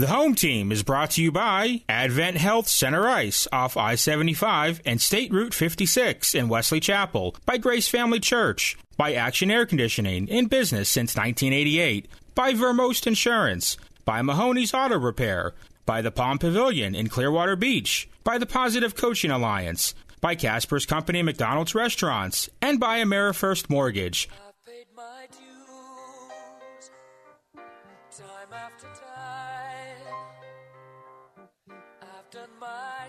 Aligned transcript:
The 0.00 0.06
home 0.06 0.34
team 0.34 0.72
is 0.72 0.82
brought 0.82 1.10
to 1.10 1.22
you 1.22 1.30
by 1.30 1.82
Advent 1.86 2.38
Health 2.38 2.68
Center 2.68 3.06
Ice 3.06 3.46
off 3.52 3.76
I 3.76 3.96
75 3.96 4.80
and 4.86 4.98
State 4.98 5.30
Route 5.30 5.52
56 5.52 6.34
in 6.34 6.48
Wesley 6.48 6.80
Chapel, 6.80 7.36
by 7.44 7.58
Grace 7.58 7.86
Family 7.86 8.18
Church, 8.18 8.78
by 8.96 9.12
Action 9.12 9.50
Air 9.50 9.66
Conditioning, 9.66 10.26
in 10.28 10.46
business 10.46 10.88
since 10.88 11.16
1988, 11.16 12.08
by 12.34 12.54
Vermost 12.54 13.06
Insurance, 13.06 13.76
by 14.06 14.22
Mahoney's 14.22 14.72
Auto 14.72 14.98
Repair, 14.98 15.52
by 15.84 16.00
the 16.00 16.10
Palm 16.10 16.38
Pavilion 16.38 16.94
in 16.94 17.10
Clearwater 17.10 17.54
Beach, 17.54 18.08
by 18.24 18.38
the 18.38 18.46
Positive 18.46 18.94
Coaching 18.94 19.30
Alliance, 19.30 19.94
by 20.22 20.34
Casper's 20.34 20.86
Company 20.86 21.22
McDonald's 21.22 21.74
Restaurants, 21.74 22.48
and 22.62 22.80
by 22.80 23.00
AmeriFirst 23.00 23.68
Mortgage. 23.68 24.30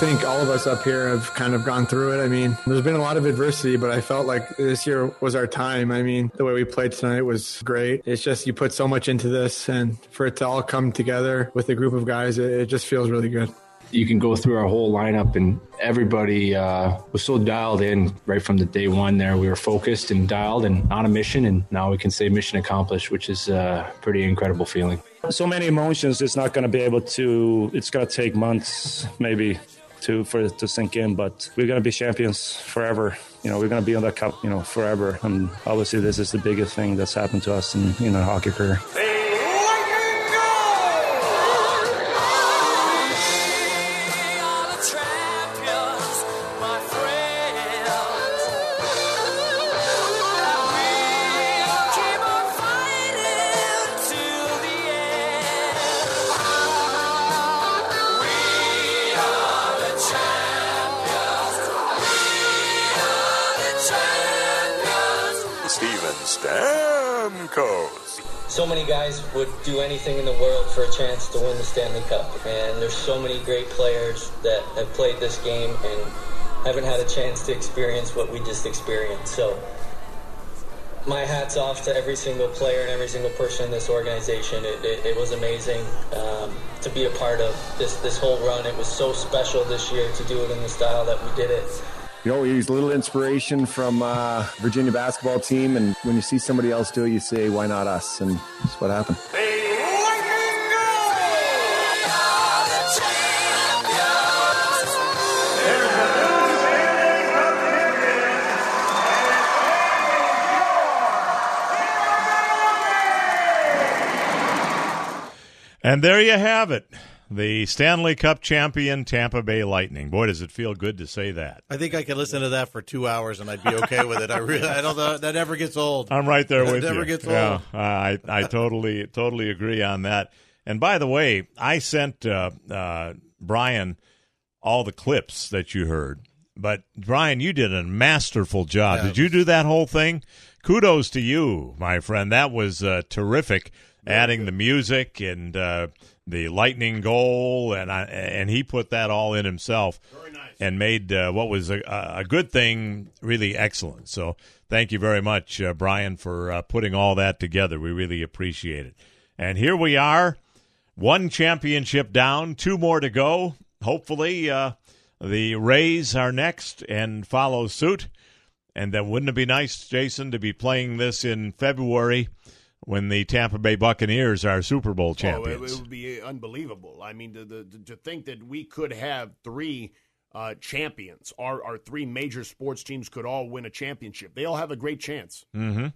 think 0.00 0.24
all 0.24 0.40
of 0.40 0.48
us 0.48 0.66
up 0.66 0.82
here 0.82 1.08
have 1.08 1.34
kind 1.34 1.52
of 1.52 1.62
gone 1.62 1.84
through 1.84 2.18
it. 2.18 2.24
I 2.24 2.26
mean, 2.28 2.56
there's 2.66 2.80
been 2.80 2.94
a 2.94 3.02
lot 3.02 3.18
of 3.18 3.26
adversity, 3.26 3.76
but 3.76 3.90
I 3.90 4.00
felt 4.00 4.26
like 4.26 4.56
this 4.56 4.86
year 4.86 5.14
was 5.20 5.34
our 5.34 5.46
time. 5.46 5.92
I 5.92 6.02
mean, 6.02 6.32
the 6.36 6.44
way 6.46 6.54
we 6.54 6.64
played 6.64 6.92
tonight 6.92 7.20
was 7.20 7.60
great. 7.66 8.00
It's 8.06 8.22
just 8.22 8.46
you 8.46 8.54
put 8.54 8.72
so 8.72 8.88
much 8.88 9.08
into 9.10 9.28
this, 9.28 9.68
and 9.68 10.02
for 10.10 10.24
it 10.24 10.36
to 10.36 10.46
all 10.46 10.62
come 10.62 10.90
together 10.90 11.50
with 11.52 11.68
a 11.68 11.74
group 11.74 11.92
of 11.92 12.06
guys, 12.06 12.38
it, 12.38 12.50
it 12.50 12.66
just 12.66 12.86
feels 12.86 13.10
really 13.10 13.28
good. 13.28 13.52
you 13.90 14.06
can 14.06 14.18
go 14.18 14.34
through 14.36 14.56
our 14.56 14.66
whole 14.68 14.90
lineup 14.90 15.36
and 15.36 15.60
everybody 15.80 16.54
uh, 16.54 16.96
was 17.12 17.22
so 17.22 17.36
dialed 17.38 17.82
in 17.82 18.10
right 18.24 18.40
from 18.42 18.56
the 18.56 18.64
day 18.64 18.88
one 18.88 19.18
there 19.18 19.36
we 19.36 19.48
were 19.48 19.56
focused 19.56 20.10
and 20.12 20.28
dialed 20.28 20.64
and 20.64 20.90
on 20.92 21.04
a 21.04 21.08
mission 21.08 21.44
and 21.44 21.64
now 21.72 21.90
we 21.90 21.98
can 21.98 22.10
say 22.10 22.28
mission 22.28 22.56
accomplished 22.58 23.10
which 23.10 23.28
is 23.28 23.48
a 23.48 23.92
pretty 24.00 24.22
incredible 24.22 24.64
feeling 24.64 25.02
so 25.28 25.44
many 25.44 25.66
emotions 25.66 26.22
it's 26.22 26.36
not 26.36 26.54
going 26.54 26.62
to 26.62 26.68
be 26.68 26.78
able 26.78 27.00
to 27.00 27.68
it's 27.74 27.90
going 27.90 28.06
to 28.06 28.12
take 28.12 28.36
months 28.36 29.06
maybe 29.18 29.58
to 30.02 30.24
for 30.24 30.40
it 30.40 30.58
to 30.58 30.68
sink 30.68 30.96
in 30.96 31.14
but 31.14 31.50
we're 31.56 31.66
to 31.76 31.80
be 31.80 31.90
champions 31.90 32.56
forever. 32.56 33.16
You 33.42 33.50
know 33.50 33.58
we're 33.58 33.68
to 33.82 33.86
be 33.86 33.94
on 33.94 34.02
that 34.02 34.16
cup 34.16 34.42
you 34.42 34.50
know 34.50 34.60
forever. 34.60 35.18
And 35.22 35.50
obviously 35.66 36.00
this 36.00 36.18
is 36.18 36.32
the 36.32 36.38
biggest 36.38 36.74
thing 36.74 36.96
that's 36.96 37.14
happened 37.14 37.42
to 37.44 37.54
us 37.54 37.74
in 37.74 37.94
in 38.04 38.14
our 38.14 38.22
hockey 38.22 38.50
career. 38.50 38.80
We 38.94 39.09
do 69.64 69.80
anything 69.80 70.18
in 70.18 70.24
the 70.24 70.32
world 70.32 70.66
for 70.70 70.84
a 70.84 70.90
chance 70.90 71.28
to 71.28 71.38
win 71.38 71.56
the 71.56 71.64
Stanley 71.64 72.02
Cup, 72.08 72.30
and 72.46 72.80
there's 72.80 72.96
so 72.96 73.20
many 73.20 73.38
great 73.40 73.68
players 73.70 74.30
that 74.42 74.62
have 74.76 74.88
played 74.94 75.18
this 75.20 75.42
game 75.44 75.70
and 75.84 76.12
haven't 76.64 76.84
had 76.84 77.00
a 77.00 77.08
chance 77.08 77.44
to 77.46 77.52
experience 77.52 78.14
what 78.14 78.30
we 78.32 78.38
just 78.40 78.66
experienced. 78.66 79.34
So, 79.34 79.58
my 81.06 81.20
hats 81.20 81.56
off 81.56 81.82
to 81.84 81.96
every 81.96 82.16
single 82.16 82.48
player 82.48 82.82
and 82.82 82.90
every 82.90 83.08
single 83.08 83.30
person 83.30 83.64
in 83.66 83.70
this 83.70 83.88
organization. 83.88 84.64
It, 84.64 84.84
it, 84.84 85.06
it 85.06 85.16
was 85.16 85.32
amazing 85.32 85.84
um, 86.14 86.54
to 86.82 86.90
be 86.90 87.06
a 87.06 87.10
part 87.10 87.40
of 87.40 87.54
this 87.78 87.96
this 88.00 88.18
whole 88.18 88.38
run. 88.46 88.66
It 88.66 88.76
was 88.76 88.86
so 88.86 89.12
special 89.12 89.64
this 89.64 89.90
year 89.90 90.10
to 90.12 90.24
do 90.24 90.42
it 90.44 90.50
in 90.50 90.60
the 90.62 90.68
style 90.68 91.04
that 91.06 91.22
we 91.24 91.34
did 91.36 91.50
it. 91.50 91.82
You 92.22 92.32
know, 92.32 92.42
we 92.42 92.50
use 92.50 92.68
a 92.68 92.72
little 92.74 92.92
inspiration 92.92 93.64
from 93.64 94.02
uh, 94.02 94.46
Virginia 94.58 94.92
basketball 94.92 95.40
team, 95.40 95.78
and 95.78 95.96
when 96.02 96.16
you 96.16 96.20
see 96.20 96.36
somebody 96.38 96.70
else 96.70 96.90
do 96.90 97.04
it, 97.04 97.10
you 97.12 97.18
say, 97.18 97.48
"Why 97.48 97.66
not 97.66 97.86
us?" 97.86 98.20
And 98.20 98.38
that's 98.62 98.78
what 98.78 98.90
happened. 98.90 99.16
And 115.82 116.04
there 116.04 116.20
you 116.20 116.32
have 116.32 116.70
it. 116.70 116.86
The 117.32 117.64
Stanley 117.66 118.16
Cup 118.16 118.40
champion 118.40 119.04
Tampa 119.04 119.40
Bay 119.42 119.62
Lightning. 119.62 120.10
Boy, 120.10 120.26
does 120.26 120.42
it 120.42 120.50
feel 120.50 120.74
good 120.74 120.98
to 120.98 121.06
say 121.06 121.30
that. 121.30 121.62
I 121.70 121.76
think 121.76 121.94
I 121.94 122.02
could 122.02 122.16
listen 122.16 122.42
to 122.42 122.48
that 122.50 122.70
for 122.70 122.82
two 122.82 123.06
hours 123.06 123.38
and 123.38 123.48
I'd 123.48 123.62
be 123.62 123.74
okay 123.76 124.04
with 124.04 124.20
it. 124.20 124.32
I 124.32 124.38
really, 124.38 124.66
I 124.66 124.80
don't 124.80 124.96
know. 124.96 125.16
That 125.16 125.34
never 125.34 125.54
gets 125.54 125.76
old. 125.76 126.08
I'm 126.10 126.28
right 126.28 126.46
there 126.48 126.64
That 126.64 126.72
with 126.72 126.82
never 126.82 126.94
you. 126.94 127.00
Never 127.00 127.06
gets 127.06 127.24
yeah, 127.24 127.52
old. 127.52 127.62
I 127.72 128.18
I 128.26 128.42
totally 128.42 129.06
totally 129.06 129.48
agree 129.48 129.80
on 129.80 130.02
that. 130.02 130.32
And 130.66 130.80
by 130.80 130.98
the 130.98 131.06
way, 131.06 131.46
I 131.56 131.78
sent 131.78 132.26
uh, 132.26 132.50
uh, 132.68 133.14
Brian 133.40 133.96
all 134.60 134.82
the 134.82 134.92
clips 134.92 135.48
that 135.50 135.74
you 135.74 135.86
heard. 135.86 136.26
But 136.56 136.82
Brian, 136.96 137.38
you 137.40 137.52
did 137.52 137.72
a 137.72 137.84
masterful 137.84 138.64
job. 138.64 138.98
Yeah, 138.98 139.06
did 139.06 139.18
you 139.18 139.28
do 139.28 139.44
that 139.44 139.66
whole 139.66 139.86
thing? 139.86 140.24
Kudos 140.64 141.08
to 141.10 141.20
you, 141.20 141.74
my 141.78 142.00
friend. 142.00 142.30
That 142.32 142.50
was 142.50 142.82
uh, 142.82 143.02
terrific. 143.08 143.70
Adding 144.06 144.46
the 144.46 144.52
music 144.52 145.20
and 145.20 145.54
uh, 145.54 145.88
the 146.30 146.48
lightning 146.48 147.00
goal, 147.00 147.72
and 147.72 147.90
I, 147.90 148.02
and 148.04 148.48
he 148.48 148.62
put 148.62 148.90
that 148.90 149.10
all 149.10 149.34
in 149.34 149.44
himself, 149.44 150.00
and 150.58 150.78
made 150.78 151.12
uh, 151.12 151.32
what 151.32 151.48
was 151.48 151.70
a, 151.70 151.80
a 151.86 152.24
good 152.24 152.50
thing 152.50 153.10
really 153.20 153.56
excellent. 153.56 154.08
So 154.08 154.36
thank 154.68 154.92
you 154.92 154.98
very 154.98 155.22
much, 155.22 155.60
uh, 155.60 155.74
Brian, 155.74 156.16
for 156.16 156.50
uh, 156.50 156.62
putting 156.62 156.94
all 156.94 157.14
that 157.16 157.40
together. 157.40 157.78
We 157.80 157.90
really 157.90 158.22
appreciate 158.22 158.86
it. 158.86 158.94
And 159.38 159.56
here 159.56 159.76
we 159.76 159.96
are, 159.96 160.36
one 160.94 161.28
championship 161.28 162.12
down, 162.12 162.54
two 162.54 162.76
more 162.76 163.00
to 163.00 163.10
go. 163.10 163.54
Hopefully, 163.82 164.50
uh, 164.50 164.72
the 165.20 165.54
Rays 165.56 166.14
are 166.14 166.32
next 166.32 166.82
and 166.88 167.26
follow 167.26 167.66
suit. 167.66 168.08
And 168.74 168.92
then 168.92 169.08
wouldn't 169.08 169.30
it 169.30 169.34
be 169.34 169.46
nice, 169.46 169.88
Jason, 169.88 170.30
to 170.30 170.38
be 170.38 170.52
playing 170.52 170.98
this 170.98 171.24
in 171.24 171.52
February 171.52 172.28
when 172.80 173.08
the 173.08 173.24
Tampa 173.24 173.58
Bay 173.58 173.76
Buccaneers 173.76 174.44
are 174.44 174.62
Super 174.62 174.94
Bowl 174.94 175.14
champions. 175.14 175.60
Oh, 175.60 175.64
it, 175.64 175.70
it 175.70 175.80
would 175.80 175.90
be 175.90 176.20
unbelievable. 176.20 177.00
I 177.02 177.12
mean, 177.12 177.32
the, 177.32 177.44
the, 177.44 177.64
to 177.86 177.96
think 177.96 178.26
that 178.26 178.42
we 178.42 178.64
could 178.64 178.92
have 178.92 179.32
three 179.44 179.92
uh, 180.34 180.54
champions, 180.60 181.32
our, 181.38 181.62
our 181.62 181.78
three 181.78 182.06
major 182.06 182.44
sports 182.44 182.82
teams 182.82 183.08
could 183.08 183.26
all 183.26 183.48
win 183.48 183.66
a 183.66 183.70
championship. 183.70 184.34
They 184.34 184.44
all 184.44 184.56
have 184.56 184.70
a 184.70 184.76
great 184.76 185.00
chance. 185.00 185.44
hmm 185.54 185.88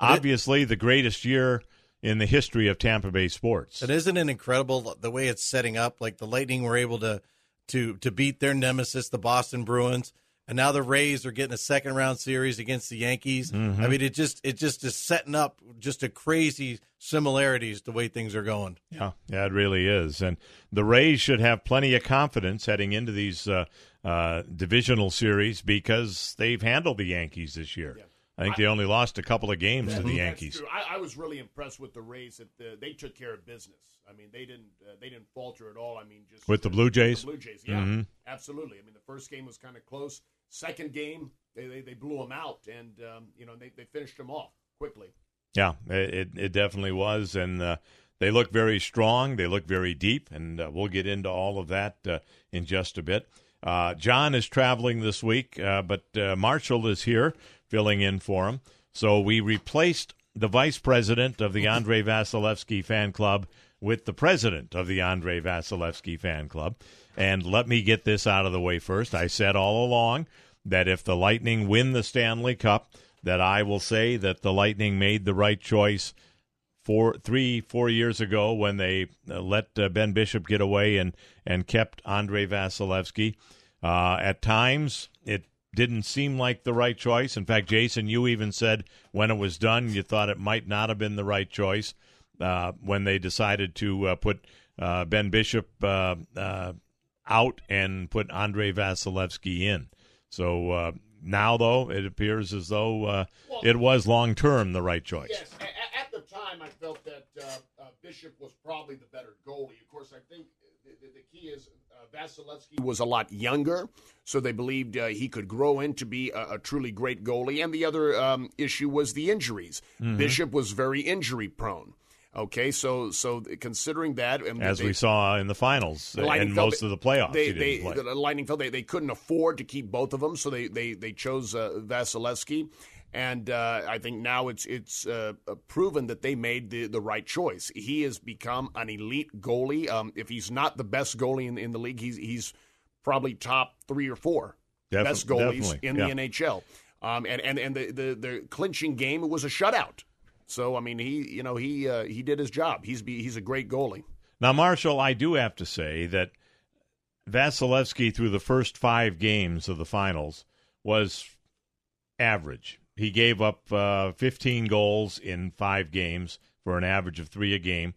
Obviously, 0.00 0.64
the 0.64 0.74
greatest 0.74 1.24
year 1.24 1.62
in 2.02 2.18
the 2.18 2.26
history 2.26 2.66
of 2.66 2.76
Tampa 2.78 3.12
Bay 3.12 3.28
sports. 3.28 3.82
And 3.82 3.90
isn't 3.90 4.16
it 4.16 4.28
incredible 4.28 4.96
the 5.00 5.10
way 5.12 5.28
it's 5.28 5.44
setting 5.44 5.76
up? 5.76 6.00
Like 6.00 6.18
the 6.18 6.26
Lightning 6.26 6.64
were 6.64 6.76
able 6.76 6.98
to 6.98 7.22
to 7.68 7.96
to 7.98 8.10
beat 8.10 8.40
their 8.40 8.54
nemesis, 8.54 9.08
the 9.08 9.18
Boston 9.18 9.62
Bruins, 9.64 10.12
and 10.52 10.56
now 10.58 10.70
the 10.70 10.82
Rays 10.82 11.24
are 11.24 11.30
getting 11.32 11.54
a 11.54 11.56
second 11.58 11.94
round 11.94 12.18
series 12.18 12.58
against 12.58 12.90
the 12.90 12.98
Yankees. 12.98 13.50
Mhm. 13.52 13.78
I 13.78 13.88
mean, 13.88 14.02
it 14.02 14.12
just 14.12 14.38
it 14.44 14.58
just 14.58 14.84
is 14.84 14.94
setting 14.94 15.34
up 15.34 15.62
just 15.78 16.02
a 16.02 16.10
crazy 16.10 16.78
similarities 16.98 17.80
the 17.82 17.90
way 17.92 18.06
things 18.08 18.34
are 18.34 18.42
going. 18.42 18.76
Yeah, 18.90 19.12
yeah, 19.28 19.46
it 19.46 19.52
really 19.52 19.86
is. 19.88 20.20
And 20.20 20.36
the 20.70 20.84
Rays 20.84 21.22
should 21.22 21.40
have 21.40 21.64
plenty 21.64 21.94
of 21.94 22.02
confidence 22.02 22.66
heading 22.66 22.92
into 22.92 23.12
these 23.12 23.48
uh, 23.48 23.64
uh, 24.04 24.42
divisional 24.54 25.10
series 25.10 25.62
because 25.62 26.34
they've 26.36 26.60
handled 26.60 26.98
the 26.98 27.04
Yankees 27.04 27.54
this 27.54 27.74
year. 27.74 27.96
I 28.36 28.44
think 28.44 28.56
they 28.56 28.66
only 28.66 28.86
lost 28.86 29.18
a 29.18 29.22
couple 29.22 29.50
of 29.50 29.58
games 29.58 29.92
to 29.94 30.00
the 30.00 30.04
That's 30.08 30.16
Yankees. 30.16 30.56
true. 30.58 30.66
I, 30.72 30.96
I 30.96 30.98
was 30.98 31.16
really 31.16 31.38
impressed 31.38 31.78
with 31.78 31.92
the 31.94 32.00
Rays 32.02 32.38
that 32.38 32.48
uh, 32.60 32.76
they 32.80 32.92
took 32.92 33.14
care 33.14 33.32
of 33.32 33.44
business. 33.46 33.78
I 34.08 34.14
mean, 34.14 34.28
they 34.32 34.44
didn't 34.46 34.70
uh, 34.82 34.94
they 35.00 35.08
didn't 35.10 35.28
falter 35.34 35.70
at 35.70 35.76
all. 35.76 35.96
I 35.96 36.04
mean, 36.04 36.24
just 36.30 36.46
With 36.48 36.62
the 36.62 36.70
Blue 36.70 36.90
Jays? 36.90 37.20
The 37.20 37.26
Blue 37.26 37.36
Jays, 37.38 37.62
yeah, 37.66 37.80
Mhm. 37.80 38.06
absolutely. 38.26 38.78
I 38.78 38.82
mean, 38.82 38.94
the 38.94 39.00
first 39.06 39.30
game 39.30 39.46
was 39.46 39.56
kind 39.58 39.76
of 39.76 39.84
close. 39.86 40.20
Second 40.52 40.92
game, 40.92 41.30
they 41.56 41.66
they, 41.66 41.80
they 41.80 41.94
blew 41.94 42.18
them 42.18 42.30
out, 42.30 42.60
and 42.70 42.92
um, 43.00 43.28
you 43.38 43.46
know 43.46 43.56
they, 43.56 43.72
they 43.74 43.84
finished 43.84 44.18
them 44.18 44.30
off 44.30 44.50
quickly. 44.78 45.08
Yeah, 45.54 45.74
it 45.88 46.28
it 46.36 46.52
definitely 46.52 46.92
was, 46.92 47.34
and 47.34 47.62
uh, 47.62 47.76
they 48.18 48.30
look 48.30 48.52
very 48.52 48.78
strong. 48.78 49.36
They 49.36 49.46
look 49.46 49.66
very 49.66 49.94
deep, 49.94 50.30
and 50.30 50.60
uh, 50.60 50.70
we'll 50.70 50.88
get 50.88 51.06
into 51.06 51.30
all 51.30 51.58
of 51.58 51.68
that 51.68 51.96
uh, 52.06 52.18
in 52.52 52.66
just 52.66 52.98
a 52.98 53.02
bit. 53.02 53.30
Uh, 53.62 53.94
John 53.94 54.34
is 54.34 54.46
traveling 54.46 55.00
this 55.00 55.22
week, 55.22 55.58
uh, 55.58 55.80
but 55.80 56.04
uh, 56.16 56.36
Marshall 56.36 56.86
is 56.86 57.04
here 57.04 57.34
filling 57.66 58.02
in 58.02 58.18
for 58.18 58.46
him. 58.46 58.60
So 58.92 59.20
we 59.20 59.40
replaced 59.40 60.12
the 60.34 60.48
vice 60.48 60.76
president 60.76 61.40
of 61.40 61.54
the 61.54 61.66
Andre 61.66 62.02
Vasilevskiy 62.02 62.84
fan 62.84 63.12
club 63.12 63.46
with 63.80 64.04
the 64.04 64.12
president 64.12 64.74
of 64.74 64.86
the 64.86 65.00
Andre 65.00 65.40
Vasilevskiy 65.40 66.20
fan 66.20 66.48
club. 66.48 66.76
And 67.16 67.44
let 67.44 67.68
me 67.68 67.82
get 67.82 68.04
this 68.04 68.26
out 68.26 68.46
of 68.46 68.52
the 68.52 68.60
way 68.60 68.78
first. 68.78 69.14
I 69.14 69.26
said 69.26 69.56
all 69.56 69.84
along 69.84 70.26
that 70.64 70.88
if 70.88 71.04
the 71.04 71.16
Lightning 71.16 71.68
win 71.68 71.92
the 71.92 72.02
Stanley 72.02 72.54
Cup, 72.54 72.92
that 73.22 73.40
I 73.40 73.62
will 73.62 73.80
say 73.80 74.16
that 74.16 74.42
the 74.42 74.52
Lightning 74.52 74.98
made 74.98 75.24
the 75.24 75.34
right 75.34 75.60
choice 75.60 76.14
four, 76.82 77.14
three, 77.22 77.60
four 77.60 77.88
years 77.88 78.20
ago 78.20 78.52
when 78.52 78.76
they 78.76 79.06
uh, 79.30 79.40
let 79.40 79.78
uh, 79.78 79.88
Ben 79.88 80.12
Bishop 80.12 80.46
get 80.46 80.60
away 80.60 80.96
and 80.96 81.16
and 81.46 81.66
kept 81.66 82.02
Andre 82.04 82.46
Vasilevskiy. 82.46 83.34
Uh, 83.82 84.16
at 84.20 84.42
times, 84.42 85.08
it 85.24 85.44
didn't 85.74 86.02
seem 86.02 86.38
like 86.38 86.64
the 86.64 86.72
right 86.72 86.96
choice. 86.96 87.36
In 87.36 87.44
fact, 87.44 87.68
Jason, 87.68 88.06
you 88.06 88.26
even 88.26 88.52
said 88.52 88.84
when 89.10 89.30
it 89.30 89.38
was 89.38 89.58
done, 89.58 89.90
you 89.90 90.02
thought 90.02 90.28
it 90.28 90.38
might 90.38 90.68
not 90.68 90.88
have 90.88 90.98
been 90.98 91.16
the 91.16 91.24
right 91.24 91.48
choice 91.48 91.94
uh, 92.40 92.72
when 92.80 93.04
they 93.04 93.18
decided 93.18 93.74
to 93.76 94.08
uh, 94.08 94.14
put 94.16 94.44
uh, 94.78 95.04
Ben 95.04 95.30
Bishop 95.30 95.68
out 97.26 97.60
and 97.68 98.10
put 98.10 98.30
Andre 98.30 98.72
Vasilevskiy 98.72 99.60
in. 99.62 99.88
So 100.28 100.70
uh, 100.70 100.92
now, 101.22 101.56
though, 101.56 101.90
it 101.90 102.06
appears 102.06 102.52
as 102.52 102.68
though 102.68 103.04
uh, 103.04 103.24
it 103.62 103.76
was 103.76 104.06
long 104.06 104.34
term 104.34 104.72
the 104.72 104.82
right 104.82 105.04
choice. 105.04 105.28
Yes, 105.30 105.50
at 105.60 106.10
the 106.12 106.20
time, 106.20 106.62
I 106.62 106.68
felt 106.68 107.04
that 107.04 107.26
uh, 107.38 107.82
uh, 107.82 107.84
Bishop 108.02 108.34
was 108.40 108.52
probably 108.64 108.96
the 108.96 109.06
better 109.12 109.36
goalie. 109.46 109.80
Of 109.80 109.88
course, 109.88 110.12
I 110.12 110.20
think 110.32 110.46
the, 110.84 110.90
the, 111.06 111.22
key 111.30 111.48
is 111.48 111.68
uh, 111.92 112.16
Vasilevskiy 112.16 112.82
was 112.82 112.98
a 113.00 113.04
lot 113.04 113.30
younger, 113.32 113.88
so 114.24 114.40
they 114.40 114.52
believed 114.52 114.96
uh, 114.96 115.06
he 115.06 115.28
could 115.28 115.46
grow 115.46 115.80
into 115.80 116.04
be 116.04 116.30
a, 116.30 116.54
a 116.54 116.58
truly 116.58 116.90
great 116.90 117.24
goalie. 117.24 117.62
And 117.62 117.72
the 117.72 117.84
other 117.84 118.18
um, 118.20 118.50
issue 118.58 118.88
was 118.88 119.12
the 119.12 119.30
injuries. 119.30 119.80
Mhm. 120.00 120.16
Bishop 120.18 120.50
was 120.52 120.72
very 120.72 121.00
injury 121.00 121.48
prone. 121.48 121.94
Okay, 122.34 122.70
so 122.70 123.10
so 123.10 123.42
considering 123.60 124.14
that, 124.14 124.42
and 124.42 124.62
As 124.62 124.78
they- 124.78 124.86
we 124.86 124.92
saw 124.94 125.36
in 125.36 125.48
the 125.48 125.54
finals 125.54 126.12
the 126.12 126.26
and 126.26 126.54
most 126.54 126.82
of 126.82 126.88
the 126.88 126.96
playoffs, 126.96 127.34
They, 127.34 127.52
they, 127.52 127.80
play. 127.80 127.94
The 127.94 128.14
Lightning 128.14 128.46
felt 128.46 128.58
they, 128.58 128.70
they 128.70 128.82
couldn't 128.82 129.10
afford 129.10 129.58
to 129.58 129.64
keep 129.64 129.90
both 129.90 130.14
of 130.14 130.20
them, 130.20 130.36
so 130.36 130.48
they 130.48 130.68
they, 130.68 130.94
they 130.94 131.12
chose 131.12 131.54
uh, 131.54 131.80
Vasilevskiy. 131.84 132.70
And 133.14 133.50
uh, 133.50 133.82
I 133.86 133.98
think 133.98 134.20
now 134.20 134.48
it's 134.48 134.64
it's 134.64 135.06
uh, 135.06 135.34
proven 135.68 136.06
that 136.06 136.22
they 136.22 136.34
made 136.34 136.70
the, 136.70 136.86
the 136.86 137.00
right 137.00 137.26
choice. 137.26 137.70
He 137.74 138.02
has 138.02 138.18
become 138.18 138.70
an 138.74 138.88
elite 138.88 139.38
goalie. 139.38 139.90
Um, 139.90 140.12
if 140.16 140.30
he's 140.30 140.50
not 140.50 140.78
the 140.78 140.84
best 140.84 141.18
goalie 141.18 141.46
in, 141.46 141.58
in 141.58 141.72
the 141.72 141.78
league, 141.78 142.00
he's 142.00 142.16
he's 142.16 142.54
probably 143.02 143.34
top 143.34 143.74
three 143.86 144.08
or 144.08 144.16
four 144.16 144.56
best 144.90 145.26
goalies 145.26 145.70
definitely, 145.70 145.88
in 145.88 145.96
yeah. 145.96 146.06
the 146.06 146.28
NHL. 146.28 146.62
Um, 147.02 147.26
and 147.28 147.42
and 147.42 147.58
and 147.58 147.76
the, 147.76 147.90
the 147.90 148.14
the 148.14 148.44
clinching 148.48 148.94
game 148.96 149.28
was 149.28 149.44
a 149.44 149.48
shutout. 149.48 150.04
So 150.52 150.76
I 150.76 150.80
mean, 150.80 150.98
he 150.98 151.28
you 151.30 151.42
know 151.42 151.56
he 151.56 151.88
uh, 151.88 152.04
he 152.04 152.22
did 152.22 152.38
his 152.38 152.50
job. 152.50 152.84
He's 152.84 153.02
he's 153.04 153.36
a 153.36 153.40
great 153.40 153.68
goalie. 153.68 154.04
Now, 154.40 154.52
Marshall, 154.52 155.00
I 155.00 155.12
do 155.12 155.34
have 155.34 155.54
to 155.56 155.66
say 155.66 156.06
that 156.06 156.32
Vasilevskiy, 157.30 158.14
through 158.14 158.30
the 158.30 158.40
first 158.40 158.76
five 158.76 159.18
games 159.18 159.68
of 159.68 159.78
the 159.78 159.84
finals, 159.84 160.44
was 160.82 161.24
average. 162.18 162.80
He 162.96 163.10
gave 163.10 163.40
up 163.40 163.72
uh, 163.72 164.12
15 164.12 164.66
goals 164.66 165.18
in 165.18 165.52
five 165.52 165.90
games 165.90 166.38
for 166.64 166.76
an 166.76 166.84
average 166.84 167.20
of 167.20 167.28
three 167.28 167.54
a 167.54 167.58
game. 167.58 167.94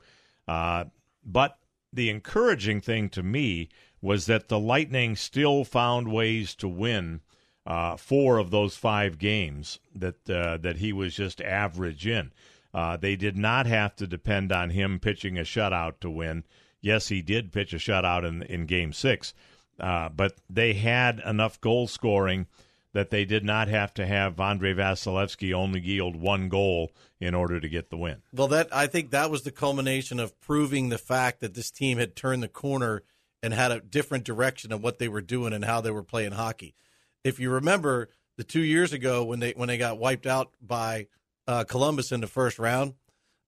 Uh, 0.48 0.86
but 1.24 1.58
the 1.92 2.10
encouraging 2.10 2.80
thing 2.80 3.10
to 3.10 3.24
me 3.24 3.70
was 4.02 4.28
that 4.28 4.48
the 4.48 4.60
Lightning 4.60 5.16
still 5.16 5.64
found 5.64 6.12
ways 6.12 6.54
to 6.56 6.68
win 6.68 7.22
uh, 7.66 7.98
four 7.98 8.38
of 8.38 8.52
those 8.52 8.76
five 8.76 9.18
games 9.18 9.80
that 9.96 10.30
uh, 10.30 10.58
that 10.58 10.78
he 10.78 10.94
was 10.94 11.16
just 11.16 11.42
average 11.42 12.06
in. 12.06 12.32
Uh, 12.74 12.98
they 12.98 13.16
did 13.16 13.38
not 13.38 13.66
have 13.66 13.96
to 13.96 14.06
depend 14.06 14.52
on 14.52 14.70
him 14.70 15.00
pitching 15.00 15.38
a 15.38 15.42
shutout 15.42 16.00
to 16.02 16.10
win. 16.10 16.44
Yes, 16.82 17.08
he 17.08 17.22
did 17.22 17.54
pitch 17.54 17.74
a 17.74 17.78
shutout 17.78 18.28
in 18.28 18.44
in 18.44 18.66
Game 18.66 18.94
Six, 18.94 19.34
uh, 19.80 20.10
but 20.10 20.36
they 20.50 20.74
had 20.74 21.22
enough 21.26 21.60
goal 21.62 21.88
scoring 21.88 22.48
that 22.96 23.10
they 23.10 23.26
did 23.26 23.44
not 23.44 23.68
have 23.68 23.94
to 23.94 24.06
have 24.06 24.40
Andre 24.40 24.74
Vasilevskiy 24.74 25.54
only 25.54 25.82
yield 25.82 26.16
one 26.16 26.48
goal 26.48 26.94
in 27.20 27.36
order 27.36 27.60
to 27.60 27.68
get 27.68 27.90
the 27.90 27.98
win. 27.98 28.22
Well, 28.32 28.48
that 28.48 28.74
I 28.74 28.88
think 28.88 29.12
that 29.12 29.30
was 29.30 29.42
the 29.42 29.52
culmination 29.52 30.18
of 30.18 30.40
proving 30.40 30.88
the 30.88 30.98
fact 30.98 31.42
that 31.42 31.56
this 31.56 31.70
team 31.70 31.98
had 31.98 32.16
turned 32.16 32.42
the 32.42 32.48
corner 32.48 33.04
and 33.44 33.54
had 33.54 33.72
a 33.72 33.82
different 33.82 34.24
direction 34.24 34.72
of 34.72 34.82
what 34.82 34.98
they 34.98 35.10
were 35.10 35.22
doing 35.22 35.52
and 35.52 35.66
how 35.66 35.82
they 35.82 35.92
were 35.92 36.04
playing 36.04 36.32
hockey. 36.32 36.74
If 37.26 37.40
you 37.40 37.50
remember 37.50 38.10
the 38.38 38.44
two 38.44 38.62
years 38.62 38.94
ago 38.94 39.24
when 39.26 39.40
they 39.40 39.52
when 39.54 39.68
they 39.68 39.80
got 39.80 39.98
wiped 39.98 40.28
out 40.28 40.54
by 40.62 41.08
uh, 41.48 41.64
Columbus 41.64 42.12
in 42.12 42.22
the 42.22 42.28
first 42.28 42.60
round, 42.60 42.94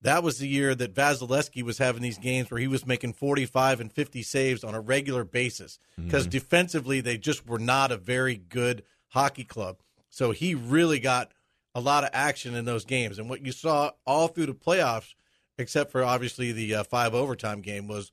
that 0.01 0.24
was 0.24 0.39
the 0.39 0.48
year 0.48 0.74
that 0.74 0.96
Vasilevskiy 0.96 1.62
was 1.62 1.77
having 1.77 2.01
these 2.01 2.17
games 2.17 2.50
where 2.50 2.60
he 2.60 2.67
was 2.67 2.88
making 2.88 3.13
45 3.13 3.79
and 3.79 3.93
50 3.93 4.24
saves 4.24 4.63
on 4.63 4.74
a 4.74 4.81
regular 4.81 5.24
basis 5.24 5.77
because 5.96 6.25
Mhm. 6.27 6.31
defensively 6.31 7.01
they 7.01 7.19
just 7.19 7.46
were 7.48 7.60
not 7.60 7.91
a 7.91 7.98
very 7.98 8.36
good 8.36 8.84
hockey 9.10 9.43
club. 9.43 9.77
So 10.10 10.31
he 10.31 10.55
really 10.55 11.00
got 11.00 11.31
a 11.75 11.79
lot 11.79 12.03
of 12.03 12.10
action 12.13 12.55
in 12.55 12.65
those 12.65 12.84
games. 12.86 13.19
And 13.19 13.29
what 13.29 13.46
you 13.46 13.51
saw 13.51 13.91
all 14.07 14.27
through 14.27 14.48
the 14.48 14.53
playoffs, 14.55 15.13
except 15.60 15.91
for 15.91 16.03
obviously 16.03 16.51
the 16.51 16.74
uh, 16.74 16.84
five 16.84 17.13
overtime 17.13 17.62
game, 17.62 17.88
was 17.88 18.12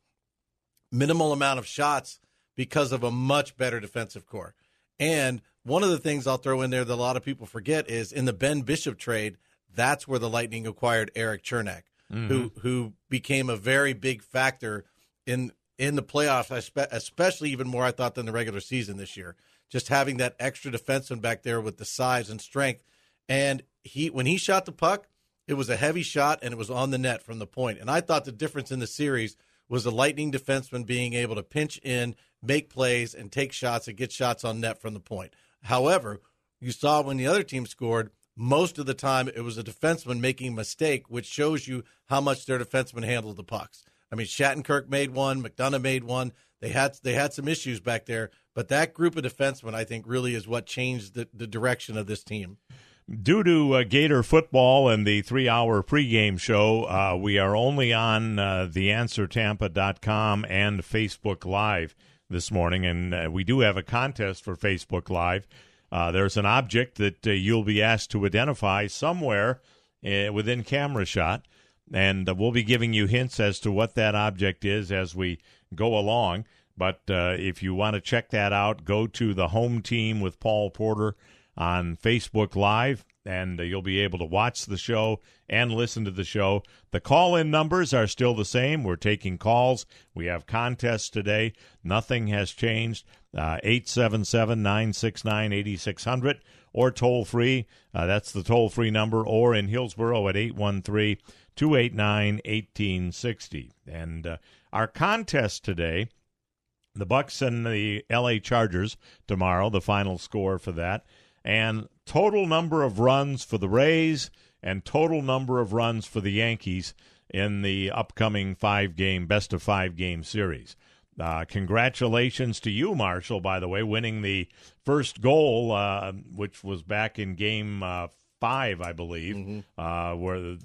minimal 0.93 1.33
amount 1.33 1.59
of 1.59 1.67
shots 1.67 2.21
because 2.55 2.93
of 2.93 3.03
a 3.03 3.11
much 3.11 3.57
better 3.57 3.81
defensive 3.81 4.27
core. 4.27 4.55
And 4.99 5.41
one 5.65 5.83
of 5.83 5.91
the 5.91 5.99
things 5.99 6.27
I'll 6.27 6.37
throw 6.37 6.63
in 6.63 6.71
there 6.71 6.85
that 6.85 6.93
a 6.93 6.97
lot 6.97 7.17
of 7.17 7.25
people 7.25 7.47
forget 7.47 7.91
is 7.91 8.13
in 8.13 8.25
the 8.25 8.33
Ben 8.33 8.63
Bishop 8.63 8.99
trade, 8.99 9.37
that's 9.75 10.07
where 10.07 10.19
the 10.19 10.31
Lightning 10.31 10.67
acquired 10.67 11.11
Erik 11.15 11.43
Cernak, 11.43 11.83
mm-hmm. 12.13 12.29
who 12.29 12.53
who 12.61 12.93
became 13.09 13.51
a 13.51 13.57
very 13.57 13.93
big 13.93 14.23
factor 14.23 14.85
in 15.27 15.53
in 15.79 15.97
the 15.97 16.03
playoffs, 16.03 16.51
espe- 16.51 16.89
especially 16.93 17.51
even 17.51 17.67
more 17.67 17.85
I 17.85 17.91
thought 17.91 18.15
than 18.15 18.27
the 18.27 18.33
regular 18.33 18.61
season 18.61 18.97
this 18.97 19.17
year. 19.17 19.37
Just 19.71 19.89
having 19.89 20.19
that 20.19 20.37
extra 20.39 20.71
defenseman 20.71 21.21
back 21.21 21.43
there 21.43 21.61
with 21.61 21.79
the 21.79 21.85
size 21.85 22.31
and 22.31 22.41
strength, 22.41 22.85
and 23.29 23.63
he 23.83 24.11
when 24.11 24.27
he 24.27 24.37
shot 24.37 24.67
the 24.67 24.73
puck, 24.73 25.09
it 25.49 25.55
was 25.55 25.69
a 25.69 25.77
heavy 25.77 26.03
shot 26.03 26.39
and 26.43 26.53
it 26.53 26.59
was 26.59 26.71
on 26.71 26.91
the 26.91 26.99
net 26.99 27.23
from 27.23 27.39
the 27.39 27.47
point. 27.47 27.79
And 27.79 27.91
I 27.91 28.01
thought 28.01 28.25
the 28.25 28.33
difference 28.33 28.71
in 28.71 28.79
the 28.79 28.87
series 28.87 29.37
was 29.69 29.85
the 29.85 29.91
Lightning 29.91 30.31
defenseman 30.31 30.87
being 30.87 31.15
able 31.15 31.35
to 31.35 31.43
pinch 31.43 31.79
in, 31.83 32.15
make 32.43 32.69
plays, 32.69 33.15
and 33.15 33.33
take 33.33 33.53
shots 33.53 33.89
and 33.89 33.97
get 33.97 34.13
shots 34.13 34.45
on 34.45 34.61
net 34.61 34.81
from 34.81 34.95
the 34.95 35.01
point. 35.01 35.33
However, 35.65 36.21
you 36.61 36.73
saw 36.73 37.03
when 37.03 37.17
the 37.17 37.27
other 37.27 37.43
team 37.43 37.67
scored, 37.67 38.11
most 38.37 38.79
of 38.79 38.87
the 38.87 38.95
time 38.95 39.29
it 39.29 39.43
was 39.43 39.59
a 39.59 39.63
defenseman 39.63 40.21
making 40.21 40.53
a 40.53 40.57
mistake, 40.57 41.09
which 41.09 41.27
shows 41.27 41.69
you 41.69 41.85
how 42.07 42.21
much 42.21 42.47
their 42.47 42.59
defenseman 42.59 43.05
handled 43.05 43.37
the 43.37 43.45
pucks. 43.45 43.85
I 44.11 44.17
mean, 44.17 44.27
Shattenkirk 44.27 44.89
made 44.89 45.11
one, 45.11 45.43
McDonagh 45.43 45.83
made 45.83 46.05
one. 46.05 46.33
They 46.61 46.69
had 46.71 46.97
they 47.03 47.13
had 47.13 47.33
some 47.33 47.49
issues 47.49 47.81
back 47.81 48.07
there, 48.07 48.31
but 48.55 48.69
that 48.69 48.95
group 48.95 49.17
of 49.17 49.25
defensemen, 49.25 49.75
I 49.75 49.85
think, 49.85 50.05
really 50.07 50.35
is 50.35 50.49
what 50.49 50.67
changed 50.67 51.15
the, 51.15 51.29
the 51.35 51.47
direction 51.47 51.97
of 51.97 52.07
this 52.07 52.23
team. 52.25 52.59
due 53.23 53.45
to 53.45 53.75
uh, 53.75 53.85
Gator 53.85 54.23
football 54.23 54.89
and 54.89 55.07
the 55.07 55.23
three-hour 55.23 55.83
pregame 55.83 56.39
show, 56.39 56.85
uh, 56.85 57.17
we 57.21 57.39
are 57.39 57.55
only 57.57 57.93
on 57.93 58.39
uh, 58.39 58.69
theanswertampa.com 58.71 60.47
and 60.49 60.81
Facebook 60.81 61.45
Live 61.45 61.95
this 62.31 62.51
morning, 62.51 62.87
and 62.87 63.15
uh, 63.15 63.29
we 63.31 63.45
do 63.45 63.61
have 63.61 63.77
a 63.77 63.83
contest 63.83 64.43
for 64.43 64.57
Facebook 64.57 65.11
Live. 65.11 65.47
Uh, 65.93 66.11
there's 66.11 66.37
an 66.37 66.47
object 66.47 66.99
that 66.99 67.27
uh, 67.27 67.31
you'll 67.31 67.65
be 67.65 67.83
asked 67.83 68.11
to 68.11 68.27
identify 68.27 68.87
somewhere 68.87 69.61
uh, 70.05 70.33
within 70.33 70.65
camera 70.65 71.05
shot, 71.05 71.47
and 71.93 72.29
uh, 72.29 72.35
we'll 72.35 72.51
be 72.51 72.63
giving 72.63 72.93
you 72.93 73.07
hints 73.07 73.39
as 73.39 73.61
to 73.61 73.71
what 73.71 73.95
that 73.95 74.15
object 74.15 74.65
is 74.65 74.91
as 74.91 75.15
we 75.15 75.39
go 75.75 75.97
along. 75.97 76.45
But 76.77 77.03
uh, 77.09 77.37
if 77.39 77.63
you 77.63 77.75
want 77.75 77.95
to 77.95 78.01
check 78.01 78.31
that 78.31 78.53
out, 78.53 78.85
go 78.85 79.07
to 79.07 79.35
the 79.35 79.49
home 79.49 79.83
team 79.83 80.21
with 80.21 80.41
Paul 80.41 80.71
Porter 80.71 81.15
on 81.57 81.97
Facebook 81.97 82.57
Live, 82.57 83.05
and 83.25 83.59
uh, 83.59 83.63
you'll 83.63 83.83
be 83.83 84.01
able 84.01 84.19
to 84.19 84.25
watch 84.25 84.67
the 84.67 84.77
show 84.77 85.21
and 85.49 85.73
listen 85.73 86.05
to 86.05 86.11
the 86.11 86.25
show. 86.25 86.63
The 86.91 87.01
call 87.01 87.37
in 87.37 87.51
numbers 87.51 87.95
are 87.95 88.07
still 88.07 88.35
the 88.35 88.45
same. 88.45 88.85
We're 88.85 88.97
taking 88.97 89.39
calls. 89.39 89.87
We 90.15 90.27
have 90.27 90.47
contests 90.47 91.11
today. 91.11 91.53
Nothing 91.83 92.29
has 92.29 92.51
changed. 92.51 93.07
Uh, 93.37 93.59
877 93.63 94.63
969 94.63 95.53
8600 95.53 96.41
or 96.73 96.91
toll 96.91 97.25
free. 97.25 97.67
Uh, 97.95 98.07
that's 98.07 98.33
the 98.33 98.43
toll 98.43 98.69
free 98.69 98.91
number, 98.91 99.27
or 99.27 99.55
in 99.55 99.69
Hillsborough 99.69 100.29
at 100.29 100.37
813 100.37 101.17
289 101.57 102.35
1860. 102.45 103.73
And 103.87 104.27
uh, 104.27 104.37
our 104.73 104.87
contest 104.87 105.65
today 105.65 106.09
the 106.95 107.07
Bucs 107.07 107.45
and 107.45 107.67
the 107.67 108.05
LA 108.11 108.39
Chargers 108.39 108.97
tomorrow, 109.27 109.69
the 109.69 109.81
final 109.81 110.19
score 110.19 110.59
for 110.59 110.73
that, 110.73 111.05
and 111.45 111.89
total 112.07 112.47
number 112.47 112.83
of 112.83 112.99
runs 112.99 113.45
for 113.45 113.59
the 113.59 113.69
Rays 113.69 114.31
and 114.63 114.85
total 114.85 115.23
number 115.23 115.61
of 115.61 115.73
runs 115.73 116.07
for 116.07 116.21
the 116.21 116.33
Yankees 116.33 116.95
in 117.31 117.63
the 117.63 117.91
upcoming 117.91 118.55
five 118.55 118.97
game 118.97 119.27
best 119.27 119.53
of 119.53 119.63
five 119.63 119.97
game 119.97 120.23
series. 120.23 120.77
Uh, 121.19 121.45
congratulations 121.45 122.59
to 122.61 122.71
you, 122.71 122.95
Marshall, 122.95 123.41
by 123.41 123.61
the 123.61 123.69
way, 123.69 123.83
winning 123.83 124.23
the 124.23 124.49
first 124.85 125.21
goal, 125.21 125.71
uh, 125.73 126.13
which 126.35 126.65
was 126.65 126.83
back 126.83 127.19
in 127.19 127.35
game 127.37 127.83
uh, 127.83 128.09
five, 128.41 128.81
I 128.81 128.93
believe, 128.93 129.65
uh, 129.79 130.15
where 130.15 130.57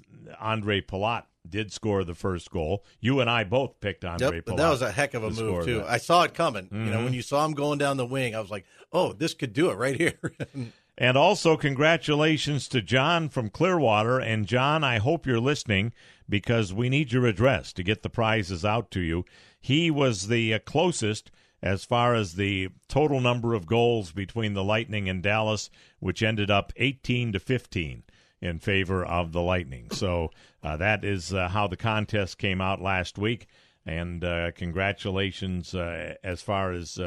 Ondrej 0.42 0.86
Palat 0.86 1.24
did 1.48 1.72
score 1.72 2.04
the 2.04 2.14
first 2.16 2.50
goal. 2.50 2.84
You 3.00 3.20
and 3.20 3.30
I 3.30 3.44
both 3.44 3.80
picked 3.80 4.02
Ondrej 4.02 4.34
Yep, 4.34 4.44
Palat. 4.46 4.56
that 4.56 4.68
was 4.70 4.82
a 4.82 4.90
heck 4.90 5.14
of 5.14 5.22
a 5.24 5.30
to 5.30 5.42
move 5.42 5.64
too. 5.64 5.78
that. 5.78 5.88
I 5.88 5.98
saw 5.98 6.24
it 6.24 6.34
coming. 6.34 6.68
You 6.72 6.78
know, 6.78 6.98
Mhm. 6.98 7.04
when 7.04 7.14
you 7.14 7.22
saw 7.22 7.44
him 7.44 7.52
going 7.54 7.78
down 7.78 7.96
the 7.96 8.04
wing, 8.06 8.34
I 8.34 8.40
was 8.40 8.50
like, 8.50 8.66
"Oh, 8.92 9.12
this 9.12 9.34
could 9.34 9.52
do 9.52 9.70
it 9.70 9.74
right 9.74 9.96
here." 9.96 10.18
And 11.00 11.16
also, 11.16 11.56
congratulations 11.56 12.68
to 12.68 12.82
John 12.82 13.30
from 13.30 13.48
Clearwater. 13.48 14.20
And 14.20 14.46
John, 14.46 14.84
I 14.84 14.98
hope 14.98 15.26
you're 15.26 15.40
listening 15.40 15.94
because 16.28 16.74
we 16.74 16.90
need 16.90 17.10
your 17.10 17.24
address 17.24 17.72
to 17.72 17.82
get 17.82 18.02
the 18.02 18.10
prizes 18.10 18.66
out 18.66 18.90
to 18.90 19.00
you. 19.00 19.24
He 19.58 19.90
was 19.90 20.28
the 20.28 20.52
uh, 20.52 20.58
closest 20.58 21.30
as 21.62 21.86
far 21.86 22.14
as 22.14 22.34
the 22.34 22.68
total 22.86 23.18
number 23.18 23.54
of 23.54 23.64
goals 23.64 24.12
between 24.12 24.52
the 24.52 24.62
Lightning 24.62 25.08
and 25.08 25.22
Dallas, 25.22 25.70
which 26.00 26.22
ended 26.22 26.50
up 26.50 26.70
18 26.76 27.32
to 27.32 27.40
15 27.40 28.02
in 28.42 28.58
favor 28.58 29.02
of 29.02 29.32
the 29.32 29.40
Lightning. 29.40 29.90
So 29.92 30.30
uh, 30.62 30.76
that 30.76 31.02
is 31.02 31.32
uh, 31.32 31.48
how 31.48 31.66
the 31.66 31.78
contest 31.78 32.36
came 32.36 32.60
out 32.60 32.82
last 32.82 33.16
week. 33.16 33.46
And 33.86 34.22
uh, 34.22 34.50
congratulations 34.52 35.74
uh, 35.74 36.16
as 36.22 36.42
far 36.42 36.72
as 36.72 36.98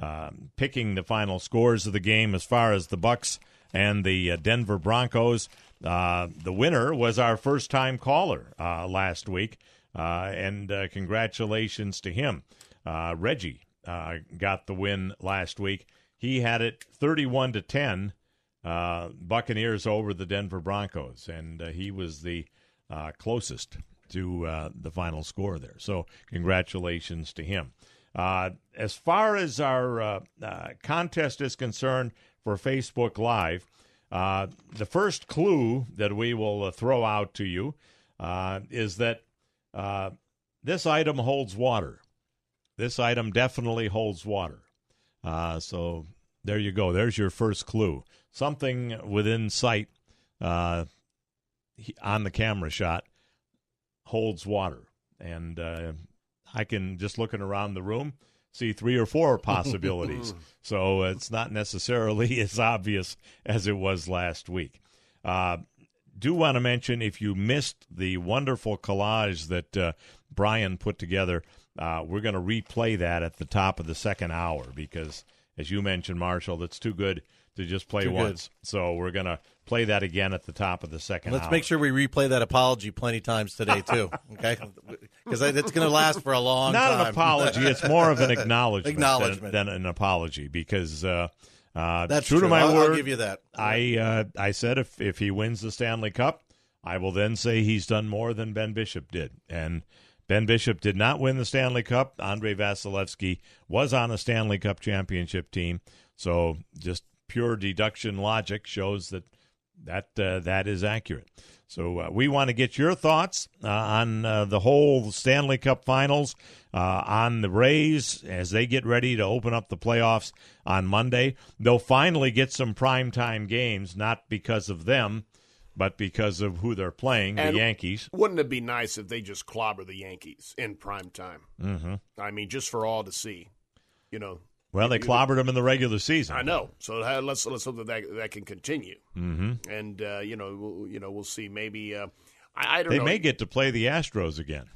uh, 0.00 0.30
picking 0.56 0.94
the 0.94 1.02
final 1.02 1.38
scores 1.38 1.86
of 1.86 1.92
the 1.92 2.00
game. 2.00 2.34
As 2.34 2.42
far 2.42 2.72
as 2.72 2.86
the 2.86 2.98
Bucs 2.98 3.38
and 3.72 4.04
the 4.04 4.32
uh, 4.32 4.36
Denver 4.36 4.78
Broncos, 4.78 5.48
uh, 5.84 6.28
the 6.42 6.52
winner 6.52 6.94
was 6.94 7.18
our 7.18 7.36
first-time 7.36 7.98
caller 7.98 8.52
uh, 8.58 8.86
last 8.86 9.28
week, 9.28 9.58
uh, 9.94 10.30
and 10.34 10.70
uh, 10.70 10.88
congratulations 10.88 12.00
to 12.00 12.12
him. 12.12 12.42
Uh, 12.84 13.14
Reggie 13.16 13.60
got 13.84 14.66
the 14.66 14.74
win 14.74 15.14
last 15.20 15.58
week. 15.58 15.86
He 16.16 16.40
had 16.40 16.60
it 16.62 16.84
31 16.92 17.52
to 17.54 17.62
10. 17.62 18.12
Uh, 18.62 19.08
Buccaneers 19.18 19.86
over 19.86 20.12
the 20.12 20.26
Denver 20.26 20.60
Broncos, 20.60 21.30
and 21.32 21.62
he 21.62 21.90
was 21.90 22.20
the 22.20 22.46
closest 23.18 23.78
to 24.10 24.70
the 24.74 24.90
final 24.90 25.24
score 25.24 25.58
there. 25.58 25.76
So, 25.78 26.06
congratulations 26.28 27.32
to 27.34 27.42
him. 27.42 27.72
Uh, 28.14 28.50
as 28.76 28.94
far 28.94 29.36
as 29.36 29.60
our 29.60 30.00
uh, 30.00 30.20
uh, 30.42 30.68
contest 30.82 31.40
is 31.40 31.56
concerned 31.56 32.12
for 32.42 32.56
Facebook 32.56 33.18
Live, 33.18 33.66
uh, 34.10 34.48
the 34.76 34.86
first 34.86 35.28
clue 35.28 35.86
that 35.94 36.16
we 36.16 36.34
will 36.34 36.64
uh, 36.64 36.70
throw 36.70 37.04
out 37.04 37.34
to 37.34 37.44
you 37.44 37.74
is 38.70 38.96
that 38.96 39.22
this 40.62 40.86
item 40.86 41.18
holds 41.18 41.56
water. 41.56 42.00
This 42.76 42.98
item 42.98 43.30
definitely 43.30 43.86
holds 43.88 44.26
water. 44.26 44.62
So 45.60 46.06
there 46.42 46.58
you 46.58 46.72
go. 46.72 46.92
There's 46.92 47.18
your 47.18 47.30
first 47.30 47.66
clue. 47.66 48.04
Something 48.32 48.98
within 49.08 49.50
sight 49.50 49.88
on 50.40 50.88
the 52.02 52.30
camera 52.30 52.70
shot 52.70 53.04
holds 54.06 54.44
water. 54.44 54.82
And 55.20 55.56
I 56.54 56.64
can, 56.64 56.98
just 56.98 57.18
looking 57.18 57.40
around 57.40 57.74
the 57.74 57.82
room, 57.82 58.14
see 58.52 58.72
three 58.72 58.96
or 58.96 59.06
four 59.06 59.38
possibilities. 59.54 60.34
so 60.62 61.04
it's 61.04 61.30
not 61.30 61.52
necessarily 61.52 62.40
as 62.40 62.58
obvious 62.58 63.16
as 63.46 63.66
it 63.66 63.76
was 63.76 64.08
last 64.08 64.48
week. 64.48 64.80
Uh, 65.24 65.58
do 66.18 66.34
want 66.34 66.56
to 66.56 66.60
mention 66.60 67.00
if 67.00 67.20
you 67.20 67.34
missed 67.34 67.86
the 67.90 68.16
wonderful 68.18 68.76
collage 68.76 69.48
that 69.48 69.76
uh, 69.76 69.92
Brian 70.34 70.76
put 70.76 70.98
together, 70.98 71.42
uh, 71.78 72.04
we're 72.06 72.20
going 72.20 72.34
to 72.34 72.40
replay 72.40 72.98
that 72.98 73.22
at 73.22 73.36
the 73.36 73.44
top 73.44 73.80
of 73.80 73.86
the 73.86 73.94
second 73.94 74.30
hour 74.32 74.66
because, 74.74 75.24
as 75.56 75.70
you 75.70 75.80
mentioned, 75.80 76.18
Marshall, 76.18 76.58
that's 76.58 76.78
too 76.78 76.92
good 76.92 77.22
to 77.56 77.64
just 77.64 77.88
play 77.88 78.04
Too 78.04 78.10
good. 78.10 78.16
once. 78.16 78.50
So 78.62 78.94
we're 78.94 79.10
going 79.10 79.26
to 79.26 79.38
play 79.70 79.84
that 79.84 80.02
again 80.02 80.32
at 80.34 80.42
the 80.42 80.52
top 80.52 80.82
of 80.82 80.90
the 80.90 80.98
second 80.98 81.32
Let's 81.32 81.44
hour. 81.44 81.52
make 81.52 81.62
sure 81.62 81.78
we 81.78 81.90
replay 81.90 82.28
that 82.30 82.42
apology 82.42 82.90
plenty 82.90 83.20
times 83.20 83.54
today 83.54 83.80
too. 83.86 84.10
Okay, 84.32 84.56
because 85.24 85.40
it's 85.42 85.70
going 85.70 85.86
to 85.86 85.92
last 85.94 86.22
for 86.22 86.32
a 86.32 86.40
long 86.40 86.72
Not 86.72 86.88
time. 86.90 87.00
an 87.02 87.06
apology. 87.06 87.60
It's 87.64 87.86
more 87.86 88.10
of 88.10 88.18
an 88.20 88.32
acknowledgement, 88.32 88.94
Acknowledgement. 88.96 89.52
Than, 89.52 89.66
than 89.66 89.76
an 89.76 89.86
apology 89.86 90.48
because 90.48 91.04
uh, 91.04 91.28
uh, 91.76 92.08
That's 92.08 92.26
true, 92.26 92.40
to 92.40 92.48
my 92.48 92.62
I'll- 92.62 92.76
I'll 92.76 92.96
give 92.96 93.06
you 93.06 93.16
that. 93.16 93.42
I 93.54 93.96
uh, 93.96 94.24
I 94.36 94.50
said 94.50 94.76
if 94.76 95.00
if 95.00 95.20
he 95.20 95.30
wins 95.30 95.60
the 95.60 95.70
Stanley 95.70 96.10
Cup, 96.10 96.42
I 96.82 96.98
will 96.98 97.12
then 97.12 97.36
say 97.36 97.62
he's 97.62 97.86
done 97.86 98.08
more 98.08 98.34
than 98.34 98.52
Ben 98.52 98.72
Bishop 98.72 99.10
did, 99.12 99.30
and. 99.48 99.82
Ben 100.28 100.46
Bishop 100.46 100.80
did 100.80 100.94
not 100.94 101.18
win 101.18 101.38
the 101.38 101.44
Stanley 101.44 101.82
Cup. 101.82 102.14
Andre 102.20 102.54
Vasilevskiy 102.54 103.40
was 103.66 103.92
on 103.92 104.12
a 104.12 104.16
Stanley 104.16 104.58
Cup 104.58 104.78
championship 104.78 105.50
team. 105.50 105.80
So 106.14 106.58
just 106.78 107.02
pure 107.26 107.56
deduction 107.56 108.16
logic 108.16 108.64
shows 108.64 109.08
that 109.08 109.24
that 109.84 110.08
uh, 110.18 110.40
that 110.40 110.66
is 110.66 110.84
accurate. 110.84 111.28
So 111.66 112.00
uh, 112.00 112.08
we 112.10 112.26
want 112.26 112.48
to 112.48 112.52
get 112.52 112.76
your 112.76 112.96
thoughts 112.96 113.48
uh, 113.62 113.68
on 113.68 114.24
uh, 114.24 114.44
the 114.44 114.58
whole 114.58 115.12
Stanley 115.12 115.56
Cup 115.56 115.84
Finals, 115.84 116.34
uh, 116.74 117.04
on 117.06 117.42
the 117.42 117.50
Rays 117.50 118.24
as 118.24 118.50
they 118.50 118.66
get 118.66 118.84
ready 118.84 119.14
to 119.16 119.22
open 119.22 119.54
up 119.54 119.68
the 119.68 119.76
playoffs 119.76 120.32
on 120.66 120.86
Monday. 120.86 121.36
They'll 121.60 121.78
finally 121.78 122.32
get 122.32 122.52
some 122.52 122.74
primetime 122.74 123.46
games, 123.46 123.96
not 123.96 124.28
because 124.28 124.68
of 124.68 124.84
them, 124.84 125.26
but 125.76 125.96
because 125.96 126.40
of 126.40 126.58
who 126.58 126.74
they're 126.74 126.90
playing, 126.90 127.38
And 127.38 127.54
the 127.54 127.60
Yankees. 127.60 128.08
Wouldn't 128.12 128.40
it 128.40 128.48
be 128.48 128.60
nice 128.60 128.98
if 128.98 129.06
they 129.06 129.20
just 129.20 129.46
clobber 129.46 129.84
the 129.84 129.96
Yankees 129.96 130.54
in 130.58 130.74
prime 130.74 131.10
time? 131.10 131.42
hmm 131.60 131.94
I 132.18 132.32
mean, 132.32 132.48
just 132.48 132.68
for 132.68 132.84
all 132.84 133.04
to 133.04 133.12
see. 133.12 133.48
You 134.10 134.18
know. 134.18 134.40
Well, 134.72 134.88
they 134.88 134.98
clobbered 135.00 135.36
them 135.36 135.48
in 135.48 135.54
the 135.54 135.62
regular 135.62 135.98
season. 135.98 136.36
I 136.36 136.42
know. 136.42 136.70
So 136.78 137.02
uh, 137.02 137.20
let's 137.22 137.44
let's 137.46 137.64
hope 137.64 137.76
that 137.78 137.86
that, 137.88 138.04
that 138.16 138.30
can 138.30 138.44
continue. 138.44 138.96
hmm 139.14 139.52
And 139.68 140.00
uh, 140.00 140.20
you 140.20 140.36
know, 140.36 140.56
we'll, 140.56 140.86
you 140.88 141.00
know, 141.00 141.10
we'll 141.10 141.24
see. 141.24 141.48
Maybe 141.48 141.96
uh, 141.96 142.06
I, 142.54 142.78
I 142.78 142.82
don't 142.82 142.90
They 142.90 142.98
know. 142.98 143.04
may 143.04 143.18
get 143.18 143.38
to 143.40 143.46
play 143.46 143.70
the 143.70 143.86
Astros 143.86 144.38
again. 144.38 144.66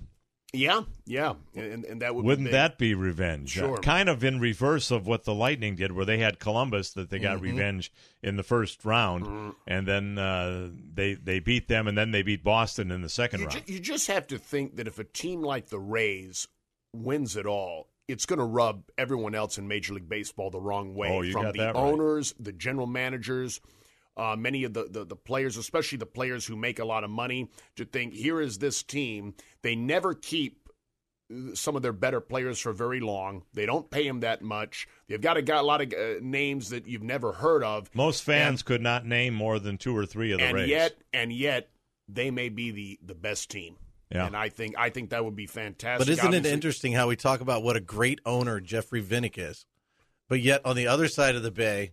Yeah, 0.53 0.83
yeah, 1.05 1.33
and, 1.57 1.85
and 1.85 2.01
that 2.03 2.15
would 2.15 2.25
Wouldn't 2.25 2.47
be 2.47 2.53
that 2.53 2.79
be 2.79 2.95
revenge? 2.95 3.51
Sure. 3.51 3.75
Uh, 3.75 3.81
kind 3.81 4.09
of 4.09 4.23
in 4.23 4.39
reverse 4.39 4.93
of 4.93 5.05
what 5.05 5.25
the 5.25 5.35
Lightning 5.35 5.75
did, 5.75 5.91
where 5.91 6.05
they 6.05 6.19
had 6.19 6.39
Columbus 6.39 6.93
that 6.93 7.11
they 7.11 7.19
got 7.19 7.39
Mhm. 7.39 7.43
revenge 7.43 7.93
in 8.23 8.37
the 8.37 8.45
first 8.45 8.85
round, 8.85 9.25
Mm-hmm. 9.27 9.51
and 9.67 9.89
then 9.89 10.17
uh, 10.17 10.69
they 10.95 11.15
they 11.15 11.41
beat 11.41 11.67
them, 11.67 11.89
and 11.89 11.99
then 11.99 12.13
they 12.13 12.23
beat 12.23 12.45
Boston 12.45 12.93
in 12.93 13.03
the 13.03 13.09
second 13.09 13.41
You, 13.41 13.47
round. 13.49 13.67
ju- 13.67 13.73
you 13.73 13.81
just 13.81 14.07
have 14.07 14.29
to 14.29 14.39
think 14.39 14.77
that 14.77 14.87
if 14.87 15.01
a 15.01 15.05
team 15.05 15.43
like 15.43 15.71
the 15.71 15.81
Rays 15.81 16.47
wins 16.93 17.37
it 17.37 17.47
all, 17.47 17.89
it's 18.09 18.27
going 18.27 18.39
to 18.39 18.45
rub 18.45 18.85
everyone 18.99 19.35
else 19.35 19.59
in 19.59 19.69
Major 19.69 19.95
League 19.95 20.09
Baseball 20.09 20.51
the 20.51 20.61
wrong 20.61 20.95
way. 20.95 21.09
Oh, 21.09 21.33
From 21.33 21.47
the 21.47 21.53
that 21.53 21.75
right. 21.75 21.77
owners, 21.77 22.35
the 22.39 22.53
general 22.53 22.87
managers, 22.87 23.61
uh, 24.17 24.37
many 24.37 24.65
of 24.65 24.75
the, 24.75 24.85
the, 24.91 25.05
the 25.05 25.17
players, 25.17 25.57
especially 25.57 25.99
the 25.99 26.07
players 26.07 26.47
who 26.47 26.57
make 26.57 26.79
a 26.79 26.85
lot 26.85 27.05
of 27.05 27.11
money, 27.11 27.51
to 27.77 27.85
think 27.85 28.13
here 28.13 28.41
is 28.41 28.59
this 28.59 28.83
team. 28.83 29.35
They 29.63 29.75
never 29.75 30.15
keep 30.15 30.69
some 31.55 31.75
of 31.75 31.83
their 31.83 31.93
better 31.93 32.21
players 32.21 32.61
for 32.61 32.73
very 32.73 33.01
long. 33.01 33.43
They 33.55 33.67
don't 33.67 33.91
pay 33.91 34.07
them 34.07 34.21
that 34.21 34.43
much. 34.43 34.87
They've 35.09 35.21
got 35.21 35.37
a, 35.37 35.43
got 35.43 35.63
a 35.63 35.67
lot 35.67 35.81
of 35.81 35.93
uh, 35.93 36.21
names 36.21 36.69
that 36.71 36.87
you've 36.87 37.03
never 37.03 37.33
heard 37.33 37.65
of. 37.65 37.89
Most 37.95 38.23
fans 38.23 38.63
could 38.63 38.83
not 38.83 39.07
name 39.07 39.35
more 39.35 39.59
than 39.59 39.79
two 39.79 39.97
or 39.97 40.05
three 40.07 40.33
of 40.33 40.39
the 40.39 40.45
and 40.45 40.55
Rays. 40.55 40.69
yet, 40.69 40.97
and 41.13 41.33
yet, 41.33 41.71
they 42.09 42.31
may 42.31 42.51
be 42.51 42.71
the 42.71 42.99
the 43.03 43.15
best 43.15 43.51
team. 43.51 43.77
Yeah. 44.11 44.27
And 44.27 44.37
I 44.37 44.49
think 44.49 44.75
I 44.79 44.91
think 44.91 45.11
that 45.11 45.25
would 45.25 45.37
be 45.37 45.47
fantastic. 45.47 46.07
But 46.07 46.13
isn't 46.13 46.35
it 46.35 46.47
interesting 46.47 46.93
how 46.93 47.09
we 47.09 47.17
talk 47.17 47.41
about 47.41 47.63
what 47.63 47.77
a 47.77 47.81
great 47.81 48.21
owner 48.25 48.61
Jeffrey 48.61 49.03
Vinik 49.03 49.39
is, 49.39 49.67
but 50.29 50.41
yet 50.41 50.61
on 50.65 50.77
the 50.77 50.87
other 50.87 51.09
side 51.09 51.35
of 51.37 51.43
the 51.43 51.51
bay, 51.51 51.93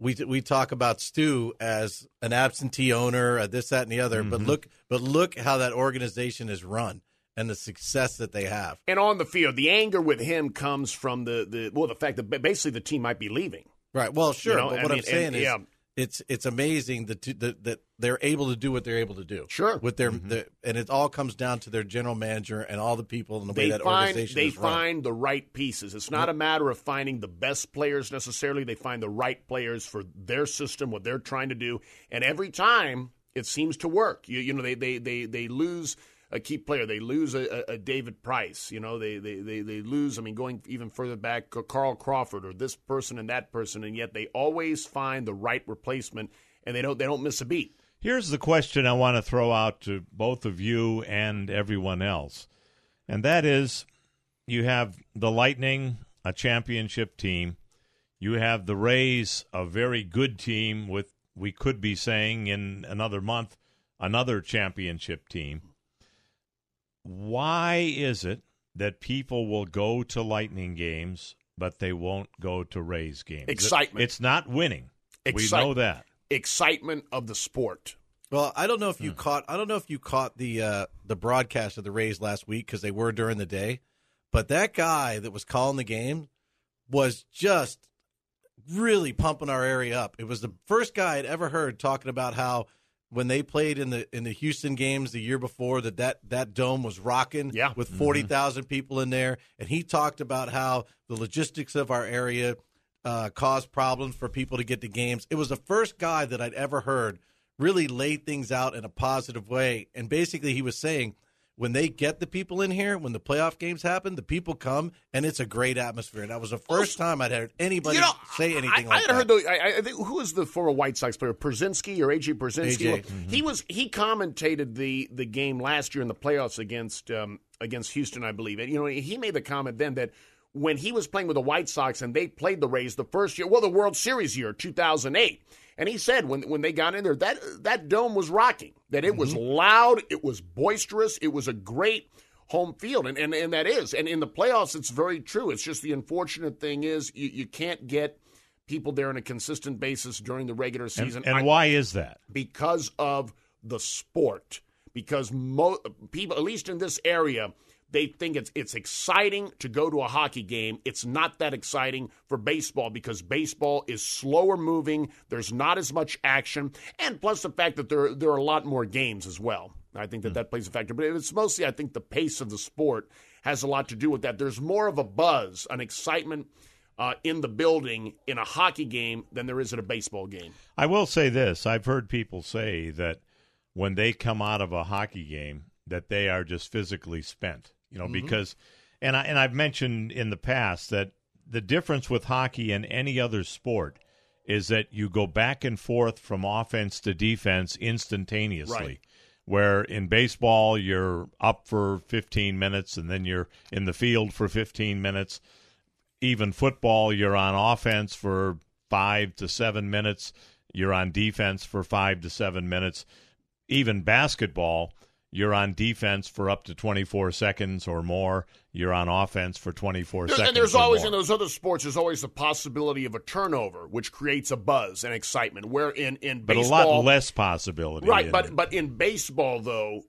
we 0.00 0.14
we 0.26 0.40
talk 0.40 0.72
about 0.72 1.00
Stu 1.00 1.52
as 1.60 2.06
an 2.22 2.32
absentee 2.32 2.92
owner, 2.92 3.38
uh, 3.38 3.46
this, 3.46 3.68
that, 3.68 3.82
and 3.82 3.92
the 3.92 4.00
other. 4.00 4.22
But 4.22 4.40
Mm-hmm. 4.40 4.48
look, 4.48 4.66
but 4.88 5.00
look 5.02 5.38
how 5.38 5.58
that 5.58 5.72
organization 5.72 6.48
is 6.48 6.64
run 6.64 7.02
and 7.36 7.48
the 7.50 7.54
success 7.54 8.16
that 8.16 8.32
they 8.32 8.44
have. 8.44 8.78
And 8.88 8.98
on 8.98 9.18
the 9.18 9.24
field, 9.26 9.56
the 9.56 9.70
anger 9.70 10.00
with 10.00 10.20
him 10.20 10.50
comes 10.50 10.90
from 10.90 11.24
the, 11.24 11.46
the 11.48 11.70
well, 11.72 11.86
the 11.86 11.94
fact 11.94 12.16
that 12.16 12.42
basically 12.42 12.72
the 12.72 12.80
team 12.80 13.02
might 13.02 13.18
be 13.18 13.28
leaving. 13.28 13.68
Right. 13.94 14.12
Well, 14.12 14.32
sure. 14.32 14.54
You 14.54 14.58
know, 14.58 14.68
but 14.70 14.78
I 14.78 14.82
what 14.82 14.90
mean, 14.90 14.98
I'm 14.98 15.04
saying 15.04 15.26
and- 15.28 15.36
is, 15.36 15.42
yeah. 15.42 15.58
It's 15.96 16.20
it's 16.28 16.44
amazing 16.44 17.06
that 17.06 17.22
that 17.40 17.64
that 17.64 17.80
they're 17.98 18.18
able 18.20 18.50
to 18.50 18.56
do 18.56 18.70
what 18.70 18.84
they're 18.84 18.98
able 18.98 19.14
to 19.14 19.24
do. 19.24 19.46
Sure. 19.48 19.78
With 19.78 19.96
their, 19.96 20.10
mm-hmm. 20.10 20.28
the, 20.28 20.46
and 20.62 20.76
it 20.76 20.90
all 20.90 21.08
comes 21.08 21.34
down 21.34 21.60
to 21.60 21.70
their 21.70 21.84
general 21.84 22.14
manager 22.14 22.60
and 22.60 22.78
all 22.78 22.96
the 22.96 23.04
people 23.04 23.40
and 23.40 23.48
the 23.48 23.54
way 23.54 23.64
They 23.64 23.70
that 23.70 23.82
find 23.82 24.08
organization 24.08 24.34
they 24.34 24.46
is 24.48 24.56
run. 24.58 24.72
find 24.72 25.02
the 25.02 25.12
right 25.12 25.52
pieces. 25.52 25.94
It's 25.94 26.10
not 26.10 26.28
a 26.28 26.34
matter 26.34 26.68
of 26.68 26.78
finding 26.78 27.20
the 27.20 27.28
best 27.28 27.72
players 27.72 28.12
necessarily. 28.12 28.64
They 28.64 28.74
find 28.74 29.02
the 29.02 29.08
right 29.08 29.46
players 29.48 29.86
for 29.86 30.02
their 30.14 30.44
system, 30.44 30.90
what 30.90 31.02
they're 31.02 31.18
trying 31.18 31.48
to 31.48 31.54
do, 31.54 31.80
and 32.10 32.22
every 32.22 32.50
time 32.50 33.10
it 33.34 33.46
seems 33.46 33.78
to 33.78 33.88
work. 33.88 34.28
You 34.28 34.40
you 34.40 34.52
know 34.52 34.62
they 34.62 34.74
they 34.74 34.98
they 34.98 35.24
they 35.24 35.48
lose 35.48 35.96
a 36.30 36.40
key 36.40 36.58
player. 36.58 36.86
They 36.86 37.00
lose 37.00 37.34
a, 37.34 37.64
a, 37.68 37.78
David 37.78 38.22
Price. 38.22 38.70
You 38.70 38.80
know 38.80 38.98
they, 38.98 39.18
they 39.18 39.40
they 39.40 39.60
they 39.60 39.80
lose. 39.82 40.18
I 40.18 40.22
mean, 40.22 40.34
going 40.34 40.62
even 40.66 40.90
further 40.90 41.16
back, 41.16 41.50
Carl 41.68 41.94
Crawford 41.94 42.44
or 42.44 42.52
this 42.52 42.76
person 42.76 43.18
and 43.18 43.28
that 43.30 43.52
person, 43.52 43.84
and 43.84 43.96
yet 43.96 44.14
they 44.14 44.26
always 44.28 44.86
find 44.86 45.26
the 45.26 45.34
right 45.34 45.62
replacement, 45.66 46.30
and 46.64 46.74
they 46.74 46.82
don't 46.82 46.98
they 46.98 47.04
don't 47.04 47.22
miss 47.22 47.40
a 47.40 47.44
beat. 47.44 47.78
Here's 48.00 48.30
the 48.30 48.38
question 48.38 48.86
I 48.86 48.92
want 48.92 49.16
to 49.16 49.22
throw 49.22 49.52
out 49.52 49.80
to 49.82 50.04
both 50.12 50.44
of 50.44 50.60
you 50.60 51.02
and 51.02 51.50
everyone 51.50 52.02
else. 52.02 52.46
And 53.08 53.24
that 53.24 53.44
is 53.44 53.86
you 54.46 54.64
have 54.64 54.96
the 55.14 55.30
Lightning, 55.30 55.98
a 56.24 56.32
championship 56.32 57.16
team. 57.16 57.56
You 58.18 58.34
have 58.34 58.66
the 58.66 58.76
Rays, 58.76 59.44
a 59.52 59.64
very 59.64 60.02
good 60.02 60.38
team 60.38 60.88
with 60.88 61.12
we 61.34 61.52
could 61.52 61.80
be 61.80 61.94
saying 61.94 62.46
in 62.46 62.84
another 62.88 63.20
month 63.20 63.56
another 64.00 64.40
championship 64.40 65.28
team. 65.28 65.62
Why 67.06 67.76
is 67.96 68.24
it 68.24 68.42
that 68.74 69.00
people 69.00 69.46
will 69.48 69.64
go 69.64 70.02
to 70.02 70.22
Lightning 70.22 70.74
games 70.74 71.34
but 71.58 71.78
they 71.78 71.92
won't 71.92 72.28
go 72.40 72.64
to 72.64 72.82
Rays 72.82 73.22
games? 73.22 73.44
Excitement. 73.48 74.02
It's 74.02 74.20
not 74.20 74.48
winning. 74.48 74.90
We 75.34 75.48
know 75.50 75.74
that. 75.74 76.04
Excitement 76.30 77.04
of 77.10 77.26
the 77.26 77.34
sport. 77.34 77.96
Well, 78.30 78.52
I 78.56 78.66
don't 78.66 78.80
know 78.80 78.90
if 78.90 79.00
you 79.00 79.10
Hmm. 79.10 79.16
caught. 79.16 79.44
I 79.48 79.56
don't 79.56 79.68
know 79.68 79.76
if 79.76 79.88
you 79.88 79.98
caught 79.98 80.36
the 80.36 80.62
uh, 80.62 80.86
the 81.04 81.16
broadcast 81.16 81.78
of 81.78 81.84
the 81.84 81.92
Rays 81.92 82.20
last 82.20 82.48
week 82.48 82.66
because 82.66 82.82
they 82.82 82.90
were 82.90 83.12
during 83.12 83.38
the 83.38 83.46
day. 83.46 83.80
But 84.32 84.48
that 84.48 84.74
guy 84.74 85.18
that 85.20 85.30
was 85.30 85.44
calling 85.44 85.76
the 85.76 85.84
game 85.84 86.28
was 86.90 87.24
just 87.32 87.88
really 88.68 89.12
pumping 89.12 89.48
our 89.48 89.64
area 89.64 89.98
up. 89.98 90.16
It 90.18 90.24
was 90.24 90.40
the 90.40 90.52
first 90.66 90.94
guy 90.94 91.16
I'd 91.18 91.26
ever 91.26 91.48
heard 91.50 91.78
talking 91.78 92.08
about 92.08 92.34
how 92.34 92.66
when 93.10 93.28
they 93.28 93.42
played 93.42 93.78
in 93.78 93.90
the 93.90 94.06
in 94.16 94.24
the 94.24 94.32
Houston 94.32 94.74
games 94.74 95.12
the 95.12 95.20
year 95.20 95.38
before 95.38 95.80
that 95.80 95.96
that, 95.96 96.18
that 96.28 96.54
dome 96.54 96.82
was 96.82 96.98
rocking 96.98 97.50
Yeah. 97.54 97.72
with 97.76 97.88
Mm-hmm. 97.88 97.98
40,000 97.98 98.64
people 98.64 99.00
in 99.00 99.10
there 99.10 99.38
and 99.58 99.68
he 99.68 99.82
talked 99.82 100.20
about 100.20 100.48
how 100.50 100.84
the 101.08 101.14
logistics 101.14 101.74
of 101.74 101.90
our 101.90 102.04
area 102.04 102.56
uh, 103.04 103.30
caused 103.30 103.70
problems 103.70 104.16
for 104.16 104.28
people 104.28 104.56
to 104.58 104.64
get 104.64 104.80
to 104.80 104.88
games. 104.88 105.26
It 105.30 105.36
was 105.36 105.48
the 105.50 105.56
first 105.56 105.96
guy 105.98 106.24
that 106.26 106.40
I'd 106.40 106.54
ever 106.54 106.80
heard 106.80 107.20
really 107.58 107.86
lay 107.86 108.16
things 108.16 108.50
out 108.50 108.74
in 108.74 108.84
a 108.84 108.88
positive 108.88 109.48
way. 109.48 109.86
And 109.94 110.08
basically, 110.08 110.52
he 110.54 110.60
was 110.62 110.76
saying 110.76 111.14
when 111.56 111.72
they 111.72 111.88
get 111.88 112.20
the 112.20 112.26
people 112.26 112.60
in 112.60 112.70
here, 112.70 112.98
when 112.98 113.12
the 113.12 113.20
playoff 113.20 113.58
games 113.58 113.82
happen, 113.82 114.14
the 114.14 114.22
people 114.22 114.54
come, 114.54 114.92
and 115.12 115.24
it's 115.24 115.40
a 115.40 115.46
great 115.46 115.78
atmosphere. 115.78 116.22
And 116.22 116.30
that 116.30 116.40
was 116.40 116.50
the 116.50 116.58
first 116.58 116.98
time 116.98 117.20
I'd 117.20 117.32
heard 117.32 117.52
anybody 117.58 117.96
You 117.96 118.02
know, 118.02 118.12
say 118.34 118.52
anything 118.56 118.86
I, 118.86 118.88
like 118.88 118.90
I 118.90 118.96
had 118.98 119.08
that. 119.08 119.14
heard 119.14 119.28
though. 119.28 119.38
I, 119.38 119.78
I 119.78 119.80
think 119.80 119.96
who 119.96 120.14
was 120.16 120.34
the 120.34 120.44
former 120.46 120.70
White 120.70 120.96
Sox 120.98 121.16
player, 121.16 121.32
Pierzynski 121.32 121.98
or 122.00 122.08
AJ 122.08 122.34
Pierzynski? 122.34 123.02
AJ. 123.02 123.30
He 123.30 123.42
was 123.42 123.64
he 123.68 123.88
commentated 123.88 124.74
the 124.74 125.08
the 125.10 125.24
game 125.24 125.58
last 125.58 125.94
year 125.94 126.02
in 126.02 126.08
the 126.08 126.14
playoffs 126.14 126.58
against 126.58 127.10
um, 127.10 127.40
against 127.60 127.92
Houston, 127.92 128.22
I 128.22 128.32
believe. 128.32 128.58
And 128.58 128.70
you 128.70 128.78
know, 128.78 128.86
he 128.86 129.16
made 129.16 129.34
the 129.34 129.40
comment 129.40 129.78
then 129.78 129.94
that 129.94 130.10
when 130.52 130.76
he 130.76 130.92
was 130.92 131.06
playing 131.06 131.26
with 131.26 131.34
the 131.36 131.40
White 131.40 131.68
Sox 131.68 132.02
and 132.02 132.12
they 132.14 132.26
played 132.28 132.60
the 132.60 132.68
Rays 132.68 132.94
the 132.96 133.04
first 133.04 133.38
year, 133.38 133.46
well, 133.46 133.60
the 133.60 133.68
World 133.68 133.96
Series 133.96 134.36
year, 134.36 134.52
two 134.52 134.72
thousand 134.72 135.16
eight. 135.16 135.42
And 135.78 135.88
he 135.88 135.98
said 135.98 136.26
when 136.26 136.48
when 136.48 136.60
they 136.60 136.72
got 136.72 136.94
in 136.94 137.04
there, 137.04 137.16
that 137.16 137.38
that 137.64 137.88
dome 137.88 138.14
was 138.14 138.28
rocking. 138.30 138.72
That 138.90 139.04
it 139.04 139.16
was 139.16 139.34
mm-hmm. 139.34 139.54
loud, 139.56 140.02
it 140.10 140.22
was 140.22 140.40
boisterous, 140.40 141.18
it 141.18 141.28
was 141.32 141.48
a 141.48 141.52
great 141.52 142.10
home 142.48 142.74
field, 142.74 143.06
and, 143.08 143.18
and 143.18 143.34
and 143.34 143.52
that 143.52 143.66
is. 143.66 143.92
And 143.94 144.06
in 144.06 144.20
the 144.20 144.28
playoffs, 144.28 144.76
it's 144.76 144.90
very 144.90 145.18
true. 145.20 145.50
It's 145.50 145.62
just 145.62 145.82
the 145.82 145.92
unfortunate 145.92 146.60
thing 146.60 146.84
is 146.84 147.10
you, 147.14 147.28
you 147.28 147.46
can't 147.46 147.86
get 147.88 148.20
people 148.68 148.92
there 148.92 149.08
on 149.08 149.16
a 149.16 149.22
consistent 149.22 149.80
basis 149.80 150.18
during 150.18 150.46
the 150.46 150.54
regular 150.54 150.84
And, 150.84 150.92
season. 150.92 151.24
and 151.26 151.36
I- 151.36 151.42
why 151.42 151.66
is 151.66 151.92
that? 151.94 152.18
because 152.32 152.90
of 152.98 153.32
the 153.62 153.80
sport. 153.80 154.60
Because 154.92 155.30
mo- 155.30 155.78
people, 156.10 156.36
at 156.38 156.42
least 156.42 156.68
in 156.70 156.78
this 156.78 156.98
area, 157.04 157.52
they 157.90 158.06
think 158.06 158.36
it's 158.36 158.50
it's 158.54 158.74
exciting 158.74 159.52
to 159.60 159.68
go 159.68 159.88
to 159.88 160.00
a 160.00 160.08
hockey 160.08 160.42
game. 160.42 160.78
It's 160.84 161.04
not 161.04 161.38
that 161.38 161.54
exciting 161.54 162.10
for 162.26 162.36
baseball 162.36 162.90
because 162.90 163.22
baseball 163.22 163.84
is 163.86 164.02
slower 164.02 164.56
moving. 164.56 165.10
There's 165.28 165.52
not 165.52 165.78
as 165.78 165.92
much 165.92 166.18
action, 166.24 166.72
and 166.98 167.20
plus 167.20 167.42
the 167.42 167.50
fact 167.50 167.76
that 167.76 167.88
there 167.88 168.14
there 168.14 168.30
are 168.30 168.36
a 168.36 168.42
lot 168.42 168.64
more 168.64 168.84
games 168.84 169.26
as 169.26 169.38
well. 169.38 169.72
I 169.94 170.06
think 170.06 170.24
that 170.24 170.34
that 170.34 170.50
plays 170.50 170.68
a 170.68 170.70
factor, 170.70 170.94
but 170.94 171.06
it's 171.06 171.32
mostly 171.32 171.64
I 171.64 171.70
think 171.70 171.92
the 171.92 172.00
pace 172.00 172.40
of 172.40 172.50
the 172.50 172.58
sport 172.58 173.08
has 173.42 173.62
a 173.62 173.68
lot 173.68 173.88
to 173.88 173.96
do 173.96 174.10
with 174.10 174.22
that. 174.22 174.36
There's 174.38 174.60
more 174.60 174.88
of 174.88 174.98
a 174.98 175.04
buzz, 175.04 175.66
an 175.70 175.80
excitement. 175.80 176.48
Uh, 176.98 177.12
in 177.24 177.42
the 177.42 177.48
building 177.48 178.14
in 178.26 178.38
a 178.38 178.44
hockey 178.44 178.86
game 178.86 179.26
than 179.30 179.44
there 179.44 179.60
is 179.60 179.70
at 179.70 179.78
a 179.78 179.82
baseball 179.82 180.26
game. 180.26 180.50
I 180.78 180.86
will 180.86 181.04
say 181.04 181.28
this: 181.28 181.66
I've 181.66 181.84
heard 181.84 182.08
people 182.08 182.40
say 182.40 182.88
that 182.88 183.20
when 183.74 183.96
they 183.96 184.14
come 184.14 184.40
out 184.40 184.62
of 184.62 184.72
a 184.72 184.84
hockey 184.84 185.26
game, 185.26 185.64
that 185.86 186.08
they 186.08 186.30
are 186.30 186.42
just 186.42 186.72
physically 186.72 187.20
spent. 187.20 187.74
You 187.90 187.98
know, 187.98 188.08
Mhm. 188.08 188.12
because, 188.12 188.56
and 189.00 189.16
I 189.16 189.24
and 189.24 189.38
I've 189.38 189.54
mentioned 189.54 190.12
in 190.12 190.30
the 190.30 190.36
past 190.36 190.90
that 190.90 191.12
the 191.46 191.60
difference 191.60 192.10
with 192.10 192.24
hockey 192.24 192.72
and 192.72 192.84
any 192.86 193.20
other 193.20 193.44
sport 193.44 193.98
is 194.44 194.68
that 194.68 194.86
you 194.92 195.08
go 195.08 195.26
back 195.26 195.64
and 195.64 195.78
forth 195.78 196.18
from 196.18 196.44
offense 196.44 197.00
to 197.00 197.14
defense 197.14 197.76
instantaneously. 197.76 198.76
Right. 198.86 199.00
Where 199.44 199.82
in 199.82 200.08
baseball 200.08 200.76
you're 200.76 201.28
up 201.40 201.66
for 201.68 201.98
15 201.98 202.58
minutes 202.58 202.96
and 202.96 203.08
then 203.08 203.24
you're 203.24 203.48
in 203.70 203.84
the 203.84 203.92
field 203.92 204.32
for 204.34 204.48
15 204.48 205.00
minutes. 205.00 205.40
Even 206.20 206.52
football, 206.52 207.12
you're 207.12 207.36
on 207.36 207.54
offense 207.54 208.14
for 208.14 208.58
five 208.88 209.36
to 209.36 209.48
seven 209.48 209.88
minutes. 209.90 210.32
You're 210.72 210.92
on 210.94 211.12
defense 211.12 211.64
for 211.64 211.84
five 211.84 212.20
to 212.22 212.30
seven 212.30 212.68
minutes. 212.68 213.06
Even 213.68 214.02
basketball, 214.02 214.92
you're 215.36 215.52
on 215.54 215.74
defense 215.74 216.26
for 216.28 216.48
up 216.48 216.64
to 216.64 216.74
24 216.74 217.30
seconds 217.32 217.86
or 217.86 218.02
more. 218.02 218.46
You're 218.72 218.92
on 218.92 219.08
offense 219.08 219.58
for 219.58 219.72
24 219.72 220.26
There- 220.26 220.36
seconds. 220.36 220.48
and 220.48 220.56
there's 220.56 220.74
always 220.74 221.00
more. 221.02 221.06
in 221.08 221.12
those 221.12 221.30
other 221.30 221.48
sports, 221.48 221.84
there's 221.84 221.96
always 221.96 222.22
the 222.22 222.28
possibility 222.28 223.04
of 223.04 223.14
a 223.14 223.18
turnover, 223.20 223.86
which 223.86 224.12
creates 224.12 224.50
a 224.50 224.56
buzz 224.56 225.04
and 225.04 225.12
excitement. 225.14 225.66
Where 225.66 225.90
in 225.90 226.16
in 226.16 226.40
but 226.44 226.56
baseball, 226.56 226.82
a 226.82 226.94
lot 226.96 227.04
less 227.04 227.30
possibility. 227.30 228.06
right? 228.06 228.30
But 228.32 228.56
but 228.56 228.72
in 228.72 228.96
baseball 228.96 229.60
though, 229.60 230.02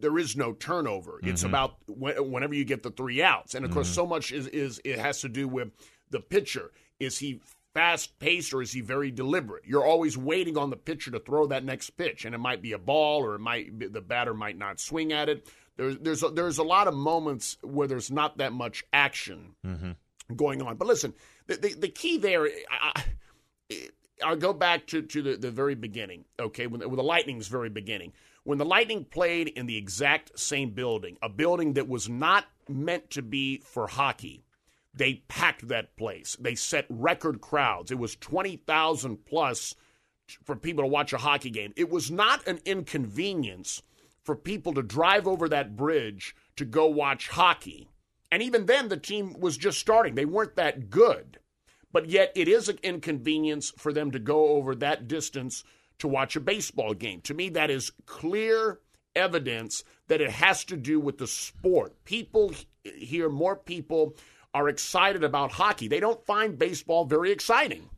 there 0.00 0.16
is 0.18 0.36
no 0.36 0.52
turnover. 0.52 1.18
It's 1.22 1.42
Mhm. 1.42 1.48
about 1.48 1.76
wh- 1.86 2.24
whenever 2.30 2.54
you 2.54 2.64
get 2.64 2.82
the 2.82 2.90
three 2.90 3.22
outs, 3.22 3.54
and 3.54 3.64
of 3.64 3.70
course, 3.72 3.90
Mhm. 3.90 3.94
so 3.94 4.06
much 4.06 4.32
is 4.32 4.46
is 4.48 4.80
it 4.84 4.98
has 4.98 5.20
to 5.22 5.28
do 5.28 5.46
with 5.48 5.68
the 6.10 6.20
pitcher. 6.20 6.70
Is 7.00 7.18
he 7.18 7.40
fast 7.74 8.18
paced 8.18 8.52
or 8.52 8.62
is 8.62 8.72
he 8.72 8.80
very 8.80 9.10
deliberate? 9.10 9.64
You're 9.66 9.84
always 9.84 10.16
waiting 10.16 10.56
on 10.58 10.70
the 10.70 10.76
pitcher 10.76 11.10
to 11.10 11.20
throw 11.20 11.46
that 11.46 11.64
next 11.64 11.90
pitch, 11.90 12.24
and 12.24 12.34
it 12.34 12.38
might 12.38 12.62
be 12.62 12.72
a 12.72 12.78
ball 12.78 13.24
or 13.24 13.34
it 13.34 13.40
might 13.40 13.78
be, 13.78 13.86
the 13.86 14.00
batter 14.00 14.34
might 14.34 14.58
not 14.58 14.80
swing 14.80 15.12
at 15.12 15.28
it. 15.28 15.48
There's 15.76 15.96
there's 15.98 16.22
a, 16.22 16.28
there's 16.28 16.58
a 16.58 16.62
lot 16.62 16.86
of 16.88 16.94
moments 16.94 17.56
where 17.62 17.88
there's 17.88 18.10
not 18.10 18.38
that 18.38 18.52
much 18.52 18.84
action 18.92 19.54
Mhm. 19.66 19.96
going 20.36 20.60
on. 20.62 20.76
But 20.76 20.86
listen, 20.88 21.14
the 21.46 21.56
the, 21.56 21.74
the 21.74 21.88
key 21.88 22.18
there, 22.18 22.44
I, 22.70 23.02
I, 23.70 23.74
I'll 24.24 24.36
go 24.36 24.52
back 24.52 24.86
to, 24.88 25.02
to 25.02 25.22
the, 25.22 25.36
the 25.36 25.50
very 25.50 25.74
beginning, 25.74 26.24
okay, 26.38 26.66
when 26.66 26.80
the, 26.80 26.88
when 26.88 26.96
the 26.96 27.02
Lightning's 27.02 27.48
very 27.48 27.70
beginning. 27.70 28.12
When 28.44 28.58
the 28.58 28.64
Lightning 28.64 29.04
played 29.04 29.48
in 29.48 29.66
the 29.66 29.76
exact 29.76 30.38
same 30.38 30.70
building, 30.70 31.16
a 31.22 31.28
building 31.28 31.74
that 31.74 31.88
was 31.88 32.08
not 32.08 32.44
meant 32.68 33.10
to 33.10 33.22
be 33.22 33.58
for 33.58 33.86
hockey, 33.86 34.42
they 34.94 35.22
packed 35.28 35.68
that 35.68 35.96
place. 35.96 36.36
They 36.40 36.54
set 36.54 36.86
record 36.88 37.40
crowds. 37.40 37.90
It 37.90 37.98
was 37.98 38.16
20,000 38.16 39.24
plus 39.24 39.74
for 40.44 40.56
people 40.56 40.84
to 40.84 40.88
watch 40.88 41.12
a 41.12 41.18
hockey 41.18 41.50
game. 41.50 41.72
It 41.76 41.90
was 41.90 42.10
not 42.10 42.46
an 42.46 42.60
inconvenience 42.64 43.82
for 44.22 44.36
people 44.36 44.74
to 44.74 44.82
drive 44.82 45.26
over 45.26 45.48
that 45.48 45.76
bridge 45.76 46.34
to 46.56 46.64
go 46.64 46.86
watch 46.86 47.28
hockey 47.28 47.88
And 48.30 48.42
even 48.42 48.66
then, 48.66 48.88
the 48.88 48.96
team 48.96 49.38
was 49.38 49.58
just 49.58 49.78
starting. 49.78 50.14
They 50.14 50.24
weren't 50.24 50.56
that 50.56 50.88
good. 50.88 51.38
But 51.92 52.08
yet, 52.08 52.32
it 52.34 52.48
is 52.48 52.68
an 52.68 52.78
inconvenience 52.82 53.72
for 53.76 53.92
them 53.92 54.10
to 54.12 54.18
go 54.18 54.48
over 54.50 54.74
that 54.76 55.06
distance 55.06 55.64
to 55.98 56.08
watch 56.08 56.36
a 56.36 56.40
baseball 56.40 56.94
game. 56.94 57.20
To 57.22 57.34
me, 57.34 57.50
that 57.50 57.70
is 57.70 57.92
clear 58.06 58.80
evidence 59.14 59.84
that 60.08 60.22
it 60.22 60.30
has 60.30 60.64
to 60.64 60.76
do 60.76 60.98
with 60.98 61.18
the 61.18 61.26
sport. 61.26 62.02
People 62.04 62.52
here, 62.82 63.28
more 63.28 63.56
people 63.56 64.16
are 64.54 64.68
excited 64.68 65.24
about 65.24 65.52
hockey. 65.52 65.88
They 65.88 66.00
don't 66.00 66.24
find 66.26 66.58
baseball 66.58 67.04
very 67.04 67.32
exciting. 67.32 67.88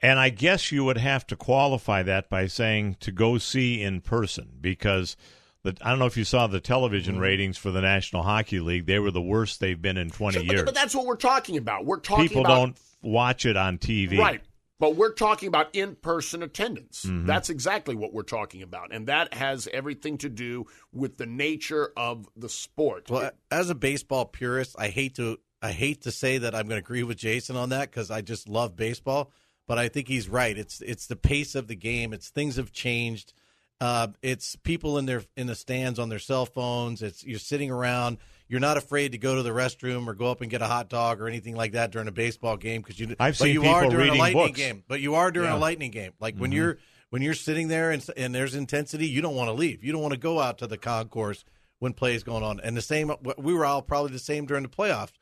And 0.00 0.18
I 0.18 0.28
guess 0.28 0.70
you 0.70 0.84
would 0.84 0.98
have 0.98 1.26
to 1.28 1.36
qualify 1.36 2.02
that 2.02 2.28
by 2.28 2.46
saying 2.46 2.96
to 3.00 3.10
go 3.10 3.38
see 3.38 3.82
in 3.82 4.00
person 4.00 4.50
because 4.60 5.16
the, 5.62 5.74
I 5.80 5.90
don't 5.90 5.98
know 5.98 6.06
if 6.06 6.16
you 6.16 6.24
saw 6.24 6.46
the 6.46 6.60
television 6.60 7.18
ratings 7.18 7.56
for 7.56 7.70
the 7.70 7.80
National 7.80 8.22
Hockey 8.22 8.60
League. 8.60 8.86
They 8.86 8.98
were 8.98 9.10
the 9.10 9.22
worst 9.22 9.60
they've 9.60 9.80
been 9.80 9.96
in 9.96 10.10
20 10.10 10.34
Sure, 10.34 10.42
years. 10.44 10.62
But, 10.64 10.74
that's 10.74 10.94
what 10.94 11.06
we're 11.06 11.16
talking 11.16 11.56
about. 11.56 11.86
We're 11.86 12.00
talking 12.00 12.28
People 12.28 12.42
about 12.42 12.54
don't 12.54 12.80
watch 13.02 13.46
it 13.46 13.56
on 13.56 13.78
TV. 13.78 14.18
Right. 14.18 14.42
But 14.78 14.96
we're 14.96 15.12
talking 15.14 15.46
about 15.46 15.68
in 15.72 15.94
person 15.94 16.42
attendance. 16.42 17.06
Mhm. 17.06 17.26
That's 17.26 17.48
exactly 17.48 17.94
what 17.94 18.12
we're 18.12 18.24
talking 18.24 18.60
about. 18.60 18.92
And 18.92 19.06
that 19.06 19.32
has 19.32 19.68
everything 19.72 20.18
to 20.18 20.28
do 20.28 20.66
with 20.92 21.16
the 21.16 21.26
nature 21.26 21.92
of 21.96 22.28
the 22.36 22.48
sport. 22.48 23.08
Well, 23.08 23.30
as 23.50 23.70
a 23.70 23.74
baseball 23.74 24.26
purist, 24.26 24.74
I 24.78 24.88
hate 24.88 25.14
to 25.14 25.38
I 25.64 25.72
hate 25.72 26.02
to 26.02 26.10
say 26.10 26.38
that 26.38 26.54
I'm 26.54 26.68
going 26.68 26.80
to 26.80 26.84
agree 26.84 27.02
with 27.02 27.16
Jason 27.16 27.56
on 27.56 27.70
that 27.70 27.90
because 27.90 28.10
I 28.10 28.20
just 28.20 28.48
love 28.48 28.76
baseball. 28.76 29.30
But 29.66 29.78
I 29.78 29.88
think 29.88 30.08
he's 30.08 30.28
right. 30.28 30.56
It's 30.58 30.80
it's 30.82 31.06
the 31.06 31.16
pace 31.16 31.54
of 31.54 31.68
the 31.68 31.74
game. 31.74 32.12
It's 32.12 32.28
things 32.28 32.56
have 32.56 32.70
changed. 32.70 33.32
Uh, 33.80 34.08
it's 34.22 34.56
people 34.56 34.98
in 34.98 35.06
their 35.06 35.22
in 35.36 35.46
the 35.46 35.54
stands 35.54 35.98
on 35.98 36.10
their 36.10 36.18
cell 36.18 36.44
phones. 36.44 37.00
It's 37.02 37.24
you're 37.24 37.38
sitting 37.38 37.70
around. 37.70 38.18
You're 38.46 38.60
not 38.60 38.76
afraid 38.76 39.12
to 39.12 39.18
go 39.18 39.36
to 39.36 39.42
the 39.42 39.50
restroom 39.50 40.06
or 40.06 40.12
go 40.12 40.30
up 40.30 40.42
and 40.42 40.50
get 40.50 40.60
a 40.60 40.66
hot 40.66 40.90
dog 40.90 41.18
or 41.20 41.28
anything 41.28 41.56
like 41.56 41.72
that 41.72 41.90
during 41.92 42.08
a 42.08 42.12
baseball 42.12 42.58
game 42.58 42.82
because 42.82 43.00
you. 43.00 43.16
I've 43.18 43.38
seen 43.38 43.54
you 43.54 43.64
are 43.64 43.80
people 43.84 43.90
during 43.92 44.04
reading 44.10 44.18
a 44.18 44.22
lightning 44.22 44.46
books. 44.48 44.58
game. 44.58 44.84
But 44.86 45.00
you 45.00 45.14
are 45.14 45.30
during 45.30 45.48
Yeah. 45.50 45.56
a 45.56 45.58
lightning 45.58 45.90
game. 45.90 46.12
Like 46.20 46.36
when 46.36 46.50
Mhm. 46.50 46.54
you're 46.56 46.78
when 47.08 47.22
you're 47.22 47.32
sitting 47.32 47.68
there 47.68 47.90
and 47.90 48.06
and 48.18 48.34
there's 48.34 48.54
intensity, 48.54 49.08
you 49.08 49.22
don't 49.22 49.34
want 49.34 49.48
to 49.48 49.54
leave. 49.54 49.82
You 49.82 49.92
don't 49.92 50.02
want 50.02 50.12
to 50.12 50.20
go 50.20 50.40
out 50.40 50.58
to 50.58 50.66
the 50.66 50.76
concourse 50.76 51.42
when 51.78 51.94
play 51.94 52.14
is 52.14 52.22
going 52.22 52.42
on. 52.42 52.60
And 52.60 52.76
the 52.76 52.82
same, 52.82 53.10
we 53.38 53.54
were 53.54 53.64
all 53.64 53.80
probably 53.82 54.12
the 54.12 54.18
same 54.18 54.44
during 54.46 54.62
the 54.62 54.68
playoffs. 54.68 55.12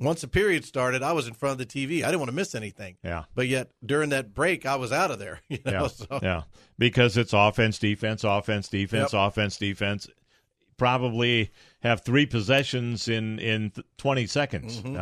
Once 0.00 0.22
the 0.22 0.28
period 0.28 0.64
started, 0.64 1.02
I 1.02 1.12
was 1.12 1.28
in 1.28 1.34
front 1.34 1.60
of 1.60 1.68
the 1.68 1.86
TV. 1.86 2.02
I 2.02 2.06
didn't 2.06 2.20
want 2.20 2.30
to 2.30 2.34
miss 2.36 2.54
anything. 2.54 2.96
Yeah. 3.04 3.24
But 3.34 3.48
yet 3.48 3.70
during 3.84 4.08
that 4.10 4.32
break, 4.34 4.64
I 4.64 4.76
was 4.76 4.92
out 4.92 5.10
of 5.10 5.18
there. 5.18 5.40
You 5.48 5.58
know, 5.66 5.72
Yeah, 5.72 5.86
so 5.88 6.18
yeah, 6.22 6.42
because 6.78 7.16
it's 7.18 7.32
offense, 7.34 7.78
defense, 7.78 8.24
offense, 8.24 8.68
defense, 8.68 9.12
Yep. 9.12 9.28
offense, 9.28 9.56
defense. 9.58 10.08
Probably 10.78 11.50
have 11.80 12.00
three 12.02 12.24
possessions 12.24 13.06
in 13.06 13.38
in 13.38 13.70
twenty 13.98 14.26
seconds. 14.26 14.80
Mm-hmm. 14.80 14.96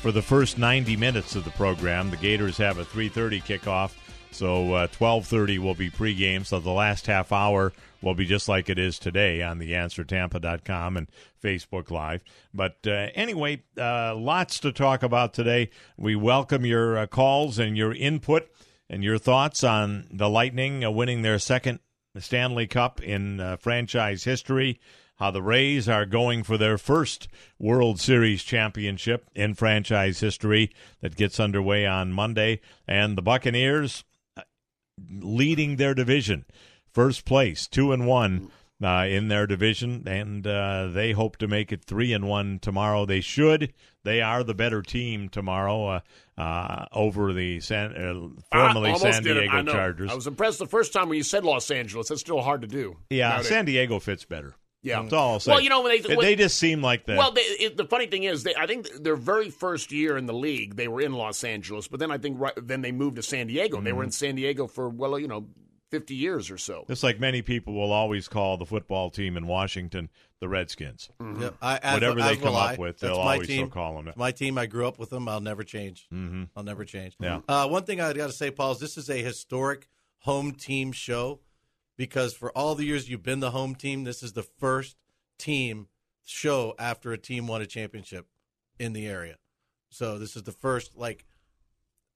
for 0.00 0.12
the 0.12 0.22
first 0.22 0.56
90 0.56 0.96
minutes 0.96 1.34
of 1.34 1.44
the 1.44 1.50
program. 1.50 2.08
The 2.08 2.16
Gators 2.18 2.56
have 2.58 2.78
a 2.78 2.84
3:30 2.84 3.42
kickoff, 3.42 3.94
so 4.30 4.74
uh, 4.74 4.86
12:30 4.86 5.58
will 5.58 5.74
be 5.74 5.90
pregame. 5.90 6.46
So 6.46 6.60
the 6.60 6.70
last 6.70 7.08
half 7.08 7.32
hour 7.32 7.72
will 8.00 8.14
be 8.14 8.24
just 8.24 8.48
like 8.48 8.68
it 8.68 8.78
is 8.78 9.00
today 9.00 9.42
on 9.42 9.58
theanswertampa.com 9.58 10.96
and 10.96 11.08
Facebook 11.42 11.90
Live. 11.90 12.22
But 12.54 12.76
uh, 12.86 13.08
anyway, 13.16 13.64
uh, 13.76 14.14
lots 14.14 14.60
to 14.60 14.70
talk 14.70 15.02
about 15.02 15.34
today. 15.34 15.70
We 15.96 16.14
welcome 16.14 16.64
your 16.64 16.96
uh, 16.96 17.06
calls 17.08 17.58
and 17.58 17.76
your 17.76 17.92
input 17.92 18.48
and 18.94 19.02
your 19.02 19.18
thoughts 19.18 19.64
on 19.64 20.06
the 20.12 20.28
Lightning 20.28 20.84
uh, 20.84 20.90
winning 20.90 21.22
their 21.22 21.40
second 21.40 21.80
Stanley 22.16 22.68
Cup 22.68 23.02
in 23.02 23.40
uh, 23.40 23.56
franchise 23.56 24.22
history. 24.22 24.78
How 25.16 25.32
the 25.32 25.42
Rays 25.42 25.88
are 25.88 26.06
going 26.06 26.44
for 26.44 26.56
their 26.56 26.78
first 26.78 27.26
World 27.58 28.00
Series 28.00 28.44
championship 28.44 29.28
in 29.34 29.54
franchise 29.54 30.20
history 30.20 30.70
that 31.00 31.16
gets 31.16 31.40
underway 31.40 31.84
on 31.86 32.12
Monday, 32.12 32.60
and 32.86 33.18
the 33.18 33.22
Buccaneers 33.22 34.04
uh, 34.36 34.42
leading 35.10 35.74
their 35.74 35.94
division, 35.94 36.44
first 36.92 37.24
place, 37.24 37.66
two 37.66 37.92
and 37.92 38.06
one 38.06 38.48
uh, 38.84 39.06
in 39.08 39.28
their 39.28 39.46
division, 39.46 40.04
and 40.06 40.46
uh, 40.46 40.88
they 40.88 41.12
hope 41.12 41.36
to 41.38 41.48
make 41.48 41.72
it 41.72 41.84
three 41.84 42.12
and 42.12 42.28
one 42.28 42.58
tomorrow. 42.60 43.06
They 43.06 43.20
should. 43.20 43.72
They 44.02 44.20
are 44.20 44.44
the 44.44 44.54
better 44.54 44.82
team 44.82 45.28
tomorrow 45.30 45.86
uh, 46.36 46.40
uh, 46.40 46.86
over 46.92 47.32
the 47.32 47.60
San, 47.60 47.92
uh, 47.96 48.28
formerly 48.52 48.96
San. 48.98 49.22
Diego 49.22 49.56
I. 49.56 49.62
Chargers. 49.62 50.10
I 50.10 50.14
was 50.14 50.26
impressed 50.26 50.58
the 50.58 50.66
first 50.66 50.92
time 50.92 51.08
when 51.08 51.16
you 51.16 51.24
said 51.24 51.44
Los 51.44 51.70
Angeles. 51.70 52.08
That's 52.08 52.20
still 52.20 52.42
hard 52.42 52.60
to 52.62 52.66
do. 52.68 52.98
yeah, 53.10 53.30
Nowadays. 53.30 53.48
San 53.48 53.64
Diego 53.64 53.98
fits 54.00 54.24
better. 54.24 54.54
Yeah. 54.82 55.00
that's 55.00 55.14
all 55.14 55.32
I'll 55.32 55.40
say. 55.40 55.52
Well, 55.52 55.60
you 55.62 55.70
know, 55.70 55.80
when 55.80 56.02
they- 56.02 56.14
when- 56.14 56.18
they 56.26 56.36
just 56.36 56.58
seem 56.58 56.82
like 56.82 57.06
the 57.06 57.14
Well, 57.14 57.32
they, 57.32 57.40
it, 57.40 57.78
the 57.78 57.86
funny 57.86 58.06
thing 58.06 58.24
is, 58.24 58.42
they, 58.42 58.54
I 58.54 58.66
think 58.66 58.86
their 59.02 59.16
very 59.16 59.48
first 59.48 59.90
year 59.92 60.18
in 60.18 60.26
the 60.26 60.34
league, 60.34 60.76
they 60.76 60.88
were 60.88 61.00
in 61.00 61.14
Los 61.14 61.42
Angeles, 61.42 61.88
but 61.88 62.00
then 62.00 62.10
I 62.10 62.18
think 62.18 62.38
right, 62.38 62.52
then 62.62 62.82
they 62.82 62.92
moved 62.92 63.16
to 63.16 63.22
San 63.22 63.46
Diego. 63.46 63.78
And 63.78 63.86
they 63.86 63.94
were 63.94 64.02
Mhm. 64.02 64.08
in 64.08 64.12
San 64.12 64.34
Diego 64.34 64.66
for 64.66 64.90
well, 64.90 65.18
you 65.18 65.26
know, 65.28 65.46
fifty 65.98 66.14
years 66.14 66.50
or 66.50 66.58
so. 66.58 66.84
Just 66.88 67.02
like 67.02 67.20
many 67.20 67.42
people 67.42 67.74
will 67.74 67.92
always 67.92 68.28
call 68.28 68.56
the 68.56 68.66
football 68.66 69.10
team 69.10 69.36
in 69.36 69.46
Washington 69.46 70.08
the 70.40 70.48
Redskins. 70.48 71.08
Yeah, 71.20 71.50
I, 71.62 71.78
as, 71.78 71.94
Whatever 71.94 72.20
as 72.20 72.26
they 72.26 72.34
will 72.36 72.42
come 72.42 72.56
I. 72.56 72.72
up 72.72 72.78
with, 72.78 72.98
That's 72.98 73.12
they'll 73.12 73.20
always 73.22 73.46
team. 73.48 73.70
call 73.70 73.94
them. 73.96 74.08
It's 74.08 74.16
My 74.16 74.30
team. 74.32 74.58
I 74.58 74.66
grew 74.66 74.86
up 74.86 74.98
with 74.98 75.10
them. 75.10 75.28
I'll 75.28 75.40
never 75.40 75.62
change. 75.64 76.06
Mm-hmm. 76.12 76.44
I'll 76.56 76.64
never 76.64 76.84
change. 76.84 77.16
Yeah. 77.20 77.40
Uh, 77.48 77.68
one 77.68 77.84
thing 77.84 78.00
I 78.00 78.12
got 78.12 78.26
to 78.26 78.32
say, 78.32 78.50
Paul, 78.50 78.72
is 78.72 78.78
this 78.78 78.98
is 78.98 79.08
a 79.08 79.22
historic 79.22 79.88
home 80.18 80.52
team 80.52 80.92
show 80.92 81.40
because 81.96 82.34
for 82.34 82.50
all 82.56 82.74
the 82.74 82.84
years 82.84 83.08
you've 83.08 83.22
been 83.22 83.40
the 83.40 83.52
home 83.52 83.74
team, 83.74 84.04
this 84.04 84.22
is 84.22 84.32
the 84.32 84.42
first 84.42 84.96
team 85.38 85.88
show 86.24 86.74
after 86.78 87.12
a 87.12 87.18
team 87.18 87.46
won 87.46 87.62
a 87.62 87.66
championship 87.66 88.26
in 88.78 88.92
the 88.92 89.06
area. 89.06 89.36
So 89.90 90.18
this 90.18 90.34
is 90.36 90.42
the 90.42 90.52
first, 90.52 90.96
like, 90.96 91.24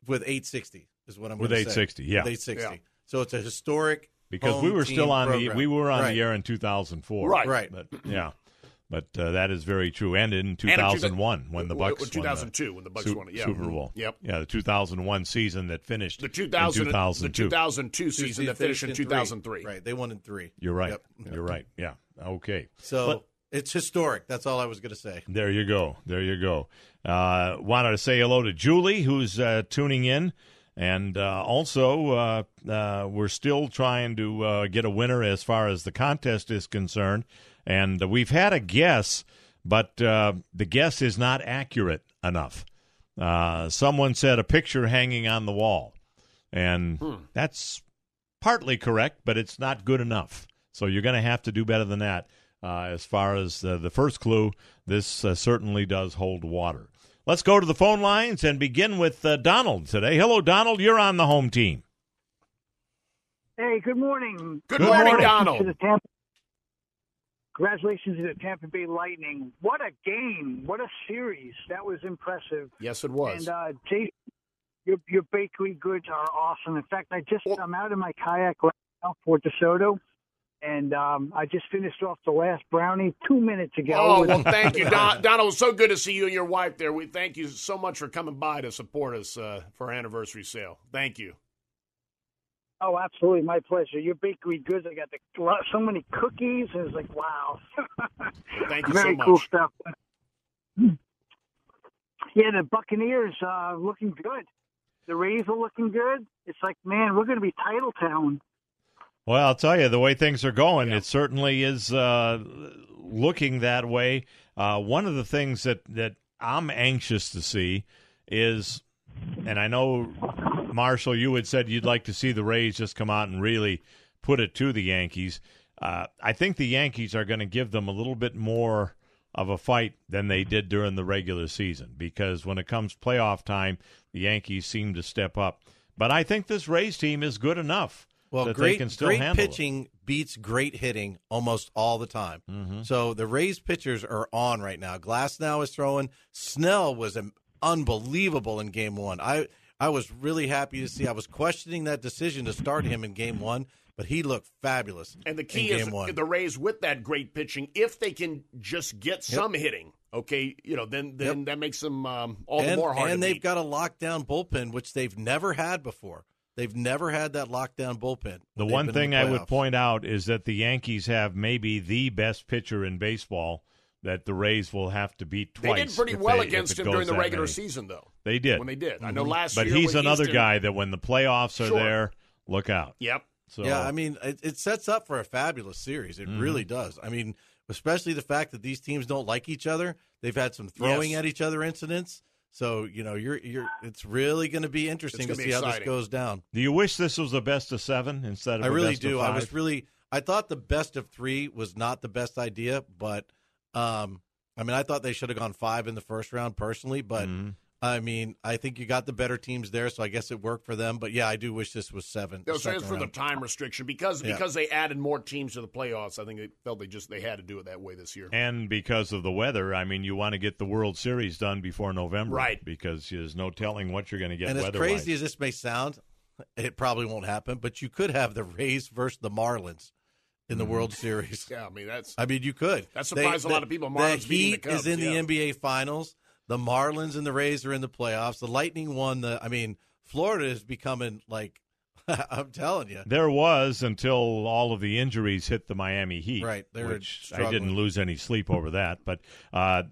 with 0.07 0.23
860 0.23 0.89
is 1.07 1.19
what 1.19 1.31
I'm 1.33 1.39
With 1.39 1.51
gonna 1.51 1.63
say. 1.65 1.71
860, 1.83 2.05
yeah. 2.05 2.25
With 2.25 2.33
860. 2.33 2.83
Yeah. 3.09 3.19
So 3.19 3.21
it's 3.23 3.35
a 3.35 3.41
historic 3.41 4.11
because 4.31 4.55
home 4.55 4.65
we 4.65 4.71
were 4.71 4.85
team 4.85 4.95
still 4.97 5.11
on 5.13 5.31
the 5.31 5.49
we 5.55 5.67
were 5.67 5.91
on 5.91 6.01
Right. 6.03 6.15
the 6.15 6.21
air 6.21 6.33
in 6.35 6.43
2004. 6.43 7.29
Right. 7.29 7.47
Right. 7.47 7.71
But 7.73 7.87
yeah. 8.05 8.33
But 8.91 9.05
uh, 9.19 9.33
that 9.33 9.51
is 9.51 9.65
very 9.65 9.91
true. 9.91 10.15
And 10.17 10.33
in 10.33 10.47
in 10.49 10.57
2001 10.57 11.49
when 11.51 11.69
the 11.69 11.75
Bucs 11.75 11.79
w- 11.79 11.95
won 11.97 12.05
the 12.05 12.07
2002 12.11 12.73
when 12.75 12.85
the 12.85 12.91
Bucs 12.91 13.05
Su- 13.05 13.17
won 13.19 13.29
it, 13.29 13.35
yeah. 13.35 13.45
Super 13.45 13.65
Bowl. 13.67 13.93
Yep. 13.95 14.17
Yeah, 14.23 14.39
the 14.39 14.47
2001 14.47 15.25
season 15.27 15.67
that 15.69 15.83
finished 15.85 16.23
The 16.23 16.29
2000 16.29 16.87
in 16.87 16.89
2002. 16.89 17.43
the 17.45 17.49
2002 17.51 18.11
season 18.11 18.47
that 18.47 18.57
finished 18.57 18.83
in 18.85 18.95
three. 18.95 19.05
2003. 19.05 19.65
Right, 19.65 19.85
they 19.85 19.93
won 19.93 20.11
in 20.11 20.19
three. 20.21 20.53
You're 20.59 20.73
right. 20.73 20.91
Yep. 20.93 21.03
You're 21.35 21.43
right. 21.43 21.67
Yeah. 21.77 21.95
Okay. 22.23 22.69
So 22.79 23.07
But- 23.07 23.25
it's 23.59 23.73
historic. 23.75 24.27
That's 24.27 24.47
all 24.47 24.59
I 24.59 24.65
was 24.65 24.81
going 24.81 24.91
to 24.91 24.97
say. 24.97 25.23
There 25.29 25.51
you 25.51 25.67
go. 25.67 25.97
There 26.07 26.23
you 26.23 26.41
go. 26.41 26.69
Uh, 27.05 27.57
wanted 27.61 27.91
to 27.93 27.99
say 27.99 28.19
hello 28.21 28.43
to 28.43 28.53
Julie, 28.55 29.03
who's 29.03 29.39
uh, 29.39 29.63
tuning 29.69 30.05
in. 30.05 30.33
And 30.79 31.19
uh, 31.19 31.43
also, 31.45 32.11
uh, 32.13 32.43
uh, 32.71 33.09
we're 33.11 33.27
still 33.27 33.67
trying 33.67 34.15
to 34.15 34.45
uh, 34.45 34.67
get 34.69 34.85
a 34.85 34.91
winner 34.91 35.25
as 35.25 35.43
far 35.43 35.67
as 35.67 35.83
the 35.83 35.91
contest 35.91 36.53
is 36.53 36.69
concerned. 36.69 37.25
And 37.67 38.01
we've 38.09 38.31
had 38.31 38.53
a 38.53 38.61
guess, 38.61 39.25
but 39.65 40.01
uh, 40.01 40.35
the 40.55 40.65
guess 40.65 41.03
is 41.03 41.19
not 41.19 41.43
accurate 41.43 42.05
enough. 42.23 42.65
Uh, 43.21 43.69
someone 43.69 44.15
said 44.15 44.39
a 44.39 44.45
picture 44.45 44.87
hanging 44.87 45.27
on 45.27 45.47
the 45.47 45.53
wall. 45.53 45.95
And 46.53 47.01
that's 47.33 47.83
partly 48.41 48.77
correct, 48.77 49.23
but 49.25 49.37
it's 49.37 49.59
not 49.59 49.85
good 49.85 50.01
enough. 50.01 50.47
So 50.71 50.87
you're 50.87 51.03
going 51.03 51.17
to 51.17 51.21
have 51.21 51.43
to 51.43 51.53
do 51.53 51.65
better 51.65 51.85
than 51.85 51.99
that. 51.99 52.29
Uh, 52.63 52.83
as 52.93 53.05
far 53.05 53.35
as 53.35 53.65
uh, 53.65 53.79
the 53.79 53.91
first 53.91 54.21
clue, 54.21 54.53
this 54.87 55.25
uh, 55.25 55.35
certainly 55.35 55.87
does 55.87 56.15
hold 56.15 56.45
water. 56.45 56.89
Let's 57.29 57.43
go 57.43 57.61
to 57.61 57.67
the 57.67 57.75
phone 57.75 58.01
lines 58.01 58.43
and 58.43 58.59
begin 58.59 58.97
with 58.97 59.23
uh, 59.23 59.37
Donald 59.37 59.85
today. 59.85 60.17
Hello, 60.17 60.41
Donald. 60.41 60.81
You're 60.81 60.99
on 60.99 61.19
the 61.19 61.27
home 61.27 61.51
team. 61.51 61.83
Hey, 63.59 63.81
good 63.85 63.99
morning. 63.99 64.63
Good, 64.67 64.79
Good 64.79 64.87
morning, 64.87 65.05
morning. 65.05 65.27
Donald. 65.27 65.59
To 65.59 65.65
the 65.65 65.75
Tampa, 65.75 66.07
congratulations 67.55 68.17
to 68.17 68.23
the 68.23 68.35
Tampa 68.41 68.69
Bay 68.69 68.87
Lightning. 68.87 69.53
What 69.61 69.83
a 69.83 69.91
game! 70.07 70.63
What 70.65 70.81
a 70.81 70.87
series! 71.07 71.53
That 71.69 71.85
was 71.85 71.99
impressive. 72.03 72.71
Yes, 72.81 73.05
it 73.05 73.11
was. 73.11 73.41
And 73.41 73.49
uh, 73.51 73.73
Jason, 73.87 74.09
your 74.87 74.97
your 75.07 75.23
bakery 75.31 75.75
goods 75.75 76.07
are 76.11 76.31
awesome. 76.33 76.79
In 76.79 76.85
fact, 76.85 77.09
I 77.11 77.21
just 77.29 77.45
I'm 77.61 77.75
out 77.75 77.93
in 77.93 77.99
my 77.99 78.13
kayak 78.25 78.63
right 78.63 78.73
now, 79.05 79.13
Fort 79.27 79.43
DeSoto, 79.45 79.99
and 80.63 80.93
um, 80.93 81.33
I 81.37 81.47
just 81.47 81.65
finished 81.71 82.03
off 82.03 82.19
the 82.25 82.33
last 82.33 82.65
brownie 82.71 83.15
two 83.27 83.41
minutes 83.41 83.73
ago. 83.79 83.95
Oh, 83.97 84.25
well, 84.27 84.43
thank 84.43 84.77
you, 84.77 84.85
Don, 84.91 85.23
Donald. 85.23 85.41
It 85.41 85.47
was 85.47 85.59
so 85.59 85.73
good 85.73 85.91
to 85.91 85.97
see 85.97 86.13
you 86.13 86.25
and 86.25 86.33
your 86.33 86.45
wife 86.45 86.77
there. 86.77 86.93
We 86.93 87.07
thank 87.07 87.37
you 87.37 87.49
so 87.49 87.79
much 87.79 87.99
for 87.99 88.09
coming 88.09 88.35
by 88.37 88.61
to 88.63 88.73
support 88.73 89.15
us 89.15 89.37
uh, 89.37 89.63
for 89.77 89.89
our 89.89 89.93
anniversary 89.93 90.45
sale. 90.45 90.79
Thank 90.93 91.19
you. 91.19 91.35
Oh, 92.81 92.99
absolutely, 92.99 93.43
my 93.43 93.61
pleasure. 93.61 93.99
Your 93.99 94.15
bakery 94.15 94.59
goods. 94.59 94.87
I 94.89 94.95
got 94.95 95.11
the, 95.11 95.19
so 95.73 95.81
many 95.81 96.05
cookies. 96.13 96.69
It's 96.75 96.95
like 96.95 97.13
wow. 97.15 97.59
Thank 98.69 98.87
you 98.87 98.95
Very 98.95 99.13
so 99.13 99.17
much. 99.17 99.27
cool 99.27 99.39
stuff. 99.39 99.71
Yeah, 102.35 102.51
the 102.53 102.63
Buccaneers 102.71 103.35
uh, 103.45 103.75
looking 103.77 104.11
good. 104.11 104.45
The 105.09 105.17
Rays 105.17 105.45
are 105.49 105.57
looking 105.57 105.91
good. 105.91 106.27
It's 106.47 106.59
like, 106.63 106.77
man, 106.85 107.17
we're 107.17 107.25
going 107.25 107.39
to 107.39 107.43
be 107.43 107.55
title 107.65 107.93
town. 107.93 108.41
Well, 109.29 109.47
I'll 109.47 109.55
tell 109.55 109.79
you, 109.79 109.91
the 109.91 109.99
way 109.99 110.15
things 110.15 110.43
are 110.47 110.53
going, 110.53 110.91
it 110.91 111.05
certainly 111.05 111.63
is 111.63 111.93
uh, 111.93 112.43
looking 112.97 113.59
that 113.59 113.87
way. 113.87 114.25
Uh, 114.57 114.81
one 114.81 115.05
of 115.05 115.17
the 115.17 115.25
things 115.25 115.65
that, 115.65 115.83
that 115.91 116.15
I'm 116.41 116.71
anxious 116.71 117.29
to 117.33 117.43
see 117.43 117.85
is, 118.27 118.83
and 119.45 119.61
I 119.61 119.69
know, 119.69 120.11
Marshall, 120.73 121.15
you 121.15 121.35
had 121.35 121.47
said 121.47 121.69
you'd 121.69 121.85
like 121.85 122.05
to 122.05 122.15
see 122.15 122.33
the 122.33 122.43
Rays 122.43 122.79
just 122.79 122.97
come 122.97 123.11
out 123.11 123.29
and 123.29 123.43
really 123.43 123.83
put 124.23 124.41
it 124.41 124.55
to 124.55 124.73
the 124.73 124.85
Yankees. 124.85 125.43
Uh, 125.77 126.07
I 126.23 126.33
think 126.33 126.57
the 126.57 126.67
Yankees 126.67 127.15
are 127.15 127.27
going 127.27 127.41
to 127.41 127.45
give 127.45 127.71
them 127.71 127.87
a 127.87 127.93
little 127.93 128.15
bit 128.15 128.35
more 128.35 128.97
of 129.35 129.51
a 129.51 129.59
fight 129.59 129.93
than 130.09 130.29
they 130.29 130.43
did 130.43 130.71
during 130.71 130.95
the 130.95 131.05
regular 131.05 131.49
season 131.49 131.91
because 131.99 132.47
when 132.47 132.57
it 132.57 132.67
comes 132.67 132.97
playoff 132.97 133.45
time, 133.45 133.77
the 134.15 134.21
Yankees 134.21 134.65
seem 134.65 134.95
to 134.95 135.03
step 135.03 135.37
up. 135.37 135.61
But 135.99 136.11
I 136.11 136.23
think 136.23 136.47
this 136.47 136.67
Rays 136.67 136.97
team 136.97 137.23
is 137.23 137.37
good 137.37 137.59
enough 137.59 138.08
Well, 138.31 138.47
that 138.47 138.57
great, 138.57 138.73
they 138.73 138.79
can 138.79 138.91
still 138.91 139.09
great 139.09 139.21
handle 139.21 139.45
it. 139.45 139.49
pitching 139.49 139.89
beats 140.05 140.37
great 140.37 140.77
hitting 140.77 141.19
almost 141.31 141.71
all 141.75 141.99
the 141.99 142.07
time. 142.07 142.43
Mm-hmm. 142.51 142.83
So 142.83 143.15
the 143.15 143.27
Rays 143.27 143.61
pitchers 143.61 144.05
are 144.05 144.29
on 144.33 144.61
right 144.61 144.79
now. 144.79 144.99
Glasnow 144.99 145.63
is 145.63 145.71
throwing. 145.71 146.11
Snell 146.33 146.95
was 146.95 147.17
unbelievable 147.63 148.61
in 148.61 148.69
Game 148.69 148.97
One. 148.97 149.21
I 149.21 149.49
I 149.81 149.91
was 149.91 150.11
really 150.11 150.49
happy 150.49 150.81
to 150.81 150.89
see. 150.89 151.07
I 151.07 151.13
was 151.13 151.27
questioning 151.27 151.85
that 151.85 152.03
decision 152.03 152.45
to 152.47 152.53
start 152.53 152.85
him 152.85 153.05
in 153.05 153.13
Game 153.13 153.39
One, 153.39 153.67
but 153.97 154.07
he 154.07 154.23
looked 154.23 154.49
fabulous. 154.61 155.17
And 155.25 155.39
the 155.39 155.45
key 155.45 155.71
in 155.71 155.79
is 155.79 155.85
Game 155.85 155.93
One. 155.93 156.15
the 156.15 156.25
Rays 156.25 156.59
with 156.59 156.81
that 156.81 157.03
great 157.03 157.35
pitching. 157.35 157.69
If 157.75 157.99
they 158.01 158.11
can 158.13 158.45
just 158.59 158.99
get 158.99 159.23
some 159.23 159.55
hitting, 159.55 159.93
okay, 160.13 160.57
you 160.65 160.77
know, 160.77 160.87
then 160.87 161.17
then 161.17 161.45
that 161.45 161.59
makes 161.59 161.81
them 161.81 162.07
um, 162.07 162.39
all 162.47 162.63
the 162.63 162.69
and, 162.69 162.77
more 162.77 162.93
hard 162.93 163.11
and 163.11 163.21
to 163.21 163.27
they've 163.27 163.37
beat. 163.37 163.43
got 163.43 163.57
a 163.57 163.63
lockdown 163.63 164.27
bullpen, 164.27 164.73
which 164.73 164.93
they've 164.95 165.17
never 165.17 165.53
had 165.53 165.83
before. 165.83 166.25
They've 166.59 166.75
never 166.75 167.13
had 167.13 167.35
that 167.35 167.47
lockdown 167.49 168.01
bullpen. 168.01 168.41
The 168.57 168.67
one 168.67 168.93
thing 168.93 169.11
the 169.11 169.19
I 169.19 169.25
would 169.31 169.47
point 169.47 169.77
out 169.77 170.05
is 170.05 170.27
that 170.27 170.45
the 170.45 170.55
Yankees 170.55 171.07
have 171.07 171.37
maybe 171.37 171.79
the 171.79 172.11
best 172.11 172.49
pitcher 172.49 172.85
in 172.85 172.99
baseball 172.99 173.63
that 174.03 174.25
the 174.27 174.35
Rays 174.35 174.73
will 174.73 174.91
have 174.91 175.17
to 175.19 175.25
beat 175.25 175.55
twice. 175.55 175.77
They 175.77 175.85
did 175.85 175.95
pretty 175.95 176.17
well 176.17 176.39
they- 176.39 176.49
against 176.49 176.77
him 176.77 176.91
during 176.91 177.07
the 177.07 177.15
regular 177.15 177.45
many. 177.45 177.53
season, 177.53 177.87
though. 177.87 178.11
They 178.25 178.41
did. 178.41 178.59
When 178.59 178.67
they 178.67 178.75
did. 178.75 179.05
I 179.05 179.13
know 179.13 179.23
Mm-hmm. 179.23 179.31
last 179.31 179.55
But 179.55 179.67
year 179.67 179.77
But 179.77 179.81
he's 179.83 179.95
another 179.95 180.25
Houston- 180.25 180.35
guy 180.35 180.59
that 180.59 180.73
when 180.73 180.91
the 180.91 180.99
playoffs 180.99 181.61
are 181.61 181.69
Sure. 181.69 181.79
there, 181.79 182.11
look 182.49 182.69
out. 182.69 182.97
Yep. 182.99 183.23
So 183.51 183.65
yeah, 183.65 183.81
I 183.81 183.93
mean, 183.93 184.19
it, 184.23 184.41
it 184.43 184.59
sets 184.59 184.89
up 184.89 185.07
for 185.07 185.21
a 185.21 185.25
fabulous 185.25 185.79
series. 185.79 186.19
It 186.19 186.29
Mhm. 186.29 186.41
really 186.41 186.65
does. 186.65 186.99
I 187.03 187.09
mean, 187.09 187.37
especially 187.69 188.15
the 188.15 188.21
fact 188.23 188.51
that 188.51 188.63
these 188.63 188.81
teams 188.81 189.07
don't 189.07 189.27
like 189.27 189.49
each 189.49 189.67
other. 189.69 189.97
They've 190.23 190.35
had 190.35 190.57
some 190.57 190.67
throwing 190.69 191.13
Yes. 191.13 191.21
at 191.21 191.27
each 191.27 191.41
other 191.41 191.63
incidents. 191.63 192.23
So 192.51 192.85
you 192.85 193.05
know, 193.05 193.15
you're 193.15 193.39
you're. 193.39 193.67
It's 193.83 194.05
really 194.05 194.49
going 194.49 194.63
to 194.63 194.69
be 194.69 194.89
interesting 194.89 195.27
to 195.29 195.35
gonna 195.35 195.39
be 195.39 195.45
see 195.45 195.51
how 195.53 195.61
this 195.61 195.81
goes 195.81 196.09
down. 196.09 196.43
do 196.53 196.61
you 196.61 196.73
wish 196.73 196.97
this 196.97 197.19
was 197.19 197.31
the 197.33 197.41
best 197.43 197.73
of 197.73 197.81
seven 197.81 198.25
instead 198.25 198.61
of 198.61 198.67
I 198.67 198.69
really 198.69 198.91
best 198.91 199.03
do. 199.03 199.21
Of 199.21 199.27
I 199.27 199.35
was 199.35 199.53
really. 199.53 199.87
I 200.11 200.21
thought 200.21 200.49
the 200.49 200.57
best 200.57 200.97
of 200.97 201.09
three 201.09 201.49
was 201.49 201.77
not 201.77 202.01
the 202.01 202.09
best 202.09 202.39
idea, 202.39 202.83
but 202.99 203.27
um, 203.75 204.23
I 204.57 204.63
mean, 204.65 204.75
I 204.75 204.83
thought 204.83 205.03
they 205.03 205.13
should 205.13 205.29
have 205.29 205.39
gone 205.39 205.53
five 205.53 205.87
in 205.87 205.95
the 205.95 206.01
first 206.01 206.33
round 206.33 206.57
personally. 206.57 207.03
But 207.03 207.29
Mhm. 207.29 207.55
I 207.81 208.01
mean, 208.01 208.35
I 208.43 208.57
think 208.57 208.81
you 208.81 208.87
got 208.87 209.07
the 209.07 209.13
better 209.13 209.37
teams 209.37 209.71
there, 209.71 209.89
so 209.89 210.03
I 210.03 210.09
guess 210.09 210.33
it 210.33 210.41
worked 210.43 210.67
for 210.67 210.75
them. 210.75 210.99
But 210.99 211.13
yeah, 211.13 211.29
I 211.29 211.37
do 211.37 211.53
wish 211.53 211.73
this 211.73 211.93
was 211.93 212.07
seven. 212.07 212.39
That 212.41 212.47
the 212.47 212.53
was 212.55 212.63
second 212.65 212.85
for 212.85 212.97
the 212.97 213.07
time 213.07 213.41
restriction 213.41 213.87
because 213.87 214.21
Yeah. 214.21 214.33
because 214.33 214.53
they 214.55 214.69
added 214.69 214.99
more 214.99 215.21
teams 215.21 215.53
to 215.53 215.61
the 215.61 215.69
playoffs. 215.69 216.19
I 216.19 216.25
think 216.25 216.41
they 216.41 216.49
felt 216.65 216.81
they 216.81 216.89
just 216.89 217.09
they 217.09 217.21
had 217.21 217.37
to 217.37 217.45
do 217.45 217.61
it 217.61 217.67
that 217.67 217.81
way 217.81 217.95
this 217.95 218.17
year. 218.17 218.29
And 218.33 218.69
because 218.69 219.13
of 219.13 219.23
the 219.23 219.31
weather, 219.31 219.75
I 219.77 219.85
mean, 219.85 220.03
you 220.03 220.17
want 220.17 220.33
to 220.33 220.39
get 220.39 220.59
the 220.59 220.67
World 220.67 220.97
Series 220.99 221.39
done 221.39 221.61
before 221.61 221.93
November, 221.93 222.35
Right. 222.35 222.65
Because 222.65 223.09
there's 223.11 223.37
no 223.37 223.51
telling 223.51 223.93
what 223.93 224.11
you're 224.11 224.19
going 224.19 224.33
to 224.33 224.37
get 224.37 224.49
and 224.49 224.59
as 224.59 224.71
crazy 224.71 225.13
as 225.13 225.21
this 225.21 225.39
may 225.39 225.53
sound, 225.53 225.99
it 226.57 226.77
probably 226.77 227.07
won't 227.07 227.27
happen. 227.27 227.59
But 227.59 227.81
you 227.81 227.89
could 227.89 228.11
have 228.11 228.35
the 228.35 228.43
Rays 228.45 228.89
versus 228.89 229.19
the 229.21 229.31
Marlins 229.31 229.93
in 230.49 230.59
the 230.59 230.65
Mm-hmm. 230.65 230.73
World 230.73 230.93
Series. 230.95 231.47
Yeah, 231.49 231.67
I 231.67 231.71
mean 231.71 231.87
that's 231.87 232.15
I 232.19 232.27
mean, 232.27 232.43
you 232.43 232.55
could. 232.55 232.89
That 232.95 233.07
surprised 233.07 233.45
a 233.45 233.49
lot 233.49 233.63
of 233.63 233.69
people. 233.69 233.89
Marlins 233.89 234.23
the 234.23 234.29
beating 234.29 234.51
the 234.51 234.57
Heat 234.57 234.63
Cubs, 234.63 234.81
is 234.81 234.87
in 234.89 234.99
yeah. 234.99 235.23
the 235.23 235.27
NBA 235.29 235.61
Finals. 235.61 236.17
The 236.49 236.59
Marlins 236.59 237.17
and 237.17 237.27
the 237.27 237.33
Rays 237.33 237.65
are 237.65 237.73
in 237.73 237.81
the 237.81 237.89
playoffs. 237.89 238.41
The 238.41 238.49
Lightning 238.49 238.95
won 238.95 239.21
the. 239.21 239.39
I 239.43 239.49
mean, 239.49 239.77
Florida 240.05 240.47
is 240.47 240.65
becoming 240.65 241.23
like. 241.29 241.61
I'm 242.31 242.51
telling 242.53 242.89
you. 242.89 243.03
There 243.05 243.29
was 243.29 243.83
until 243.83 244.47
all 244.47 244.73
of 244.73 244.81
the 244.81 244.99
injuries 244.99 245.47
hit 245.49 245.69
the 245.69 245.75
Miami 245.75 246.21
Heat. 246.21 246.43
Right, 246.43 246.65
they 246.73 246.83
were 246.83 246.95
which 246.95 247.31
I 247.35 247.51
didn't 247.51 247.75
lose 247.77 247.99
any 247.99 248.17
sleep 248.17 248.51
over 248.51 248.71
that. 248.71 249.01
But 249.05 249.21
uh, 249.53 249.83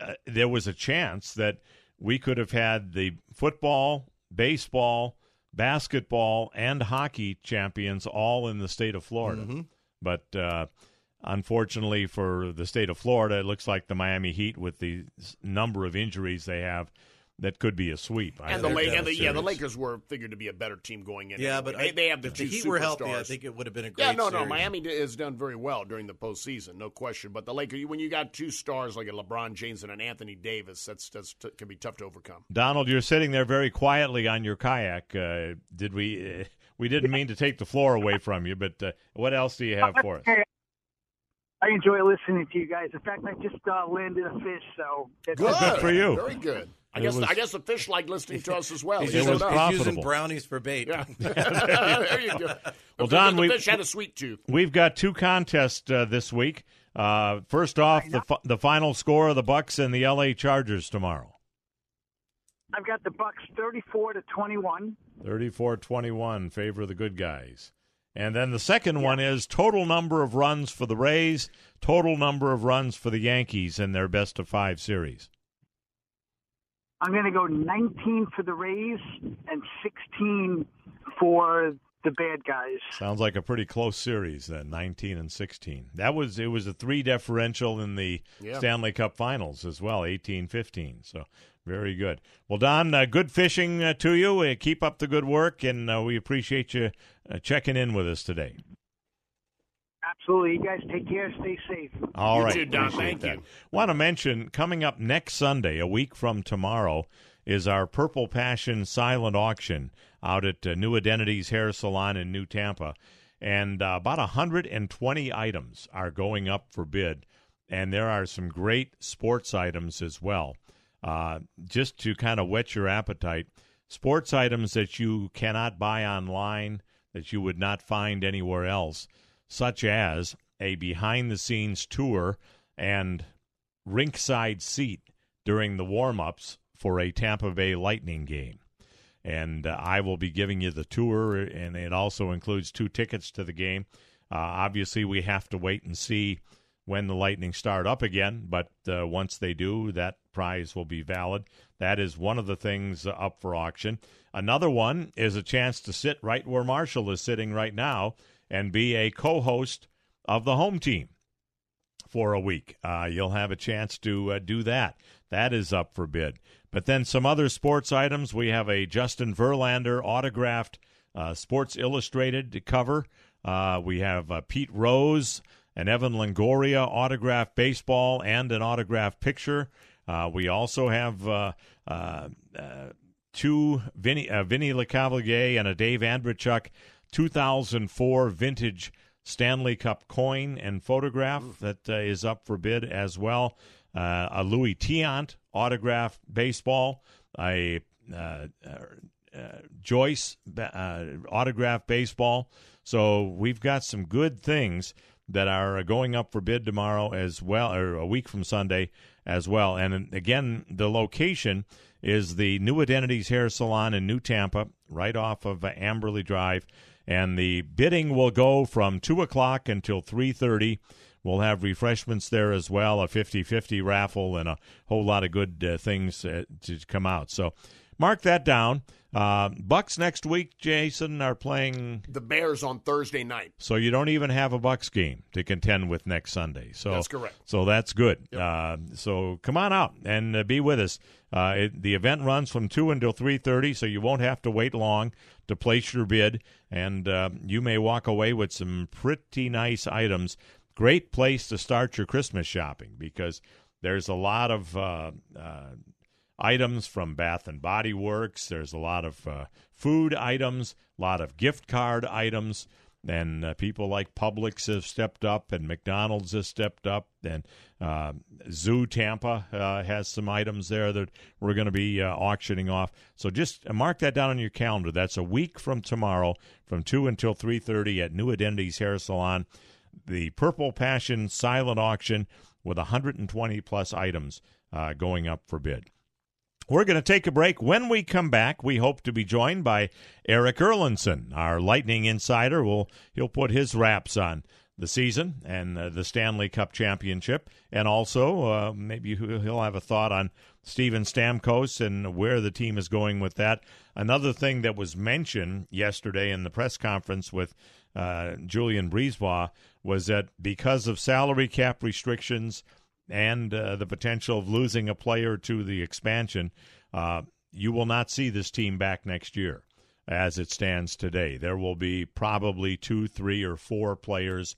uh, 0.00 0.14
there 0.26 0.48
was 0.48 0.66
a 0.66 0.72
chance 0.72 1.34
that 1.34 1.58
we 2.00 2.18
could 2.18 2.38
have 2.38 2.52
had 2.52 2.94
the 2.94 3.16
football, 3.34 4.08
baseball, 4.34 5.18
basketball, 5.52 6.50
and 6.54 6.82
hockey 6.82 7.38
champions 7.42 8.06
all 8.06 8.48
in 8.48 8.60
the 8.60 8.68
state 8.68 8.94
of 8.94 9.04
Florida. 9.04 9.42
Mhm. 9.42 9.66
But 10.00 10.24
uh, 10.34 10.66
unfortunately 11.24 12.06
for 12.06 12.52
the 12.52 12.66
state 12.66 12.90
of 12.90 12.98
Florida, 12.98 13.38
it 13.40 13.44
looks 13.44 13.66
like 13.66 13.86
the 13.86 13.94
Miami 13.94 14.32
Heat, 14.32 14.56
with 14.56 14.78
the 14.78 15.04
number 15.42 15.84
of 15.84 15.96
injuries 15.96 16.44
they 16.44 16.60
have, 16.60 16.90
that 17.40 17.60
could 17.60 17.76
be 17.76 17.90
a 17.90 17.96
sweep. 17.96 18.40
I 18.42 18.50
and 18.50 18.64
the, 18.64 18.68
think, 18.68 18.88
La- 18.88 18.94
and 18.98 19.06
the 19.06 19.14
yeah 19.14 19.30
the. 19.32 19.40
Lakers 19.40 19.76
were 19.76 20.00
figured 20.08 20.32
to 20.32 20.36
be 20.36 20.48
a 20.48 20.52
better 20.52 20.74
team 20.74 21.02
going 21.04 21.30
in. 21.30 21.40
Yeah, 21.40 21.60
but 21.60 21.78
they, 21.78 21.90
I- 21.90 21.92
they 21.92 22.08
have 22.08 22.20
the 22.20 22.28
if 22.28 22.34
two 22.34 22.44
the 22.44 22.50
Heat 22.50 22.66
were 22.66 22.78
healthy, 22.80 23.04
I 23.04 23.22
think 23.22 23.44
it 23.44 23.54
would 23.54 23.66
have 23.66 23.74
been 23.74 23.84
a 23.84 23.90
great. 23.90 24.06
Yeah, 24.06 24.12
no, 24.12 24.24
no. 24.24 24.38
series. 24.38 24.48
Miami 24.48 24.98
has 24.98 25.14
done 25.14 25.36
very 25.36 25.54
well 25.54 25.84
during 25.84 26.08
the 26.08 26.14
postseason, 26.14 26.74
no 26.76 26.90
question. 26.90 27.30
But 27.32 27.46
the 27.46 27.54
Lakers, 27.54 27.86
when 27.86 28.00
you 28.00 28.08
got 28.08 28.32
two 28.32 28.50
stars 28.50 28.96
like 28.96 29.06
a 29.06 29.12
LeBron 29.12 29.54
James 29.54 29.84
and 29.84 29.92
an 29.92 30.00
Anthony 30.00 30.34
Davis, 30.34 30.84
that's 30.84 31.10
that's 31.10 31.34
t- 31.34 31.50
can 31.56 31.68
be 31.68 31.76
tough 31.76 31.96
to 31.98 32.04
overcome. 32.06 32.44
Donald, 32.52 32.88
you're 32.88 33.00
sitting 33.00 33.30
there 33.30 33.44
very 33.44 33.70
quietly 33.70 34.26
on 34.26 34.42
your 34.42 34.56
kayak. 34.56 35.14
Uh, 35.14 35.54
did 35.74 35.94
we? 35.94 36.40
Uh, 36.40 36.44
we 36.76 36.88
didn't 36.88 37.10
mean 37.10 37.28
to 37.28 37.36
take 37.36 37.58
the 37.58 37.66
floor 37.66 37.94
away 37.94 38.18
from 38.18 38.46
you, 38.46 38.54
but 38.56 38.80
uh, 38.82 38.92
what 39.14 39.32
else 39.34 39.56
do 39.56 39.64
you 39.64 39.76
have 39.76 39.94
for 40.00 40.18
us? 40.18 40.24
Hey, 41.62 41.68
I 41.70 41.74
enjoy 41.74 42.02
listening 42.04 42.46
to 42.52 42.58
you 42.58 42.66
guys. 42.66 42.90
In 42.92 43.00
fact, 43.00 43.22
I 43.26 43.34
just 43.42 43.56
uh, 43.70 43.86
landed 43.88 44.24
a 44.26 44.32
fish, 44.40 44.62
so 44.76 45.10
that's 45.26 45.40
Good. 45.40 45.54
Good 45.58 45.80
for 45.80 45.90
you. 45.92 46.16
Very 46.16 46.34
good. 46.36 46.70
I 46.94 47.00
It 47.00 47.02
guess 47.02 47.14
was- 47.16 47.24
I 47.28 47.34
guess 47.34 47.52
the 47.52 47.60
fish 47.60 47.88
like 47.88 48.08
listening 48.08 48.40
to 48.42 48.56
us 48.56 48.70
as 48.72 48.82
well. 48.82 49.00
He's 49.00 49.12
He 49.12 49.18
using, 49.18 49.38
showed 49.38 49.42
up. 49.42 49.52
he's 49.52 49.78
using 49.78 49.84
profitable. 49.94 50.02
brownies 50.02 50.46
for 50.46 50.60
bait. 50.60 50.88
Yeah. 50.88 51.04
there 51.18 52.20
you 52.20 52.38
go. 52.38 52.46
Well, 52.46 53.06
fish- 53.06 53.08
Don, 53.10 53.36
the 53.36 53.42
we- 53.42 53.48
fish 53.48 53.66
had 53.66 53.80
a 53.80 53.84
sweet 53.84 54.16
tooth. 54.16 54.40
We've 54.48 54.72
got 54.72 54.96
two 54.96 55.12
contests 55.12 55.90
uh, 55.90 56.04
this 56.06 56.32
week. 56.32 56.64
Uh, 56.96 57.40
first 57.48 57.78
off, 57.78 58.08
the 58.08 58.22
fi- 58.22 58.38
the 58.44 58.56
final 58.58 58.94
score 58.94 59.28
of 59.28 59.36
the 59.36 59.42
Bucs 59.44 59.78
and 59.82 59.94
the 59.94 60.04
L.A. 60.04 60.34
Chargers 60.34 60.88
tomorrow. 60.88 61.34
I've 62.74 62.84
got 62.86 63.02
the 63.04 63.10
Bucs 63.10 63.54
34 63.56 64.14
to 64.14 64.22
21. 64.34 64.96
34-21, 65.24 66.52
favor 66.52 66.82
of 66.82 66.88
the 66.88 66.94
good 66.94 67.16
guys. 67.16 67.72
And 68.18 68.34
then 68.34 68.50
the 68.50 68.58
second 68.58 69.00
one 69.00 69.20
is 69.20 69.46
total 69.46 69.86
number 69.86 70.24
of 70.24 70.34
runs 70.34 70.72
for 70.72 70.86
the 70.86 70.96
Rays, 70.96 71.48
total 71.80 72.16
number 72.16 72.50
of 72.52 72.64
runs 72.64 72.96
for 72.96 73.10
the 73.10 73.20
Yankees 73.20 73.78
in 73.78 73.92
their 73.92 74.08
best 74.08 74.40
of 74.40 74.48
five 74.48 74.80
series. 74.80 75.30
I'm 77.00 77.12
going 77.12 77.26
to 77.26 77.30
go 77.30 77.46
19 77.46 78.26
for 78.34 78.42
the 78.42 78.54
Rays 78.54 78.98
and 79.22 79.62
16 79.84 80.66
for 81.20 81.76
the 82.04 82.10
bad 82.12 82.44
guys. 82.44 82.78
Sounds 82.92 83.20
like 83.20 83.36
a 83.36 83.42
pretty 83.42 83.64
close 83.64 83.96
series 83.96 84.46
then, 84.46 84.70
19 84.70 85.18
and 85.18 85.30
16. 85.32 85.90
That 85.94 86.14
was 86.14 86.38
it 86.38 86.46
was 86.46 86.66
a 86.66 86.72
3 86.72 87.02
differential 87.02 87.80
in 87.80 87.96
the 87.96 88.22
Yeah. 88.40 88.58
Stanley 88.58 88.92
Cup 88.92 89.16
Finals 89.16 89.64
as 89.64 89.80
well, 89.82 90.02
18-15. 90.02 91.04
So 91.04 91.24
very 91.66 91.94
good. 91.94 92.20
Well, 92.48 92.58
Don, 92.58 92.94
uh, 92.94 93.04
good 93.04 93.30
fishing 93.30 93.82
uh, 93.82 93.94
to 93.94 94.12
you. 94.12 94.40
Uh, 94.40 94.54
keep 94.58 94.82
up 94.82 94.98
the 94.98 95.06
good 95.08 95.24
work 95.24 95.62
and 95.64 95.90
uh, 95.90 96.00
we 96.02 96.16
appreciate 96.16 96.72
you 96.72 96.90
uh, 97.30 97.38
checking 97.40 97.76
in 97.76 97.92
with 97.94 98.06
us 98.08 98.22
today. 98.22 98.56
Absolutely. 100.08 100.52
You 100.54 100.62
guys 100.62 100.80
take 100.90 101.08
care. 101.08 101.32
Stay 101.40 101.58
safe. 101.68 101.90
All 102.14 102.38
You 102.38 102.44
right, 102.44 102.54
too, 102.54 102.64
Don. 102.64 102.86
appreciate 102.86 103.06
Thank 103.10 103.20
that. 103.22 103.34
you. 103.36 103.42
Want 103.70 103.90
to 103.90 103.94
mention 103.94 104.48
coming 104.50 104.82
up 104.84 104.98
next 104.98 105.34
Sunday, 105.34 105.78
a 105.78 105.86
week 105.86 106.14
from 106.14 106.42
tomorrow, 106.42 107.06
is 107.44 107.66
our 107.68 107.86
Purple 107.86 108.28
Passion 108.28 108.84
silent 108.84 109.36
auction 109.36 109.90
out 110.22 110.44
at 110.44 110.66
uh, 110.66 110.74
New 110.74 110.96
Identities 110.96 111.50
Hair 111.50 111.72
Salon 111.72 112.16
in 112.16 112.32
New 112.32 112.46
Tampa, 112.46 112.94
and 113.40 113.82
uh, 113.82 113.98
about 114.00 114.18
120 114.18 115.32
items 115.32 115.88
are 115.92 116.10
going 116.10 116.48
up 116.48 116.66
for 116.70 116.84
bid, 116.84 117.26
and 117.68 117.92
there 117.92 118.08
are 118.08 118.26
some 118.26 118.48
great 118.48 118.94
sports 119.00 119.54
items 119.54 120.02
as 120.02 120.20
well. 120.20 120.56
Uh, 121.02 121.40
just 121.64 121.98
to 121.98 122.14
kind 122.14 122.40
of 122.40 122.48
whet 122.48 122.74
your 122.74 122.88
appetite, 122.88 123.46
sports 123.88 124.32
items 124.32 124.72
that 124.72 124.98
you 124.98 125.30
cannot 125.32 125.78
buy 125.78 126.04
online, 126.04 126.82
that 127.12 127.32
you 127.32 127.40
would 127.40 127.58
not 127.58 127.80
find 127.80 128.24
anywhere 128.24 128.66
else, 128.66 129.06
such 129.48 129.84
as 129.84 130.36
a 130.60 130.74
behind 130.74 131.30
the 131.30 131.38
scenes 131.38 131.86
tour 131.86 132.36
and 132.76 133.24
rinkside 133.88 134.60
seat 134.60 135.00
during 135.44 135.76
the 135.76 135.84
warm 135.84 136.20
ups 136.20 136.58
for 136.76 137.00
a 137.00 137.12
Tampa 137.12 137.50
Bay 137.50 137.74
Lightning 137.74 138.24
game. 138.24 138.58
And 139.28 139.66
uh, 139.66 139.76
I 139.78 140.00
will 140.00 140.16
be 140.16 140.30
giving 140.30 140.62
you 140.62 140.70
the 140.70 140.86
tour, 140.86 141.36
and 141.36 141.76
it 141.76 141.92
also 141.92 142.30
includes 142.30 142.72
two 142.72 142.88
tickets 142.88 143.30
to 143.32 143.44
the 143.44 143.52
game. 143.52 143.84
Uh, 144.32 144.36
obviously, 144.36 145.04
we 145.04 145.20
have 145.20 145.48
to 145.50 145.58
wait 145.58 145.82
and 145.82 145.98
see 145.98 146.40
when 146.86 147.08
the 147.08 147.14
Lightning 147.14 147.52
start 147.52 147.86
up 147.86 148.00
again, 148.00 148.46
but 148.48 148.70
uh, 148.90 149.06
once 149.06 149.36
they 149.36 149.52
do, 149.52 149.92
that 149.92 150.14
prize 150.32 150.74
will 150.74 150.86
be 150.86 151.02
valid. 151.02 151.44
That 151.78 152.00
is 152.00 152.16
one 152.16 152.38
of 152.38 152.46
the 152.46 152.56
things 152.56 153.06
up 153.06 153.42
for 153.42 153.54
auction. 153.54 153.98
Another 154.32 154.70
one 154.70 155.12
is 155.14 155.36
a 155.36 155.42
chance 155.42 155.80
to 155.82 155.92
sit 155.92 156.18
right 156.22 156.46
where 156.46 156.64
Marshall 156.64 157.10
is 157.10 157.20
sitting 157.20 157.52
right 157.52 157.74
now 157.74 158.14
and 158.48 158.72
be 158.72 158.94
a 158.94 159.10
co 159.10 159.42
host 159.42 159.88
of 160.24 160.44
the 160.44 160.56
home 160.56 160.78
team 160.78 161.10
for 162.08 162.32
a 162.32 162.40
week. 162.40 162.76
Uh, 162.82 163.06
you'll 163.10 163.30
have 163.30 163.50
a 163.50 163.56
chance 163.56 163.98
to 163.98 164.32
uh, 164.32 164.38
do 164.38 164.62
that. 164.62 164.96
That 165.30 165.52
is 165.52 165.72
up 165.72 165.94
for 165.94 166.06
bid. 166.06 166.38
But 166.70 166.86
then 166.86 167.04
some 167.04 167.26
other 167.26 167.48
sports 167.48 167.92
items. 167.92 168.34
We 168.34 168.48
have 168.48 168.68
a 168.68 168.86
Justin 168.86 169.34
Verlander 169.34 170.02
autographed 170.02 170.78
uh, 171.14 171.34
Sports 171.34 171.76
Illustrated 171.76 172.62
cover. 172.66 173.06
Uh, 173.44 173.80
we 173.82 174.00
have 174.00 174.30
uh, 174.30 174.42
Pete 174.46 174.70
Rose, 174.72 175.42
and 175.74 175.88
Evan 175.88 176.14
Longoria 176.14 176.86
autographed 176.86 177.54
baseball, 177.54 178.22
and 178.22 178.50
an 178.50 178.62
autographed 178.62 179.20
picture. 179.20 179.70
Uh, 180.08 180.28
we 180.32 180.48
also 180.48 180.88
have 180.88 181.26
uh, 181.28 181.52
uh, 181.86 182.28
two 183.32 183.82
Vinny, 183.94 184.28
uh, 184.28 184.42
Vinny 184.42 184.72
LeCavalier 184.72 185.58
and 185.58 185.68
a 185.68 185.74
Dave 185.74 186.00
Andreychuk 186.00 186.66
2004 187.12 188.28
vintage 188.30 188.92
Stanley 189.22 189.76
Cup 189.76 190.08
coin 190.08 190.58
and 190.58 190.82
photograph 190.82 191.58
that 191.60 191.88
uh, 191.88 191.94
is 191.94 192.24
up 192.24 192.44
for 192.44 192.56
bid 192.56 192.84
as 192.84 193.18
well. 193.18 193.56
Uh, 193.98 194.28
a 194.30 194.44
Luis 194.44 194.76
Tiant 194.76 195.34
autograph 195.52 196.20
baseball, 196.32 197.02
a 197.36 197.80
uh, 198.14 198.46
uh, 198.64 199.40
Joyce 199.82 200.36
uh, 200.56 201.04
autograph 201.28 201.84
baseball. 201.88 202.48
So 202.84 203.24
we've 203.24 203.58
got 203.58 203.82
some 203.82 204.04
good 204.04 204.40
things 204.40 204.94
that 205.28 205.48
are 205.48 205.82
going 205.82 206.14
up 206.14 206.30
for 206.30 206.40
bid 206.40 206.64
tomorrow 206.64 207.12
as 207.12 207.42
well, 207.42 207.74
or 207.74 207.96
a 207.96 208.06
week 208.06 208.28
from 208.28 208.44
Sunday 208.44 208.92
as 209.26 209.48
well. 209.48 209.76
And 209.76 210.14
again, 210.14 210.64
the 210.70 210.88
location 210.88 211.64
is 212.00 212.36
the 212.36 212.60
New 212.60 212.80
Identities 212.80 213.30
Hair 213.30 213.48
Salon 213.48 213.94
in 213.94 214.06
New 214.06 214.20
Tampa, 214.20 214.68
right 214.88 215.16
off 215.16 215.44
of 215.44 215.62
Amberley 215.62 216.24
Drive. 216.24 216.64
And 217.04 217.36
the 217.36 217.62
bidding 217.62 218.14
will 218.14 218.30
go 218.30 218.64
from 218.64 219.00
2 219.00 219.22
o'clock 219.22 219.68
until 219.68 220.02
3.30. 220.02 220.78
We'll 221.22 221.40
have 221.40 221.62
refreshments 221.62 222.28
there 222.28 222.52
as 222.52 222.70
well, 222.70 223.00
a 223.00 223.08
50-50 223.08 223.84
raffle, 223.84 224.36
and 224.36 224.48
a 224.48 224.56
whole 224.86 225.04
lot 225.04 225.24
of 225.24 225.30
good 225.30 225.64
uh, 225.68 225.78
things 225.78 226.24
uh, 226.24 226.44
to 226.62 226.78
come 226.86 227.06
out. 227.06 227.30
So 227.30 227.52
mark 227.98 228.22
that 228.22 228.44
down. 228.44 228.82
Uh, 229.14 229.48
Bucs 229.48 229.98
next 229.98 230.26
week, 230.26 230.58
Jason, 230.58 231.22
are 231.22 231.34
playing 231.34 232.04
The 232.06 232.20
Bears 232.20 232.62
on 232.62 232.80
Thursday 232.80 233.24
night. 233.24 233.52
so 233.56 233.76
you 233.76 233.90
don't 233.90 234.10
even 234.10 234.28
have 234.28 234.52
a 234.52 234.58
Bucs 234.58 234.92
game 234.92 235.22
to 235.32 235.42
contend 235.42 235.88
with 235.88 236.06
next 236.06 236.32
Sunday. 236.32 236.72
So 236.74 236.90
That's 236.90 237.08
correct. 237.08 237.34
So 237.46 237.64
that's 237.64 237.94
good. 237.94 238.28
Uh, 238.34 238.76
so 238.94 239.38
come 239.42 239.56
on 239.56 239.72
out 239.72 239.94
and 240.04 240.36
uh, 240.36 240.42
be 240.44 240.60
with 240.60 240.78
us. 240.78 240.98
Uh, 241.32 241.54
it, 241.56 241.82
the 241.82 241.94
event 241.94 242.22
runs 242.22 242.50
from 242.50 242.68
two 242.68 242.90
until 242.90 243.12
three 243.12 243.38
thirty, 243.38 243.72
so 243.72 243.86
you 243.86 244.00
won't 244.02 244.20
have 244.20 244.40
to 244.42 244.50
wait 244.50 244.74
long 244.74 245.12
to 245.46 245.56
place 245.56 245.92
your 245.94 246.04
bid, 246.04 246.42
and 246.70 247.08
uh, 247.08 247.30
you 247.46 247.60
may 247.62 247.78
walk 247.78 248.06
away 248.06 248.34
with 248.34 248.52
some 248.52 248.88
pretty 248.90 249.48
nice 249.48 249.86
items. 249.86 250.36
Great 250.78 251.10
place 251.10 251.48
to 251.48 251.58
start 251.58 251.98
your 251.98 252.06
Christmas 252.06 252.46
shopping 252.46 252.90
because 252.96 253.42
there's 253.82 254.06
a 254.06 254.14
lot 254.14 254.52
of 254.52 254.76
uh, 254.76 255.10
uh, 255.36 255.70
items 256.38 256.86
from 256.86 257.16
Bath 257.16 257.48
and 257.48 257.60
Body 257.60 257.92
Works. 257.92 258.46
There's 258.46 258.72
a 258.72 258.78
lot 258.78 259.04
of 259.04 259.26
uh, 259.26 259.46
food 259.72 260.14
items, 260.14 260.76
a 260.96 261.02
lot 261.02 261.20
of 261.20 261.36
gift 261.36 261.66
card 261.66 262.04
items, 262.04 262.68
and 263.04 263.44
uh, 263.44 263.54
people 263.54 263.88
like 263.88 264.14
Publix 264.14 264.72
have 264.72 264.86
stepped 264.86 265.24
up, 265.24 265.50
and 265.50 265.66
McDonald's 265.66 266.30
has 266.30 266.46
stepped 266.46 266.86
up, 266.86 267.08
and 267.24 267.44
uh, 267.80 268.12
Zoo 268.48 268.86
Tampa 268.86 269.48
uh, 269.52 269.82
has 269.82 270.06
some 270.06 270.28
items 270.28 270.68
there 270.68 270.92
that 270.92 271.10
we're 271.40 271.54
going 271.54 271.64
to 271.64 271.72
be 271.72 272.00
auctioning 272.00 272.70
off. 272.70 272.92
So 273.16 273.30
just 273.30 273.68
mark 273.72 273.98
that 273.98 274.14
down 274.14 274.30
on 274.30 274.38
your 274.38 274.48
calendar. 274.48 274.92
That's 274.92 275.16
a 275.16 275.24
week 275.24 275.58
from 275.58 275.82
tomorrow, 275.82 276.36
from 276.66 276.84
two 276.84 277.08
until 277.08 277.34
three 277.34 277.58
thirty 277.58 278.00
at 278.00 278.12
New 278.12 278.30
Identities 278.30 278.78
Hair 278.78 279.00
Salon. 279.00 279.44
The 280.06 280.30
Purple 280.30 280.72
Passion 280.72 281.28
silent 281.28 281.78
auction 281.78 282.26
with 282.64 282.78
120 282.78 283.60
plus 283.62 283.92
items 283.92 284.40
uh, 284.72 284.92
going 284.92 285.26
up 285.26 285.42
for 285.46 285.58
bid. 285.58 285.90
We're 286.68 286.84
going 286.84 286.96
to 286.96 287.02
take 287.02 287.26
a 287.26 287.32
break. 287.32 287.62
When 287.62 287.88
we 287.88 288.02
come 288.02 288.28
back, 288.28 288.62
we 288.62 288.76
hope 288.76 289.00
to 289.02 289.12
be 289.12 289.24
joined 289.24 289.64
by 289.64 289.88
Eric 290.28 290.58
Erlendsson, 290.58 291.34
our 291.34 291.60
Lightning 291.60 292.04
insider. 292.04 292.62
Will 292.62 292.90
he'll 293.14 293.28
put 293.28 293.50
his 293.50 293.74
wraps 293.74 294.18
on 294.18 294.44
the 294.76 294.86
season 294.86 295.36
and 295.44 295.76
uh, 295.78 295.88
the 295.88 296.04
Stanley 296.04 296.50
Cup 296.50 296.72
championship, 296.72 297.48
and 297.72 297.88
also 297.88 298.44
uh, 298.44 298.72
maybe 298.76 299.16
he'll 299.16 299.62
have 299.62 299.74
a 299.74 299.80
thought 299.80 300.12
on 300.12 300.30
Steven 300.62 301.02
Stamkos 301.02 301.80
and 301.84 302.14
where 302.14 302.40
the 302.40 302.50
team 302.50 302.76
is 302.76 302.88
going 302.88 303.18
with 303.18 303.34
that. 303.34 303.64
Another 303.96 304.34
thing 304.34 304.60
that 304.62 304.76
was 304.76 304.94
mentioned 304.94 305.66
yesterday 305.70 306.30
in 306.30 306.44
the 306.44 306.50
press 306.50 306.76
conference 306.76 307.32
with 307.32 307.54
uh, 307.96 308.36
Julien 308.46 308.90
BriseBois 308.90 309.50
was 309.88 310.06
that 310.06 310.28
because 310.40 310.86
of 310.86 311.00
salary 311.00 311.48
cap 311.48 311.82
restrictions 311.82 312.62
and 313.08 313.54
uh, 313.54 313.74
the 313.74 313.86
potential 313.86 314.38
of 314.38 314.46
losing 314.46 314.86
a 314.86 314.94
player 314.94 315.38
to 315.38 315.64
the 315.64 315.80
expansion, 315.80 316.52
uh, 316.92 317.22
you 317.50 317.72
will 317.72 317.86
not 317.86 318.10
see 318.10 318.28
this 318.28 318.50
team 318.50 318.76
back 318.76 319.06
next 319.06 319.34
year 319.34 319.62
as 320.06 320.38
it 320.38 320.50
stands 320.50 320.94
today. 320.94 321.38
There 321.38 321.56
will 321.56 321.74
be 321.74 322.04
probably 322.04 322.76
two, 322.76 323.08
three, 323.08 323.42
or 323.42 323.56
four 323.56 323.96
players 323.96 324.56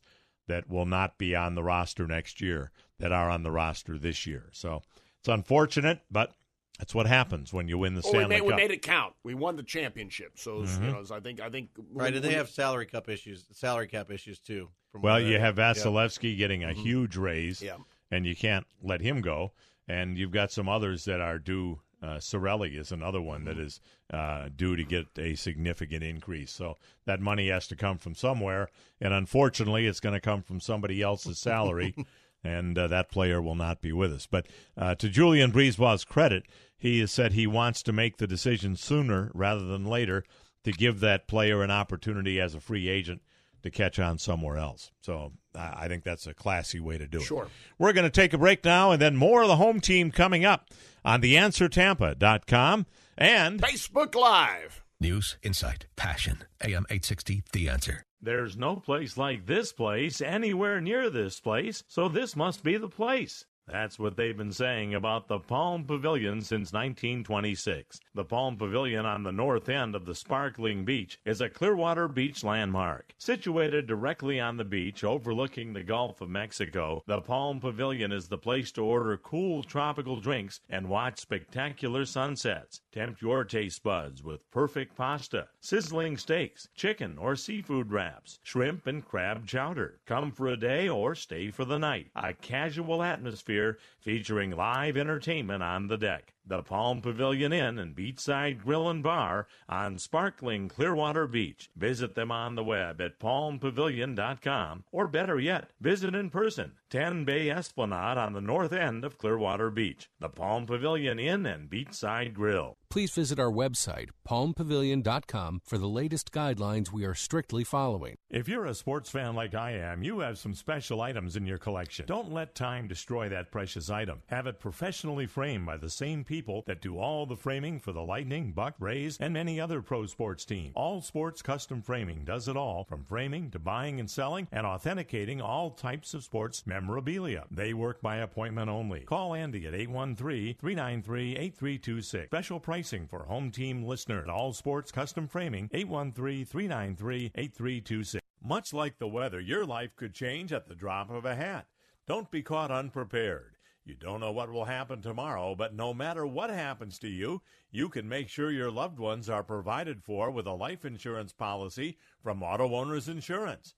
that 0.48 0.68
will 0.68 0.84
not 0.84 1.16
be 1.16 1.36
on 1.36 1.54
the 1.54 1.62
roster 1.62 2.08
next 2.08 2.40
year 2.40 2.72
that 2.98 3.12
are 3.12 3.30
on 3.30 3.44
the 3.44 3.52
roster 3.52 3.98
this 3.98 4.26
year. 4.26 4.48
So 4.50 4.82
it's 5.20 5.28
unfortunate, 5.28 6.00
but 6.10 6.32
that's 6.80 6.92
what 6.94 7.06
happens 7.06 7.52
when 7.52 7.68
you 7.68 7.78
win 7.78 7.94
the 7.94 8.00
Well, 8.02 8.14
we 8.14 8.18
Stanley 8.18 8.36
made, 8.40 8.48
we 8.48 8.54
made 8.54 8.70
it 8.72 8.82
count. 8.82 9.14
We 9.22 9.34
won 9.34 9.54
the 9.54 9.62
championship. 9.62 10.40
So 10.40 10.62
Mhm. 10.62 10.84
you 10.84 10.90
know, 10.90 11.04
I 11.16 11.20
think 11.20 11.40
I 11.40 11.50
think 11.50 11.70
Right, 11.92 12.12
and 12.12 12.24
they 12.24 12.32
have 12.32 12.48
salary 12.48 12.86
cup 12.86 13.08
issues, 13.08 13.46
salary 13.52 13.86
cap 13.86 14.10
issues 14.10 14.40
too. 14.40 14.70
Well, 14.94 15.20
you 15.20 15.38
have 15.38 15.58
Yeah. 15.58 15.72
Vasilevskiy 15.72 16.36
getting 16.36 16.64
a 16.64 16.68
Mhm. 16.68 16.82
huge 16.82 17.16
raise, 17.16 17.62
Yeah. 17.62 17.76
and 18.10 18.26
you 18.26 18.34
can't 18.34 18.66
let 18.82 19.00
him 19.00 19.20
go. 19.20 19.52
And 19.88 20.16
you've 20.18 20.30
got 20.32 20.52
some 20.52 20.68
others 20.68 21.04
that 21.04 21.20
are 21.20 21.38
due 21.38 21.80
Uh, 22.02 22.16
Cirelli 22.18 22.78
is 22.78 22.92
another 22.92 23.20
one 23.20 23.44
that 23.44 23.58
is 23.58 23.78
uh, 24.10 24.48
due 24.56 24.74
to 24.74 24.84
get 24.84 25.06
a 25.18 25.34
significant 25.34 26.02
increase. 26.02 26.50
So 26.50 26.78
that 27.04 27.20
money 27.20 27.48
has 27.48 27.68
to 27.68 27.76
come 27.76 27.98
from 27.98 28.14
somewhere, 28.14 28.70
and 29.02 29.12
unfortunately, 29.12 29.84
it's 29.86 30.00
going 30.00 30.14
to 30.14 30.20
come 30.20 30.42
from 30.42 30.60
somebody 30.60 31.02
else's 31.02 31.38
salary, 31.38 31.94
and 32.42 32.78
uh, 32.78 32.86
that 32.86 33.10
player 33.10 33.42
will 33.42 33.54
not 33.54 33.82
be 33.82 33.92
with 33.92 34.14
us. 34.14 34.24
But 34.26 34.46
uh, 34.78 34.94
to 34.94 35.10
Julien 35.10 35.52
BriseBois's 35.52 36.06
credit, 36.06 36.44
he 36.78 37.00
has 37.00 37.12
said 37.12 37.34
he 37.34 37.46
wants 37.46 37.82
to 37.82 37.92
make 37.92 38.16
the 38.16 38.26
decision 38.26 38.76
sooner 38.76 39.30
rather 39.34 39.66
than 39.66 39.84
later 39.84 40.24
to 40.64 40.72
give 40.72 41.00
that 41.00 41.28
player 41.28 41.62
an 41.62 41.70
opportunity 41.70 42.40
as 42.40 42.54
a 42.54 42.60
free 42.60 42.88
agent 42.88 43.20
to 43.62 43.70
catch 43.70 43.98
on 43.98 44.18
somewhere 44.18 44.56
else. 44.56 44.90
So 45.00 45.32
I 45.54 45.80
I 45.80 45.88
think 45.88 46.04
that's 46.04 46.26
a 46.26 46.34
classy 46.34 46.78
way 46.78 46.98
to 46.98 47.06
do 47.06 47.18
it. 47.18 47.24
Sure. 47.24 47.48
We're 47.78 47.92
going 47.92 48.04
to 48.04 48.10
take 48.10 48.32
a 48.32 48.38
break 48.38 48.64
now, 48.64 48.92
and 48.92 49.00
then 49.00 49.16
more 49.16 49.42
of 49.42 49.48
the 49.48 49.56
home 49.56 49.80
team 49.80 50.10
coming 50.10 50.44
up 50.44 50.68
on 51.04 51.22
theanswertampa.com 51.22 52.86
and 53.18 53.60
Facebook 53.60 54.14
Live. 54.14 54.82
News, 55.00 55.38
insight, 55.42 55.86
passion. 55.96 56.44
AM 56.62 56.84
860, 56.90 57.42
The 57.52 57.68
Answer. 57.70 58.04
There's 58.20 58.56
no 58.56 58.76
place 58.76 59.16
like 59.16 59.46
this 59.46 59.72
place 59.72 60.20
anywhere 60.20 60.80
near 60.80 61.08
this 61.08 61.40
place, 61.40 61.82
so 61.88 62.06
this 62.08 62.36
must 62.36 62.62
be 62.62 62.76
the 62.76 62.88
place. 62.88 63.46
That's 63.70 64.00
what 64.00 64.16
they've 64.16 64.36
been 64.36 64.52
saying 64.52 64.94
about 64.94 65.28
the 65.28 65.38
Palm 65.38 65.84
Pavilion 65.84 66.40
since 66.40 66.72
1926. 66.72 68.00
The 68.14 68.24
Palm 68.24 68.56
Pavilion 68.56 69.06
on 69.06 69.22
the 69.22 69.30
north 69.30 69.68
end 69.68 69.94
of 69.94 70.06
the 70.06 70.14
sparkling 70.14 70.84
beach 70.84 71.20
is 71.24 71.40
a 71.40 71.48
Clearwater 71.48 72.08
Beach 72.08 72.42
landmark. 72.42 73.14
Situated 73.16 73.86
directly 73.86 74.40
on 74.40 74.56
the 74.56 74.64
beach 74.64 75.04
overlooking 75.04 75.72
the 75.72 75.84
Gulf 75.84 76.20
of 76.20 76.28
Mexico, 76.28 77.04
the 77.06 77.20
Palm 77.20 77.60
Pavilion 77.60 78.10
is 78.10 78.26
the 78.26 78.38
place 78.38 78.72
to 78.72 78.82
order 78.82 79.16
cool 79.16 79.62
tropical 79.62 80.18
drinks 80.18 80.60
and 80.68 80.88
watch 80.88 81.20
spectacular 81.20 82.04
sunsets. 82.04 82.80
Tempt 82.92 83.22
your 83.22 83.44
taste 83.44 83.84
buds 83.84 84.24
with 84.24 84.50
perfect 84.50 84.96
pasta, 84.96 85.46
sizzling 85.60 86.16
steaks, 86.16 86.68
chicken 86.74 87.16
or 87.18 87.36
seafood 87.36 87.92
wraps, 87.92 88.40
shrimp 88.42 88.88
and 88.88 89.06
crab 89.06 89.46
chowder. 89.46 90.00
Come 90.06 90.32
for 90.32 90.48
a 90.48 90.56
day 90.56 90.88
or 90.88 91.14
stay 91.14 91.52
for 91.52 91.64
the 91.64 91.78
night. 91.78 92.10
A 92.16 92.32
casual 92.32 93.02
atmosphere 93.04 93.59
featuring 94.00 94.50
live 94.50 94.96
entertainment 94.96 95.62
on 95.62 95.86
the 95.88 95.98
deck. 95.98 96.34
The 96.50 96.64
Palm 96.64 97.00
Pavilion 97.00 97.52
Inn 97.52 97.78
and 97.78 97.94
Beachside 97.94 98.64
Grill 98.64 98.90
and 98.90 99.04
Bar 99.04 99.46
on 99.68 99.98
sparkling 99.98 100.68
Clearwater 100.68 101.28
Beach. 101.28 101.70
Visit 101.76 102.16
them 102.16 102.32
on 102.32 102.56
the 102.56 102.64
web 102.64 103.00
at 103.00 103.20
palmpavilion.com 103.20 104.82
or 104.90 105.06
better 105.06 105.38
yet, 105.38 105.70
visit 105.80 106.12
in 106.12 106.28
person. 106.28 106.72
10 106.90 107.24
Bay 107.24 107.50
Esplanade 107.50 108.18
on 108.18 108.32
the 108.32 108.40
north 108.40 108.72
end 108.72 109.04
of 109.04 109.16
Clearwater 109.16 109.70
Beach. 109.70 110.10
The 110.18 110.28
Palm 110.28 110.66
Pavilion 110.66 111.20
Inn 111.20 111.46
and 111.46 111.70
Beachside 111.70 112.34
Grill. 112.34 112.78
Please 112.90 113.12
visit 113.12 113.38
our 113.38 113.52
website, 113.52 114.08
palmpavilion.com, 114.28 115.60
for 115.64 115.78
the 115.78 115.86
latest 115.86 116.32
guidelines 116.32 116.90
we 116.90 117.04
are 117.04 117.14
strictly 117.14 117.62
following. 117.62 118.16
If 118.28 118.48
you're 118.48 118.66
a 118.66 118.74
sports 118.74 119.08
fan 119.08 119.36
like 119.36 119.54
I 119.54 119.70
am, 119.74 120.02
you 120.02 120.18
have 120.18 120.38
some 120.38 120.54
special 120.54 121.00
items 121.00 121.36
in 121.36 121.46
your 121.46 121.58
collection. 121.58 122.06
Don't 122.06 122.32
let 122.32 122.56
time 122.56 122.88
destroy 122.88 123.28
that 123.28 123.52
precious 123.52 123.88
item. 123.90 124.22
Have 124.26 124.48
it 124.48 124.58
professionally 124.58 125.26
framed 125.26 125.66
by 125.66 125.76
the 125.76 125.88
same 125.88 126.24
people 126.24 126.39
that 126.66 126.80
do 126.80 126.98
all 126.98 127.26
the 127.26 127.36
framing 127.36 127.78
for 127.78 127.92
the 127.92 128.02
Lightning, 128.02 128.52
Buck, 128.52 128.74
Rays, 128.78 129.18
and 129.20 129.34
many 129.34 129.60
other 129.60 129.82
pro 129.82 130.06
sports 130.06 130.44
teams. 130.44 130.72
All 130.74 131.02
Sports 131.02 131.42
Custom 131.42 131.82
Framing 131.82 132.24
does 132.24 132.48
it 132.48 132.56
all, 132.56 132.84
from 132.84 133.04
framing 133.04 133.50
to 133.50 133.58
buying 133.58 134.00
and 134.00 134.10
selling 134.10 134.48
and 134.50 134.66
authenticating 134.66 135.40
all 135.40 135.70
types 135.70 136.14
of 136.14 136.24
sports 136.24 136.66
memorabilia. 136.66 137.44
They 137.50 137.74
work 137.74 138.00
by 138.00 138.16
appointment 138.16 138.70
only. 138.70 139.00
Call 139.00 139.34
Andy 139.34 139.66
at 139.66 139.74
813-393-8326. 139.74 142.26
Special 142.26 142.60
pricing 142.60 143.06
for 143.06 143.24
home 143.24 143.50
team 143.50 143.84
listeners. 143.84 144.28
All 144.28 144.52
Sports 144.52 144.90
Custom 144.90 145.28
Framing, 145.28 145.68
813-393-8326. 145.70 148.20
Much 148.42 148.72
like 148.72 148.98
the 148.98 149.06
weather, 149.06 149.38
your 149.38 149.66
life 149.66 149.94
could 149.96 150.14
change 150.14 150.50
at 150.52 150.66
the 150.66 150.74
drop 150.74 151.10
of 151.10 151.26
a 151.26 151.34
hat. 151.34 151.66
Don't 152.06 152.30
be 152.30 152.42
caught 152.42 152.70
unprepared. 152.70 153.56
You 153.90 153.96
don't 153.96 154.20
know 154.20 154.30
what 154.30 154.52
will 154.52 154.66
happen 154.66 155.02
tomorrow, 155.02 155.56
but 155.56 155.74
no 155.74 155.92
matter 155.92 156.24
what 156.24 156.48
happens 156.48 156.96
to 157.00 157.08
you, 157.08 157.42
you 157.72 157.88
can 157.88 158.08
make 158.08 158.28
sure 158.28 158.52
your 158.52 158.70
loved 158.70 159.00
ones 159.00 159.28
are 159.28 159.42
provided 159.42 160.00
for 160.00 160.30
with 160.30 160.46
a 160.46 160.52
life 160.52 160.84
insurance 160.84 161.32
policy 161.32 161.98
from 162.22 162.40
Auto 162.40 162.72
Owners 162.76 163.08
Insurance. 163.08 163.74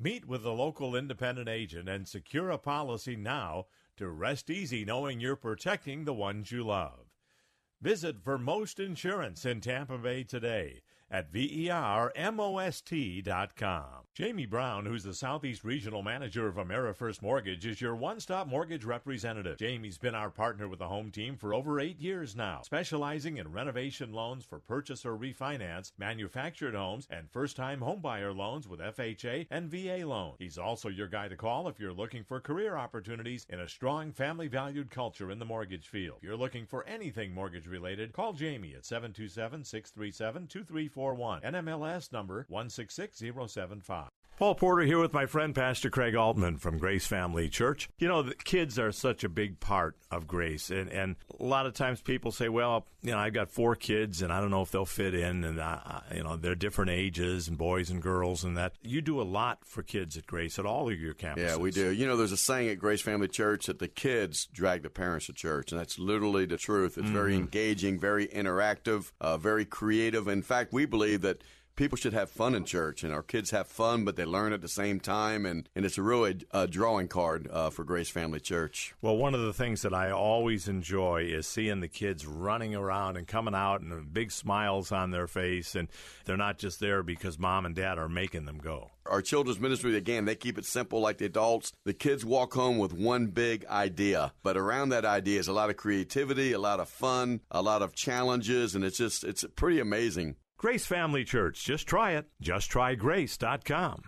Meet 0.00 0.26
with 0.26 0.44
a 0.44 0.50
local 0.50 0.96
independent 0.96 1.48
agent 1.48 1.88
and 1.88 2.08
secure 2.08 2.50
a 2.50 2.58
policy 2.58 3.14
now 3.14 3.66
to 3.98 4.08
rest 4.08 4.50
easy 4.50 4.84
knowing 4.84 5.20
you're 5.20 5.36
protecting 5.36 6.06
the 6.06 6.12
ones 6.12 6.50
you 6.50 6.64
love. 6.64 7.06
Visit 7.80 8.16
Vermost 8.24 8.80
Insurance 8.80 9.46
in 9.46 9.60
Tampa 9.60 9.96
Bay 9.96 10.24
today 10.24 10.82
at 11.12 11.32
vermost.com. 11.32 12.42
Jamie 14.14 14.44
Brown, 14.44 14.84
who's 14.84 15.04
the 15.04 15.14
Southeast 15.14 15.64
Regional 15.64 16.02
Manager 16.02 16.46
of 16.46 16.56
AmeriFirst 16.56 17.22
Mortgage, 17.22 17.64
is 17.64 17.80
your 17.80 17.94
one-stop 17.94 18.46
mortgage 18.46 18.84
representative. 18.84 19.56
Jamie's 19.56 19.96
been 19.96 20.14
our 20.14 20.28
partner 20.28 20.68
with 20.68 20.80
the 20.80 20.88
home 20.88 21.10
team 21.10 21.34
for 21.36 21.54
over 21.54 21.80
eight 21.80 21.98
years 21.98 22.36
now, 22.36 22.60
specializing 22.62 23.38
in 23.38 23.50
renovation 23.50 24.12
loans 24.12 24.44
for 24.44 24.58
purchase 24.58 25.06
or 25.06 25.16
refinance, 25.16 25.92
manufactured 25.96 26.74
homes, 26.74 27.06
and 27.10 27.30
first-time 27.30 27.80
homebuyer 27.80 28.36
loans 28.36 28.68
with 28.68 28.80
FHA 28.80 29.46
and 29.50 29.70
VA 29.70 30.06
loans. 30.06 30.36
He's 30.38 30.58
also 30.58 30.90
your 30.90 31.08
guy 31.08 31.28
to 31.28 31.36
call 31.36 31.68
if 31.68 31.80
you're 31.80 31.92
looking 31.92 32.22
for 32.22 32.38
career 32.38 32.76
opportunities 32.76 33.46
in 33.48 33.60
a 33.60 33.68
strong 33.68 34.12
family-valued 34.12 34.90
culture 34.90 35.30
in 35.30 35.38
the 35.38 35.46
mortgage 35.46 35.88
field. 35.88 36.18
If 36.18 36.24
you're 36.24 36.36
looking 36.36 36.66
for 36.66 36.84
anything 36.86 37.32
mortgage-related, 37.32 38.12
call 38.12 38.34
Jamie 38.34 38.74
at 38.74 38.84
727-637-2341. 41.02 41.42
NMLS 41.42 42.12
number 42.12 42.46
166075. 42.48 44.08
Paul 44.38 44.54
Porter 44.56 44.82
here 44.82 44.98
with 44.98 45.12
my 45.12 45.26
friend 45.26 45.54
Pastor 45.54 45.88
Craig 45.88 46.16
Altman 46.16 46.56
from 46.56 46.78
Grace 46.78 47.06
Family 47.06 47.48
Church. 47.48 47.88
You 47.98 48.08
know, 48.08 48.22
the 48.22 48.34
kids 48.34 48.76
are 48.76 48.90
such 48.90 49.22
a 49.22 49.28
big 49.28 49.60
part 49.60 49.94
of 50.10 50.26
Grace, 50.26 50.68
and, 50.70 50.90
and 50.90 51.14
a 51.38 51.44
lot 51.44 51.66
of 51.66 51.74
times 51.74 52.00
people 52.00 52.32
say, 52.32 52.48
"Well, 52.48 52.86
you 53.02 53.12
know, 53.12 53.18
I've 53.18 53.34
got 53.34 53.52
four 53.52 53.76
kids, 53.76 54.20
and 54.20 54.32
I 54.32 54.40
don't 54.40 54.50
know 54.50 54.62
if 54.62 54.72
they'll 54.72 54.84
fit 54.84 55.14
in, 55.14 55.44
and 55.44 55.60
I, 55.60 56.02
you 56.14 56.24
know, 56.24 56.36
they're 56.36 56.56
different 56.56 56.90
ages, 56.90 57.46
and 57.46 57.56
boys 57.56 57.88
and 57.90 58.02
girls, 58.02 58.42
and 58.42 58.56
that." 58.56 58.72
You 58.82 59.00
do 59.00 59.20
a 59.20 59.22
lot 59.22 59.58
for 59.64 59.82
kids 59.84 60.16
at 60.16 60.26
Grace 60.26 60.58
at 60.58 60.66
all 60.66 60.90
of 60.90 60.98
your 60.98 61.14
campuses. 61.14 61.36
Yeah, 61.36 61.56
we 61.58 61.70
do. 61.70 61.90
You 61.92 62.06
know, 62.08 62.16
there's 62.16 62.32
a 62.32 62.36
saying 62.36 62.68
at 62.68 62.78
Grace 62.80 63.02
Family 63.02 63.28
Church 63.28 63.66
that 63.66 63.78
the 63.78 63.86
kids 63.88 64.46
drag 64.46 64.82
the 64.82 64.90
parents 64.90 65.26
to 65.26 65.34
church, 65.34 65.70
and 65.70 65.80
that's 65.80 66.00
literally 66.00 66.46
the 66.46 66.56
truth. 66.56 66.98
It's 66.98 67.10
very 67.10 67.34
Mhm. 67.34 67.40
engaging, 67.40 68.00
very 68.00 68.26
interactive, 68.26 69.12
uh, 69.20 69.36
very 69.36 69.66
creative. 69.66 70.26
In 70.26 70.42
fact, 70.42 70.72
we 70.72 70.84
believe 70.84 71.20
that 71.20 71.42
people 71.76 71.96
should 71.96 72.12
have 72.12 72.30
fun 72.30 72.54
in 72.54 72.64
church, 72.64 73.02
and 73.02 73.12
our 73.12 73.22
kids 73.22 73.50
have 73.50 73.66
fun, 73.66 74.04
but 74.04 74.16
they 74.16 74.24
learn 74.24 74.52
at 74.52 74.60
the 74.60 74.68
same 74.68 75.00
time, 75.00 75.46
and, 75.46 75.68
and 75.74 75.84
it's 75.84 75.98
a 75.98 76.02
really 76.02 76.38
a 76.50 76.66
drawing 76.66 77.08
card 77.08 77.48
uh, 77.50 77.70
for 77.70 77.84
Grace 77.84 78.10
Family 78.10 78.40
Church. 78.40 78.94
Well, 79.00 79.16
one 79.16 79.34
of 79.34 79.42
the 79.42 79.52
things 79.52 79.82
that 79.82 79.94
I 79.94 80.10
always 80.10 80.68
enjoy 80.68 81.22
is 81.22 81.46
seeing 81.46 81.80
the 81.80 81.88
kids 81.88 82.26
running 82.26 82.74
around 82.74 83.16
and 83.16 83.26
coming 83.26 83.54
out 83.54 83.80
and 83.80 84.12
big 84.12 84.30
smiles 84.32 84.92
on 84.92 85.10
their 85.10 85.26
face, 85.26 85.74
and 85.74 85.88
they're 86.24 86.36
not 86.36 86.58
just 86.58 86.80
there 86.80 87.02
because 87.02 87.38
mom 87.38 87.66
and 87.66 87.74
dad 87.74 87.98
are 87.98 88.08
making 88.08 88.44
them 88.44 88.58
go. 88.58 88.90
Our 89.06 89.20
children's 89.20 89.58
ministry, 89.58 89.96
again, 89.96 90.26
they 90.26 90.36
keep 90.36 90.58
it 90.58 90.64
simple 90.64 91.00
like 91.00 91.18
the 91.18 91.26
adults. 91.26 91.72
The 91.84 91.92
kids 91.92 92.24
walk 92.24 92.54
home 92.54 92.78
with 92.78 92.92
one 92.92 93.28
big 93.28 93.66
idea, 93.66 94.32
but 94.44 94.56
around 94.56 94.90
that 94.90 95.04
idea 95.04 95.40
is 95.40 95.48
a 95.48 95.52
lot 95.52 95.70
of 95.70 95.76
creativity, 95.76 96.52
a 96.52 96.58
lot 96.60 96.78
of 96.78 96.88
fun, 96.88 97.40
a 97.50 97.62
lot 97.62 97.82
of 97.82 97.94
challenges, 97.94 98.76
and 98.76 98.84
it's 98.84 98.98
just, 98.98 99.24
it's 99.24 99.44
pretty 99.56 99.80
amazing. 99.80 100.36
Grace 100.62 100.86
Family 100.86 101.24
Church. 101.24 101.64
Just 101.64 101.88
try 101.88 102.12
it. 102.12 102.26
JustTryGrace.com. 102.40 104.04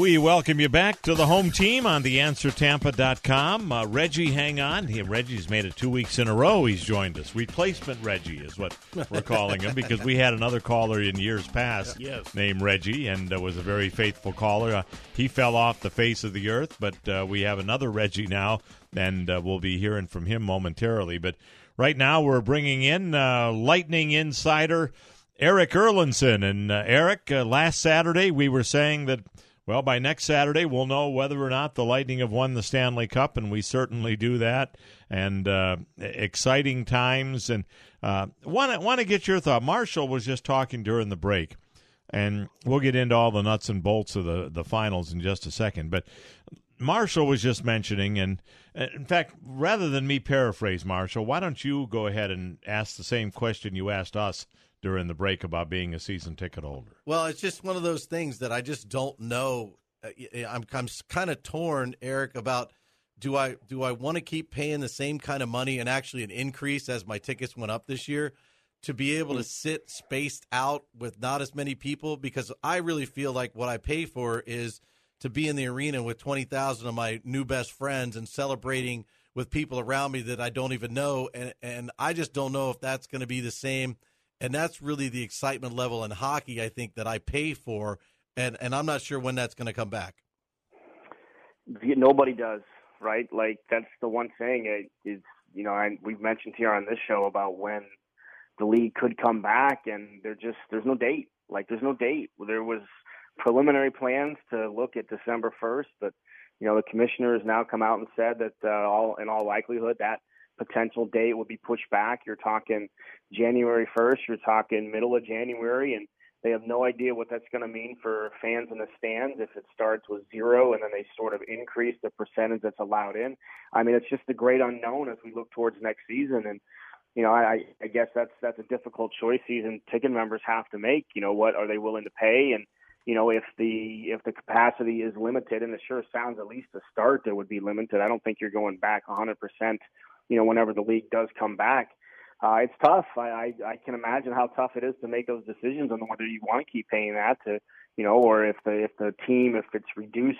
We 0.00 0.16
welcome 0.16 0.58
you 0.60 0.70
back 0.70 1.02
to 1.02 1.14
the 1.14 1.26
home 1.26 1.50
team 1.50 1.84
on 1.84 2.02
theanswertampa.com. 2.02 3.70
Uh, 3.70 3.84
Reggie, 3.84 4.30
hang 4.30 4.58
on. 4.58 4.86
He, 4.86 5.02
Reggie's 5.02 5.50
made 5.50 5.66
it 5.66 5.76
two 5.76 5.90
weeks 5.90 6.18
in 6.18 6.26
a 6.26 6.34
row. 6.34 6.64
He's 6.64 6.82
joined 6.82 7.18
us. 7.18 7.34
Replacement 7.34 8.02
Reggie 8.02 8.38
is 8.38 8.56
what 8.56 8.74
we're 9.10 9.20
calling 9.20 9.60
him 9.60 9.74
because 9.74 10.00
we 10.02 10.16
had 10.16 10.32
another 10.32 10.58
caller 10.58 11.02
in 11.02 11.18
years 11.18 11.46
past 11.48 11.96
Yes. 12.00 12.34
named 12.34 12.62
Reggie 12.62 13.08
and 13.08 13.30
uh, 13.30 13.38
was 13.38 13.58
a 13.58 13.60
very 13.60 13.90
faithful 13.90 14.32
caller. 14.32 14.74
Uh, 14.74 14.82
he 15.14 15.28
fell 15.28 15.54
off 15.54 15.80
the 15.80 15.90
face 15.90 16.24
of 16.24 16.32
the 16.32 16.48
earth, 16.48 16.78
but 16.80 17.06
uh, 17.06 17.26
we 17.28 17.42
have 17.42 17.58
another 17.58 17.90
Reggie 17.90 18.26
now, 18.26 18.60
and 18.96 19.28
uh, 19.28 19.38
we'll 19.44 19.60
be 19.60 19.76
hearing 19.76 20.06
from 20.06 20.24
him 20.24 20.40
momentarily. 20.40 21.18
But 21.18 21.34
right 21.76 21.96
now, 21.96 22.22
we're 22.22 22.40
bringing 22.40 22.82
in 22.82 23.14
uh, 23.14 23.52
Lightning 23.52 24.12
Insider 24.12 24.92
Eric 25.38 25.72
Erlendsson. 25.72 26.42
And 26.42 26.72
uh, 26.72 26.84
Eric, 26.86 27.30
uh, 27.30 27.44
last 27.44 27.80
Saturday, 27.80 28.30
we 28.30 28.48
were 28.48 28.64
saying 28.64 29.04
that. 29.04 29.20
Well, 29.66 29.82
by 29.82 29.98
next 29.98 30.24
Saturday, 30.24 30.64
we'll 30.64 30.86
know 30.86 31.08
whether 31.08 31.42
or 31.42 31.50
not 31.50 31.74
the 31.74 31.84
Lightning 31.84 32.18
have 32.20 32.32
won 32.32 32.54
the 32.54 32.62
Stanley 32.62 33.06
Cup, 33.06 33.36
and 33.36 33.50
we 33.50 33.62
certainly 33.62 34.16
do 34.16 34.38
that. 34.38 34.76
And 35.08 35.46
uh, 35.46 35.76
exciting 35.98 36.84
times. 36.84 37.50
And 37.50 37.64
want 38.02 38.72
to 38.72 38.80
want 38.80 39.00
to 39.00 39.06
get 39.06 39.28
your 39.28 39.40
thought. 39.40 39.62
Marshall 39.62 40.08
was 40.08 40.24
just 40.24 40.44
talking 40.44 40.82
during 40.82 41.08
the 41.08 41.16
break, 41.16 41.56
and 42.08 42.48
we'll 42.64 42.80
get 42.80 42.96
into 42.96 43.14
all 43.14 43.30
the 43.30 43.42
nuts 43.42 43.68
and 43.68 43.82
bolts 43.82 44.16
of 44.16 44.24
the 44.24 44.48
the 44.50 44.64
finals 44.64 45.12
in 45.12 45.20
just 45.20 45.46
a 45.46 45.50
second. 45.50 45.90
But 45.90 46.04
Marshall 46.78 47.26
was 47.26 47.42
just 47.42 47.64
mentioning, 47.64 48.18
and 48.18 48.42
uh, 48.74 48.86
in 48.94 49.04
fact, 49.04 49.34
rather 49.44 49.88
than 49.88 50.06
me 50.06 50.18
paraphrase 50.18 50.84
Marshall, 50.84 51.26
why 51.26 51.38
don't 51.38 51.62
you 51.62 51.86
go 51.88 52.06
ahead 52.06 52.30
and 52.30 52.58
ask 52.66 52.96
the 52.96 53.04
same 53.04 53.30
question 53.30 53.76
you 53.76 53.90
asked 53.90 54.16
us 54.16 54.46
during 54.82 55.06
the 55.06 55.14
break 55.14 55.44
about 55.44 55.68
being 55.68 55.94
a 55.94 56.00
season 56.00 56.36
ticket 56.36 56.64
holder? 56.64 56.96
Well, 57.06 57.26
it's 57.26 57.40
just 57.40 57.64
one 57.64 57.76
of 57.76 57.82
those 57.82 58.04
things 58.04 58.38
that 58.38 58.52
I 58.52 58.60
just 58.60 58.88
don't 58.88 59.18
know. 59.20 59.78
Uh, 60.02 60.10
I'm 60.48 60.64
I'm 60.72 60.88
kind 61.08 61.30
of 61.30 61.42
torn, 61.42 61.94
Eric, 62.00 62.34
about 62.34 62.72
do 63.18 63.36
I 63.36 63.56
do 63.68 63.82
I 63.82 63.92
want 63.92 64.16
to 64.16 64.22
keep 64.22 64.50
paying 64.50 64.80
the 64.80 64.88
same 64.88 65.18
kind 65.18 65.42
of 65.42 65.48
money 65.48 65.78
and 65.78 65.88
actually 65.88 66.24
an 66.24 66.30
increase 66.30 66.88
as 66.88 67.06
my 67.06 67.18
tickets 67.18 67.56
went 67.56 67.70
up 67.70 67.86
this 67.86 68.08
year 68.08 68.32
to 68.82 68.94
be 68.94 69.16
able 69.16 69.36
to 69.36 69.44
sit 69.44 69.90
spaced 69.90 70.46
out 70.50 70.84
with 70.98 71.20
not 71.20 71.42
as 71.42 71.54
many 71.54 71.74
people 71.74 72.16
because 72.16 72.50
I 72.62 72.78
really 72.78 73.04
feel 73.04 73.32
like 73.32 73.54
what 73.54 73.68
I 73.68 73.76
pay 73.76 74.06
for 74.06 74.42
is 74.46 74.80
to 75.20 75.28
be 75.28 75.48
in 75.48 75.56
the 75.56 75.66
arena 75.66 76.02
with 76.02 76.16
20,000 76.18 76.88
of 76.88 76.94
my 76.94 77.20
new 77.22 77.44
best 77.44 77.72
friends 77.72 78.16
and 78.16 78.26
celebrating 78.26 79.04
with 79.34 79.50
people 79.50 79.78
around 79.78 80.12
me 80.12 80.22
that 80.22 80.40
I 80.40 80.48
don't 80.48 80.72
even 80.72 80.94
know 80.94 81.28
and 81.34 81.52
and 81.62 81.90
I 81.98 82.14
just 82.14 82.32
don't 82.32 82.52
know 82.52 82.70
if 82.70 82.80
that's 82.80 83.06
going 83.06 83.20
to 83.20 83.26
be 83.26 83.40
the 83.40 83.50
same 83.50 83.96
and 84.40 84.54
that's 84.54 84.80
really 84.80 85.08
the 85.08 85.22
excitement 85.22 85.74
level 85.74 86.04
in 86.04 86.10
hockey 86.10 86.62
I 86.62 86.68
think 86.68 86.94
that 86.94 87.06
I 87.06 87.18
pay 87.18 87.54
for 87.54 87.98
and 88.36 88.56
and 88.60 88.74
I'm 88.74 88.86
not 88.86 89.00
sure 89.00 89.18
when 89.18 89.34
that's 89.34 89.54
going 89.54 89.66
to 89.66 89.72
come 89.72 89.90
back. 89.90 90.16
Nobody 91.66 92.32
does, 92.32 92.62
right? 93.00 93.28
Like 93.32 93.58
that's 93.70 93.86
the 94.00 94.08
one 94.08 94.28
thing 94.38 94.66
it 94.66 95.08
is 95.08 95.20
you 95.54 95.64
know, 95.64 95.76
and 95.76 95.98
we've 96.02 96.20
mentioned 96.20 96.54
here 96.56 96.72
on 96.72 96.86
this 96.88 96.98
show 97.08 97.24
about 97.24 97.58
when 97.58 97.82
the 98.58 98.66
league 98.66 98.94
could 98.94 99.16
come 99.16 99.42
back 99.42 99.82
and 99.86 100.20
there 100.22 100.34
just 100.34 100.58
there's 100.70 100.84
no 100.84 100.94
date. 100.94 101.28
Like 101.48 101.66
there's 101.68 101.82
no 101.82 101.94
date. 101.94 102.30
There 102.46 102.62
was 102.62 102.82
preliminary 103.38 103.90
plans 103.90 104.36
to 104.50 104.70
look 104.70 104.96
at 104.96 105.06
December 105.08 105.52
1st, 105.62 105.86
but 106.00 106.12
you 106.60 106.66
know 106.66 106.76
the 106.76 106.82
commissioner 106.82 107.34
has 107.34 107.42
now 107.44 107.64
come 107.64 107.82
out 107.82 107.98
and 107.98 108.08
said 108.14 108.38
that 108.38 108.52
uh, 108.64 108.88
all 108.88 109.16
in 109.20 109.28
all 109.28 109.46
likelihood 109.46 109.96
that 109.98 110.20
potential 110.64 111.06
date 111.06 111.36
would 111.36 111.48
be 111.48 111.56
pushed 111.56 111.88
back. 111.90 112.20
You're 112.26 112.36
talking 112.36 112.88
January 113.32 113.88
1st. 113.96 114.18
You're 114.28 114.36
talking 114.38 114.90
middle 114.90 115.16
of 115.16 115.24
January, 115.24 115.94
and 115.94 116.06
they 116.42 116.50
have 116.50 116.62
no 116.66 116.84
idea 116.84 117.14
what 117.14 117.28
that's 117.30 117.44
going 117.52 117.62
to 117.62 117.68
mean 117.68 117.96
for 118.02 118.30
fans 118.40 118.68
in 118.70 118.78
the 118.78 118.86
stands 118.96 119.36
if 119.38 119.50
it 119.56 119.64
starts 119.74 120.04
with 120.08 120.22
zero 120.30 120.72
and 120.72 120.82
then 120.82 120.90
they 120.92 121.04
sort 121.16 121.34
of 121.34 121.42
increase 121.46 121.96
the 122.02 122.10
percentage 122.10 122.62
that's 122.62 122.78
allowed 122.78 123.16
in. 123.16 123.36
I 123.74 123.82
mean, 123.82 123.94
it's 123.94 124.08
just 124.08 124.22
the 124.26 124.34
great 124.34 124.60
unknown 124.60 125.10
as 125.10 125.18
we 125.24 125.32
look 125.34 125.50
towards 125.50 125.76
next 125.80 126.02
season 126.08 126.44
and 126.46 126.60
you 127.16 127.24
know, 127.24 127.32
I, 127.32 127.64
I 127.82 127.88
guess 127.88 128.06
that's 128.14 128.30
that's 128.40 128.58
a 128.60 128.62
difficult 128.64 129.10
choice 129.20 129.40
season 129.46 129.80
ticket 129.90 130.12
members 130.12 130.40
have 130.46 130.68
to 130.70 130.78
make. 130.78 131.06
You 131.14 131.20
know, 131.20 131.32
what 131.32 131.56
are 131.56 131.66
they 131.66 131.78
willing 131.78 132.04
to 132.04 132.10
pay? 132.10 132.52
And 132.54 132.64
you 133.04 133.14
know, 133.14 133.30
if 133.30 133.42
the 133.58 134.04
if 134.06 134.22
the 134.22 134.32
capacity 134.32 135.02
is 135.02 135.12
limited, 135.16 135.62
and 135.62 135.74
it 135.74 135.80
sure 135.86 136.04
sounds 136.12 136.38
at 136.38 136.46
least 136.46 136.68
to 136.72 136.80
start 136.92 137.22
it 137.26 137.34
would 137.34 137.48
be 137.48 137.58
limited. 137.58 138.00
I 138.00 138.06
don't 138.06 138.22
think 138.22 138.38
you're 138.40 138.50
going 138.50 138.76
back 138.76 139.08
100. 139.08 139.38
percent 139.40 139.80
You 140.30 140.36
know, 140.36 140.44
whenever 140.44 140.72
the 140.72 140.80
league 140.80 141.10
does 141.10 141.28
come 141.38 141.56
back, 141.56 141.90
uh, 142.42 142.60
it's 142.62 142.72
tough. 142.82 143.04
I, 143.18 143.28
I 143.28 143.54
I 143.66 143.76
can 143.84 143.94
imagine 143.94 144.32
how 144.32 144.46
tough 144.46 144.70
it 144.76 144.84
is 144.84 144.94
to 145.02 145.08
make 145.08 145.26
those 145.26 145.44
decisions 145.44 145.92
on 145.92 146.00
whether 146.00 146.24
you 146.24 146.40
want 146.42 146.66
to 146.66 146.72
keep 146.72 146.88
paying 146.88 147.14
that 147.14 147.36
to, 147.44 147.58
you 147.98 148.04
know, 148.04 148.14
or 148.14 148.46
if 148.46 148.56
the 148.64 148.84
if 148.84 148.96
the 148.98 149.12
team 149.26 149.56
if 149.56 149.66
it's 149.74 149.96
reduced 149.96 150.38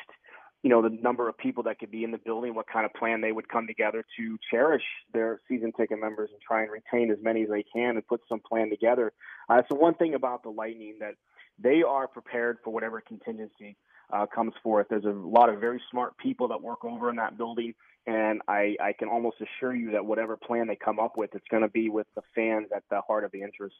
you 0.62 0.68
know, 0.68 0.82
the 0.82 0.90
number 0.90 1.28
of 1.28 1.38
people 1.38 1.62
that 1.62 1.78
could 1.78 1.90
be 1.90 2.04
in 2.04 2.10
the 2.10 2.18
building, 2.18 2.54
what 2.54 2.66
kind 2.66 2.84
of 2.84 2.92
plan 2.92 3.20
they 3.20 3.32
would 3.32 3.48
come 3.48 3.66
together 3.66 4.04
to 4.18 4.38
cherish 4.50 4.82
their 5.12 5.40
season 5.48 5.72
ticket 5.72 5.98
members 5.98 6.28
and 6.32 6.40
try 6.42 6.62
and 6.62 6.70
retain 6.70 7.10
as 7.10 7.16
many 7.22 7.42
as 7.42 7.48
they 7.48 7.64
can 7.74 7.96
and 7.96 8.06
put 8.06 8.20
some 8.28 8.40
plan 8.40 8.68
together. 8.68 9.12
Uh, 9.48 9.62
so 9.70 9.74
one 9.74 9.94
thing 9.94 10.14
about 10.14 10.42
the 10.42 10.50
Lightning 10.50 10.96
that 11.00 11.14
they 11.58 11.82
are 11.82 12.06
prepared 12.06 12.58
for 12.62 12.72
whatever 12.72 13.00
contingency 13.00 13.76
uh, 14.12 14.26
comes 14.26 14.52
forth. 14.62 14.86
There's 14.88 15.04
a 15.04 15.10
lot 15.10 15.48
of 15.48 15.60
very 15.60 15.80
smart 15.90 16.16
people 16.18 16.48
that 16.48 16.62
work 16.62 16.84
over 16.84 17.10
in 17.10 17.16
that 17.16 17.36
building, 17.38 17.74
and 18.06 18.40
I, 18.48 18.76
I 18.82 18.92
can 18.92 19.08
almost 19.08 19.36
assure 19.40 19.74
you 19.74 19.92
that 19.92 20.04
whatever 20.04 20.36
plan 20.36 20.66
they 20.66 20.76
come 20.76 20.98
up 20.98 21.16
with, 21.16 21.34
it's 21.34 21.46
going 21.50 21.62
to 21.62 21.68
be 21.68 21.88
with 21.88 22.06
the 22.14 22.22
fans 22.34 22.68
at 22.74 22.82
the 22.90 23.00
heart 23.02 23.24
of 23.24 23.32
the 23.32 23.42
interest. 23.42 23.76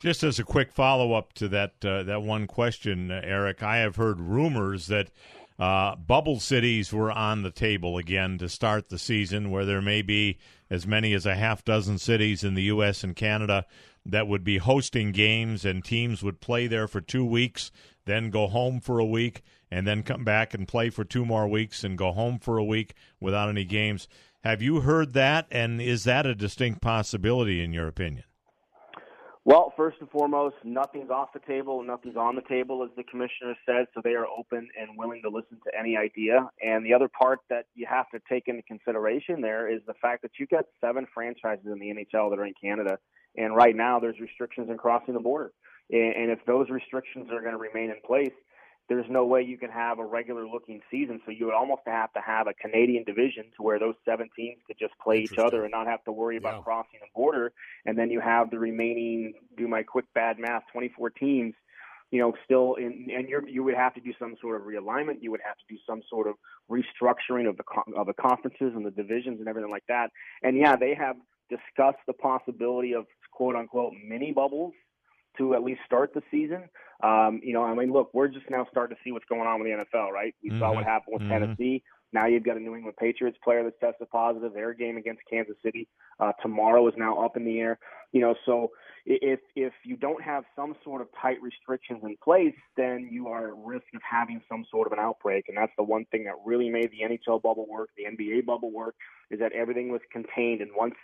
Just 0.00 0.24
as 0.24 0.38
a 0.38 0.44
quick 0.44 0.72
follow 0.72 1.12
up 1.12 1.32
to 1.34 1.48
that 1.48 1.74
uh, 1.84 2.02
that 2.02 2.22
one 2.22 2.46
question, 2.46 3.10
uh, 3.10 3.20
Eric, 3.22 3.62
I 3.62 3.78
have 3.78 3.96
heard 3.96 4.20
rumors 4.20 4.88
that 4.88 5.10
uh, 5.58 5.94
bubble 5.94 6.40
cities 6.40 6.92
were 6.92 7.12
on 7.12 7.42
the 7.42 7.50
table 7.50 7.98
again 7.98 8.36
to 8.38 8.48
start 8.48 8.88
the 8.88 8.98
season, 8.98 9.50
where 9.50 9.64
there 9.64 9.82
may 9.82 10.02
be 10.02 10.38
as 10.68 10.86
many 10.86 11.12
as 11.14 11.24
a 11.24 11.36
half 11.36 11.64
dozen 11.64 11.98
cities 11.98 12.42
in 12.42 12.54
the 12.54 12.64
U.S. 12.64 13.04
and 13.04 13.14
Canada 13.14 13.66
that 14.04 14.26
would 14.26 14.42
be 14.42 14.58
hosting 14.58 15.12
games, 15.12 15.64
and 15.64 15.84
teams 15.84 16.22
would 16.22 16.40
play 16.40 16.66
there 16.66 16.88
for 16.88 17.00
two 17.00 17.24
weeks, 17.24 17.70
then 18.04 18.30
go 18.30 18.48
home 18.48 18.80
for 18.80 18.98
a 18.98 19.04
week, 19.04 19.42
and 19.72 19.86
then 19.86 20.02
come 20.02 20.22
back 20.22 20.52
and 20.52 20.68
play 20.68 20.90
for 20.90 21.02
two 21.02 21.24
more 21.24 21.48
weeks 21.48 21.82
and 21.82 21.96
go 21.96 22.12
home 22.12 22.38
for 22.38 22.58
a 22.58 22.64
week 22.64 22.92
without 23.20 23.48
any 23.48 23.64
games. 23.64 24.06
Have 24.44 24.60
you 24.60 24.80
heard 24.80 25.14
that, 25.14 25.46
and 25.50 25.80
is 25.80 26.04
that 26.04 26.26
a 26.26 26.34
distinct 26.34 26.82
possibility 26.82 27.64
in 27.64 27.72
your 27.72 27.88
opinion? 27.88 28.24
Well, 29.46 29.72
first 29.74 29.96
and 30.00 30.10
foremost, 30.10 30.56
nothing's 30.62 31.10
off 31.10 31.32
the 31.32 31.40
table, 31.40 31.82
nothing's 31.82 32.16
on 32.16 32.36
the 32.36 32.42
table, 32.42 32.84
as 32.84 32.90
the 32.96 33.02
commissioner 33.04 33.56
said. 33.64 33.86
So 33.94 34.02
they 34.04 34.12
are 34.12 34.26
open 34.26 34.68
and 34.78 34.90
willing 34.96 35.22
to 35.22 35.30
listen 35.30 35.58
to 35.64 35.76
any 35.76 35.96
idea. 35.96 36.48
And 36.62 36.84
the 36.84 36.92
other 36.92 37.08
part 37.08 37.40
that 37.48 37.64
you 37.74 37.86
have 37.88 38.10
to 38.10 38.20
take 38.28 38.48
into 38.48 38.62
consideration 38.64 39.40
there 39.40 39.72
is 39.72 39.80
the 39.86 39.94
fact 39.94 40.20
that 40.22 40.32
you've 40.38 40.50
got 40.50 40.66
seven 40.82 41.06
franchises 41.14 41.64
in 41.64 41.78
the 41.78 41.86
NHL 41.86 42.28
that 42.30 42.38
are 42.38 42.44
in 42.44 42.54
Canada, 42.62 42.98
and 43.36 43.56
right 43.56 43.74
now 43.74 43.98
there's 43.98 44.20
restrictions 44.20 44.68
in 44.68 44.76
crossing 44.76 45.14
the 45.14 45.20
border. 45.20 45.50
And 45.90 46.30
if 46.30 46.38
those 46.46 46.68
restrictions 46.68 47.28
are 47.32 47.40
going 47.40 47.52
to 47.52 47.58
remain 47.58 47.90
in 47.90 47.96
place, 48.06 48.32
there's 48.88 49.06
no 49.08 49.24
way 49.24 49.42
you 49.42 49.56
can 49.56 49.70
have 49.70 49.98
a 49.98 50.04
regular 50.04 50.46
looking 50.46 50.80
season. 50.90 51.20
So 51.24 51.30
you 51.30 51.46
would 51.46 51.54
almost 51.54 51.82
have 51.86 52.12
to 52.14 52.20
have 52.20 52.46
a 52.46 52.54
Canadian 52.54 53.04
division 53.04 53.44
to 53.56 53.62
where 53.62 53.78
those 53.78 53.94
seven 54.04 54.28
teams 54.36 54.58
could 54.66 54.78
just 54.78 54.92
play 55.02 55.18
each 55.20 55.38
other 55.38 55.62
and 55.64 55.70
not 55.70 55.86
have 55.86 56.04
to 56.04 56.12
worry 56.12 56.36
about 56.36 56.56
Yeah. 56.56 56.62
crossing 56.62 57.00
the 57.00 57.06
border. 57.14 57.52
And 57.86 57.96
then 57.96 58.10
you 58.10 58.20
have 58.20 58.50
the 58.50 58.58
remaining, 58.58 59.34
do 59.56 59.68
my 59.68 59.82
quick 59.82 60.04
bad 60.14 60.38
math, 60.38 60.64
24 60.72 61.10
teams, 61.10 61.54
you 62.10 62.18
know, 62.18 62.34
still 62.44 62.74
in, 62.74 63.08
and 63.10 63.28
you're, 63.28 63.48
you 63.48 63.62
would 63.62 63.74
have 63.74 63.94
to 63.94 64.00
do 64.00 64.12
some 64.18 64.36
sort 64.40 64.60
of 64.60 64.66
realignment. 64.66 65.22
You 65.22 65.30
would 65.30 65.40
have 65.44 65.56
to 65.56 65.64
do 65.68 65.78
some 65.86 66.02
sort 66.10 66.26
of 66.26 66.34
restructuring 66.70 67.48
of 67.48 67.56
the, 67.56 67.64
of 67.96 68.06
the 68.06 68.14
conferences 68.14 68.72
and 68.74 68.84
the 68.84 68.90
divisions 68.90 69.38
and 69.38 69.48
everything 69.48 69.70
like 69.70 69.86
that. 69.88 70.10
And 70.42 70.56
yeah, 70.56 70.76
they 70.76 70.94
have 70.94 71.16
discussed 71.48 72.02
the 72.06 72.12
possibility 72.12 72.94
of 72.94 73.06
quote 73.30 73.56
unquote 73.56 73.94
mini 74.06 74.32
bubbles 74.32 74.74
to 75.38 75.54
at 75.54 75.62
least 75.62 75.80
start 75.86 76.12
the 76.14 76.22
season. 76.30 76.68
Um, 77.02 77.40
you 77.42 77.52
know, 77.52 77.64
I 77.64 77.74
mean, 77.74 77.92
look, 77.92 78.10
we're 78.14 78.28
just 78.28 78.48
now 78.50 78.66
starting 78.70 78.96
to 78.96 79.02
see 79.02 79.12
what's 79.12 79.24
going 79.24 79.42
on 79.42 79.60
with 79.60 79.66
the 79.68 79.72
NFL, 79.72 80.10
right? 80.12 80.34
We 80.42 80.50
saw 80.58 80.72
what 80.72 80.84
Mhm. 80.84 80.88
happened 80.88 81.14
with 81.14 81.22
Mhm. 81.22 81.28
Tennessee. 81.28 81.82
Now 82.12 82.26
you've 82.26 82.44
got 82.44 82.58
a 82.58 82.60
New 82.60 82.74
England 82.76 82.96
Patriots 82.98 83.38
player 83.42 83.64
that's 83.64 83.78
tested 83.80 84.08
positive. 84.10 84.52
Their 84.52 84.74
game 84.74 84.98
against 84.98 85.22
Kansas 85.28 85.56
City 85.62 85.88
uh, 86.20 86.32
tomorrow 86.42 86.86
is 86.86 86.94
now 86.96 87.18
up 87.24 87.36
in 87.36 87.44
the 87.44 87.58
air. 87.58 87.78
You 88.12 88.20
know, 88.20 88.34
so 88.44 88.70
if 89.06 89.40
if 89.56 89.72
you 89.84 89.96
don't 89.96 90.22
have 90.22 90.44
some 90.54 90.76
sort 90.84 91.00
of 91.00 91.08
tight 91.20 91.40
restrictions 91.42 92.04
in 92.04 92.16
place, 92.22 92.54
then 92.76 93.08
you 93.10 93.28
are 93.28 93.48
at 93.48 93.56
risk 93.56 93.86
of 93.94 94.02
having 94.02 94.42
some 94.48 94.64
sort 94.70 94.86
of 94.86 94.92
an 94.92 94.98
outbreak. 95.00 95.48
And 95.48 95.56
that's 95.56 95.72
the 95.76 95.82
one 95.82 96.04
thing 96.06 96.24
that 96.24 96.34
really 96.44 96.68
made 96.68 96.90
the 96.90 97.02
NHL 97.02 97.40
bubble 97.40 97.66
work, 97.66 97.88
the 97.96 98.04
NBA 98.04 98.42
bubble 98.44 98.70
work, 98.70 98.94
is 99.30 99.40
that 99.40 99.52
everything 99.52 99.88
was 99.90 100.02
contained. 100.12 100.60
And 100.60 100.70
once 100.76 100.94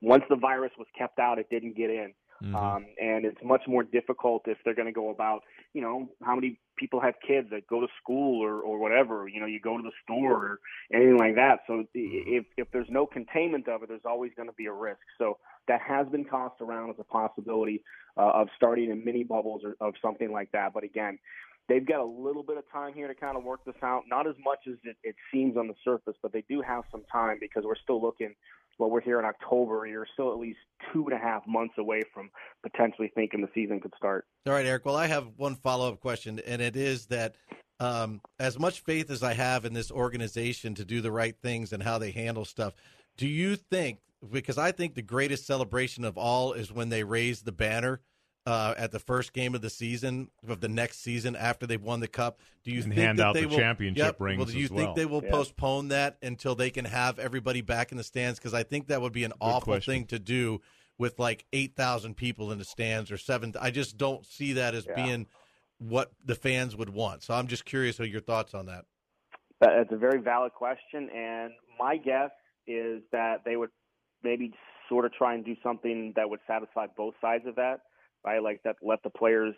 once 0.00 0.24
the 0.30 0.36
virus 0.36 0.72
was 0.78 0.86
kept 0.96 1.18
out, 1.18 1.38
it 1.40 1.50
didn't 1.50 1.76
get 1.76 1.90
in. 1.90 2.14
Um, 2.54 2.86
and 3.00 3.24
it's 3.24 3.38
much 3.42 3.62
more 3.66 3.82
difficult 3.82 4.42
if 4.46 4.58
they're 4.64 4.74
going 4.74 4.86
to 4.88 4.92
go 4.92 5.10
about, 5.10 5.42
you 5.74 5.80
know, 5.80 6.08
how 6.22 6.34
many 6.34 6.58
people 6.76 7.00
have 7.00 7.14
kids 7.26 7.48
that 7.50 7.66
go 7.66 7.80
to 7.80 7.86
school 8.02 8.42
or, 8.42 8.60
or 8.60 8.78
whatever, 8.78 9.28
you 9.28 9.40
know, 9.40 9.46
you 9.46 9.60
go 9.60 9.76
to 9.76 9.82
the 9.82 9.92
store 10.02 10.32
or 10.32 10.58
anything 10.92 11.18
like 11.18 11.34
that. 11.36 11.60
So 11.66 11.84
the- 11.94 12.00
if, 12.00 12.44
if 12.56 12.68
there's 12.72 12.88
no 12.90 13.06
containment 13.06 13.68
of 13.68 13.82
it, 13.82 13.88
there's 13.88 14.04
always 14.04 14.32
going 14.36 14.48
to 14.48 14.54
be 14.54 14.66
a 14.66 14.72
risk. 14.72 15.00
So 15.18 15.38
that 15.68 15.80
has 15.80 16.08
been 16.08 16.24
tossed 16.24 16.60
around 16.60 16.90
as 16.90 16.96
a 16.98 17.04
possibility 17.04 17.82
uh, 18.16 18.30
of 18.34 18.48
starting 18.56 18.90
in 18.90 19.04
mini 19.04 19.24
bubbles 19.24 19.62
or 19.64 19.76
of 19.80 19.94
something 20.02 20.32
like 20.32 20.50
that. 20.52 20.72
But 20.74 20.84
again, 20.84 21.18
they've 21.68 21.86
got 21.86 22.00
a 22.00 22.04
little 22.04 22.42
bit 22.42 22.58
of 22.58 22.64
time 22.70 22.94
here 22.94 23.08
to 23.08 23.14
kind 23.14 23.36
of 23.36 23.44
work 23.44 23.64
this 23.64 23.74
out. 23.82 24.04
Not 24.08 24.26
as 24.26 24.34
much 24.44 24.60
as 24.68 24.74
it, 24.84 24.96
it 25.02 25.16
seems 25.32 25.56
on 25.56 25.68
the 25.68 25.74
surface, 25.84 26.14
but 26.22 26.32
they 26.32 26.44
do 26.48 26.62
have 26.62 26.84
some 26.90 27.02
time 27.10 27.38
because 27.40 27.64
we're 27.64 27.76
still 27.82 28.00
looking. 28.00 28.34
Well, 28.78 28.90
we're 28.90 29.02
here 29.02 29.18
in 29.18 29.24
October. 29.24 29.86
You're 29.86 30.06
still 30.12 30.32
at 30.32 30.38
least 30.38 30.58
two 30.92 31.04
and 31.04 31.12
a 31.12 31.18
half 31.18 31.46
months 31.46 31.74
away 31.78 32.02
from 32.12 32.30
potentially 32.62 33.12
thinking 33.14 33.40
the 33.42 33.48
season 33.54 33.80
could 33.80 33.92
start. 33.96 34.26
All 34.46 34.52
right, 34.54 34.66
Eric. 34.66 34.86
Well, 34.86 34.96
I 34.96 35.06
have 35.06 35.28
one 35.36 35.56
follow 35.56 35.92
up 35.92 36.00
question, 36.00 36.40
and 36.46 36.60
it 36.62 36.74
is 36.74 37.06
that 37.06 37.36
um, 37.80 38.20
as 38.38 38.58
much 38.58 38.80
faith 38.80 39.10
as 39.10 39.22
I 39.22 39.34
have 39.34 39.64
in 39.64 39.74
this 39.74 39.90
organization 39.90 40.74
to 40.76 40.84
do 40.84 41.00
the 41.00 41.12
right 41.12 41.36
things 41.42 41.72
and 41.72 41.82
how 41.82 41.98
they 41.98 42.10
handle 42.12 42.44
stuff, 42.44 42.74
do 43.16 43.28
you 43.28 43.56
think? 43.56 43.98
Because 44.30 44.56
I 44.56 44.72
think 44.72 44.94
the 44.94 45.02
greatest 45.02 45.46
celebration 45.46 46.04
of 46.04 46.16
all 46.16 46.52
is 46.52 46.72
when 46.72 46.88
they 46.88 47.02
raise 47.02 47.42
the 47.42 47.52
banner 47.52 48.00
uh, 48.46 48.74
at 48.76 48.90
the 48.90 48.98
first 48.98 49.32
game 49.32 49.54
of 49.54 49.60
the 49.60 49.70
season 49.70 50.30
of 50.48 50.60
the 50.60 50.68
next 50.68 51.00
season 51.00 51.36
after 51.36 51.66
they've 51.66 51.82
won 51.82 52.00
the 52.00 52.08
cup. 52.08 52.40
Do 52.64 52.70
you 52.72 52.82
And 52.82 52.88
think 52.92 52.98
hand 53.00 53.18
that 53.18 53.26
out 53.26 53.34
they 53.34 53.42
the 53.42 53.48
will, 53.48 53.56
championship 53.56 54.04
Yep. 54.04 54.20
rings 54.20 54.38
Well, 54.38 54.46
do 54.46 54.58
you 54.58 54.64
as 54.64 54.70
think 54.70 54.80
well. 54.80 54.94
they 54.94 55.06
will 55.06 55.22
Yeah. 55.22 55.30
postpone 55.30 55.88
that 55.88 56.16
until 56.22 56.54
they 56.54 56.70
can 56.70 56.84
have 56.84 57.18
everybody 57.18 57.60
back 57.60 57.92
in 57.92 57.98
the 57.98 58.04
stands? 58.04 58.38
Because 58.38 58.54
I 58.54 58.62
think 58.64 58.88
that 58.88 59.00
would 59.00 59.12
be 59.12 59.24
an 59.24 59.32
awful 59.40 59.72
question. 59.74 59.94
thing 59.94 60.06
to 60.06 60.18
do 60.18 60.60
with 60.98 61.18
like 61.18 61.44
eight 61.52 61.74
thousand 61.76 62.16
people 62.16 62.50
in 62.52 62.58
the 62.58 62.64
stands 62.64 63.10
or 63.12 63.16
seven. 63.16 63.54
I 63.60 63.70
just 63.70 63.96
don't 63.96 64.26
see 64.26 64.54
that 64.54 64.74
as 64.74 64.86
Yeah. 64.86 64.94
being 64.94 65.26
what 65.78 66.12
the 66.24 66.34
fans 66.34 66.76
would 66.76 66.90
want. 66.90 67.22
So 67.22 67.34
I'm 67.34 67.46
just 67.46 67.64
curious 67.64 67.98
of 68.00 68.06
your 68.08 68.20
thoughts 68.20 68.54
on 68.54 68.66
that. 68.66 68.84
That, 69.60 69.70
that's 69.76 69.92
a 69.92 69.96
very 69.96 70.20
valid 70.20 70.52
question, 70.52 71.08
and 71.10 71.52
my 71.78 71.96
guess 71.96 72.30
is 72.66 73.02
that 73.12 73.44
they 73.44 73.56
would 73.56 73.70
maybe 74.24 74.52
sort 74.88 75.04
of 75.04 75.12
try 75.14 75.34
and 75.34 75.44
do 75.44 75.56
something 75.62 76.12
that 76.16 76.28
would 76.28 76.40
satisfy 76.46 76.86
both 76.96 77.14
sides 77.20 77.46
of 77.46 77.54
that, 77.56 77.80
right? 78.24 78.42
Like 78.42 78.62
that, 78.64 78.76
let 78.82 79.02
the 79.02 79.10
players 79.10 79.54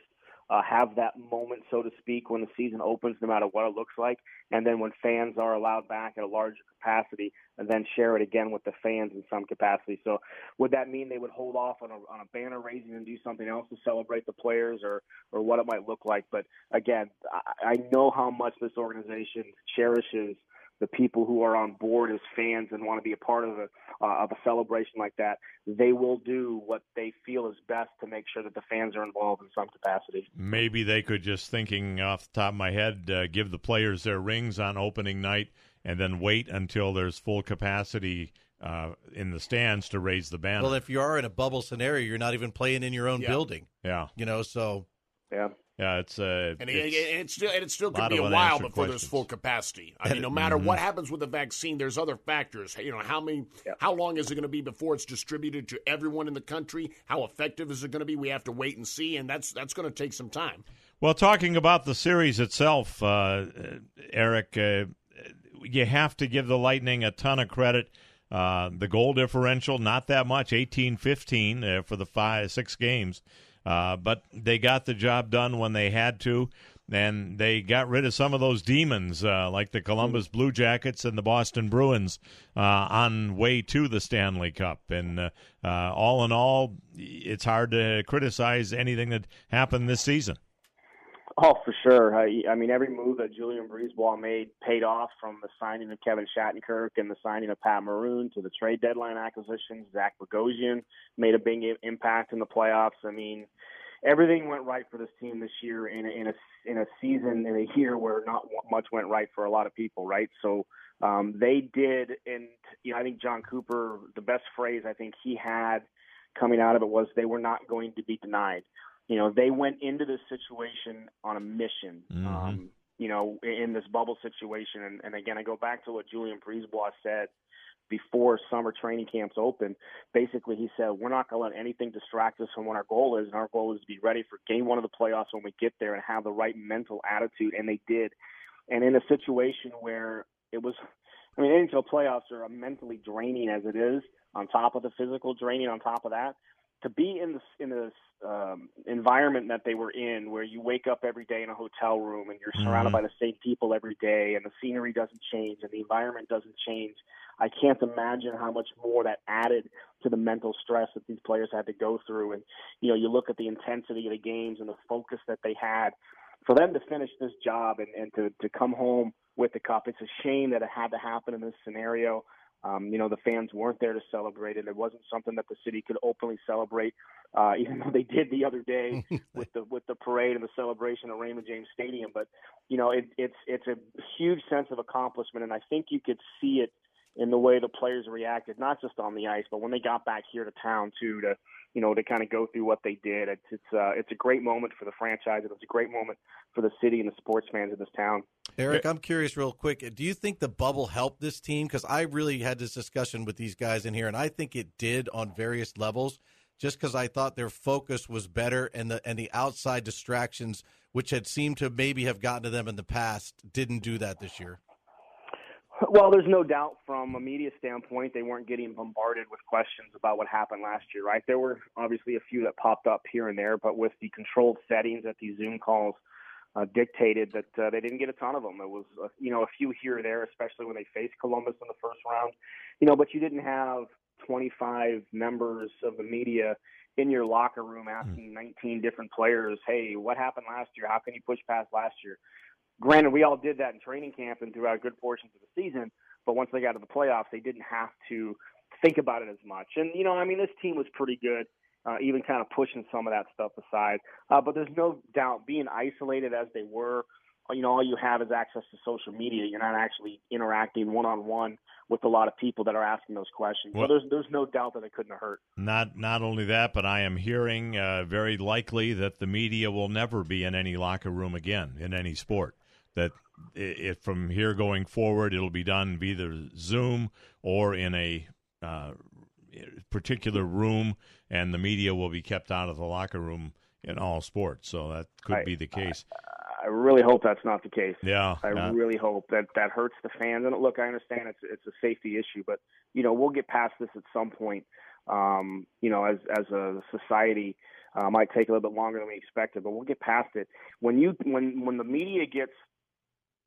uh, 0.51 0.61
have 0.63 0.97
that 0.97 1.15
moment, 1.19 1.63
so 1.71 1.83
to 1.83 1.91
speak, 1.99 2.29
when 2.29 2.43
the 2.43 2.49
season 2.57 2.81
opens, 2.83 3.17
no 3.21 3.29
matter 3.29 3.47
what 3.47 3.67
it 3.67 3.75
looks 3.75 3.95
like, 3.97 4.19
and 4.51 4.67
then 4.67 4.79
when 4.79 4.93
fans 5.03 5.37
are 5.39 5.55
allowed 5.55 5.89
back 5.89 6.15
at 6.19 6.25
a 6.25 6.27
larger 6.27 6.57
capacity, 6.79 7.33
and 7.57 7.69
then 7.69 7.85
share 7.97 8.15
it 8.17 8.23
again 8.23 8.51
with 8.51 8.63
the 8.65 8.73
fans 8.83 9.13
in 9.15 9.25
some 9.31 9.45
capacity. 9.45 10.01
So, 10.05 10.19
would 10.59 10.73
that 10.73 10.89
mean 10.89 11.09
they 11.09 11.19
would 11.19 11.31
hold 11.31 11.57
off 11.57 11.77
on 11.83 11.91
a, 11.91 11.95
on 11.95 12.21
a 12.21 12.27
banner 12.33 12.61
raising 12.61 12.95
and 12.95 13.07
do 13.07 13.17
something 13.25 13.49
else 13.49 13.67
to 13.71 13.77
celebrate 13.85 14.27
the 14.27 14.33
players, 14.33 14.81
or 14.85 15.03
or 15.33 15.41
what 15.41 15.61
it 15.61 15.67
might 15.67 15.89
look 15.89 16.05
like? 16.05 16.27
But 16.31 16.45
again, 16.73 17.09
I, 17.33 17.69
I 17.71 17.75
know 17.91 18.11
how 18.11 18.31
much 18.31 18.55
this 18.61 18.73
organization 18.77 19.45
cherishes 19.77 20.37
the 20.85 20.97
people 20.97 21.25
who 21.25 21.43
are 21.43 21.57
on 21.57 21.73
board 21.81 22.11
as 22.13 22.21
fans 22.37 22.69
and 22.71 22.85
want 22.85 22.99
to 22.99 23.03
be 23.03 23.13
a 23.13 23.17
part 23.17 23.45
of 23.45 23.59
a 23.59 23.69
uh, 24.03 24.25
of 24.25 24.33
a 24.33 24.37
celebration 24.45 24.93
like 24.99 25.15
that, 25.17 25.39
they 25.67 25.93
will 25.93 26.19
do 26.19 26.61
what 26.67 26.83
they 26.97 27.13
feel 27.25 27.47
is 27.49 27.55
best 27.69 27.89
to 28.01 28.07
make 28.07 28.25
sure 28.33 28.43
that 28.43 28.55
the 28.55 28.61
fans 28.69 28.95
are 28.97 29.05
involved 29.05 29.41
in 29.41 29.49
some 29.55 29.69
capacity. 29.69 30.29
Maybe 30.37 30.83
they 30.83 31.01
could 31.01 31.23
just 31.23 31.51
thinking 31.51 32.01
off 32.01 32.25
the 32.25 32.41
top 32.41 32.53
of 32.53 32.59
my 32.59 32.73
head, 32.73 33.09
uh, 33.11 33.29
give 33.29 33.51
the 33.51 33.59
players 33.59 34.03
their 34.03 34.19
rings 34.19 34.59
on 34.59 34.77
opening 34.77 35.21
night, 35.23 35.49
and 35.85 35.99
then 35.99 36.19
wait 36.21 36.49
until 36.49 36.93
there's 36.93 37.19
full 37.19 37.43
capacity 37.43 38.33
uh, 38.61 38.91
in 39.15 39.31
the 39.31 39.41
stands 39.41 39.89
to 39.91 40.01
raise 40.01 40.29
the 40.29 40.39
banner. 40.39 40.65
Well, 40.65 40.75
if 40.75 40.91
you 40.91 41.01
are 41.01 41.17
in 41.19 41.25
a 41.25 41.31
bubble 41.31 41.63
scenario, 41.63 42.05
you're 42.05 42.19
not 42.19 42.35
even 42.35 42.51
playing 42.51 42.83
in 42.83 42.93
your 42.93 43.09
own 43.09 43.23
Yeah. 43.23 43.29
building. 43.29 43.69
yeah, 43.85 44.09
You 44.17 44.27
know, 44.27 44.43
so 44.43 44.87
yeah, 45.33 45.49
yeah, 45.79 45.99
it's 45.99 46.19
uh, 46.19 46.55
And 46.61 46.71
it, 46.71 46.93
it's- 46.95 47.33
still 47.33 47.51
and 47.51 47.63
it 47.63 47.71
still 47.71 47.91
could 47.91 48.09
be 48.11 48.19
a 48.19 48.23
while 48.23 48.33
unanswered 48.57 48.69
before 48.69 48.87
there's 48.87 49.05
full 49.05 49.25
capacity. 49.25 49.95
I 49.99 50.05
And- 50.09 50.13
mean, 50.15 50.23
no 50.23 50.31
matter 50.31 50.57
Mhm. 50.57 50.65
what 50.65 50.79
happens 50.79 51.11
with 51.11 51.21
the 51.21 51.27
vaccine, 51.27 51.79
there's 51.79 51.99
other 51.99 52.17
factors. 52.17 52.77
You 52.79 52.93
know, 52.93 52.99
how 53.01 53.21
many, 53.21 53.45
how 53.81 53.93
long 53.93 54.17
is 54.17 54.31
it 54.31 54.35
going 54.35 54.43
to 54.43 54.49
be 54.49 54.61
before 54.61 54.95
it's 54.95 55.05
distributed 55.05 55.67
to 55.69 55.81
everyone 55.89 56.29
in 56.29 56.35
the 56.35 56.41
country? 56.41 56.91
How 57.07 57.25
effective 57.25 57.71
is 57.71 57.83
it 57.83 57.91
going 57.91 58.01
to 58.01 58.07
be? 58.07 58.15
We 58.17 58.29
have 58.29 58.45
to 58.45 58.53
wait 58.53 58.77
and 58.77 58.87
see, 58.87 59.17
and 59.17 59.29
that's 59.29 59.53
that's 59.53 59.75
going 59.75 59.89
to 59.89 59.95
take 59.95 60.13
some 60.13 60.31
time. 60.31 60.65
Well, 61.01 61.15
talking 61.15 61.57
about 61.57 61.85
the 61.85 61.95
series 61.95 62.39
itself, 62.41 63.03
uh, 63.03 63.07
uh, 63.07 63.45
Eric, 64.13 64.57
uh, 64.57 64.85
you 65.63 65.85
have 65.87 66.17
to 66.19 66.27
give 66.27 66.47
the 66.47 66.57
Lightning 66.59 67.03
a 67.05 67.11
ton 67.11 67.39
of 67.39 67.49
credit. 67.49 67.91
Uh, 68.31 68.71
the 68.77 68.89
goal 68.89 69.13
differential, 69.13 69.79
not 69.79 70.07
that 70.07 70.27
much, 70.27 70.53
18 70.53 70.97
15 70.97 71.63
uh, 71.65 71.83
for 71.83 71.97
the 71.97 72.07
five, 72.07 72.51
six 72.51 72.75
games. 72.75 73.23
Uh, 73.65 73.97
but 73.97 74.23
they 74.33 74.59
got 74.59 74.85
the 74.85 74.95
job 74.95 75.31
done 75.31 75.59
when 75.59 75.73
they 75.73 75.91
had 75.91 76.21
to, 76.21 76.51
and 76.93 77.39
they 77.39 77.63
got 77.63 77.89
rid 77.89 78.05
of 78.05 78.13
some 78.13 78.35
of 78.35 78.41
those 78.41 78.61
demons 78.61 79.25
uh, 79.25 79.51
like 79.51 79.73
the 79.73 79.81
Columbus 79.81 80.29
Blue 80.29 80.53
Jackets 80.53 81.05
and 81.05 81.17
the 81.17 81.23
Boston 81.23 81.69
Bruins 81.69 82.19
uh, 82.57 82.61
on 82.61 83.37
way 83.37 83.63
to 83.63 83.89
the 83.89 84.01
Stanley 84.01 84.53
Cup. 84.53 84.83
And 84.91 85.19
uh, 85.19 85.31
uh, 85.65 85.93
all 85.95 86.25
in 86.25 86.33
all, 86.33 86.77
it's 86.95 87.45
hard 87.45 87.71
to 87.71 88.03
criticize 88.07 88.73
anything 88.73 89.09
that 89.11 89.27
happened 89.49 89.89
this 89.89 90.03
season. 90.03 90.37
Oh, 91.37 91.55
for 91.65 91.75
sure. 91.83 92.17
I, 92.17 92.43
I 92.49 92.55
mean, 92.55 92.71
every 92.71 92.89
move 92.89 93.19
that 93.19 93.35
Julien 93.35 93.69
BriseBois 93.69 94.21
made 94.21 94.51
paid 94.65 94.85
off 94.85 95.11
from 95.21 95.39
the 95.43 95.49
signing 95.59 95.91
of 95.91 95.99
Kevin 96.05 96.27
Shattenkirk 96.37 96.91
and 96.97 97.11
the 97.11 97.17
signing 97.25 97.51
of 97.51 97.61
Pat 97.61 97.83
Maroon 97.83 98.31
to 98.35 98.43
the 98.43 98.51
trade 98.57 98.81
deadline 98.81 99.17
acquisitions. 99.17 99.87
Zach 99.93 100.15
Bogosian 100.21 100.85
made 101.19 101.35
a 101.35 101.39
big 101.41 101.63
impact 101.83 102.33
in 102.33 102.39
the 102.39 102.47
playoffs. 102.47 103.03
I 103.05 103.11
mean, 103.11 103.47
everything 104.07 104.49
went 104.49 104.63
right 104.63 104.85
for 104.91 104.99
this 104.99 105.09
team 105.21 105.41
this 105.41 105.51
year 105.61 105.89
in 105.89 106.07
a, 106.07 106.11
in 106.11 106.27
a 106.29 106.35
in 106.67 106.79
a 106.79 106.87
season 107.01 107.45
in 107.47 107.57
a 107.57 107.79
year 107.79 107.99
where 107.99 108.23
not 108.25 108.47
much 108.71 108.87
went 108.93 109.09
right 109.09 109.29
for 109.35 109.45
a 109.45 109.51
lot 109.51 109.67
of 109.67 109.75
people, 109.75 110.07
right? 110.07 110.29
So 110.41 110.67
um, 111.03 111.35
they 111.39 111.69
did, 111.75 112.13
and 112.27 112.47
you 112.85 112.93
know, 112.93 113.01
I 113.01 113.03
think 113.03 113.21
Jon 113.21 113.43
Cooper, 113.43 113.99
the 114.15 114.23
best 114.23 114.45
phrase 114.55 114.85
I 114.89 114.93
think 114.93 115.15
he 115.25 115.37
had 115.37 115.81
coming 116.39 116.61
out 116.61 116.77
of 116.77 116.83
it 116.83 116.89
was 116.89 117.07
they 117.17 117.25
were 117.25 117.41
not 117.41 117.67
going 117.69 117.93
to 117.97 118.03
be 118.05 118.19
denied. 118.23 118.63
You 119.09 119.17
know, 119.17 119.31
they 119.31 119.51
went 119.51 119.79
into 119.83 120.05
this 120.05 120.21
situation 120.29 121.09
on 121.23 121.37
a 121.37 121.41
mission. 121.41 122.03
Mhm. 122.11 122.27
Um, 122.27 122.71
you 122.97 123.09
know, 123.09 123.39
in 123.43 123.73
this 123.73 123.85
bubble 123.93 124.17
situation, 124.23 124.83
and, 124.83 125.01
and 125.05 125.15
again, 125.15 125.37
I 125.37 125.43
go 125.43 125.57
back 125.57 125.85
to 125.85 125.93
what 125.93 126.07
Julien 126.09 126.39
BriseBois 126.41 126.93
said 127.03 127.29
before 127.89 128.39
summer 128.51 128.73
training 128.73 129.07
camps 129.11 129.35
open. 129.37 129.77
Basically, 130.13 130.57
he 130.57 130.71
said, 130.77 130.91
We're 130.91 131.11
not 131.11 131.29
going 131.29 131.43
to 131.43 131.49
let 131.49 131.59
anything 131.59 131.91
distract 131.91 132.41
us 132.41 132.49
from 132.55 132.67
what 132.67 132.77
our 132.77 132.87
goal 132.89 133.19
is. 133.19 133.27
And 133.27 133.35
our 133.35 133.49
goal 133.53 133.75
is 133.75 133.81
to 133.81 133.87
be 133.87 133.99
ready 134.03 134.25
for 134.29 134.39
game 134.47 134.67
one 134.67 134.79
of 134.79 134.83
the 134.83 134.89
playoffs 134.89 135.33
when 135.33 135.43
we 135.43 135.55
get 135.61 135.75
there 135.81 135.95
and 135.95 136.03
have 136.07 136.25
the 136.25 136.33
right 136.33 136.55
mental 136.57 137.01
attitude. 137.09 137.55
And 137.59 137.69
they 137.69 137.81
did. 137.87 138.13
And 138.69 138.83
in 138.83 138.97
a 138.97 139.01
situation 139.09 139.73
where 139.81 140.25
it 140.53 140.63
was, 140.63 140.75
I 141.37 141.43
mean, 141.43 141.51
NHL 141.69 141.85
playoffs 141.93 142.33
are 142.33 142.49
mentally 142.49 143.01
draining 143.05 143.49
as 143.49 143.63
it 143.65 143.77
is, 143.77 144.03
on 144.35 144.49
top 144.49 144.75
of 144.75 144.83
the 144.83 144.91
physical 144.97 145.35
draining, 145.35 145.69
on 145.69 145.81
top 145.81 146.05
of 146.05 146.13
that. 146.13 146.35
To 146.85 146.91
be 146.91 147.19
in 147.19 147.33
this 147.33 147.43
in 147.59 147.71
this 147.71 147.93
um, 148.25 148.69
environment 148.87 149.49
that 149.49 149.63
they 149.65 149.75
were 149.75 149.91
in, 149.91 150.31
where 150.31 150.43
you 150.43 150.61
wake 150.61 150.87
up 150.87 151.01
every 151.03 151.25
day 151.25 151.43
in 151.43 151.49
a 151.49 151.55
hotel 151.55 151.99
room 151.99 152.29
and 152.31 152.39
you're 152.39 152.53
surrounded 152.63 152.91
Mhm. 152.91 152.93
by 152.93 153.03
the 153.03 153.11
same 153.19 153.35
people 153.43 153.75
every 153.75 153.97
day, 154.03 154.35
and 154.35 154.45
the 154.45 154.53
scenery 154.61 154.93
doesn't 154.93 155.21
change 155.33 155.59
and 155.63 155.71
the 155.71 155.81
environment 155.81 156.29
doesn't 156.29 156.55
change, 156.67 156.95
I 157.39 157.49
can't 157.49 157.81
imagine 157.83 158.37
how 158.37 158.53
much 158.53 158.69
more 158.83 159.03
that 159.05 159.21
added 159.27 159.71
to 160.03 160.09
the 160.09 160.17
mental 160.17 160.55
stress 160.63 160.89
that 160.95 161.07
these 161.07 161.19
players 161.25 161.49
had 161.53 161.67
to 161.67 161.73
go 161.73 162.01
through. 162.07 162.33
And 162.33 162.43
you 162.81 162.91
know, 162.91 162.95
you 162.95 163.09
look 163.09 163.31
at 163.31 163.39
the 163.39 163.49
intensity 163.49 164.07
of 164.07 164.13
the 164.13 164.19
games 164.19 164.61
and 164.61 164.69
the 164.69 164.77
focus 164.89 165.21
that 165.27 165.41
they 165.43 165.55
had. 165.61 165.91
For 166.47 166.55
them 166.55 166.75
to 166.75 166.81
finish 166.81 167.11
this 167.19 167.33
job 167.43 167.79
and, 167.79 167.89
and 167.99 168.13
to, 168.15 168.31
to 168.43 168.49
come 168.51 168.75
home 168.75 169.15
with 169.37 169.55
the 169.55 169.61
cup, 169.61 169.89
it's 169.89 170.01
a 170.03 170.23
shame 170.23 170.51
that 170.51 170.61
it 170.61 170.69
had 170.69 170.89
to 170.89 170.99
happen 170.99 171.33
in 171.33 171.41
this 171.41 171.55
scenario. 171.65 172.25
Um, 172.65 172.89
you 172.89 172.99
know, 172.99 173.09
the 173.09 173.19
fans 173.19 173.53
weren't 173.53 173.79
there 173.79 173.93
to 173.93 174.01
celebrate 174.11 174.57
it. 174.57 174.67
It 174.67 174.75
wasn't 174.75 175.03
something 175.13 175.35
that 175.35 175.45
the 175.49 175.57
city 175.65 175.83
could 175.87 175.99
openly 176.03 176.39
celebrate, 176.47 176.95
uh, 177.35 177.53
even 177.59 177.79
though 177.79 177.91
they 177.93 178.03
did 178.03 178.31
the 178.31 178.45
other 178.45 178.63
day 178.63 179.05
with 179.35 179.53
the 179.53 179.65
with 179.65 179.87
the 179.87 179.95
parade 179.95 180.35
and 180.35 180.43
the 180.43 180.49
celebration 180.57 181.11
at 181.11 181.19
Raymond 181.19 181.47
James 181.47 181.69
Stadium. 181.75 182.11
But 182.13 182.29
you 182.69 182.79
know, 182.79 182.91
it, 182.91 183.07
it's 183.19 183.37
it's 183.47 183.67
a 183.67 183.77
huge 184.19 184.41
sense 184.49 184.69
of 184.71 184.79
accomplishment, 184.79 185.45
and 185.45 185.53
I 185.53 185.61
think 185.69 185.87
you 185.91 186.01
could 186.01 186.19
see 186.41 186.63
it 186.65 186.73
in 187.17 187.31
the 187.31 187.39
way 187.39 187.61
the 187.61 187.69
players 187.69 188.07
reacted, 188.09 188.59
not 188.59 188.81
just 188.81 188.99
on 188.99 189.15
the 189.15 189.29
ice, 189.29 189.45
but 189.51 189.61
when 189.61 189.71
they 189.71 189.79
got 189.79 190.05
back 190.05 190.25
here 190.33 190.45
to 190.45 190.53
town 190.63 190.93
too, 191.01 191.21
to 191.21 191.37
you 191.75 191.81
know 191.81 191.95
to 191.95 192.03
kind 192.03 192.23
of 192.23 192.31
go 192.31 192.47
through 192.47 192.65
what 192.65 192.81
they 192.83 192.99
did. 193.03 193.29
It's 193.29 193.43
it's 193.51 193.73
uh, 193.73 193.93
it's 193.97 194.11
a 194.11 194.17
great 194.17 194.43
moment 194.43 194.73
for 194.79 194.85
the 194.85 194.93
franchise, 194.99 195.43
and 195.43 195.51
it's 195.51 195.63
a 195.63 195.67
great 195.67 195.91
moment 195.91 196.19
for 196.55 196.61
the 196.61 196.71
city 196.81 197.01
and 197.01 197.09
the 197.09 197.15
sports 197.17 197.47
fans 197.53 197.73
of 197.73 197.79
this 197.79 197.89
town. 197.97 198.23
Eric, 198.59 198.85
I'm 198.85 198.99
curious, 198.99 199.37
real 199.37 199.53
quick. 199.53 199.95
Do 199.95 200.03
you 200.03 200.15
think 200.15 200.39
the 200.39 200.49
bubble 200.49 200.87
helped 200.87 201.21
this 201.21 201.41
team? 201.41 201.67
Because 201.67 201.85
I 201.85 202.03
really 202.03 202.39
had 202.39 202.59
this 202.59 202.75
discussion 202.75 203.25
with 203.25 203.37
these 203.37 203.55
guys 203.55 203.87
in 203.87 203.95
here, 203.95 204.09
and 204.09 204.17
I 204.17 204.29
think 204.29 204.57
it 204.57 204.77
did 204.79 205.09
on 205.13 205.35
various 205.35 205.77
levels. 205.77 206.19
Just 206.57 206.79
because 206.79 206.95
I 206.95 207.09
thought 207.09 207.35
their 207.35 207.51
focus 207.51 208.09
was 208.09 208.29
better, 208.29 208.71
and 208.73 208.91
the 208.91 209.01
and 209.05 209.19
the 209.19 209.31
outside 209.33 209.85
distractions, 209.85 210.63
which 210.93 211.11
had 211.11 211.27
seemed 211.27 211.57
to 211.59 211.69
maybe 211.69 212.05
have 212.05 212.21
gotten 212.21 212.45
to 212.45 212.51
them 212.51 212.69
in 212.69 212.77
the 212.77 212.85
past, 212.85 213.35
didn't 213.53 213.81
do 213.81 213.99
that 213.99 214.21
this 214.21 214.39
year. 214.39 214.61
Well, 215.89 216.11
there's 216.11 216.29
no 216.29 216.45
doubt 216.45 216.77
from 216.87 217.17
a 217.17 217.21
media 217.21 217.51
standpoint, 217.59 218.15
they 218.15 218.23
weren't 218.23 218.47
getting 218.47 218.75
bombarded 218.75 219.27
with 219.31 219.41
questions 219.47 219.91
about 219.97 220.19
what 220.19 220.29
happened 220.29 220.63
last 220.63 220.85
year, 220.95 221.05
right? 221.05 221.23
There 221.27 221.39
were 221.39 221.59
obviously 221.77 222.15
a 222.15 222.21
few 222.31 222.45
that 222.45 222.57
popped 222.57 222.87
up 222.87 223.03
here 223.11 223.29
and 223.29 223.37
there, 223.37 223.59
but 223.59 223.77
with 223.77 223.93
the 224.01 224.09
controlled 224.11 224.59
settings 224.69 225.03
that 225.03 225.17
these 225.21 225.37
Zoom 225.37 225.59
calls 225.59 225.95
uh, 226.55 226.67
dictated, 226.75 227.33
that 227.33 227.63
uh, 227.63 227.71
they 227.71 227.81
didn't 227.81 227.99
get 227.99 228.09
a 228.09 228.13
ton 228.13 228.37
of 228.37 228.45
them. 228.45 228.59
It 228.63 228.71
was, 228.71 228.85
uh, 229.03 229.09
you 229.19 229.33
know, 229.33 229.43
a 229.43 229.47
few 229.59 229.75
here 229.83 229.99
or 229.99 230.03
there, 230.03 230.23
especially 230.23 230.67
when 230.67 230.77
they 230.77 230.87
faced 230.95 231.15
Columbus 231.21 231.55
in 231.61 231.67
the 231.67 231.75
first 231.83 231.99
round, 232.09 232.33
you 232.81 232.87
know, 232.87 232.95
but 232.95 233.13
you 233.13 233.19
didn't 233.19 233.41
have 233.41 233.85
25 234.27 235.03
members 235.13 235.71
of 235.83 235.97
the 235.97 236.05
media 236.05 236.55
in 236.97 237.11
your 237.11 237.27
locker 237.27 237.65
room 237.65 237.89
asking 237.89 238.33
19 238.33 238.81
different 238.81 239.11
players, 239.11 239.59
hey, 239.67 239.97
what 239.97 240.17
happened 240.17 240.47
last 240.49 240.71
year? 240.77 240.87
How 240.89 241.01
can 241.05 241.15
you 241.15 241.21
push 241.27 241.41
past 241.49 241.69
last 241.73 241.97
year? 242.05 242.19
Granted, 242.81 243.11
we 243.11 243.23
all 243.23 243.37
did 243.37 243.59
that 243.59 243.75
in 243.75 243.81
training 243.81 244.13
camp 244.13 244.39
and 244.43 244.53
throughout 244.53 244.83
good 244.83 244.99
portions 245.01 245.31
of 245.35 245.41
the 245.41 245.63
season, 245.63 245.91
but 246.27 246.35
once 246.35 246.51
they 246.53 246.61
got 246.61 246.73
to 246.73 246.79
the 246.79 246.87
playoffs, 246.87 247.25
they 247.33 247.41
didn't 247.41 247.65
have 247.69 247.91
to 248.09 248.35
think 248.83 248.99
about 248.99 249.23
it 249.23 249.29
as 249.29 249.39
much. 249.45 249.69
And, 249.77 249.91
you 249.95 250.05
know, 250.05 250.13
I 250.13 250.25
mean, 250.25 250.39
this 250.39 250.51
team 250.61 250.77
was 250.77 250.87
pretty 250.93 251.19
good, 251.23 251.47
uh, 251.87 251.97
even 252.03 252.23
kind 252.23 252.41
of 252.41 252.51
pushing 252.51 252.85
some 252.91 253.07
of 253.07 253.13
that 253.13 253.27
stuff 253.33 253.53
aside. 253.59 253.99
Uh, 254.31 254.41
but 254.41 254.55
there's 254.55 254.75
no 254.77 254.99
doubt 255.15 255.47
being 255.47 255.67
isolated 255.69 256.35
as 256.35 256.49
they 256.53 256.65
were, 256.69 257.05
you 257.51 257.63
know, 257.63 257.73
all 257.73 257.83
you 257.83 257.97
have 258.01 258.23
is 258.23 258.29
access 258.35 258.63
to 258.71 258.77
social 258.85 259.13
media. 259.13 259.45
You're 259.45 259.61
not 259.61 259.75
actually 259.75 260.21
interacting 260.31 260.93
one 260.93 261.07
on 261.07 261.27
one 261.27 261.59
with 261.91 262.03
a 262.05 262.09
lot 262.09 262.27
of 262.27 262.37
people 262.39 262.65
that 262.65 262.75
are 262.75 262.83
asking 262.83 263.15
those 263.15 263.31
questions. 263.37 263.75
Well- 263.75 263.87
so 263.87 263.95
there's 263.95 264.11
there's 264.11 264.31
no 264.31 264.47
doubt 264.47 264.75
that 264.75 264.85
it 264.85 264.93
couldn't 264.95 265.13
have 265.13 265.21
hurt. 265.21 265.41
Not 265.57 265.97
not 265.97 266.23
only 266.23 266.47
that, 266.47 266.73
but 266.73 266.87
I 266.87 267.01
am 267.01 267.19
hearing 267.19 267.77
uh, 267.77 268.05
very 268.05 268.39
likely 268.39 268.95
that 268.95 269.19
the 269.19 269.27
media 269.27 269.71
will 269.71 269.91
never 269.91 270.25
be 270.25 270.43
in 270.45 270.55
any 270.55 270.77
locker 270.77 271.11
room 271.11 271.35
again 271.35 271.75
in 271.79 271.93
any 271.93 272.15
sport. 272.15 272.57
That 272.95 273.13
i 273.57 273.61
if 273.61 273.99
from 273.99 274.31
here 274.31 274.55
going 274.55 274.85
forward, 274.85 275.35
it'll 275.35 275.51
be 275.51 275.65
done 275.65 275.99
via 275.99 276.49
Zoom 276.57 277.11
or 277.43 277.75
in 277.75 277.95
a 277.95 278.29
uh, 278.63 278.93
particular 279.91 280.45
room, 280.45 280.97
and 281.31 281.53
the 281.53 281.59
media 281.59 281.95
will 281.95 282.11
be 282.11 282.23
kept 282.23 282.51
out 282.51 282.69
of 282.69 282.77
the 282.77 282.85
locker 282.85 283.21
room 283.21 283.53
in 283.83 283.99
all 283.99 284.21
sports. 284.21 284.69
So 284.69 284.89
that 284.91 285.07
could 285.25 285.35
Right. 285.35 285.47
be 285.47 285.55
the 285.55 285.67
case. 285.67 286.05
I 286.63 286.69
really 286.69 287.03
hope 287.03 287.23
that's 287.23 287.45
not 287.45 287.63
the 287.63 287.69
case. 287.69 287.97
Yeah, 288.03 288.37
I 288.43 288.53
yeah. 288.53 288.71
really 288.73 288.97
hope 288.97 289.27
that 289.29 289.47
that 289.55 289.71
hurts 289.71 289.97
the 290.03 290.09
fans. 290.09 290.47
And 290.47 290.57
look, 290.57 290.79
I 290.79 290.87
understand 290.87 291.29
it's 291.29 291.41
it's 291.43 291.67
a 291.67 291.73
safety 291.83 292.17
issue, 292.17 292.43
but 292.47 292.59
you 292.95 293.03
know 293.03 293.13
we'll 293.13 293.31
get 293.31 293.47
past 293.49 293.75
this 293.79 293.91
at 293.95 294.03
some 294.13 294.31
point. 294.31 294.65
Um, 295.07 295.67
you 295.83 295.91
know, 295.91 296.05
as 296.05 296.17
as 296.31 296.47
a 296.51 296.81
society, 296.91 297.57
uh, 297.95 298.09
might 298.09 298.31
take 298.33 298.49
a 298.49 298.53
little 298.53 298.71
bit 298.71 298.77
longer 298.77 298.99
than 298.99 299.09
we 299.09 299.17
expected, 299.17 299.63
but 299.63 299.71
we'll 299.73 299.83
get 299.83 300.01
past 300.01 300.31
it. 300.37 300.49
When 300.81 300.97
you 300.99 301.15
when 301.25 301.67
when 301.67 301.77
the 301.77 301.85
media 301.85 302.25
gets 302.25 302.53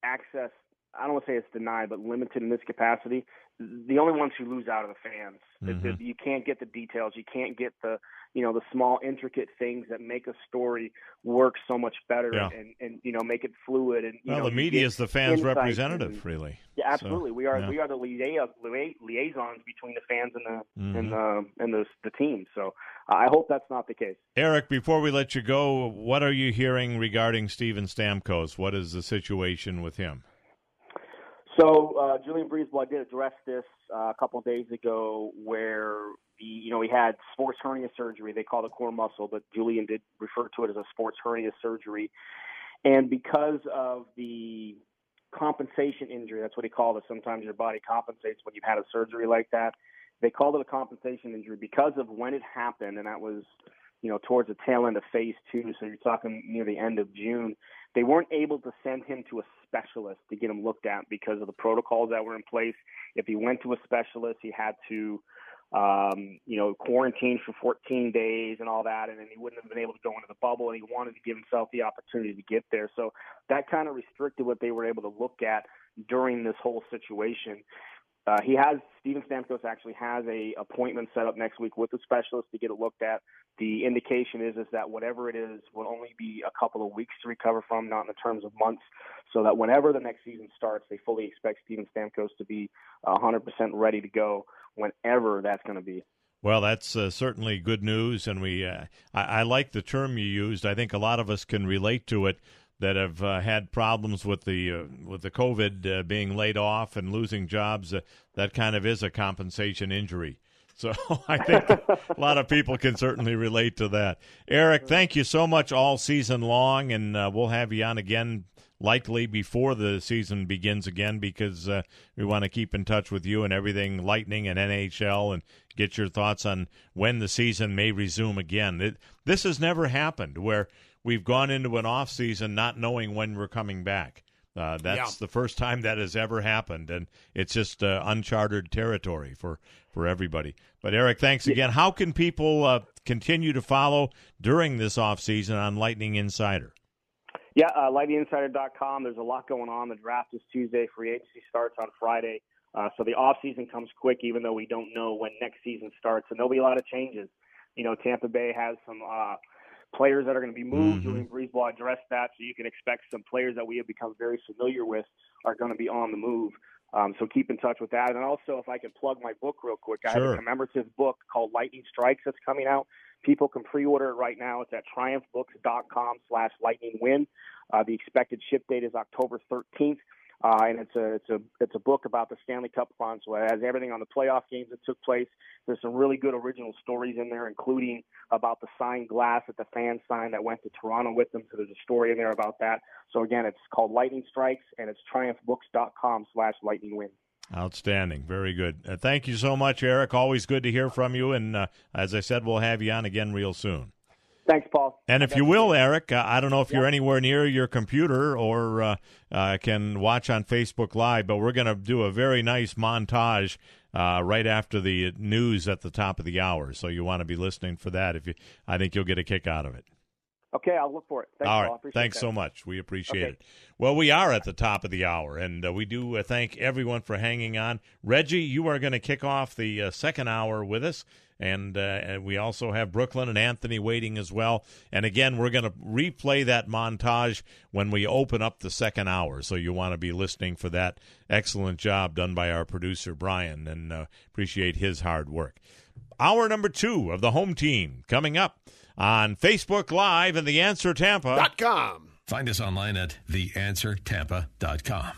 access, 0.03 0.51
I 0.97 1.03
don't 1.03 1.13
want 1.13 1.25
to 1.25 1.31
say 1.31 1.35
it's 1.35 1.47
denied, 1.53 1.89
but 1.89 1.99
limited 1.99 2.41
in 2.41 2.49
this 2.49 2.61
capacity, 2.65 3.25
the 3.59 3.97
only 3.97 4.17
ones 4.19 4.33
who 4.37 4.45
lose 4.45 4.67
out 4.67 4.85
are 4.85 4.89
the 4.89 4.93
fans. 5.03 5.39
Mm-hmm. 5.63 6.01
You 6.01 6.13
can't 6.13 6.45
get 6.45 6.59
the 6.59 6.67
details. 6.67 7.13
You 7.15 7.23
can't 7.31 7.57
get 7.57 7.73
the 7.81 7.97
you 8.33 8.43
know 8.43 8.53
the 8.53 8.61
small 8.71 8.99
intricate 9.03 9.49
things 9.57 9.87
that 9.89 9.99
make 9.99 10.27
a 10.27 10.33
story 10.47 10.91
work 11.23 11.55
so 11.67 11.75
much 11.77 11.95
better 12.07 12.29
Yeah. 12.33 12.49
and, 12.55 12.75
and 12.79 12.99
you 13.03 13.11
know 13.11 13.21
make 13.23 13.43
it 13.43 13.51
fluid 13.65 14.03
and 14.05 14.13
you 14.23 14.31
well, 14.33 14.39
know 14.43 14.49
the 14.49 14.55
media 14.55 14.85
is 14.85 14.95
the 14.97 15.07
fans' 15.07 15.41
representative, 15.41 16.11
and- 16.11 16.25
really. 16.25 16.59
yeah, 16.75 16.85
So, 16.97 17.05
absolutely. 17.07 17.31
we 17.31 17.47
are 17.47 17.59
yeah. 17.61 17.69
we 17.69 17.79
are 17.79 17.87
the 17.87 17.95
lia- 17.95 18.47
lia- 18.63 18.93
liaisons 19.01 19.61
between 19.65 19.95
the 19.95 20.01
fans 20.07 20.33
and 20.35 20.45
the 20.45 20.81
Mhm. 20.81 20.99
and 20.99 21.11
the 21.11 21.45
and 21.63 21.73
the 21.73 21.85
the 22.03 22.11
team. 22.11 22.45
So 22.53 22.75
uh, 23.09 23.15
I 23.15 23.25
hope 23.27 23.47
that's 23.49 23.69
not 23.71 23.87
the 23.87 23.95
case. 23.95 24.17
Eric, 24.35 24.69
before 24.69 25.01
we 25.01 25.09
let 25.09 25.33
you 25.33 25.41
go, 25.41 25.87
what 25.87 26.21
are 26.21 26.31
you 26.31 26.51
hearing 26.51 26.99
regarding 26.99 27.49
Steven 27.49 27.85
Stamkos? 27.85 28.57
What 28.59 28.75
is 28.75 28.91
the 28.91 29.01
situation 29.01 29.81
with 29.81 29.97
him? 29.97 30.23
So 31.59 31.95
uh, 31.99 32.17
Julien 32.23 32.47
BriseBois 32.49 32.89
did 32.89 33.01
address 33.01 33.31
this 33.45 33.63
uh, 33.93 34.09
a 34.09 34.13
couple 34.19 34.37
of 34.37 34.45
days 34.45 34.65
ago, 34.71 35.31
where 35.43 35.97
the 36.39 36.45
you 36.45 36.69
know 36.69 36.81
he 36.81 36.89
had 36.89 37.15
sports 37.33 37.57
hernia 37.61 37.89
surgery. 37.97 38.31
They 38.31 38.43
call 38.43 38.65
it 38.65 38.71
core 38.71 38.91
muscle, 38.91 39.27
but 39.31 39.41
Julien 39.55 39.85
did 39.85 40.01
refer 40.19 40.49
to 40.55 40.65
it 40.65 40.69
as 40.69 40.75
a 40.75 40.83
sports 40.91 41.17
hernia 41.23 41.51
surgery. 41.61 42.11
And 42.85 43.09
because 43.09 43.59
of 43.73 44.05
the 44.15 44.75
compensation 45.33 46.09
injury, 46.11 46.41
that's 46.41 46.55
what 46.55 46.63
he 46.63 46.69
called 46.69 46.97
it. 46.97 47.03
Sometimes 47.07 47.43
your 47.43 47.53
body 47.53 47.79
compensates 47.79 48.41
when 48.43 48.53
you've 48.53 48.63
had 48.63 48.77
a 48.77 48.83
surgery 48.91 49.25
like 49.25 49.47
that. 49.51 49.73
They 50.21 50.29
called 50.29 50.55
it 50.55 50.61
a 50.61 50.65
compensation 50.65 51.33
injury 51.33 51.57
because 51.59 51.93
of 51.97 52.07
when 52.07 52.33
it 52.33 52.41
happened, 52.53 52.97
and 52.97 53.07
that 53.07 53.19
was 53.19 53.43
you 54.01 54.11
know 54.11 54.19
towards 54.27 54.49
the 54.49 54.55
tail 54.65 54.85
end 54.85 54.97
of 54.97 55.03
phase 55.11 55.35
two. 55.51 55.73
So 55.79 55.87
you're 55.87 55.95
talking 55.97 56.43
near 56.47 56.65
the 56.65 56.77
end 56.77 56.99
of 56.99 57.13
June. 57.15 57.55
They 57.95 58.03
weren't 58.03 58.27
able 58.31 58.59
to 58.59 58.71
send 58.83 59.05
him 59.05 59.23
to 59.31 59.39
a 59.39 59.43
specialist 59.68 60.20
to 60.30 60.36
get 60.36 60.49
him 60.49 60.63
looked 60.63 60.86
at 60.86 61.07
because 61.09 61.41
of 61.41 61.47
the 61.47 61.53
protocols 61.53 62.09
that 62.11 62.24
were 62.24 62.36
in 62.36 62.43
place. 62.49 62.76
If 63.15 63.28
he 63.28 63.36
went 63.36 63.61
to 63.63 63.74
a 63.74 63.78
specialist, 63.84 64.39
he 64.41 64.51
had 64.55 64.76
to, 64.89 65.22
um, 65.74 66.39
you 66.45 66.57
know, 66.57 66.74
quarantine 66.74 67.39
for 67.45 67.53
14 67.61 68.11
days 68.11 68.57
and 68.59 68.70
all 68.70 68.84
that, 68.84 69.09
and 69.09 69.20
then 69.20 69.28
he 69.32 69.38
wouldn't 69.38 69.61
have 69.61 69.70
been 69.70 69.82
able 69.82 69.93
to 69.93 69.99
go 70.03 70.11
into 70.11 70.28
the 70.28 70.36
bubble. 70.41 70.70
And 70.70 70.78
he 70.78 70.93
wanted 70.93 71.15
to 71.15 71.22
give 71.26 71.38
himself 71.38 71.70
the 71.72 71.84
opportunity 71.84 72.34
to 72.34 72.41
get 72.43 72.63
there. 72.72 72.89
So 72.95 73.13
that 73.49 73.70
kind 73.70 73.88
of 73.88 73.95
restricted 73.95 74.45
what 74.45 74.59
they 74.59 74.72
were 74.72 74.86
able 74.86 75.03
to 75.03 75.13
look 75.20 75.41
at 75.41 75.65
during 76.07 76.43
this 76.43 76.55
whole 76.61 76.84
situation. 76.89 77.63
Uh, 78.28 78.41
he 78.43 78.53
has 78.55 78.78
Steven 78.99 79.23
Stamkos 79.32 79.63
actually 79.63 79.93
has 79.93 80.25
a 80.28 80.53
appointment 80.59 81.07
set 81.13 81.28
up 81.28 81.38
next 81.38 81.61
week 81.61 81.78
with 81.78 81.93
a 81.93 81.97
specialist 82.03 82.49
to 82.51 82.57
get 82.57 82.69
it 82.69 82.78
looked 82.78 83.01
at. 83.01 83.21
The 83.57 83.86
indication 83.86 84.45
is 84.45 84.57
is 84.57 84.67
that 84.73 84.89
whatever 84.89 85.30
it 85.30 85.36
is 85.36 85.61
will 85.73 85.88
only 85.88 86.13
be 86.17 86.43
a 86.45 86.51
couple 86.59 86.86
of 86.86 86.93
weeks 86.93 87.15
to 87.23 87.30
recover 87.30 87.63
from, 87.65 87.88
not 87.88 88.01
in 88.01 88.07
the 88.07 88.13
terms 88.21 88.43
of 88.43 88.51
months. 88.59 88.82
So 89.32 89.43
that 89.43 89.57
whenever 89.57 89.93
the 89.93 90.01
next 90.01 90.25
season 90.25 90.49
starts, 90.57 90.86
they 90.89 90.99
fully 91.05 91.25
expect 91.25 91.59
Steven 91.63 91.88
Stamkos 91.95 92.30
to 92.38 92.45
be 92.45 92.69
100% 93.05 93.41
ready 93.73 94.01
to 94.01 94.09
go 94.09 94.45
whenever 94.75 95.41
that's 95.41 95.63
going 95.63 95.78
to 95.78 95.84
be. 95.84 96.03
Well, 96.43 96.61
that's 96.61 96.95
uh, 96.95 97.09
certainly 97.09 97.59
good 97.59 97.84
news, 97.84 98.28
and 98.28 98.41
we 98.41 98.65
uh, 98.65 98.86
I, 99.13 99.23
I 99.23 99.43
like 99.43 99.71
the 99.71 99.82
term 99.82 100.17
you 100.17 100.25
used. 100.25 100.65
I 100.65 100.75
think 100.75 100.91
a 100.91 100.97
lot 100.97 101.19
of 101.19 101.30
us 101.30 101.45
can 101.45 101.65
relate 101.65 102.07
to 102.07 102.28
it 102.28 102.39
that 102.80 102.95
have 102.95 103.23
uh, 103.23 103.39
had 103.41 103.71
problems 103.71 104.25
with 104.25 104.43
the 104.43 104.71
uh, 104.71 104.84
with 105.05 105.21
the 105.21 105.32
COVID 105.32 105.99
uh, 105.99 106.03
being 106.03 106.36
laid 106.36 106.57
off 106.57 106.95
and 106.95 107.11
losing 107.11 107.47
jobs. 107.47 107.93
Uh, 107.93 108.01
that 108.36 108.53
kind 108.53 108.75
of 108.75 108.86
is 108.86 109.01
a 109.03 109.09
compensation 109.09 109.91
injury. 109.91 110.39
So 110.80 110.93
I 111.28 111.39
think 111.39 111.67
a 111.71 111.97
lot 112.19 112.38
of 112.38 112.47
people 112.47 112.78
can 112.78 112.95
certainly 112.97 113.34
relate 113.34 113.78
to 113.78 113.88
that. 113.88 114.19
Eric, 114.47 114.88
thank 114.88 115.15
you 115.15 115.23
so 115.23 115.47
much 115.47 115.71
all 115.71 115.97
season 115.97 116.41
long, 116.41 116.91
and 116.91 117.17
uh, 117.17 117.32
we'll 117.34 117.47
have 117.47 117.73
you 117.73 117.84
on 117.84 117.97
again 117.97 118.43
likely 118.80 119.25
before 119.25 119.75
the 119.75 119.99
season 119.99 120.45
begins 120.45 120.86
again 120.86 121.17
because 121.17 121.67
uh, 121.67 121.82
we 122.15 122.23
want 122.23 122.43
to 122.43 122.49
keep 122.49 122.75
in 122.75 122.86
touch 122.86 123.09
with 123.09 123.25
you 123.25 123.43
and 123.43 123.51
everything 123.51 124.05
Lightning 124.05 124.47
and 124.47 124.59
NHL 124.59 125.34
and 125.34 125.43
get 125.75 125.97
your 125.97 126.09
thoughts 126.09 126.45
on 126.45 126.67
when 126.93 127.19
the 127.19 127.28
season 127.28 127.75
may 127.75 127.91
resume 127.91 128.38
again. 128.38 128.80
It, 128.82 128.97
this 129.25 129.43
has 129.43 129.59
never 129.59 129.88
happened 129.88 130.38
where 130.38 130.67
we've 131.07 131.23
gone 131.23 131.49
into 131.49 131.77
an 131.77 131.85
off 131.85 132.09
season 132.09 132.53
not 132.53 132.77
knowing 132.77 133.15
when 133.15 133.37
we're 133.37 133.47
coming 133.47 133.81
back. 133.81 134.23
Uh, 134.57 134.77
that's 134.77 135.13
Yeah. 135.13 135.17
the 135.25 135.27
first 135.27 135.57
time 135.57 135.81
that 135.81 135.97
has 135.97 136.17
ever 136.17 136.41
happened, 136.41 136.89
and 136.89 137.07
it's 137.33 137.53
just 137.53 137.81
uh, 137.81 138.01
uncharted 138.05 138.71
territory 138.71 139.33
for, 139.33 139.57
for 139.89 140.05
everybody. 140.05 140.53
But 140.81 140.93
Eric, 140.93 141.19
thanks 141.19 141.47
again. 141.47 141.69
How 141.69 141.91
can 141.91 142.11
people 142.11 142.65
uh, 142.65 142.81
continue 143.05 143.53
to 143.53 143.61
follow 143.61 144.09
during 144.41 144.77
this 144.77 144.97
off 144.97 145.21
season 145.21 145.55
on 145.55 145.77
Lightning 145.77 146.15
Insider? 146.15 146.73
Yeah, 147.55 147.67
uh, 147.75 147.89
LightningInsider.com. 147.89 149.03
There's 149.03 149.17
a 149.17 149.23
lot 149.23 149.47
going 149.47 149.69
on. 149.69 149.87
The 149.87 149.95
draft 149.95 150.33
is 150.33 150.41
Tuesday. 150.51 150.87
Free 150.93 151.11
agency 151.11 151.41
starts 151.49 151.75
on 151.79 151.87
Friday. 151.97 152.41
Uh, 152.75 152.89
so 152.97 153.03
the 153.05 153.13
off 153.13 153.37
season 153.41 153.65
comes 153.65 153.89
quick, 153.99 154.19
even 154.23 154.43
though 154.43 154.53
we 154.53 154.65
don't 154.65 154.89
know 154.93 155.13
when 155.13 155.31
next 155.41 155.59
season 155.63 155.89
starts. 155.97 156.27
And 156.29 156.37
there'll 156.37 156.49
be 156.49 156.57
a 156.57 156.63
lot 156.63 156.77
of 156.77 156.85
changes. 156.85 157.29
You 157.75 157.85
know, 157.85 157.95
Tampa 157.95 158.27
Bay 158.27 158.53
has 158.57 158.75
some 158.85 158.99
uh, 159.07 159.35
players 159.97 160.25
that 160.25 160.35
are 160.35 160.39
going 160.39 160.53
to 160.53 160.55
be 160.55 160.63
moved. 160.63 160.99
Mhm. 160.99 161.03
Julien 161.03 161.27
BriseBois 161.27 161.73
addressed 161.73 162.07
that, 162.09 162.29
so 162.37 162.43
you 162.43 162.53
can 162.53 162.65
expect 162.65 163.03
some 163.11 163.23
players 163.23 163.55
that 163.55 163.65
we 163.65 163.77
have 163.77 163.87
become 163.87 164.15
very 164.17 164.37
familiar 164.45 164.85
with 164.85 165.05
are 165.43 165.55
going 165.55 165.71
to 165.71 165.77
be 165.77 165.89
on 165.89 166.11
the 166.11 166.17
move. 166.17 166.53
Um, 166.93 167.15
so 167.19 167.27
keep 167.27 167.49
in 167.49 167.57
touch 167.57 167.79
with 167.81 167.91
that. 167.91 168.11
And 168.11 168.23
also, 168.23 168.59
if 168.59 168.69
I 168.69 168.77
can 168.77 168.91
plug 168.91 169.17
my 169.21 169.33
book 169.41 169.57
real 169.63 169.75
quick, 169.75 170.01
I 170.05 170.11
have 170.11 170.21
a 170.23 170.35
commemorative 170.37 170.95
book 170.95 171.17
called 171.31 171.51
Lightning 171.53 171.83
Strikes 171.89 172.21
that's 172.23 172.37
coming 172.45 172.65
out. 172.65 172.87
People 173.23 173.49
can 173.49 173.63
pre-order 173.63 174.09
it 174.09 174.13
right 174.13 174.37
now. 174.39 174.61
It's 174.61 174.71
at 174.71 174.83
triumphbooks.com 174.95 176.17
slash 176.29 176.51
lightning 176.61 176.97
win. 177.01 177.27
Uh, 177.73 177.83
the 177.83 177.93
expected 177.93 178.41
ship 178.49 178.63
date 178.69 178.85
is 178.85 178.95
October 178.95 179.41
13th. 179.51 179.97
Uh, 180.43 180.65
and 180.65 180.79
it's 180.79 180.95
a 180.95 181.15
it's 181.15 181.29
a 181.29 181.39
it's 181.59 181.73
a 181.73 181.79
book 181.79 182.05
about 182.05 182.29
the 182.29 182.35
Stanley 182.43 182.69
Cup 182.69 182.89
run, 182.99 183.19
so 183.25 183.33
it 183.35 183.49
has 183.49 183.61
everything 183.65 183.91
on 183.91 183.99
the 183.99 184.05
playoff 184.05 184.43
games 184.51 184.67
that 184.69 184.79
took 184.85 185.01
place. 185.01 185.27
There's 185.65 185.81
some 185.81 185.93
really 185.93 186.15
good 186.15 186.35
original 186.35 186.73
stories 186.81 187.15
in 187.19 187.29
there, 187.29 187.47
including 187.47 188.03
about 188.31 188.61
the 188.61 188.67
signed 188.77 189.09
glass 189.09 189.41
that 189.47 189.57
the 189.57 189.65
fans 189.73 190.01
signed 190.07 190.33
that 190.33 190.43
went 190.43 190.61
to 190.61 190.69
Toronto 190.79 191.11
with 191.11 191.31
them. 191.31 191.41
So 191.49 191.57
there's 191.57 191.69
a 191.69 191.81
story 191.81 192.11
in 192.11 192.17
there 192.17 192.31
about 192.31 192.59
that. 192.59 192.81
So 193.11 193.23
again, 193.23 193.47
it's 193.47 193.57
called 193.73 193.91
Lightning 193.91 194.23
Strikes, 194.29 194.65
and 194.77 194.89
it's 194.89 194.99
triumphbooks.com 195.11 196.25
slash 196.33 196.53
lightning 196.61 196.95
win. 196.95 197.09
Outstanding. 197.55 198.23
Very 198.27 198.53
good. 198.53 198.81
Uh, 198.88 198.97
thank 198.97 199.27
you 199.27 199.38
so 199.38 199.55
much, 199.55 199.81
Eric. 199.81 200.13
Always 200.13 200.45
good 200.45 200.63
to 200.63 200.71
hear 200.71 200.89
from 200.89 201.15
you. 201.15 201.31
And 201.31 201.55
uh, 201.55 201.67
as 201.95 202.13
I 202.13 202.19
said, 202.19 202.45
we'll 202.45 202.59
have 202.59 202.81
you 202.81 202.91
on 202.91 203.05
again 203.05 203.33
real 203.33 203.53
soon. 203.53 203.93
Thanks, 204.47 204.67
Paul. 204.71 205.01
And 205.09 205.23
if 205.23 205.35
you 205.35 205.43
will, 205.43 205.73
Eric, 205.73 206.11
uh, 206.11 206.23
I 206.25 206.39
don't 206.39 206.51
know 206.51 206.61
if 206.61 206.71
you're 206.71 206.85
anywhere 206.85 207.19
near 207.19 207.45
your 207.45 207.67
computer 207.67 208.37
or 208.37 208.81
uh, 208.81 208.95
uh, 209.31 209.57
can 209.61 209.99
watch 209.99 210.29
on 210.29 210.45
Facebook 210.45 210.95
Live, 210.95 211.27
but 211.27 211.37
we're 211.37 211.51
going 211.51 211.67
to 211.67 211.75
do 211.75 212.03
a 212.03 212.11
very 212.11 212.41
nice 212.41 212.75
montage 212.75 213.57
uh, 213.93 214.21
right 214.23 214.47
after 214.47 214.79
the 214.79 215.11
news 215.17 215.67
at 215.67 215.81
the 215.81 215.91
top 215.91 216.19
of 216.19 216.25
the 216.25 216.39
hour. 216.39 216.71
So 216.71 216.87
you 216.87 217.03
want 217.03 217.19
to 217.19 217.25
be 217.25 217.35
listening 217.35 217.75
for 217.75 217.89
that. 217.89 218.15
If 218.15 218.25
you, 218.25 218.35
I 218.67 218.77
think 218.77 218.95
you'll 218.95 219.03
get 219.03 219.17
a 219.17 219.23
kick 219.23 219.47
out 219.47 219.65
of 219.65 219.75
it. 219.75 219.83
Okay, 220.55 220.77
I'll 220.77 220.93
look 220.93 221.05
for 221.09 221.23
it. 221.23 221.29
Thanks, 221.37 221.49
All 221.49 221.63
right. 221.63 221.93
Thanks 221.93 222.15
that. 222.15 222.21
so 222.21 222.31
much. 222.31 222.65
We 222.65 222.79
appreciate 222.79 223.21
Okay. 223.21 223.31
it. 223.33 223.41
Well, 223.77 223.97
we 223.97 224.11
are 224.11 224.31
at 224.31 224.45
the 224.45 224.53
top 224.53 224.85
of 224.85 224.91
the 224.91 225.03
hour, 225.03 225.37
and 225.37 225.65
uh, 225.65 225.73
we 225.73 225.83
do 225.83 226.15
uh, 226.15 226.23
thank 226.23 226.55
everyone 226.57 227.01
for 227.01 227.17
hanging 227.17 227.57
on. 227.57 227.81
Reggie, 228.01 228.39
you 228.41 228.65
are 228.67 228.79
going 228.79 228.93
to 228.93 228.99
kick 228.99 229.25
off 229.25 229.53
the 229.53 229.81
uh, 229.81 229.91
second 229.91 230.29
hour 230.29 230.63
with 230.63 230.85
us, 230.85 231.03
and, 231.39 231.77
uh, 231.77 231.81
and 231.81 232.23
we 232.23 232.38
also 232.38 232.71
have 232.71 232.91
Brooklyn 232.91 233.29
and 233.29 233.38
Anthony 233.38 233.79
waiting 233.79 234.17
as 234.17 234.31
well. 234.31 234.65
And 234.91 235.05
again, 235.05 235.38
we're 235.38 235.49
going 235.49 235.63
to 235.63 235.71
replay 235.71 236.45
that 236.45 236.67
montage 236.67 237.41
when 237.71 237.91
we 237.91 238.07
open 238.07 238.41
up 238.41 238.59
the 238.59 238.69
second 238.69 239.07
hour, 239.07 239.41
so 239.41 239.55
you 239.55 239.73
want 239.73 239.93
to 239.93 239.97
be 239.97 240.11
listening 240.11 240.55
for 240.55 240.69
that 240.69 240.99
excellent 241.29 241.79
job 241.79 242.15
done 242.15 242.33
by 242.33 242.51
our 242.51 242.65
producer, 242.65 243.13
Brian, 243.13 243.67
and 243.67 243.91
uh, 243.93 244.05
appreciate 244.27 244.77
his 244.77 245.01
hard 245.01 245.29
work. 245.29 245.59
Hour 246.19 246.49
number 246.49 246.69
two 246.69 247.11
of 247.11 247.21
the 247.21 247.31
home 247.31 247.53
team 247.53 248.03
coming 248.07 248.38
up 248.38 248.59
on 248.97 249.35
Facebook 249.35 249.91
Live 249.91 250.35
and 250.35 250.47
The 250.47 250.59
Answer 250.59 250.93
Tampa. 250.93 251.35
Find 252.25 252.49
us 252.49 252.59
online 252.59 252.97
at 252.97 253.17
theanswertampa.com. 253.29 255.11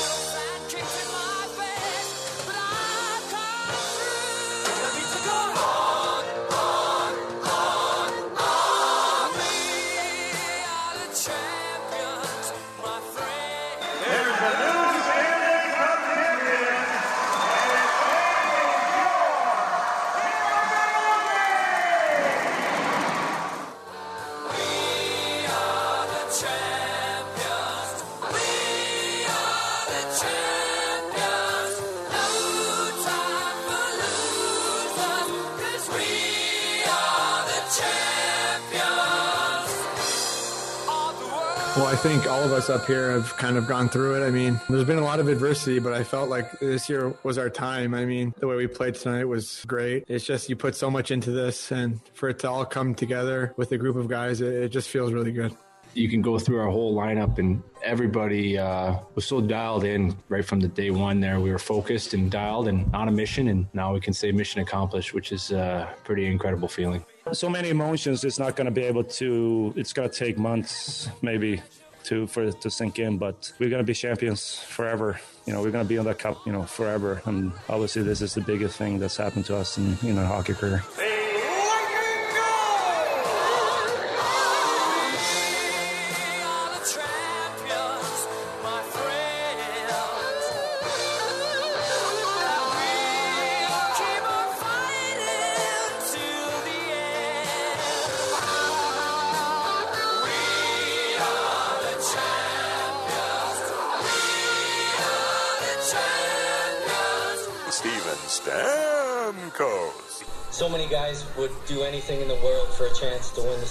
I 41.91 41.95
think 41.97 42.25
all 42.25 42.41
of 42.41 42.53
us 42.53 42.69
up 42.69 42.85
here 42.85 43.11
have 43.11 43.35
kind 43.35 43.57
of 43.57 43.67
gone 43.67 43.89
through 43.89 44.15
it. 44.15 44.25
I 44.25 44.31
mean, 44.31 44.57
there's 44.69 44.85
been 44.85 44.97
a 44.97 45.03
lot 45.03 45.19
of 45.19 45.27
adversity, 45.27 45.77
but 45.77 45.91
I 45.91 46.05
felt 46.05 46.29
like 46.29 46.57
this 46.61 46.87
year 46.87 47.13
was 47.23 47.37
our 47.37 47.49
time. 47.49 47.93
I 47.93 48.05
mean, 48.05 48.33
the 48.37 48.47
way 48.47 48.55
we 48.55 48.65
played 48.65 48.95
tonight 48.95 49.25
was 49.25 49.65
great. 49.67 50.05
It's 50.07 50.23
just 50.23 50.47
you 50.47 50.55
put 50.55 50.73
so 50.73 50.89
much 50.89 51.11
into 51.11 51.31
this, 51.31 51.69
and 51.69 51.99
for 52.13 52.29
it 52.29 52.39
to 52.39 52.49
all 52.49 52.63
come 52.63 52.95
together 52.95 53.53
with 53.57 53.73
a 53.73 53.77
group 53.77 53.97
of 53.97 54.07
guys, 54.07 54.39
it, 54.39 54.53
it 54.53 54.69
just 54.69 54.87
feels 54.87 55.11
really 55.11 55.33
good. 55.33 55.53
You 55.93 56.07
can 56.07 56.21
go 56.21 56.39
through 56.39 56.61
our 56.61 56.69
whole 56.69 56.95
lineup, 56.95 57.37
and 57.39 57.61
everybody 57.83 58.57
uh, 58.57 58.95
was 59.15 59.25
so 59.25 59.41
dialed 59.41 59.83
in 59.83 60.15
right 60.29 60.45
from 60.45 60.61
the 60.61 60.69
day 60.69 60.91
one. 60.91 61.19
There, 61.19 61.41
we 61.41 61.51
were 61.51 61.59
focused 61.59 62.13
and 62.13 62.31
dialed 62.31 62.69
and 62.69 62.89
on 62.95 63.09
a 63.09 63.11
mission, 63.11 63.49
and 63.49 63.67
now 63.73 63.93
we 63.93 63.99
can 63.99 64.13
say 64.13 64.31
mission 64.31 64.61
accomplished, 64.61 65.13
which 65.13 65.33
is 65.33 65.51
a 65.51 65.93
pretty 66.05 66.25
incredible 66.25 66.69
feeling. 66.69 67.03
So 67.33 67.49
many 67.49 67.69
emotions. 67.69 68.23
It's 68.23 68.39
not 68.39 68.55
going 68.55 68.65
to 68.65 68.71
be 68.71 68.83
able 68.83 69.03
to. 69.03 69.73
It's 69.75 69.91
going 69.91 70.09
to 70.09 70.15
take 70.15 70.37
months, 70.37 71.09
maybe, 71.21 71.61
to 72.05 72.27
for 72.27 72.43
it 72.43 72.61
to 72.61 72.69
sink 72.69 72.99
in. 72.99 73.17
But 73.17 73.53
we're 73.59 73.69
going 73.69 73.81
to 73.81 73.85
be 73.85 73.93
champions 73.93 74.59
forever. 74.59 75.19
You 75.45 75.53
know, 75.53 75.61
we're 75.61 75.71
going 75.71 75.85
to 75.85 75.89
be 75.89 75.97
on 75.97 76.05
that 76.05 76.19
cup. 76.19 76.37
You 76.45 76.51
know, 76.51 76.63
forever. 76.63 77.21
And 77.25 77.51
obviously, 77.69 78.03
this 78.03 78.21
is 78.21 78.33
the 78.33 78.41
biggest 78.41 78.77
thing 78.77 78.99
that's 78.99 79.17
happened 79.17 79.45
to 79.45 79.57
us 79.57 79.77
in 79.77 79.97
in 80.03 80.17
our 80.17 80.25
hockey 80.25 80.53
career. 80.53 80.83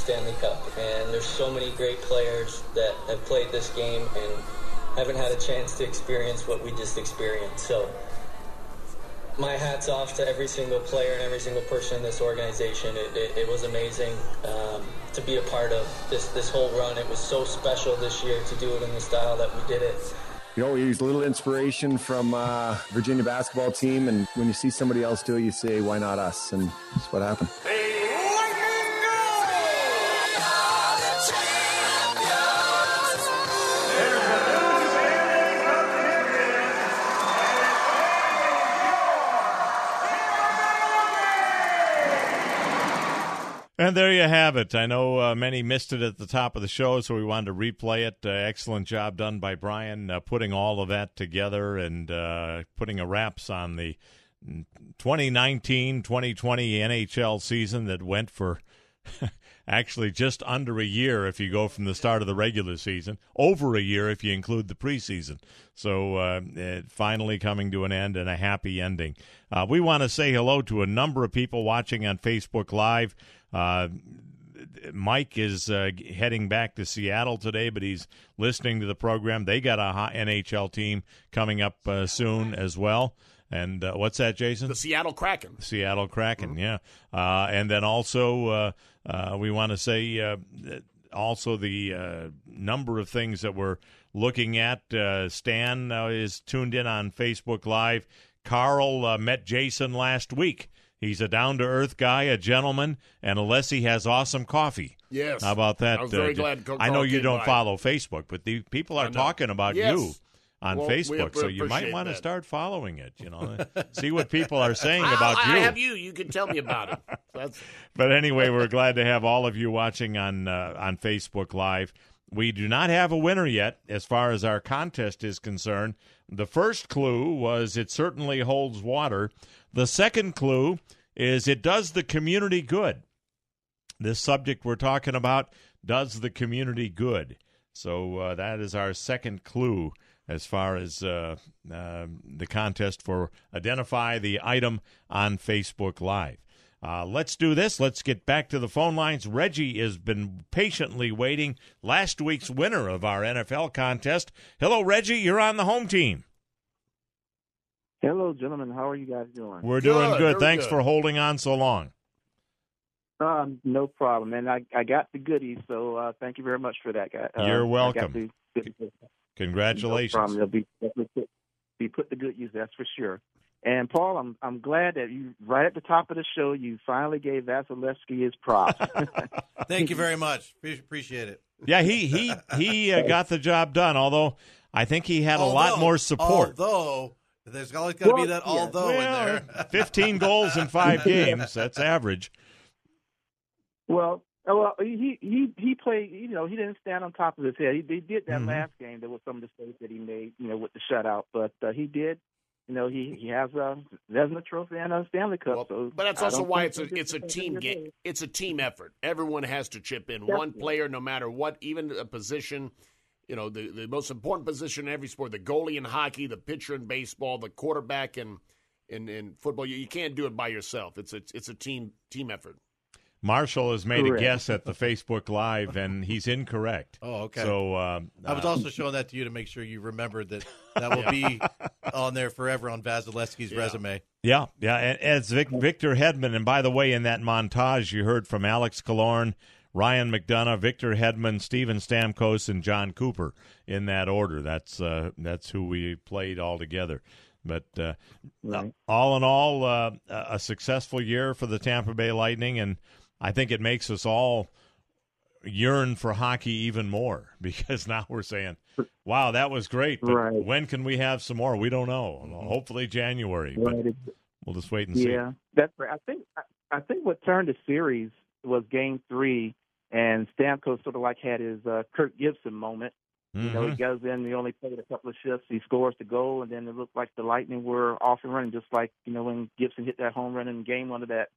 Stanley 0.01 0.32
Cup, 0.40 0.62
and 0.78 1.12
there's 1.12 1.26
so 1.26 1.53
many 1.53 1.70
great 1.72 2.01
players 2.01 2.62
that 2.74 2.94
have 3.07 3.22
played 3.26 3.53
this 3.53 3.68
game 3.76 4.03
and 4.16 4.32
haven't 4.96 5.16
had 5.16 5.30
a 5.30 5.36
chance 5.36 5.76
to 5.76 5.84
experience 5.84 6.48
what 6.48 6.64
we 6.64 6.70
just 6.72 6.96
experienced. 6.96 7.66
So, 7.66 7.88
my 9.38 9.53
hats 9.53 9.88
off 9.88 10.14
to 10.16 10.26
every 10.26 10.48
single 10.48 10.80
player 10.80 11.12
and 11.12 11.22
every 11.22 11.38
single 11.38 11.62
person 11.62 11.98
in 11.98 12.03
this 12.03 12.20
organization. 12.20 12.96
It, 12.96 13.16
it, 13.16 13.38
it 13.38 13.48
was 13.48 13.64
amazing 13.64 14.12
um, 14.44 14.82
to 15.12 15.20
be 15.22 15.36
a 15.36 15.42
part 15.42 15.72
of 15.72 15.86
this 16.09 16.28
this 16.28 16.48
whole 16.48 16.70
run. 16.78 16.96
It 16.96 17.09
was 17.09 17.18
so 17.18 17.44
special 17.44 17.94
this 17.96 18.24
year 18.24 18.42
to 18.42 18.57
do 18.57 18.74
it 18.74 18.82
in 18.82 18.92
the 18.94 19.01
style 19.01 19.36
that 19.36 19.55
we 19.55 19.62
did 19.68 19.82
it. 19.82 20.14
You 20.57 20.64
know, 20.64 20.72
we 20.72 20.80
use 20.80 21.01
a 21.01 21.05
little 21.05 21.22
inspiration 21.22 21.96
from 21.96 22.34
uh, 22.34 22.76
Virginia 22.90 23.22
basketball 23.22 23.70
team, 23.70 24.09
and 24.09 24.26
when 24.34 24.46
you 24.46 24.53
see 24.55 24.70
somebody 24.70 25.05
else 25.05 25.22
do 25.22 25.36
it, 25.36 25.42
you 25.42 25.53
say, 25.53 25.80
"Why 25.82 25.98
not 25.98 26.18
us?" 26.18 26.53
And 26.53 26.70
that's 26.94 27.07
what 27.12 27.22
happened. 27.22 27.51
And 43.81 43.97
there 43.97 44.12
you 44.12 44.24
have 44.28 44.59
it. 44.59 44.74
I 44.74 44.85
know 44.85 45.18
uh, 45.18 45.35
many 45.35 45.62
missed 45.62 45.95
it 45.95 46.03
at 46.03 46.18
the 46.18 46.26
top 46.26 46.55
of 46.55 46.61
the 46.61 46.68
show, 46.68 47.01
so 47.01 47.14
we 47.14 47.24
wanted 47.24 47.47
to 47.47 47.55
replay 47.55 48.07
it. 48.07 48.18
Uh, 48.22 48.28
excellent 48.28 48.87
job 48.87 49.16
done 49.16 49.39
by 49.39 49.55
Brian 49.55 50.11
uh, 50.11 50.20
putting 50.20 50.53
all 50.53 50.83
of 50.83 50.91
that 50.91 51.16
together 51.16 51.78
and 51.78 52.11
uh, 52.11 52.64
putting 52.76 53.01
a 53.01 53.07
wraps 53.07 53.49
on 53.49 53.76
the 53.76 53.97
2019 54.99 56.03
2020 56.03 56.72
NHL 56.72 57.41
season 57.41 57.87
that 57.87 58.03
went 58.03 58.28
for 58.28 58.61
actually 59.66 60.11
just 60.11 60.43
under 60.45 60.78
a 60.78 60.85
year 60.85 61.26
if 61.26 61.41
you 61.41 61.51
go 61.51 61.66
from 61.66 61.87
the 61.87 61.95
start 61.95 62.20
of 62.20 62.28
the 62.28 62.35
regular 62.35 62.76
season, 62.76 63.16
over 63.37 63.76
a 63.76 63.81
year 63.81 64.11
if 64.11 64.22
you 64.22 64.33
include 64.35 64.68
the 64.68 64.74
preseason. 64.74 65.39
So 65.74 66.16
uh, 66.16 66.41
finally 66.89 67.39
coming 67.39 67.70
to 67.70 67.85
an 67.87 67.93
end 67.93 68.16
and 68.18 68.28
a 68.28 68.37
happy 68.37 68.78
ending. 68.78 69.16
Uh, 69.51 69.66
we 69.66 69.81
want 69.81 70.03
to 70.03 70.09
say 70.11 70.33
hello 70.33 70.61
to 70.62 70.83
a 70.83 70.87
number 70.87 71.24
of 71.24 71.33
people 71.33 71.64
watching 71.64 72.07
on 72.07 72.18
Facebook 72.18 72.72
Live. 72.72 73.14
Uh, 73.53 73.88
Mike 74.92 75.36
is 75.36 75.70
uh, 75.70 75.90
heading 76.14 76.48
back 76.48 76.74
to 76.76 76.84
Seattle 76.86 77.38
today, 77.38 77.70
but 77.70 77.82
he's 77.82 78.07
listening 78.38 78.80
to 78.80 78.86
the 78.86 78.94
program. 78.94 79.44
They 79.44 79.61
got 79.61 79.78
a 79.78 79.92
hot 79.92 80.14
NHL 80.14 80.70
team 80.72 81.03
coming 81.32 81.61
up 81.61 81.86
uh, 81.86 82.07
soon 82.07 82.55
as 82.55 82.76
well. 82.78 83.14
And 83.51 83.82
uh, 83.82 83.94
what's 83.94 84.18
that, 84.18 84.36
Jason? 84.36 84.68
The 84.68 84.76
Seattle 84.76 85.12
Kraken. 85.12 85.61
Seattle 85.61 86.07
Kraken, 86.09 86.57
yeah. 86.57 86.78
Uh, 87.12 87.48
and 87.51 87.68
then 87.70 87.82
also, 87.82 88.46
uh, 88.46 88.72
uh, 89.05 89.36
we 89.38 89.51
want 89.51 89.70
to 89.70 89.76
say 89.76 90.20
uh, 90.20 90.36
also 91.12 91.57
the 91.57 91.94
uh, 91.94 92.28
number 92.46 92.98
of 92.98 93.09
things 93.09 93.40
that 93.40 93.55
we're 93.55 93.78
looking 94.14 94.57
at. 94.57 94.92
Uh, 94.92 95.28
Stan 95.28 95.90
uh, 95.90 96.07
is 96.07 96.40
tuned 96.40 96.74
in 96.74 96.86
on 96.86 97.11
Facebook 97.11 97.66
Live. 97.66 98.07
Carl 98.44 99.05
uh, 99.05 99.18
met 99.18 99.44
Jason 99.44 99.92
last 99.92 100.32
week. 100.32 100.70
He's 101.01 101.20
a 101.22 101.28
down 101.28 101.57
to 101.59 101.64
earth 101.64 101.96
guy, 101.96 102.24
a 102.24 102.36
gentleman, 102.36 102.98
and 103.22 103.38
unless 103.38 103.70
he 103.70 103.82
has 103.82 104.07
awesome 104.07 104.44
coffee. 104.44 104.98
Yes. 105.09 105.42
How 105.42 105.53
about 105.53 105.78
that? 105.78 105.98
I 105.98 106.03
was 106.03 106.11
very 106.11 106.32
uh, 106.32 106.55
glad 106.55 106.68
I 106.78 106.90
know 106.90 107.03
you 107.03 107.20
don't 107.20 107.38
by. 107.38 107.46
follow 107.46 107.76
Facebook, 107.76 108.24
but 108.28 108.44
the 108.44 108.61
people 108.70 108.98
are 108.98 109.09
talking 109.09 109.48
about 109.51 109.76
Yes. 109.76 109.92
you 109.96 110.12
on 110.62 110.76
Well, 110.76 110.88
Facebook, 110.88 111.34
so 111.34 111.46
you 111.46 111.64
might 111.66 111.90
want 111.90 112.09
to 112.09 112.14
start 112.14 112.44
following 112.44 112.98
it. 112.98 113.14
You 113.16 113.30
know, 113.30 113.57
see 113.92 114.11
what 114.11 114.28
people 114.28 114.59
are 114.59 114.74
saying 114.74 115.03
about 115.03 115.38
I, 115.38 115.53
you. 115.53 115.57
I 115.57 115.59
have 115.61 115.78
you. 115.78 115.94
You 115.94 116.12
can 116.12 116.28
tell 116.28 116.46
me 116.46 116.59
about 116.59 116.92
it. 116.92 116.98
That's 117.34 117.59
But 117.96 118.12
anyway, 118.12 118.51
we're 118.51 118.68
glad 118.68 118.96
to 118.96 119.05
have 119.05 119.24
all 119.24 119.46
of 119.46 119.57
you 119.57 119.70
watching 119.70 120.18
on 120.18 120.48
uh, 120.48 120.74
on 120.78 120.98
Facebook 120.98 121.55
Live. 121.55 121.94
We 122.30 122.53
do 122.53 122.68
not 122.68 122.90
have 122.90 123.11
a 123.11 123.16
winner 123.16 123.46
yet 123.46 123.80
as 123.88 124.05
far 124.05 124.30
as 124.30 124.44
our 124.44 124.61
contest 124.61 125.24
is 125.24 125.38
concerned. 125.38 125.94
The 126.31 126.47
first 126.47 126.89
clue 126.89 127.35
was 127.35 127.76
it 127.76 127.91
certainly 127.91 128.41
holds 128.41 128.81
water. 128.81 129.31
The 129.72 129.87
second 129.87 130.37
clue 130.37 130.78
is 131.16 131.49
it 131.49 131.61
does 131.61 131.93
the 131.93 132.05
community 132.05 132.62
good. 132.62 133.02
This 133.98 134.20
subject 134.20 134.65
we're 134.65 134.77
talking 134.77 135.16
about 135.16 135.52
does 135.85 136.20
the 136.20 136.31
community 136.31 136.89
good. 136.89 137.36
So 137.73 138.19
uh, 138.19 138.35
that 138.36 138.61
is 138.61 138.74
our 138.74 138.94
second 138.94 139.43
clue 139.43 139.93
as 140.28 140.47
far 140.47 140.77
as 140.77 141.02
uh, 141.02 141.36
uh, 141.73 142.07
the 142.24 142.47
contest 142.47 143.02
for 143.02 143.31
identify 143.52 144.19
the 144.19 144.40
item 144.43 144.81
on 145.09 145.36
Facebook 145.36 146.01
Live. 146.01 146.39
Uh, 146.82 147.05
let's 147.05 147.36
do 147.36 147.55
this. 147.55 147.78
Let's 147.78 148.02
get 148.02 148.24
back 148.24 148.48
to 148.48 148.59
the 148.59 148.69
phone 148.69 148.97
lines. 148.97 149.27
Reggie 149.27 149.78
has 149.81 149.98
been 149.98 150.44
patiently 150.51 151.12
waiting. 151.12 151.57
Last 151.82 152.20
week's 152.20 152.48
winner 152.48 152.89
of 152.89 153.05
our 153.05 153.20
NFL 153.23 153.74
contest. 153.74 154.32
Hello, 154.59 154.81
Reggie. 154.81 155.19
You're 155.19 155.40
on 155.40 155.59
the 155.59 155.66
home 155.66 155.89
team. 155.89 156.24
Hello, 158.01 158.32
gentlemen. 158.32 158.70
How 158.70 158.89
are 158.89 158.97
you 158.97 159.05
guys 159.05 159.27
doing? 159.35 159.61
We're 159.62 159.82
doing 159.82 160.16
good. 160.16 160.39
Thanks 160.39 160.66
for 160.66 160.81
holding 160.81 161.19
on 161.19 161.36
so 161.36 161.55
long. 161.55 161.90
Um, 163.20 163.61
no 163.65 163.86
problem, 163.86 164.32
and 164.32 164.48
I 164.48 164.65
I 164.74 164.82
got 164.85 165.09
the 165.12 165.19
goodies, 165.19 165.59
so 165.69 165.97
uh, 165.97 166.12
thank 166.20 166.39
you 166.39 166.44
very 166.44 166.59
much 166.59 166.78
for 166.82 166.90
that, 166.94 167.12
guy. 167.12 167.28
Uh, 167.39 167.44
You're 167.44 167.66
I 167.66 167.69
welcome. 167.69 168.31
the. 168.55 168.90
Congratulations. 169.36 170.15
No 170.15 170.19
problem. 170.19 170.39
They'll 170.39 170.47
be 170.47 170.66
put, 171.15 171.28
be 171.78 171.89
put 171.89 172.09
to 172.09 172.16
good 172.16 172.39
use. 172.39 172.51
That's 172.55 172.73
for 172.74 172.86
sure. 172.98 173.20
And 173.62 173.91
Paul, 173.91 174.16
I'm 174.16 174.37
I'm 174.41 174.61
glad 174.61 174.95
that 174.95 175.11
you 175.11 175.35
right 175.47 175.66
at 175.66 175.74
the 175.74 175.82
top 175.82 176.11
of 176.11 176.16
the 176.16 176.24
show 176.37 176.53
you 176.53 176.78
finally 176.87 177.19
gave 177.19 177.45
Vasilevskiy 177.45 178.23
his 178.23 178.35
props. 178.37 178.81
Thank 179.69 179.91
you 179.91 179.97
very 179.97 180.16
much. 180.16 180.55
Appreciate 180.65 181.28
it. 181.28 181.43
Yeah, 181.66 181.82
he 181.82 182.07
he 182.07 182.32
he 182.57 182.93
uh, 182.93 183.03
got 183.07 183.28
the 183.28 183.39
job 183.39 183.74
done. 183.74 183.99
Although 183.99 184.37
I 184.73 184.87
think 184.87 185.05
he 185.05 185.20
had 185.23 185.41
a 185.41 185.45
lot 185.45 185.78
more 185.78 185.99
support. 185.99 186.59
Although 186.59 187.16
there's 187.45 187.74
always 187.74 187.97
got 187.97 188.07
to 188.07 188.15
be 188.15 188.20
Well, 188.20 188.27
that 188.28 188.43
yeah. 188.47 188.51
although 188.53 188.87
Well, 188.97 189.37
in 189.37 189.47
there. 189.47 189.65
15 189.70 190.16
goals 190.19 190.57
in 190.57 190.69
five 190.69 191.05
games. 191.05 191.53
That's 191.53 191.78
average. 191.78 192.32
Well, 193.89 194.23
uh, 194.51 194.55
well, 194.55 194.74
he 194.81 195.19
he 195.20 195.53
he 195.59 195.74
played. 195.74 196.12
You 196.12 196.28
know, 196.28 196.47
he 196.47 196.57
didn't 196.57 196.78
stand 196.81 197.05
on 197.05 197.12
top 197.12 197.37
of 197.39 197.45
his 197.45 197.55
head. 197.59 197.74
He, 197.74 197.85
he 197.95 198.01
did 198.01 198.24
that 198.27 198.41
Mhm. 198.41 198.47
last 198.47 198.73
game. 198.78 199.01
There 199.01 199.09
was 199.11 199.20
some 199.27 199.41
mistakes 199.41 199.77
that 199.81 199.91
he 199.91 199.99
made. 199.99 200.32
You 200.39 200.49
know, 200.49 200.57
with 200.57 200.73
the 200.73 200.81
shutout, 200.91 201.24
but 201.32 201.53
uh, 201.62 201.73
he 201.73 201.87
did. 201.87 202.19
You 202.70 202.76
know, 202.76 202.86
he 202.86 203.16
he 203.20 203.26
has 203.30 203.51
uh, 203.52 203.74
a 203.74 203.84
Vezina 204.12 204.47
Trophy 204.47 204.76
and 204.76 204.92
a 204.92 205.05
Stanley 205.09 205.38
Cup. 205.38 205.66
so 205.68 205.90
But 205.92 206.05
that's 206.05 206.22
also 206.22 206.44
why 206.44 206.66
it's 206.66 206.78
a 206.78 206.84
it's 206.97 207.14
a 207.14 207.18
team 207.18 207.56
game. 207.56 207.90
It's 208.05 208.22
a 208.22 208.28
team 208.28 208.60
effort. 208.60 208.92
Everyone 209.02 209.42
has 209.42 209.70
to 209.70 209.80
chip 209.80 210.09
in. 210.09 210.24
One 210.24 210.52
player, 210.52 210.88
no 210.88 211.01
matter 211.01 211.28
what, 211.28 211.56
even 211.60 211.90
a 211.90 212.05
position. 212.05 212.70
You 213.26 213.34
know, 213.34 213.48
the 213.48 213.72
the 213.72 213.88
most 213.88 214.12
important 214.12 214.47
position 214.47 214.86
in 214.86 214.94
every 214.94 215.09
sport: 215.09 215.32
the 215.32 215.40
goalie 215.40 215.78
in 215.78 215.84
hockey, 215.84 216.28
the 216.28 216.36
pitcher 216.36 216.76
in 216.76 216.84
baseball, 216.84 217.38
the 217.38 217.48
quarterback 217.48 218.16
in 218.16 218.38
in, 218.88 219.09
in 219.09 219.34
football. 219.40 219.66
You, 219.66 219.74
you 219.74 219.88
can't 219.88 220.14
do 220.14 220.26
it 220.26 220.36
by 220.36 220.47
yourself. 220.47 220.97
It's 220.97 221.12
a 221.12 221.22
it's 221.34 221.48
a 221.48 221.55
team 221.55 221.90
team 222.09 222.30
effort. 222.30 222.56
Marshall 223.22 223.72
has 223.72 223.84
made 223.84 224.06
Correct. 224.06 224.16
a 224.22 224.24
guess 224.24 224.48
at 224.51 224.64
the 224.64 224.72
Facebook 224.72 225.28
Live, 225.28 225.76
and 225.76 226.05
he's 226.05 226.26
incorrect. 226.26 226.98
Oh, 227.02 227.22
okay. 227.24 227.42
So 227.42 227.76
um, 227.76 228.10
I 228.24 228.32
was 228.32 228.44
uh, 228.44 228.48
also 228.51 228.68
showing 228.68 228.92
that 228.92 229.09
to 229.10 229.16
you 229.16 229.24
to 229.24 229.30
make 229.30 229.47
sure 229.47 229.62
you 229.62 229.80
remembered 229.80 230.28
that 230.30 230.44
that 230.74 230.90
will 230.97 231.10
be 231.10 231.40
on 231.92 232.14
there 232.14 232.30
forever 232.30 232.70
on 232.70 232.82
Vasilevskiy's 232.82 233.55
resume. 233.55 234.01
Yeah, 234.22 234.47
yeah. 234.60 234.76
And 234.76 234.98
as 235.01 235.30
Vic, 235.30 235.48
Victor 235.51 235.97
Hedman, 235.97 236.34
and 236.34 236.44
by 236.44 236.62
the 236.62 236.70
way, 236.70 236.92
in 236.92 237.02
that 237.05 237.20
montage, 237.20 237.92
you 237.92 238.05
heard 238.05 238.26
from 238.28 238.44
Alex 238.44 238.80
Killorn, 238.80 239.34
Ryan 239.72 240.10
McDonagh, 240.10 240.59
Victor 240.59 240.94
Hedman, 240.94 241.40
Steven 241.40 241.76
Stamkos, 241.78 242.48
and 242.48 242.62
Jon 242.62 242.92
Cooper 242.92 243.34
in 243.66 243.86
that 243.86 244.09
order. 244.09 244.40
That's 244.42 244.80
uh, 244.80 245.10
that's 245.18 245.51
who 245.51 245.66
we 245.66 245.97
played 245.97 246.38
all 246.38 246.59
together. 246.59 247.02
But 247.44 247.64
uh, 247.78 247.94
Right. 248.42 248.72
all 248.88 249.16
in 249.16 249.24
all, 249.24 249.64
uh, 249.64 249.92
a 250.09 250.26
a 250.32 250.38
successful 250.38 251.01
year 251.01 251.34
for 251.34 251.47
the 251.47 251.59
Tampa 251.59 251.94
Bay 251.94 252.12
Lightning, 252.12 252.59
and 252.59 252.76
I 253.20 253.32
think 253.32 253.51
it 253.51 253.60
makes 253.60 253.90
us 253.90 254.06
all 254.06 254.48
yearn 255.44 255.94
for 255.97 256.12
hockey 256.14 256.52
even 256.52 256.90
more 256.90 257.30
because 257.40 257.86
now 257.88 258.06
we're 258.09 258.22
saying, 258.22 258.56
"Wow, 259.05 259.30
that 259.32 259.51
was 259.51 259.68
great." 259.68 260.01
But 260.01 260.14
Right. 260.14 260.44
when 260.44 260.66
can 260.66 260.84
we 260.84 260.98
have 260.98 261.22
some 261.22 261.36
more? 261.36 261.56
We 261.56 261.68
don't 261.70 261.88
know. 261.88 262.28
Hopefully 262.48 262.86
January, 262.86 263.56
but 263.56 263.74
Right. 263.74 263.94
we'll 264.44 264.55
just 264.55 264.70
wait 264.72 264.88
and 264.88 264.97
see. 264.97 265.12
Yeah, 265.12 265.32
that's 265.55 265.72
right. 265.78 265.90
I 265.92 265.97
think 266.06 266.24
I- 266.72 266.80
think 266.80 267.05
what 267.05 267.20
turned 267.24 267.48
the 267.48 267.56
series 267.66 268.10
was 268.44 268.62
Game 268.70 269.02
Three, 269.09 269.55
and 269.90 270.28
Stamkos 270.36 270.82
sort 270.84 270.94
of 270.94 271.02
like 271.02 271.18
had 271.18 271.40
his 271.40 271.64
uh, 271.66 271.82
Kirk 271.94 272.16
Gibson 272.16 272.55
moment. 272.55 272.94
You 273.32 273.51
know, 273.51 273.66
he 273.68 273.74
Mhm. 273.74 273.78
goes 273.78 274.01
in, 274.02 274.24
he 274.24 274.34
only 274.34 274.51
played 274.52 274.76
a 274.78 274.82
couple 274.82 275.09
of 275.09 275.14
shifts, 275.22 275.47
he 275.48 275.60
scores 275.60 275.94
the 275.98 276.05
goal, 276.05 276.42
and 276.42 276.51
then 276.51 276.66
it 276.66 276.74
looked 276.76 276.97
like 276.97 277.10
the 277.14 277.22
Lightning 277.22 277.62
were 277.62 277.94
off 278.02 278.18
and 278.24 278.34
running, 278.34 278.51
just 278.51 278.66
like 278.72 278.92
you 279.05 279.12
know 279.12 279.22
when 279.24 279.51
Gibson 279.56 279.84
hit 279.84 279.98
that 279.98 280.12
home 280.12 280.34
run 280.34 280.48
in 280.48 280.62
Game 280.64 280.88
One 280.88 281.02
of 281.02 281.09
that 281.10 281.28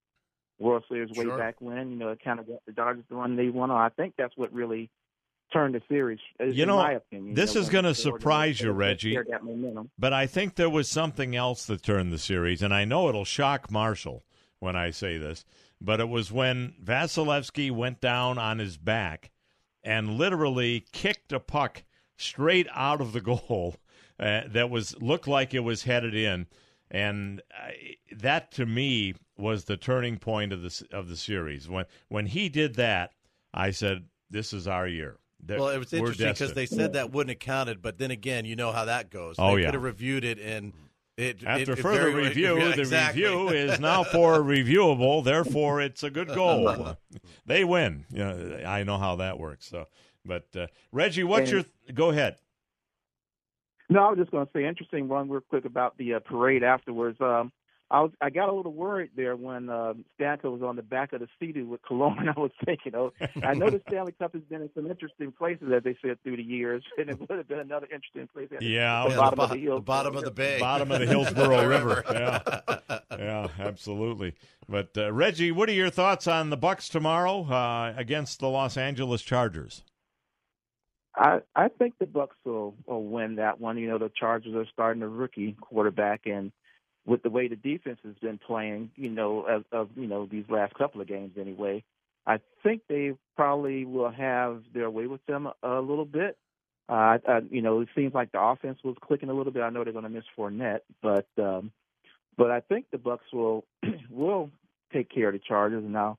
World 0.59 0.83
Series 0.89 1.09
way 1.17 1.25
Sure. 1.25 1.37
back 1.37 1.55
when. 1.59 1.91
You 1.91 1.97
know, 1.97 2.09
it 2.09 2.19
kind 2.23 2.39
of 2.39 2.47
got 2.47 2.65
the 2.65 2.71
Dodgers 2.71 3.03
the 3.09 3.15
run 3.15 3.35
they 3.35 3.49
won 3.49 3.71
on. 3.71 3.81
I 3.81 3.89
think 3.89 4.15
that's 4.17 4.35
what 4.37 4.53
really 4.53 4.89
turned 5.51 5.75
the 5.75 5.81
series. 5.87 6.19
in 6.39 6.53
You 6.53 6.65
know, 6.65 6.77
my 6.77 6.93
opinion. 6.93 7.35
this 7.35 7.53
you 7.53 7.59
know, 7.59 7.61
is 7.61 7.67
scored 7.67 7.85
and 7.85 7.95
surprise 7.95 8.61
you, 8.61 8.71
Reggie. 8.71 9.13
carried 9.13 9.27
That 9.29 9.43
momentum. 9.43 9.91
But 9.99 10.13
I 10.13 10.25
think 10.25 10.55
there 10.55 10.69
was 10.69 10.87
something 10.89 11.35
else 11.35 11.65
that 11.65 11.83
turned 11.83 12.11
the 12.11 12.17
series, 12.17 12.61
and 12.63 12.73
I 12.73 12.85
know 12.85 13.07
it'll 13.09 13.25
shock 13.25 13.69
Marshall 13.69 14.23
when 14.59 14.75
I 14.75 14.89
say 14.91 15.17
this, 15.17 15.45
but 15.81 15.99
it 15.99 16.09
was 16.09 16.31
when 16.31 16.73
Vasilevskiy 16.83 17.69
went 17.71 17.99
down 18.01 18.37
on 18.37 18.59
his 18.59 18.77
back 18.77 19.31
and 19.83 20.17
literally 20.17 20.85
kicked 20.91 21.31
a 21.33 21.39
puck 21.39 21.83
straight 22.17 22.67
out 22.73 23.01
of 23.01 23.11
the 23.13 23.21
goal 23.21 23.75
uh, 24.19 24.41
that 24.47 24.69
was 24.69 24.99
looked 25.01 25.27
like 25.27 25.53
it 25.53 25.59
was 25.59 25.83
headed 25.83 26.15
in, 26.15 26.47
and 26.93 27.41
uh, 27.59 27.71
that 28.17 28.51
to 28.53 28.65
me 28.65 29.15
was 29.37 29.65
the 29.65 29.75
turning 29.75 30.17
point 30.17 30.53
of 30.53 30.61
the 30.61 30.85
of 30.91 31.09
the 31.09 31.17
series. 31.17 31.67
When 31.67 31.85
when 32.07 32.27
he 32.27 32.47
did 32.49 32.75
that, 32.75 33.11
I 33.53 33.71
said, 33.71 34.05
"This 34.29 34.53
is 34.53 34.67
our 34.67 34.87
year." 34.87 35.17
That 35.45 35.59
Well, 35.59 35.69
it 35.69 35.77
was 35.79 35.91
interesting 35.91 36.29
because 36.29 36.53
they 36.53 36.65
said 36.67 36.93
that 36.93 37.11
wouldn't 37.11 37.31
have 37.31 37.39
counted, 37.39 37.81
but 37.81 37.97
then 37.97 38.11
again, 38.11 38.45
you 38.45 38.55
know 38.55 38.71
how 38.71 38.85
that 38.85 39.09
goes. 39.09 39.35
Oh, 39.37 39.55
they 39.55 39.61
yeah. 39.61 39.67
could 39.67 39.73
have 39.73 39.83
reviewed 39.83 40.23
it 40.23 40.39
and 40.39 40.71
it 41.17 41.43
After 41.45 41.73
it- 41.73 41.79
it 41.79 41.81
further 41.81 42.11
very- 42.11 42.27
review, 42.27 42.57
yeah, 42.59 42.75
the 42.75 42.85
review 42.85 43.49
is 43.49 43.79
now 43.79 44.03
for 44.03 44.39
reviewable. 44.39 45.23
Therefore, 45.23 45.81
it's 45.81 46.01
a 46.03 46.09
good 46.09 46.29
goal. 46.29 46.95
they 47.45 47.63
win. 47.65 48.05
You 48.09 48.19
know, 48.19 48.61
I 48.65 48.83
know 48.83 48.97
how 48.97 49.17
that 49.17 49.37
works. 49.37 49.67
So, 49.67 49.87
but 50.23 50.47
uh, 50.55 50.67
Reggie, 50.91 51.23
what's 51.25 51.51
your? 51.51 51.65
Go 51.93 52.11
ahead. 52.11 52.37
No, 53.89 54.05
I 54.05 54.09
was 54.09 54.19
just 54.19 54.31
going 54.31 54.45
to 54.45 54.51
say 54.53 54.65
interesting 54.65 55.07
one 55.07 55.29
real 55.29 55.41
quick 55.41 55.65
about 55.65 55.97
the 55.97 56.15
uh, 56.15 56.19
parade 56.19 56.63
afterwards. 56.63 57.19
Um, 57.21 57.51
I 57.91 58.01
was 58.01 58.11
I 58.21 58.31
got 58.31 58.49
a 58.49 58.51
little 58.53 58.73
worried 58.73 59.11
there 59.15 59.35
when 59.35 59.69
uh, 59.69 59.93
Stanko 60.19 60.45
was 60.45 60.63
on 60.63 60.75
the 60.75 60.81
back 60.81 61.13
of 61.13 61.19
the 61.19 61.27
seat 61.39 61.55
with 61.63 61.79
Killorn. 61.83 62.27
I 62.35 62.39
was 62.39 62.49
thinking, 62.65 62.95
oh, 62.95 63.13
I 63.43 63.53
know 63.53 63.69
the 63.69 63.81
Stanley 63.87 64.13
Cup 64.13 64.33
has 64.33 64.41
been 64.43 64.63
in 64.63 64.69
some 64.73 64.89
interesting 64.89 65.31
places, 65.31 65.71
as 65.71 65.83
they 65.83 65.95
said 66.01 66.17
through 66.23 66.37
the 66.37 66.43
years, 66.43 66.83
and 66.97 67.09
it 67.09 67.19
would 67.19 67.29
have 67.29 67.47
been 67.47 67.59
another 67.59 67.87
interesting 67.93 68.27
place. 68.33 68.49
at 68.55 68.63
Yeah, 68.63 69.03
the 69.03 69.09
the 69.11 69.15
bottom 69.17 69.37
bo- 69.37 69.43
of 69.43 69.49
the 69.51 69.57
hill, 69.57 69.75
the 69.75 69.81
bottom 69.81 70.15
of 70.15 70.23
the 70.23 70.31
bay. 70.31 70.59
Bottom 70.59 70.91
of 70.91 70.99
the 71.01 71.05
Hillsborough 71.05 71.67
River. 71.67 72.03
Yeah, 72.11 72.99
yeah, 73.11 73.47
absolutely. 73.59 74.33
But 74.67 74.97
uh, 74.97 75.11
Reggie, 75.13 75.51
what 75.51 75.69
are 75.69 75.73
your 75.73 75.91
thoughts 75.91 76.25
on 76.25 76.49
the 76.49 76.57
Bucs 76.57 76.89
tomorrow 76.89 77.43
uh, 77.43 77.93
against 77.95 78.39
the 78.39 78.47
Los 78.49 78.75
Angeles 78.75 79.21
Chargers? 79.21 79.83
I 81.15 81.41
I 81.55 81.67
think 81.67 81.95
the 81.99 82.05
Bucs 82.05 82.29
will, 82.43 82.75
will 82.85 83.03
win 83.03 83.35
that 83.35 83.59
one. 83.59 83.77
You 83.77 83.87
know, 83.87 83.97
the 83.97 84.09
Chargers 84.09 84.55
are 84.55 84.65
starting 84.71 85.03
a 85.03 85.07
rookie 85.07 85.55
quarterback, 85.59 86.21
and 86.25 86.51
with 87.05 87.23
the 87.23 87.29
way 87.29 87.47
the 87.47 87.55
defense 87.55 87.99
has 88.03 88.15
been 88.15 88.37
playing, 88.39 88.91
you 88.95 89.09
know, 89.09 89.41
of, 89.41 89.65
of 89.71 89.89
you 89.95 90.07
know 90.07 90.25
these 90.25 90.45
last 90.49 90.73
couple 90.75 91.01
of 91.01 91.07
games 91.07 91.33
anyway, 91.39 91.83
I 92.25 92.39
think 92.63 92.81
they 92.87 93.13
probably 93.35 93.85
will 93.85 94.11
have 94.11 94.63
their 94.73 94.89
way 94.89 95.07
with 95.07 95.25
them 95.25 95.47
a, 95.47 95.53
a 95.63 95.81
little 95.81 96.05
bit. 96.05 96.37
Uh, 96.89 97.17
I, 97.27 97.41
you 97.49 97.61
know, 97.61 97.81
it 97.81 97.89
seems 97.95 98.13
like 98.13 98.31
the 98.31 98.41
offense 98.41 98.79
was 98.83 98.95
clicking 99.01 99.29
a 99.29 99.33
little 99.33 99.53
bit. 99.53 99.61
I 99.61 99.69
know 99.69 99.83
they're 99.83 99.93
going 99.93 100.03
to 100.03 100.09
miss 100.09 100.25
Fournette, 100.37 100.81
but 101.01 101.27
um, 101.37 101.71
but 102.37 102.51
I 102.51 102.59
think 102.61 102.87
the 102.91 102.97
Bucs 102.97 103.31
will 103.31 103.65
will 104.09 104.49
take 104.91 105.09
care 105.09 105.27
of 105.27 105.33
the 105.33 105.39
Chargers. 105.39 105.83
Now 105.85 106.17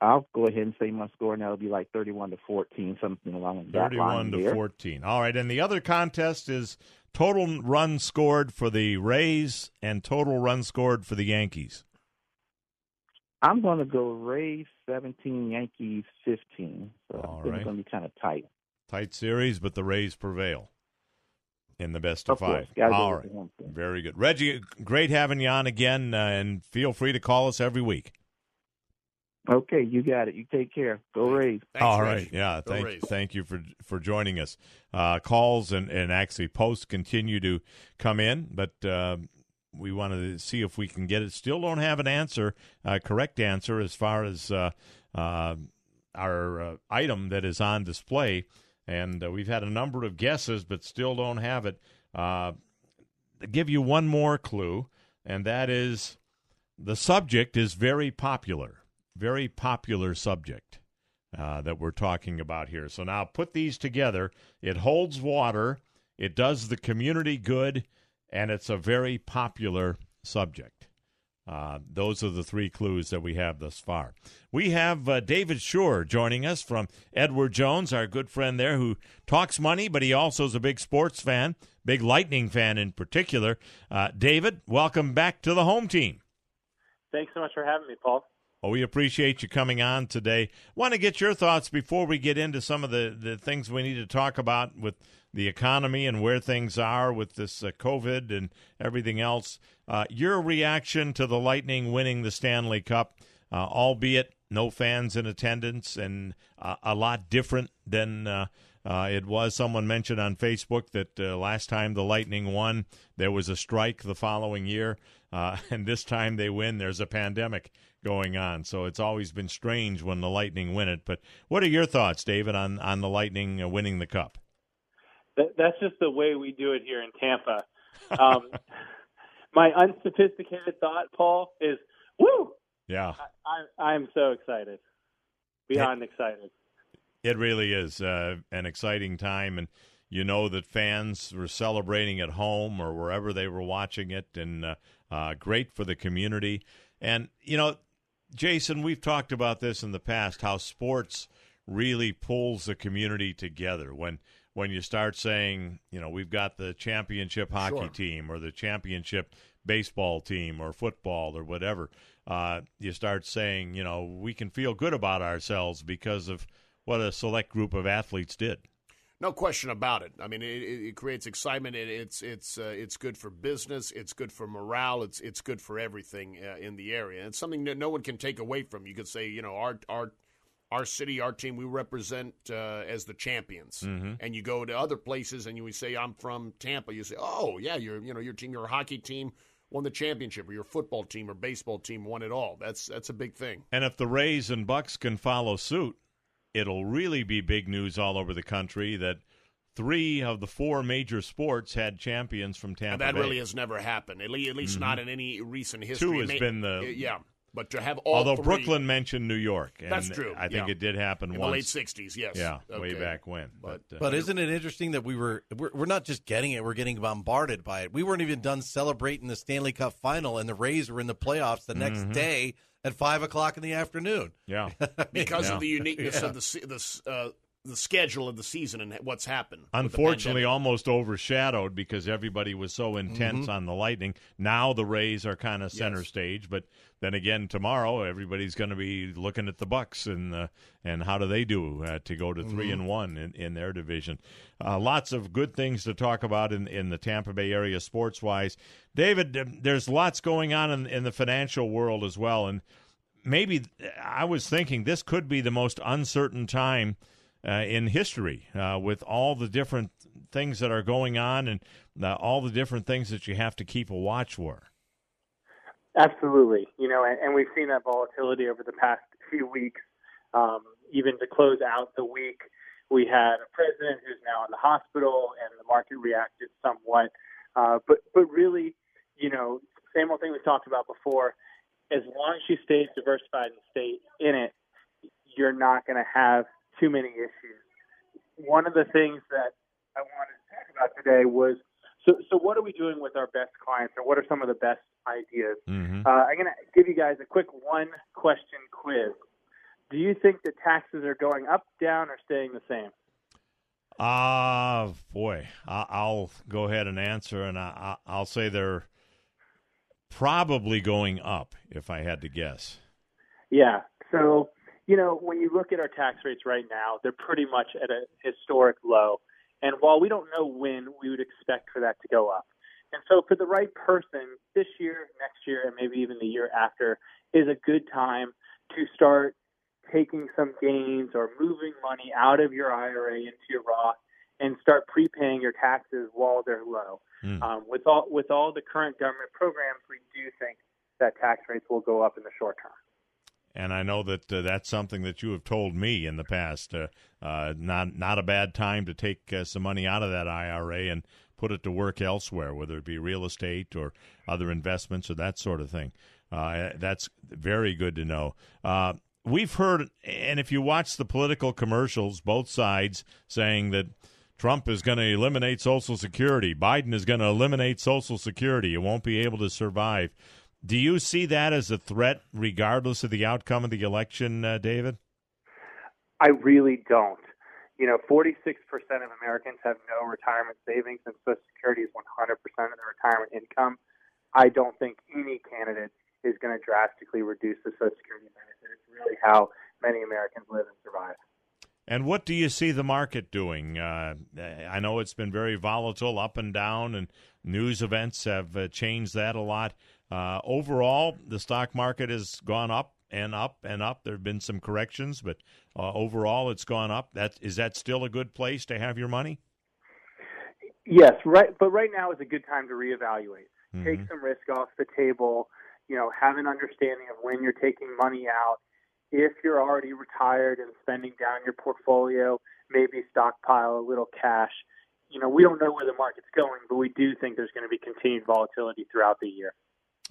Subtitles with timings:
[0.00, 3.34] I'll go ahead and say my score now will be like thirty-one to fourteen, something
[3.34, 4.54] along that line Thirty-one to there.
[4.54, 5.04] fourteen.
[5.04, 6.78] All right, and the other contest is
[7.12, 11.84] total run scored for the Rays and total run scored for the Yankees.
[13.42, 16.90] I'm going to go Rays 17, Yankees 15.
[17.10, 17.54] So All right.
[17.54, 18.44] it's going to be kind of tight.
[18.90, 20.70] Tight series, but the Rays prevail
[21.78, 22.66] in the best of, Of five.
[22.76, 23.70] Go All right, the home team.
[23.72, 24.60] very good, Reggie.
[24.84, 28.12] Great having you on again, uh, and feel free to call us every week.
[29.48, 30.34] Okay, you got it.
[30.34, 31.00] You take care.
[31.14, 31.60] Go Rays.
[31.80, 32.60] All right, yeah.
[32.60, 34.56] Thank, thank you for for joining us.
[34.92, 37.60] Uh, calls and, and actually posts continue to
[37.98, 39.16] come in, but uh,
[39.72, 41.32] we wanted to see if we can get it.
[41.32, 42.54] Still don't have an answer,
[42.84, 44.70] uh, correct answer as far as uh,
[45.14, 45.56] uh,
[46.14, 48.44] our uh, item that is on display,
[48.86, 51.80] and uh, we've had a number of guesses, but still don't have it.
[52.14, 52.52] Uh,
[53.50, 54.86] give you one more clue,
[55.24, 56.18] and that is
[56.78, 58.82] the subject is very popular,
[59.16, 60.78] very popular subject
[61.36, 62.88] uh, that we're talking about here.
[62.88, 64.30] So now put these together.
[64.62, 65.78] It holds water,
[66.18, 67.84] it does the community good,
[68.30, 70.86] and it's a very popular subject.
[71.48, 74.14] Uh, those are the three clues that we have thus far.
[74.52, 78.96] We have uh, David Shore joining us from Edward Jones, our good friend there, who
[79.26, 83.58] talks money, but he also is a big sports fan, big Lightning fan in particular.
[83.90, 86.20] Uh, David, welcome back to the home team.
[87.10, 88.24] Thanks so much for having me, Paul.
[88.62, 90.50] Well, we appreciate you coming on today.
[90.74, 93.82] Want to get your thoughts before we get into some of the, the things we
[93.82, 94.96] need to talk about with
[95.32, 99.58] the economy and where things are with this uh, COVID and everything else.
[99.88, 103.20] Uh, your reaction to the Lightning winning the Stanley Cup,
[103.50, 108.46] uh, albeit no fans in attendance and uh, a lot different than uh,
[108.84, 109.54] uh, it was.
[109.54, 112.84] Someone mentioned on Facebook that last time the Lightning won,
[113.16, 114.98] there was a strike the following year,
[115.32, 117.70] and this time they win, there's a pandemic
[118.04, 118.64] going on.
[118.64, 121.00] So it's always been strange when the Lightning win it.
[121.04, 124.38] But what are your thoughts, David, on on the Lightning uh, winning the cup?
[125.36, 127.64] That, that's just the way we do it here in Tampa.
[128.18, 128.50] Um,
[129.54, 131.78] my unsophisticated thought, Paul, is
[132.18, 132.52] woo.
[132.88, 133.14] Yeah,
[133.46, 134.80] I, I, I'm so excited,
[135.68, 136.50] beyond excited.
[137.22, 139.68] It really is uh, an exciting time, and
[140.08, 144.64] you know that fans were celebrating at home or wherever they were watching it, and
[144.64, 144.74] uh,
[145.10, 146.64] uh, great for the community.
[147.00, 147.76] And you know,
[148.34, 151.28] Jason, we've talked about this in the past how sports
[151.66, 154.18] really pulls the community together when
[154.52, 157.88] when you start saying, you know, we've got the championship hockey Sure.
[157.88, 159.34] team or the championship
[159.64, 161.88] baseball team or football or whatever.
[162.26, 166.48] Uh, you start saying, you know, we can feel good about ourselves because of
[166.84, 168.58] what a select group of athletes did.
[169.20, 170.12] No question about it.
[170.18, 171.76] I mean, it, it creates excitement.
[171.76, 173.90] It, it's it's uh, it's good for business.
[173.90, 175.02] It's good for morale.
[175.02, 177.26] It's it's good for everything uh, in the area.
[177.26, 178.86] It's something that no one can take away from.
[178.86, 180.12] You could say, you know, our our
[180.72, 183.82] our city, our team, we represent uh, as the champions.
[183.84, 184.16] Mhm.
[184.20, 186.94] And you go to other places and you say, I'm from Tampa.
[186.94, 189.32] You say, oh yeah, you're you know your team, your hockey team
[189.68, 192.56] won the championship, or your football team or baseball team won it all.
[192.58, 193.64] That's that's a big thing.
[193.70, 195.96] And if the Rays and Bucs can follow suit,
[196.54, 199.18] it'll really be big news all over the country that
[199.76, 203.20] three of the four major sports had champions from Tampa And that Bay.
[203.20, 204.20] really has never happened.
[204.20, 204.80] At least, at least Mhm.
[204.80, 206.08] not in any recent history.
[206.08, 207.18] Two has may- been the- yeah.
[207.52, 210.68] But to have all Although three- Brooklyn mentioned New York, and That's true, I think
[210.68, 210.72] yeah.
[210.72, 212.36] it did happen In the late 60s, yes.
[212.36, 213.50] Yeah, way back when.
[213.60, 216.62] But, uh, But isn't it interesting that we were we're, we're not just getting it,
[216.62, 217.92] we're getting bombarded by it.
[217.92, 221.14] We weren't even done celebrating the Stanley Cup final, and the Rays were in the
[221.14, 222.12] playoffs the next Mhm.
[222.12, 222.54] day
[222.84, 224.32] at five o'clock in the afternoon.
[224.46, 224.70] Yeah,
[225.12, 225.54] because Yeah.
[225.54, 226.28] of the uniqueness Yeah.
[226.28, 227.28] of the se- the uh,
[227.64, 229.66] the schedule of the season and what's happened.
[229.74, 233.52] Unfortunately, almost overshadowed because everybody was so intense Mhm.
[233.52, 234.14] on the Lightning.
[234.38, 236.08] Now the Rays are kind of center Yes.
[236.08, 236.64] stage, but
[237.00, 240.48] then again tomorrow everybody's going to be looking at the Bucs and uh,
[240.82, 242.72] and how do they do uh, to go to 3 Mhm.
[242.72, 244.18] and one in, in their division.
[244.64, 248.22] Uh, lots of good things to talk about in in the Tampa Bay area sports
[248.22, 248.56] wise.
[248.94, 252.62] David, there's lots going on in, in the financial world as well, and
[253.22, 253.66] maybe
[254.02, 256.96] I was thinking this could be the most uncertain time
[257.46, 259.90] uh, in history uh, with all the different
[260.30, 261.60] things that are going on and
[262.02, 264.64] uh, all the different things that you have to keep a watch for.
[265.96, 269.00] Absolutely, you know, and, and we've seen that volatility over the past
[269.30, 269.80] few weeks.
[270.34, 270.60] Um,
[270.92, 272.38] even to close out the week,
[272.90, 277.10] we had a president who's now in the hospital, and the market reacted somewhat.
[277.56, 278.74] Uh, but but really,
[279.16, 279.60] you know,
[279.94, 281.34] same old thing we talked about before.
[281.90, 284.52] As long as you stay diversified and stay in it,
[285.36, 286.44] you're not going to have
[286.80, 287.60] too many issues.
[288.36, 289.52] One of the things that
[289.96, 291.56] I wanted to talk about today was
[292.06, 294.48] so so what are we doing with our best clients, or what are some of
[294.48, 295.56] the best ideas?
[295.68, 296.06] Mm-hmm.
[296.06, 299.12] Uh, I'm going to give you guys a quick one question quiz.
[299.90, 302.90] Do you think the taxes are going up, down, or staying the same?
[303.98, 308.84] Ah, boy, I- I'll go ahead and answer, and I- I- I'll say they're
[310.08, 312.80] probably going up if I had to guess.
[313.50, 313.82] Yeah.
[314.10, 314.48] So,
[314.90, 317.90] you know, when you look at our tax rates right now, they're pretty much at
[317.90, 319.20] a historic low.
[319.62, 322.46] And while we don't know when, we would expect for that to go up.
[322.92, 326.50] And so, for the right person, this year, next year, and maybe even the year
[326.50, 326.98] after
[327.32, 328.32] is a good time
[328.74, 329.36] to start
[329.92, 333.94] taking some gains or moving money out of your IRA into your Roth
[334.40, 337.00] and start prepaying your taxes while they're low.
[337.22, 337.40] Hmm.
[337.40, 340.58] Um, with all with all the current government programs, we do think
[340.98, 342.72] that tax rates will go up in the short term.
[343.60, 346.74] And I know that uh, that's something that you have told me in the past.
[346.74, 346.86] Uh,
[347.20, 350.90] uh, not not a bad time to take uh, some money out of that IRA
[350.90, 351.06] and
[351.36, 353.92] put it to work elsewhere, whether it be real estate or
[354.26, 355.92] other investments or that sort of thing.
[356.32, 358.34] Uh, that's very good to know.
[358.64, 358.94] Uh,
[359.26, 363.88] we've heard, and if you watch the political commercials, both sides saying that
[364.38, 368.80] Trump is going to eliminate Social Security, Biden is going to eliminate Social Security, you
[368.80, 370.14] won't be able to survive.
[370.64, 374.58] Do you see that as a threat, regardless of the outcome of the election, uh,
[374.58, 374.98] David?
[376.20, 377.18] I really don't.
[377.78, 382.76] You know, 46% of Americans have no retirement savings, and Social Security is 100% of
[382.76, 383.78] their retirement income.
[384.34, 385.90] I don't think any candidate
[386.22, 388.68] is going to drastically reduce the Social Security benefit.
[388.76, 389.48] It's really how
[389.82, 391.16] many Americans live and survive.
[391.88, 393.78] And what do you see the market doing?
[393.78, 397.08] Uh, I know it's been very volatile, up and down, and
[397.42, 399.72] news events have uh, changed that a lot.
[400.10, 404.04] Uh, overall, the stock market has gone up and up and up.
[404.04, 405.36] There have been some corrections, but
[405.78, 407.10] uh, overall, it's gone up.
[407.14, 409.38] That is that still a good place to have your money?
[410.86, 411.56] Yes, right.
[411.58, 413.50] But right now is a good time to reevaluate.
[413.74, 413.84] Mm-hmm.
[413.84, 415.48] Take some risk off the table.
[415.88, 418.56] You know, have an understanding of when you're taking money out.
[419.12, 424.52] If you're already retired and spending down your portfolio, maybe stockpile a little cash.
[425.08, 427.64] You know, we don't know where the market's going, but we do think there's going
[427.64, 429.52] to be continued volatility throughout the year.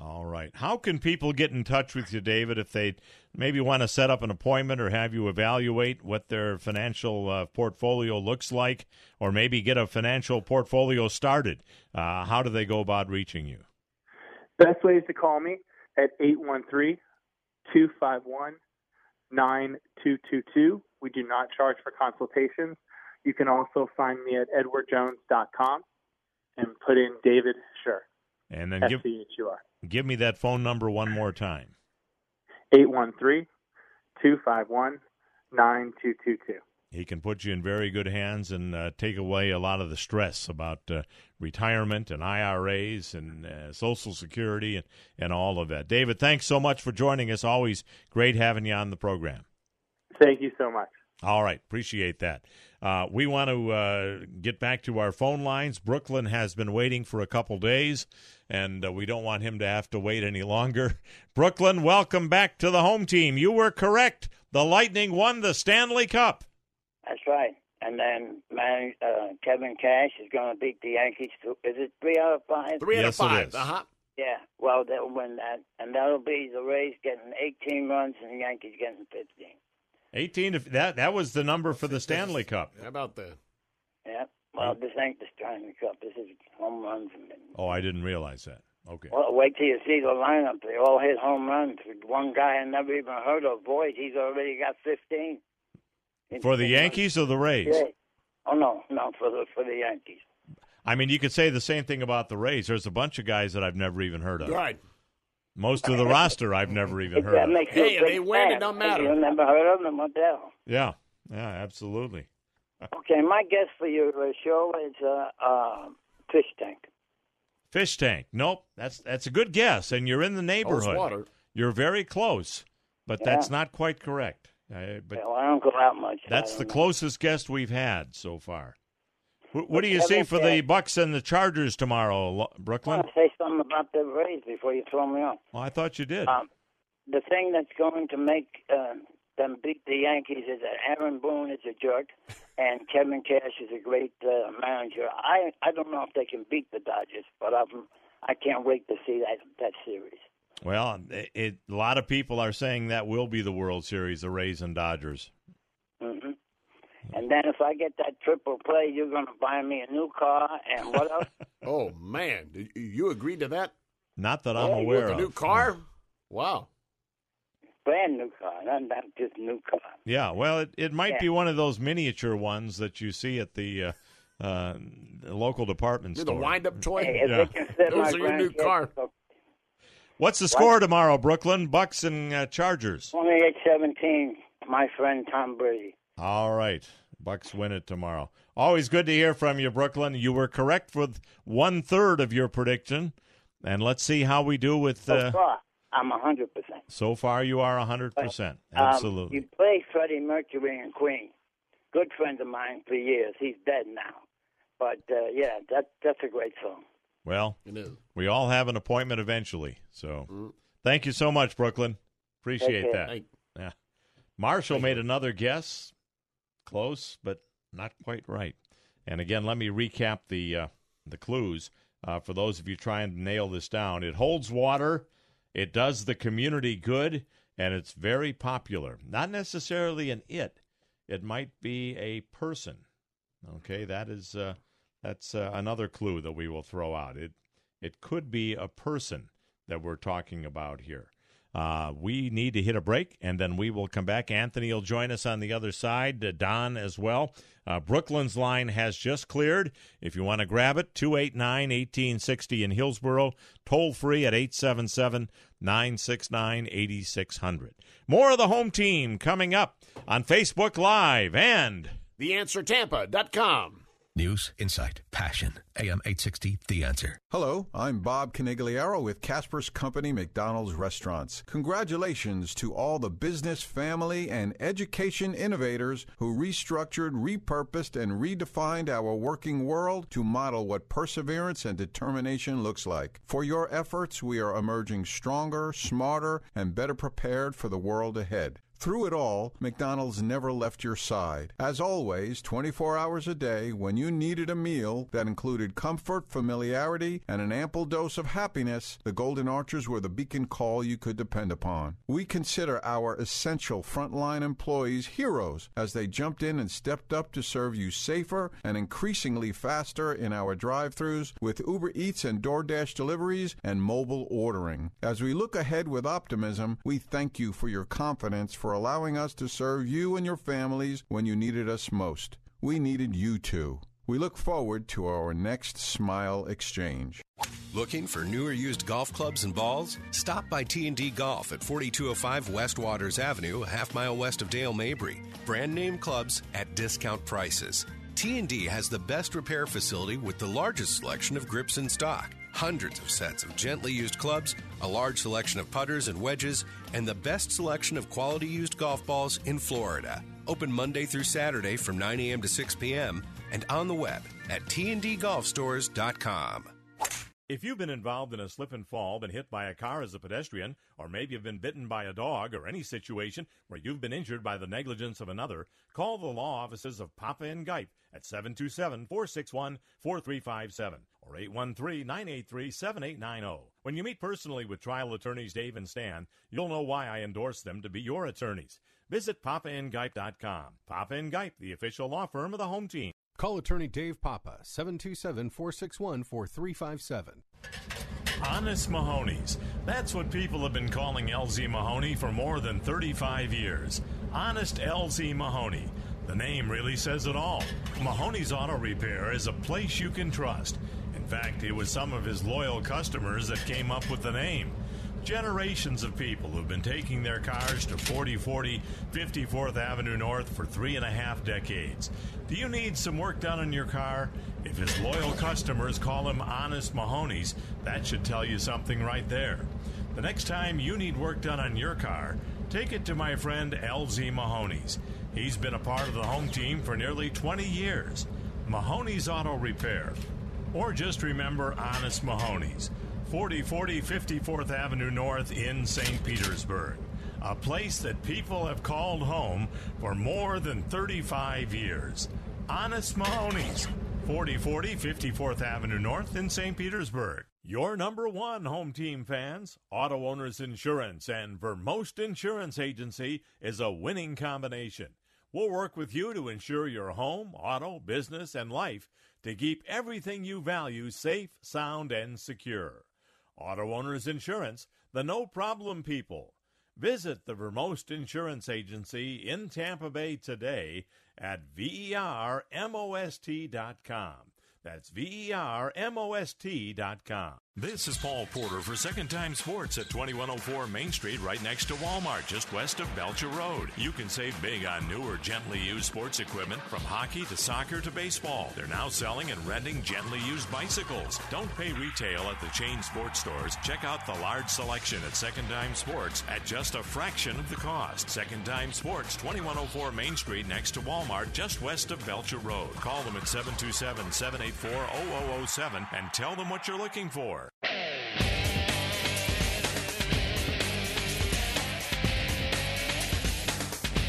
[0.01, 0.49] All right.
[0.53, 2.95] How can people get in touch with you, David, if they
[3.35, 7.45] maybe want to set up an appointment or have you evaluate what their financial uh,
[7.47, 8.87] portfolio looks like,
[9.19, 11.63] or maybe get a financial portfolio started?
[11.93, 13.59] Uh, how do they go about reaching you?
[14.57, 15.57] Best way is to call me
[15.97, 16.97] at 813
[17.73, 18.53] 251
[19.31, 20.81] 9222.
[21.01, 22.77] We do not charge for consultations.
[23.25, 25.81] You can also find me at edwardjones.com
[26.57, 27.55] and put in David
[27.85, 27.99] Schur.
[28.49, 29.01] And then give.
[29.87, 31.75] Give me that phone number one more time.
[32.73, 33.47] 813
[34.21, 34.99] 251
[35.51, 36.59] 9222.
[36.91, 39.91] He can put you in very good hands and uh, take away a lot of
[39.91, 41.03] the stress about uh,
[41.39, 44.85] retirement and IRAs and uh, Social Security and,
[45.17, 45.87] and all of that.
[45.87, 47.43] David, thanks so much for joining us.
[47.43, 49.45] Always great having you on the program.
[50.19, 50.89] Thank you so much.
[51.21, 52.43] All right, appreciate that.
[52.81, 55.79] Uh, we want to uh, get back to our phone lines.
[55.79, 58.07] Brooklyn has been waiting for a couple days,
[58.49, 60.93] and uh, we don't want him to have to wait any longer.
[61.35, 63.37] Brooklyn, welcome back to the home team.
[63.37, 64.29] You were correct.
[64.53, 66.45] The Lightning won the Stanley Cup.
[67.05, 67.51] That's right.
[67.81, 71.29] And then man, uh, Kevin Cash is going to beat the Yankees.
[71.43, 72.79] To, is it three out of five?
[72.79, 73.47] Three out Yes, of it five.
[73.49, 73.55] is.
[73.55, 73.83] Uh huh.
[74.17, 74.37] Yeah.
[74.59, 78.73] Well, they'll win that, and that'll be the Rays getting 18 runs and the Yankees
[78.79, 79.25] getting 15.
[80.13, 82.73] 18 to, that that was the number for the Stanley Cup.
[82.81, 83.33] How about the?
[84.05, 84.25] Yeah.
[84.53, 85.97] Well, this ain't the Stanley Cup.
[86.01, 87.11] This is home runs.
[87.13, 88.61] And, Oh, I didn't realize that.
[88.89, 89.09] Okay.
[89.11, 90.61] well, wait till you see the lineup.
[90.63, 91.77] They all hit home runs.
[92.05, 95.39] One guy I never even heard of, Voit, he's already got 15.
[96.41, 97.67] For the Yankees or the Rays?
[97.71, 97.83] Yeah.
[98.47, 100.19] Oh no, no, for the for the Yankees.
[100.85, 102.67] I mean, you could say the same thing about the Rays.
[102.67, 104.49] There's a bunch of guys that I've never even heard of.
[104.49, 104.79] Right.
[105.59, 107.49] Most of the roster I've never even heard that of.
[107.49, 109.03] makes you a Hey, they win, it don't matter.
[109.03, 109.97] You never heard of them?
[109.97, 110.53] What the hell?
[110.65, 110.93] Yeah,
[111.29, 112.27] yeah, absolutely.
[112.95, 115.89] Okay, my guess for your uh, show is uh, uh,
[116.31, 116.77] fish tank.
[117.73, 118.27] Fish tank.
[118.31, 120.95] Nope, that's that's a good guess, and you're in the neighborhood.
[120.95, 121.25] water.
[121.53, 122.63] You're very close,
[123.05, 123.25] but Yeah.
[123.31, 124.51] that's not quite correct.
[124.73, 126.21] Uh, but Well, I don't go out much.
[126.29, 126.69] that's the know.
[126.71, 128.75] closest guest we've had so far.
[129.51, 132.97] What, what do you see for the Bucs and the Chargers tomorrow, Lo- I Brooklyn?
[132.97, 135.39] want to say something about the Rays before you throw me off.
[135.51, 136.27] Well, I thought you did.
[136.27, 136.49] Um,
[137.11, 138.93] the thing that's going to make uh,
[139.37, 142.09] them beat the Yankees is that Aaron Boone is a jerk,
[142.57, 145.07] and Kevin Cash is a great uh, manager.
[145.11, 147.87] I I don't know if they can beat the Dodgers, but I'm,
[148.27, 150.19] I can't wait to see that that series.
[150.63, 154.21] Well, it, it, a lot of people are saying that will be the World Series,
[154.21, 155.31] the Rays and Dodgers.
[156.01, 156.31] hmm
[157.13, 160.09] And then if I get that triple play, you're going to buy me a new
[160.17, 161.25] car and what else?
[161.65, 163.73] Oh man, Did you- you agreed to that?
[164.15, 165.77] Not that I'm Yeah, aware With a new car?
[166.29, 166.67] Wow.
[167.85, 169.79] Brand new car, not not just new car.
[170.05, 171.21] Yeah, well, it, it might Yeah.
[171.21, 173.91] be one of those miniature ones that you see at the uh,
[174.41, 174.75] uh,
[175.21, 176.41] the local department You're the store.
[176.41, 177.03] wind-up toy.
[177.03, 177.41] Hey, Yeah.
[177.41, 178.89] it can fit Those are your new car.
[180.17, 181.69] What's the score tomorrow, Brooklyn?
[181.69, 183.11] Bucs and uh, Chargers.
[183.13, 184.33] 28-17,
[184.67, 185.95] my friend Tom Brady.
[186.19, 186.87] All right,
[187.23, 188.29] Bucs win it tomorrow.
[188.57, 190.15] Always good to hear from you, Brooklyn.
[190.15, 193.13] You were correct with one third of your prediction,
[193.63, 195.01] and let's see how we do with.
[195.01, 195.59] So Uh, far,
[195.93, 196.47] I'm 100%.
[196.87, 198.59] so far, you are hundred percent.
[198.75, 199.37] Um, Absolutely.
[199.37, 201.29] you play Freddie Mercury and Queen.
[201.93, 203.33] Good friend of mine for years.
[203.39, 204.15] He's dead now.
[204.77, 206.83] But, uh, yeah, that that's a great song.
[207.25, 207.91] Well, It is.
[208.15, 209.77] we all have an appointment eventually.
[209.91, 211.97] So, thank you so much, Brooklyn.
[212.41, 213.23] Appreciate that.
[213.57, 213.71] Yeah.
[214.37, 215.93] Marshall made another guess.
[216.69, 217.41] Close, but
[217.73, 218.55] not quite right.
[219.07, 220.67] And again, let me recap the uh,
[221.03, 221.71] the clues
[222.03, 224.03] uh, for those of you trying to nail this down.
[224.03, 225.07] It holds water.
[225.55, 227.25] It does the community good,
[227.57, 228.99] and it's very popular.
[229.03, 230.61] Not necessarily an it.
[231.07, 232.85] It might be a person.
[233.55, 234.53] Okay, that is uh,
[235.01, 237.17] that's uh, another clue that we will throw out.
[237.17, 237.31] It
[237.81, 239.31] it could be a person
[239.67, 241.13] that we're talking about here.
[241.53, 244.29] Uh, we need to hit a break, and then we will come back.
[244.29, 247.33] Anthony will join us on the other side, uh, Don as well.
[247.65, 249.71] Uh, Brooklyn's line has just cleared.
[250.01, 253.33] If you want to grab it, 289 1860 in Hillsborough,
[253.65, 255.29] toll free at 877
[255.61, 257.75] 969 8600.
[258.07, 259.77] More of the home team coming up
[260.07, 261.89] on Facebook Live and
[262.19, 263.85] TheAnswerTampa.com.
[264.19, 265.59] News, insight, passion.
[265.77, 267.19] AM 860, The Answer.
[267.31, 271.41] Hello, I'm Bob Canigliaro with Casper's Company McDonald's Restaurants.
[271.45, 279.15] Congratulations to all the business, family, and education innovators who restructured, repurposed, and redefined our
[279.15, 283.21] working world to model what perseverance and determination looks like.
[283.25, 288.59] For your efforts, we are emerging stronger, smarter, and better prepared for the world ahead.
[288.79, 291.51] Through it all, McDonald's never left your side.
[291.59, 297.21] As always, 24 hours a day, when you needed a meal that included comfort, familiarity,
[297.27, 301.17] and an ample dose of happiness, the Golden Arches were the beacon call you could
[301.17, 301.97] depend upon.
[302.07, 307.43] We consider our essential frontline employees heroes as they jumped in and stepped up to
[307.43, 313.57] serve you safer and increasingly faster in our drive-thrus with Uber Eats and DoorDash deliveries
[313.61, 314.91] and mobile ordering.
[315.03, 319.33] As we look ahead with optimism, we thank you for your confidence for allowing us
[319.35, 322.37] to serve you and your families when you needed us most.
[322.61, 323.79] We needed you too.
[324.07, 327.21] We look forward to our next Smile Exchange.
[327.75, 329.99] Looking for new or used golf clubs and balls?
[330.09, 334.73] Stop by T&D Golf at 4205 West Waters Avenue, a half mile west of Dale
[334.73, 335.21] Mabry.
[335.45, 337.85] Brand name clubs at discount prices.
[338.15, 342.33] T&D has the best repair facility with the largest selection of grips in stock.
[342.51, 347.07] Hundreds of sets of gently used clubs, a large selection of putters and wedges, and
[347.07, 350.23] the best selection of quality used golf balls in Florida.
[350.47, 352.41] Open Monday through Saturday from 9 a.m.
[352.41, 353.23] to 6 p.m.
[353.51, 356.65] and on the web at tndgolfstores.com.
[357.49, 360.13] If you've been involved in a slip and fall, been hit by a car as
[360.13, 363.99] a pedestrian, or maybe have been bitten by a dog, or any situation where you've
[363.99, 365.65] been injured by the negligence of another,
[365.95, 370.99] call the law offices of Papa and Gipe at 727 461 4357
[371.29, 373.71] or 813 983 7890.
[373.83, 377.61] When you meet personally with trial attorneys Dave and Stan, you'll know why I endorse
[377.61, 378.79] them to be your attorneys.
[379.09, 380.65] Visit papaandgipe.com.
[380.87, 383.11] Papa and Gipe, the official law firm of the home team.
[383.37, 387.43] Call attorney Dave Papa, 727 461 4357.
[388.45, 389.57] Honest Mahoney's.
[389.85, 394.01] That's what people have been calling LZ Mahoney for more than 35 years.
[394.31, 395.85] Honest LZ Mahoney.
[396.27, 397.63] The name really says it all.
[398.01, 400.77] Mahoney's Auto Repair is a place you can trust.
[401.29, 404.71] In fact, it was some of his loyal customers that came up with the name.
[405.23, 408.81] Generations of people who've been taking their cars to 4040
[409.13, 412.09] 54th Avenue North for three and a half decades.
[412.47, 414.31] Do you need some work done on your car?
[414.65, 417.53] If his loyal customers call him Honest Mahoney's,
[417.83, 419.59] that should tell you something right there.
[420.15, 422.37] The next time you need work done on your car,
[422.71, 424.97] take it to my friend LZ Mahoney's.
[425.35, 428.25] He's been a part of the home team for nearly 20 years.
[428.67, 430.13] Mahoney's Auto Repair.
[430.73, 432.91] Or just remember Honest Mahoney's.
[433.31, 436.23] 4040 54th Avenue North in St.
[436.23, 436.97] Petersburg.
[437.41, 439.67] A place that people have called home
[439.99, 442.27] for more than 35 years.
[442.67, 443.87] Honest Mahoney's.
[444.25, 446.77] 4040 54th Avenue North in St.
[446.77, 447.45] Petersburg.
[447.63, 453.91] Your number one home team fans, Auto Owners Insurance and Vermost Insurance Agency is a
[453.91, 455.09] winning combination.
[455.51, 459.09] We'll work with you to ensure your home, auto, business, and life
[459.43, 463.05] to keep everything you value safe, sound, and secure.
[463.57, 466.53] Auto Owners Insurance, the no problem people.
[466.97, 471.05] Visit the Vermost Insurance Agency in Tampa Bay today
[471.37, 472.71] at vermost.com.
[474.83, 475.93] That's vermost.com.
[477.81, 481.93] This is Paul Porter for Second Time Sports at 2104 Main Street, right next to
[481.93, 483.89] Walmart, just west of Belcher Road.
[483.95, 488.01] You can save big on new or gently used sports equipment from hockey to soccer
[488.01, 488.73] to baseball.
[488.75, 491.39] They're now selling and renting gently used bicycles.
[491.49, 493.77] Don't pay retail at the chain sports stores.
[493.81, 497.77] Check out the large selection at Second Time Sports at just a fraction of the
[497.77, 498.29] cost.
[498.29, 502.93] Second Time Sports, 2104 Main Street, next to Walmart, just west of Belcher Road.
[502.95, 507.58] Call them at 727 784 0007 and tell them what you're looking for.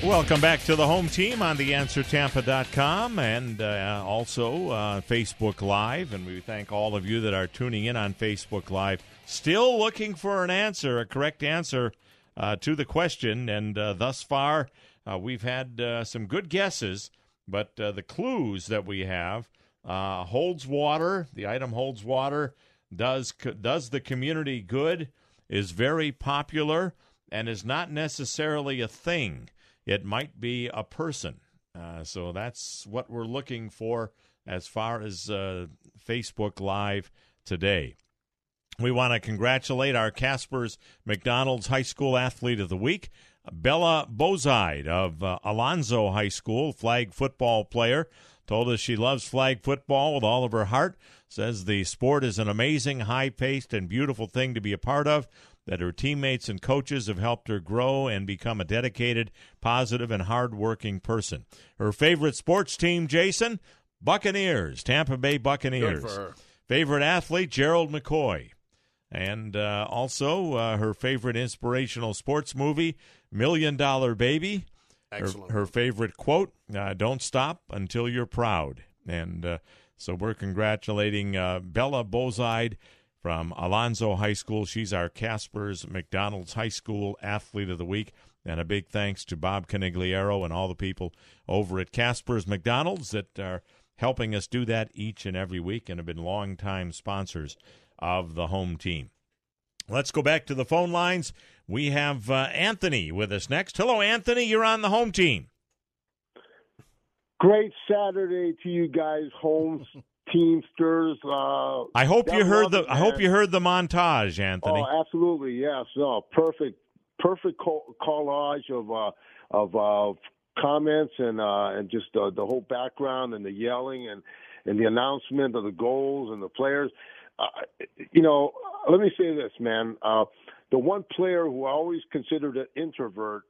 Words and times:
Welcome 0.02 0.40
back 0.40 0.64
to 0.64 0.76
the 0.76 0.86
home 0.86 1.08
team 1.08 1.42
on 1.42 1.58
theanswertampa.com 1.58 3.18
and 3.18 3.60
uh, 3.60 4.02
also 4.06 4.70
uh, 4.70 5.00
Facebook 5.02 5.60
Live. 5.60 6.14
And 6.14 6.24
we 6.24 6.40
thank 6.40 6.72
all 6.72 6.96
of 6.96 7.04
you 7.04 7.20
that 7.20 7.34
are 7.34 7.46
tuning 7.46 7.84
in 7.84 7.98
on 7.98 8.14
Facebook 8.14 8.70
Live. 8.70 9.02
still 9.26 9.78
looking 9.78 10.14
for 10.14 10.42
an 10.42 10.48
answer, 10.48 10.98
a 10.98 11.04
correct 11.04 11.42
answer 11.42 11.92
uh, 12.34 12.56
to 12.56 12.74
the 12.74 12.86
question. 12.86 13.50
And 13.50 13.76
uh, 13.76 13.92
thus 13.92 14.22
far, 14.22 14.70
uh, 15.06 15.18
we've 15.18 15.42
had 15.42 15.78
uh, 15.78 16.04
some 16.04 16.24
good 16.24 16.48
guesses, 16.48 17.10
but 17.46 17.76
the 17.76 18.02
clues 18.02 18.68
that 18.68 18.86
we 18.86 19.00
have 19.00 19.50
holds 19.84 20.66
water. 20.66 21.28
The 21.34 21.46
item 21.46 21.72
holds 21.72 22.02
water. 22.02 22.54
Does 22.94 23.32
does 23.60 23.90
the 23.90 24.00
community 24.00 24.60
good? 24.60 25.08
Is 25.48 25.72
very 25.72 26.12
popular 26.12 26.94
and 27.30 27.48
is 27.48 27.64
not 27.64 27.90
necessarily 27.90 28.80
a 28.80 28.88
thing. 28.88 29.48
It 29.86 30.04
might 30.04 30.40
be 30.40 30.68
a 30.68 30.84
person. 30.84 31.40
Uh, 31.78 32.04
so 32.04 32.32
that's 32.32 32.86
what 32.86 33.10
we're 33.10 33.24
looking 33.24 33.70
for 33.70 34.12
as 34.46 34.66
far 34.66 35.00
as 35.00 35.30
uh, 35.30 35.66
Facebook 36.06 36.60
Live 36.60 37.10
today. 37.44 37.94
We 38.78 38.90
want 38.90 39.12
to 39.12 39.20
congratulate 39.20 39.94
our 39.94 40.10
Casper's 40.10 40.78
McDonald's 41.04 41.66
High 41.66 41.82
School 41.82 42.16
Athlete 42.16 42.60
of 42.60 42.68
the 42.68 42.76
Week, 42.76 43.10
Bella 43.52 44.08
Bozide 44.10 44.86
of 44.86 45.22
uh, 45.22 45.38
Alonso 45.44 46.10
High 46.10 46.28
School, 46.28 46.72
flag 46.72 47.12
football 47.12 47.64
player. 47.64 48.08
Told 48.46 48.68
us 48.68 48.80
she 48.80 48.96
loves 48.96 49.28
flag 49.28 49.62
football 49.62 50.14
with 50.14 50.24
all 50.24 50.44
of 50.44 50.52
her 50.52 50.66
heart. 50.66 50.96
Says 51.30 51.64
the 51.64 51.84
sport 51.84 52.24
is 52.24 52.40
an 52.40 52.48
amazing, 52.48 53.00
high 53.00 53.30
paced, 53.30 53.72
and 53.72 53.88
beautiful 53.88 54.26
thing 54.26 54.52
to 54.52 54.60
be 54.60 54.72
a 54.72 54.78
part 54.78 55.06
of. 55.06 55.28
That 55.64 55.78
her 55.80 55.92
teammates 55.92 56.48
and 56.48 56.60
coaches 56.60 57.06
have 57.06 57.18
helped 57.18 57.46
her 57.46 57.60
grow 57.60 58.08
and 58.08 58.26
become 58.26 58.60
a 58.60 58.64
dedicated, 58.64 59.30
positive, 59.60 60.10
and 60.10 60.24
hard-working 60.24 60.98
person. 60.98 61.44
Her 61.78 61.92
favorite 61.92 62.34
sports 62.34 62.76
team, 62.76 63.06
Jason, 63.06 63.60
Buccaneers, 64.02 64.82
Tampa 64.82 65.16
Bay 65.16 65.38
Buccaneers. 65.38 66.02
Her. 66.16 66.34
Favorite 66.66 67.04
athlete, 67.04 67.50
Gerald 67.50 67.92
McCoy. 67.92 68.50
And 69.12 69.54
uh, 69.54 69.86
also 69.88 70.54
uh, 70.54 70.76
her 70.78 70.94
favorite 70.94 71.36
inspirational 71.36 72.14
sports 72.14 72.56
movie, 72.56 72.96
Million 73.30 73.76
Dollar 73.76 74.16
Baby. 74.16 74.64
Her- 75.12 75.18
Excellent. 75.18 75.52
Her, 75.52 75.66
favorite 75.66 76.16
quote, 76.16 76.52
uh, 76.74 76.94
Don't 76.94 77.22
stop 77.22 77.62
until 77.70 78.08
you're 78.08 78.26
proud. 78.26 78.82
And 79.06 79.44
uh, 79.44 79.58
so 80.00 80.14
we're 80.14 80.32
congratulating 80.32 81.36
uh, 81.36 81.60
Bella 81.60 82.04
Bozide 82.04 82.76
from 83.20 83.52
Alonso 83.52 84.14
High 84.16 84.32
School. 84.32 84.64
She's 84.64 84.94
our 84.94 85.10
Casper's 85.10 85.86
McDonald's 85.86 86.54
High 86.54 86.70
School 86.70 87.18
Athlete 87.22 87.68
of 87.68 87.76
the 87.76 87.84
Week. 87.84 88.12
And 88.42 88.58
a 88.58 88.64
big 88.64 88.88
thanks 88.88 89.26
to 89.26 89.36
Bob 89.36 89.66
Canigliaro 89.66 90.42
and 90.42 90.54
all 90.54 90.68
the 90.68 90.74
people 90.74 91.12
over 91.46 91.78
at 91.78 91.92
Casper's 91.92 92.46
McDonald's 92.46 93.10
that 93.10 93.38
are 93.38 93.62
helping 93.96 94.34
us 94.34 94.46
do 94.46 94.64
that 94.64 94.90
each 94.94 95.26
and 95.26 95.36
every 95.36 95.60
week 95.60 95.90
and 95.90 95.98
have 95.98 96.06
been 96.06 96.24
longtime 96.24 96.92
sponsors 96.92 97.58
of 97.98 98.34
the 98.34 98.46
home 98.46 98.78
team. 98.78 99.10
Let's 99.86 100.10
go 100.10 100.22
back 100.22 100.46
to 100.46 100.54
the 100.54 100.64
phone 100.64 100.92
lines. 100.92 101.34
We 101.68 101.90
have 101.90 102.30
uh, 102.30 102.48
Anthony 102.54 103.12
with 103.12 103.30
us 103.30 103.50
next. 103.50 103.76
Hello, 103.76 104.00
Anthony. 104.00 104.44
You're 104.44 104.64
on 104.64 104.80
the 104.80 104.88
home 104.88 105.12
team. 105.12 105.48
Great 107.40 107.72
Saturday 107.90 108.54
to 108.62 108.68
you 108.68 108.86
guys, 108.86 109.24
home 109.40 109.84
teamsters. 110.32 111.18
Uh, 111.24 111.84
I 111.94 112.04
hope 112.04 112.30
you 112.30 112.44
heard 112.44 112.70
the. 112.70 112.80
it, 112.80 112.86
I 112.88 112.98
hope 112.98 113.18
you 113.18 113.30
heard 113.30 113.50
the 113.50 113.60
montage, 113.60 114.38
Anthony. 114.38 114.84
Oh, 114.86 115.00
absolutely, 115.00 115.54
yes. 115.54 115.86
No, 115.96 116.20
perfect, 116.32 116.78
perfect 117.18 117.58
co- 117.58 117.96
collage 118.02 118.70
of 118.70 118.90
uh, 118.92 119.10
of 119.52 119.74
uh, 119.74 120.18
comments 120.60 121.14
and 121.16 121.40
uh, 121.40 121.70
and 121.70 121.90
just 121.90 122.14
uh, 122.14 122.28
the 122.28 122.44
whole 122.44 122.66
background 122.68 123.32
and 123.32 123.42
the 123.42 123.50
yelling 123.50 124.10
and 124.10 124.22
and 124.66 124.78
the 124.78 124.84
announcement 124.84 125.56
of 125.56 125.64
the 125.64 125.72
goals 125.72 126.32
and 126.32 126.42
the 126.42 126.48
players. 126.50 126.90
Uh, 127.38 127.46
you 128.12 128.20
know, 128.20 128.52
let 128.90 129.00
me 129.00 129.10
say 129.16 129.34
this, 129.34 129.52
man. 129.58 129.96
Uh, 130.02 130.26
the 130.70 130.78
one 130.78 131.06
player 131.16 131.44
who 131.44 131.64
I 131.64 131.70
always 131.70 132.02
considered 132.12 132.58
an 132.58 132.66
introvert. 132.76 133.44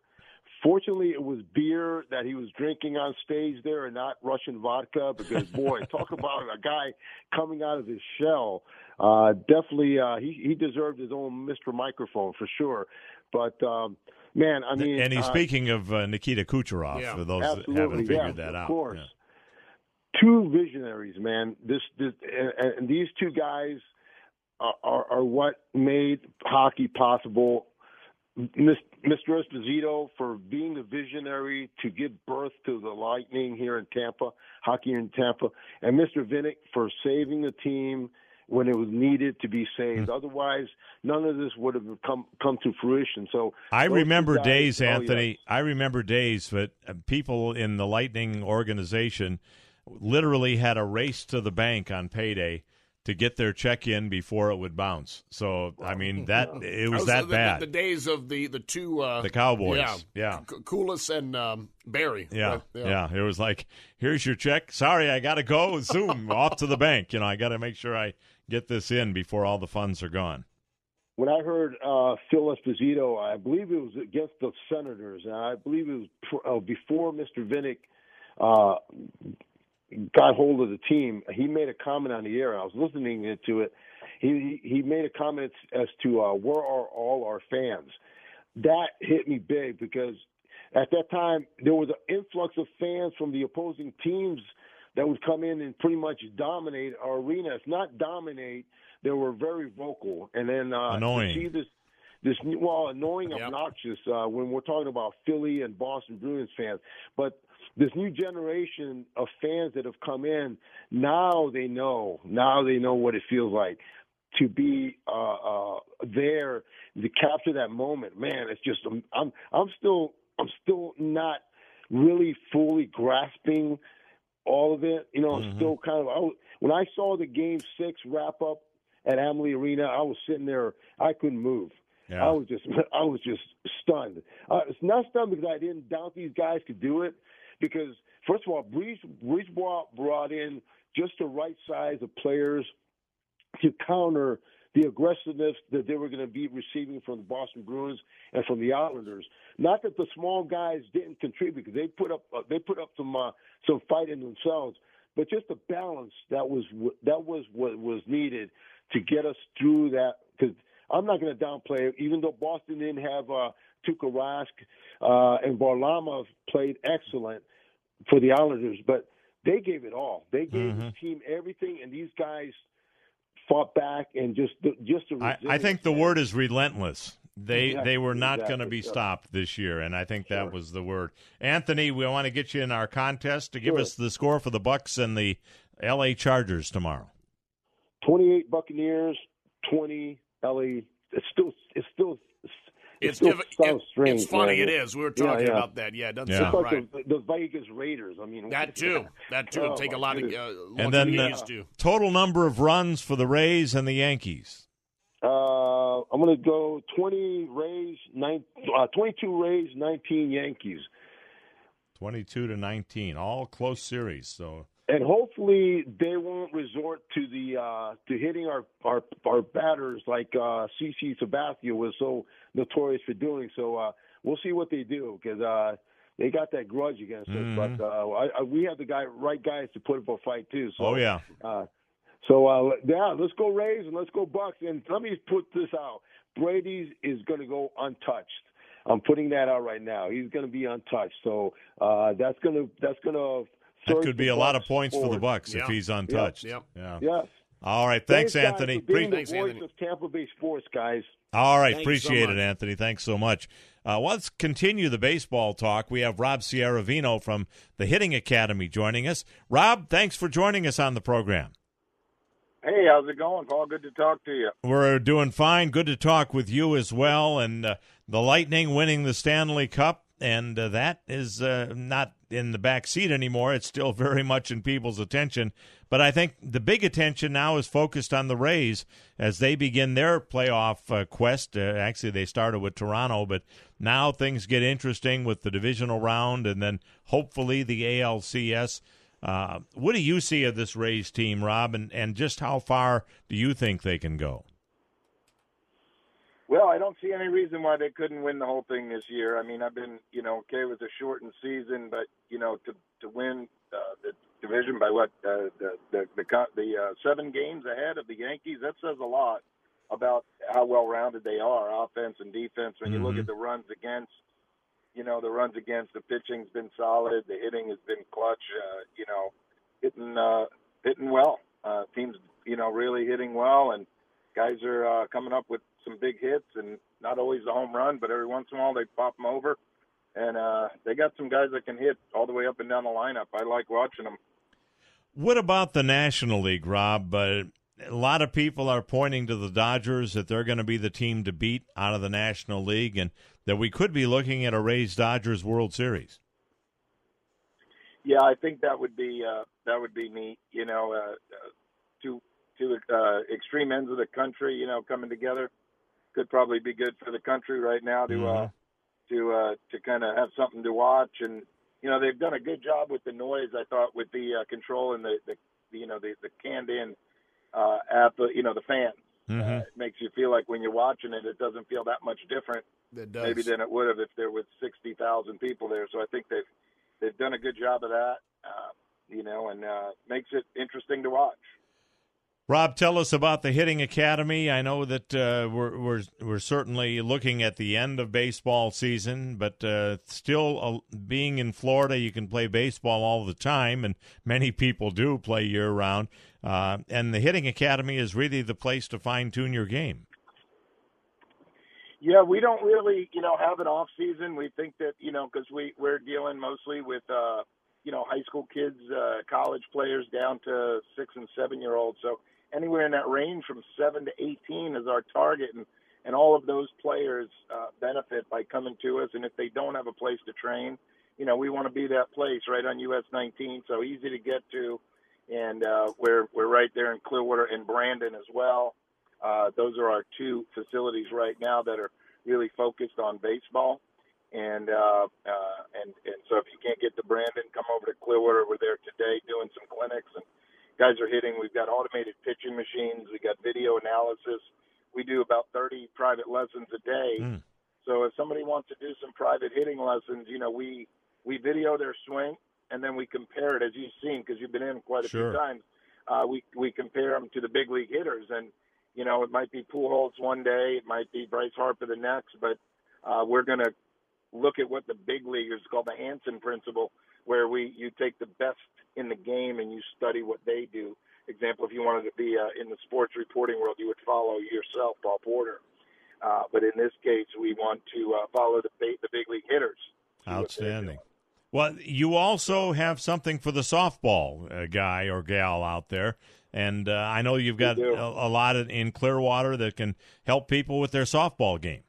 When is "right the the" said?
196.73-197.19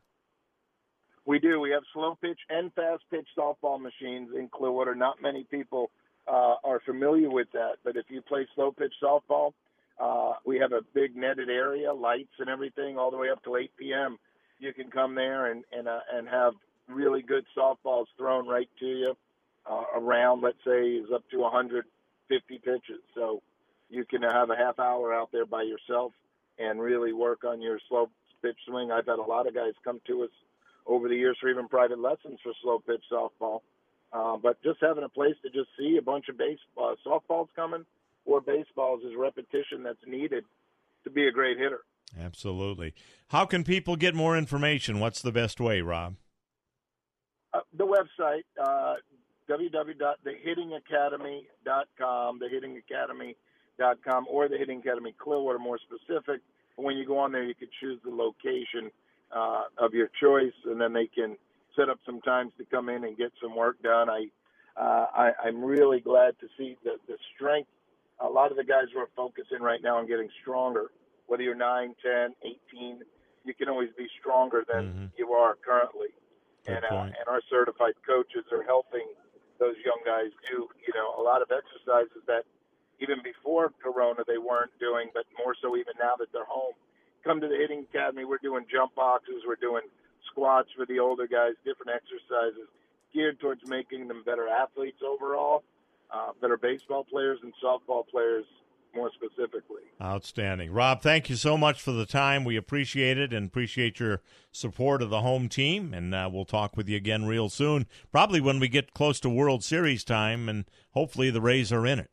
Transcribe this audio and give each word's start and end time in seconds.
We 1.25 1.39
do. 1.39 1.59
We 1.59 1.71
have 1.71 1.83
slow 1.93 2.17
pitch 2.21 2.39
and 2.49 2.73
fast 2.73 3.03
pitch 3.11 3.27
softball 3.37 3.79
machines 3.79 4.29
in 4.35 4.49
Clearwater. 4.49 4.95
Not 4.95 5.21
many 5.21 5.43
people 5.43 5.91
uh, 6.27 6.55
are 6.63 6.81
familiar 6.85 7.29
with 7.29 7.47
that, 7.53 7.75
but 7.83 7.95
if 7.95 8.05
you 8.09 8.21
play 8.21 8.47
slow 8.55 8.71
pitch 8.71 8.93
softball, 9.03 9.53
uh, 9.99 10.33
we 10.45 10.57
have 10.57 10.71
a 10.71 10.81
big 10.95 11.15
netted 11.15 11.49
area, 11.49 11.93
lights 11.93 12.33
and 12.39 12.49
everything, 12.49 12.97
all 12.97 13.11
the 13.11 13.17
way 13.17 13.29
up 13.29 13.43
to 13.43 13.55
8 13.55 13.71
p.m. 13.77 14.17
You 14.59 14.73
can 14.73 14.89
come 14.89 15.15
there 15.15 15.51
and 15.51 15.63
and 15.71 15.87
uh, 15.87 15.99
and 16.11 16.27
have 16.27 16.53
really 16.87 17.21
good 17.21 17.45
softballs 17.57 18.05
thrown 18.17 18.47
right 18.47 18.69
to 18.79 18.85
you. 18.85 19.17
Uh, 19.69 19.83
around, 19.95 20.41
let's 20.41 20.57
say, 20.65 20.87
is 20.93 21.05
up 21.13 21.23
to 21.29 21.37
150 21.37 22.57
pitches. 22.57 22.99
So 23.13 23.43
you 23.91 24.05
can 24.05 24.23
have 24.23 24.49
a 24.49 24.55
half 24.55 24.79
hour 24.79 25.13
out 25.13 25.29
there 25.31 25.45
by 25.45 25.61
yourself 25.61 26.13
and 26.57 26.81
really 26.81 27.13
work 27.13 27.43
on 27.43 27.61
your 27.61 27.79
slow 27.87 28.09
pitch 28.41 28.57
swing. 28.67 28.91
I've 28.91 29.05
had 29.05 29.19
a 29.19 29.21
lot 29.21 29.47
of 29.47 29.53
guys 29.53 29.73
come 29.83 30.01
to 30.07 30.23
us 30.23 30.31
over 30.85 31.07
the 31.07 31.15
years 31.15 31.37
for 31.39 31.49
even 31.49 31.67
private 31.67 31.99
lessons 31.99 32.39
for 32.43 32.53
slow 32.61 32.79
pitch 32.79 33.03
softball. 33.11 33.61
Uh, 34.13 34.37
but 34.37 34.61
just 34.61 34.79
having 34.81 35.03
a 35.03 35.09
place 35.09 35.35
to 35.41 35.49
just 35.49 35.69
see 35.79 35.97
a 35.97 36.01
bunch 36.01 36.27
of 36.29 36.37
base 36.37 36.59
uh, 36.77 36.95
softballs 37.05 37.47
coming 37.55 37.85
or 38.25 38.41
baseballs 38.41 39.03
is 39.03 39.15
repetition 39.17 39.83
that's 39.83 40.05
needed 40.05 40.43
to 41.03 41.09
be 41.09 41.27
a 41.27 41.31
great 41.31 41.57
hitter. 41.57 41.81
Absolutely. 42.19 42.93
How 43.29 43.45
can 43.45 43.63
people 43.63 43.95
get 43.95 44.13
more 44.13 44.37
information? 44.37 44.99
What's 44.99 45.21
the 45.21 45.31
best 45.31 45.61
way, 45.61 45.81
Rob? 45.81 46.15
Uh, 47.53 47.59
the 47.77 47.85
website, 47.85 48.43
uh, 48.61 48.95
www.thehittingacademy.com, 49.49 52.39
thehittingacademy.com, 52.39 54.25
or 54.29 54.47
the 54.47 54.57
Hitting 54.57 54.79
Academy 54.79 55.13
Clearwater, 55.17 55.59
more 55.59 55.77
specific. 55.79 56.41
When 56.75 56.95
you 56.97 57.05
go 57.05 57.19
on 57.19 57.31
there, 57.31 57.43
you 57.43 57.55
can 57.55 57.69
choose 57.79 57.99
the 58.03 58.11
location 58.11 58.91
uh, 59.33 59.63
of 59.77 59.93
your 59.93 60.09
choice, 60.21 60.53
and 60.65 60.79
then 60.79 60.93
they 60.93 61.07
can 61.07 61.37
set 61.75 61.89
up 61.89 61.99
some 62.05 62.21
times 62.21 62.51
to 62.57 62.65
come 62.65 62.89
in 62.89 63.03
and 63.03 63.17
get 63.17 63.31
some 63.41 63.55
work 63.55 63.81
done. 63.81 64.09
I, 64.09 64.25
uh, 64.77 65.05
I 65.13 65.31
I'm 65.45 65.63
really 65.63 65.99
glad 65.99 66.39
to 66.39 66.47
see 66.57 66.77
the 66.83 66.97
the 67.07 67.17
strength. 67.35 67.69
A 68.19 68.27
lot 68.29 68.51
of 68.51 68.57
the 68.57 68.63
guys 68.63 68.85
who 68.93 68.99
are 68.99 69.09
focusing 69.15 69.61
right 69.61 69.81
now 69.81 69.97
on 69.97 70.07
getting 70.07 70.29
stronger, 70.41 70.91
whether 71.25 71.41
you're 71.41 71.55
9, 71.55 71.95
10, 72.03 72.35
18, 72.77 73.01
you 73.45 73.53
can 73.55 73.67
always 73.67 73.89
be 73.97 74.07
stronger 74.19 74.63
than 74.71 75.09
you 75.17 75.31
are 75.33 75.55
currently. 75.65 76.13
And, 76.67 76.85
uh, 76.85 76.89
and 77.17 77.25
our 77.27 77.41
certified 77.49 77.95
coaches 78.05 78.45
are 78.51 78.61
helping 78.61 79.07
those 79.57 79.73
young 79.85 80.01
guys 80.05 80.29
do, 80.49 80.69
you 80.85 80.93
know, 80.93 81.17
a 81.17 81.23
lot 81.23 81.41
of 81.41 81.49
exercises 81.49 82.21
that 82.27 82.45
even 82.99 83.17
before 83.23 83.73
Corona 83.81 84.21
they 84.27 84.37
weren't 84.37 84.71
doing, 84.79 85.09
but 85.13 85.25
more 85.37 85.55
so 85.59 85.75
even 85.75 85.93
now 85.99 86.13
that 86.17 86.27
they're 86.31 86.45
home. 86.45 86.73
Come 87.23 87.41
to 87.41 87.47
the 87.47 87.55
hitting 87.55 87.85
academy. 87.93 88.25
We're 88.25 88.41
doing 88.41 88.65
jump 88.71 88.95
boxes. 88.95 89.43
We're 89.45 89.61
doing 89.61 89.83
squats 90.31 90.69
for 90.75 90.85
the 90.85 90.99
older 90.99 91.27
guys, 91.27 91.53
different 91.65 91.91
exercises 91.93 92.67
geared 93.13 93.39
towards 93.39 93.61
making 93.67 94.07
them 94.07 94.23
better 94.25 94.47
athletes 94.47 94.99
overall, 95.05 95.63
uh, 96.13 96.31
better 96.41 96.57
baseball 96.57 97.03
players 97.03 97.39
and 97.43 97.53
softball 97.63 98.07
players 98.07 98.45
more 98.95 99.09
specifically. 99.15 99.83
Outstanding. 100.01 100.71
Rob, 100.71 101.01
thank 101.01 101.29
you 101.29 101.35
so 101.35 101.57
much 101.57 101.81
for 101.81 101.91
the 101.91 102.05
time. 102.05 102.43
We 102.43 102.57
appreciate 102.57 103.17
it 103.17 103.31
and 103.31 103.47
appreciate 103.47 103.99
your 103.99 104.21
support 104.51 105.01
of 105.01 105.09
the 105.09 105.21
home 105.21 105.47
team. 105.47 105.93
And 105.93 106.13
uh, 106.13 106.29
we'll 106.31 106.45
talk 106.45 106.75
with 106.75 106.89
you 106.89 106.97
again 106.97 107.25
real 107.25 107.49
soon, 107.49 107.87
probably 108.11 108.41
when 108.41 108.59
we 108.59 108.67
get 108.67 108.93
close 108.93 109.19
to 109.21 109.29
World 109.29 109.63
Series 109.63 110.03
time, 110.03 110.49
and 110.49 110.65
hopefully 110.91 111.29
the 111.29 111.41
Rays 111.41 111.71
are 111.71 111.85
in 111.85 111.99
it. 111.99 112.09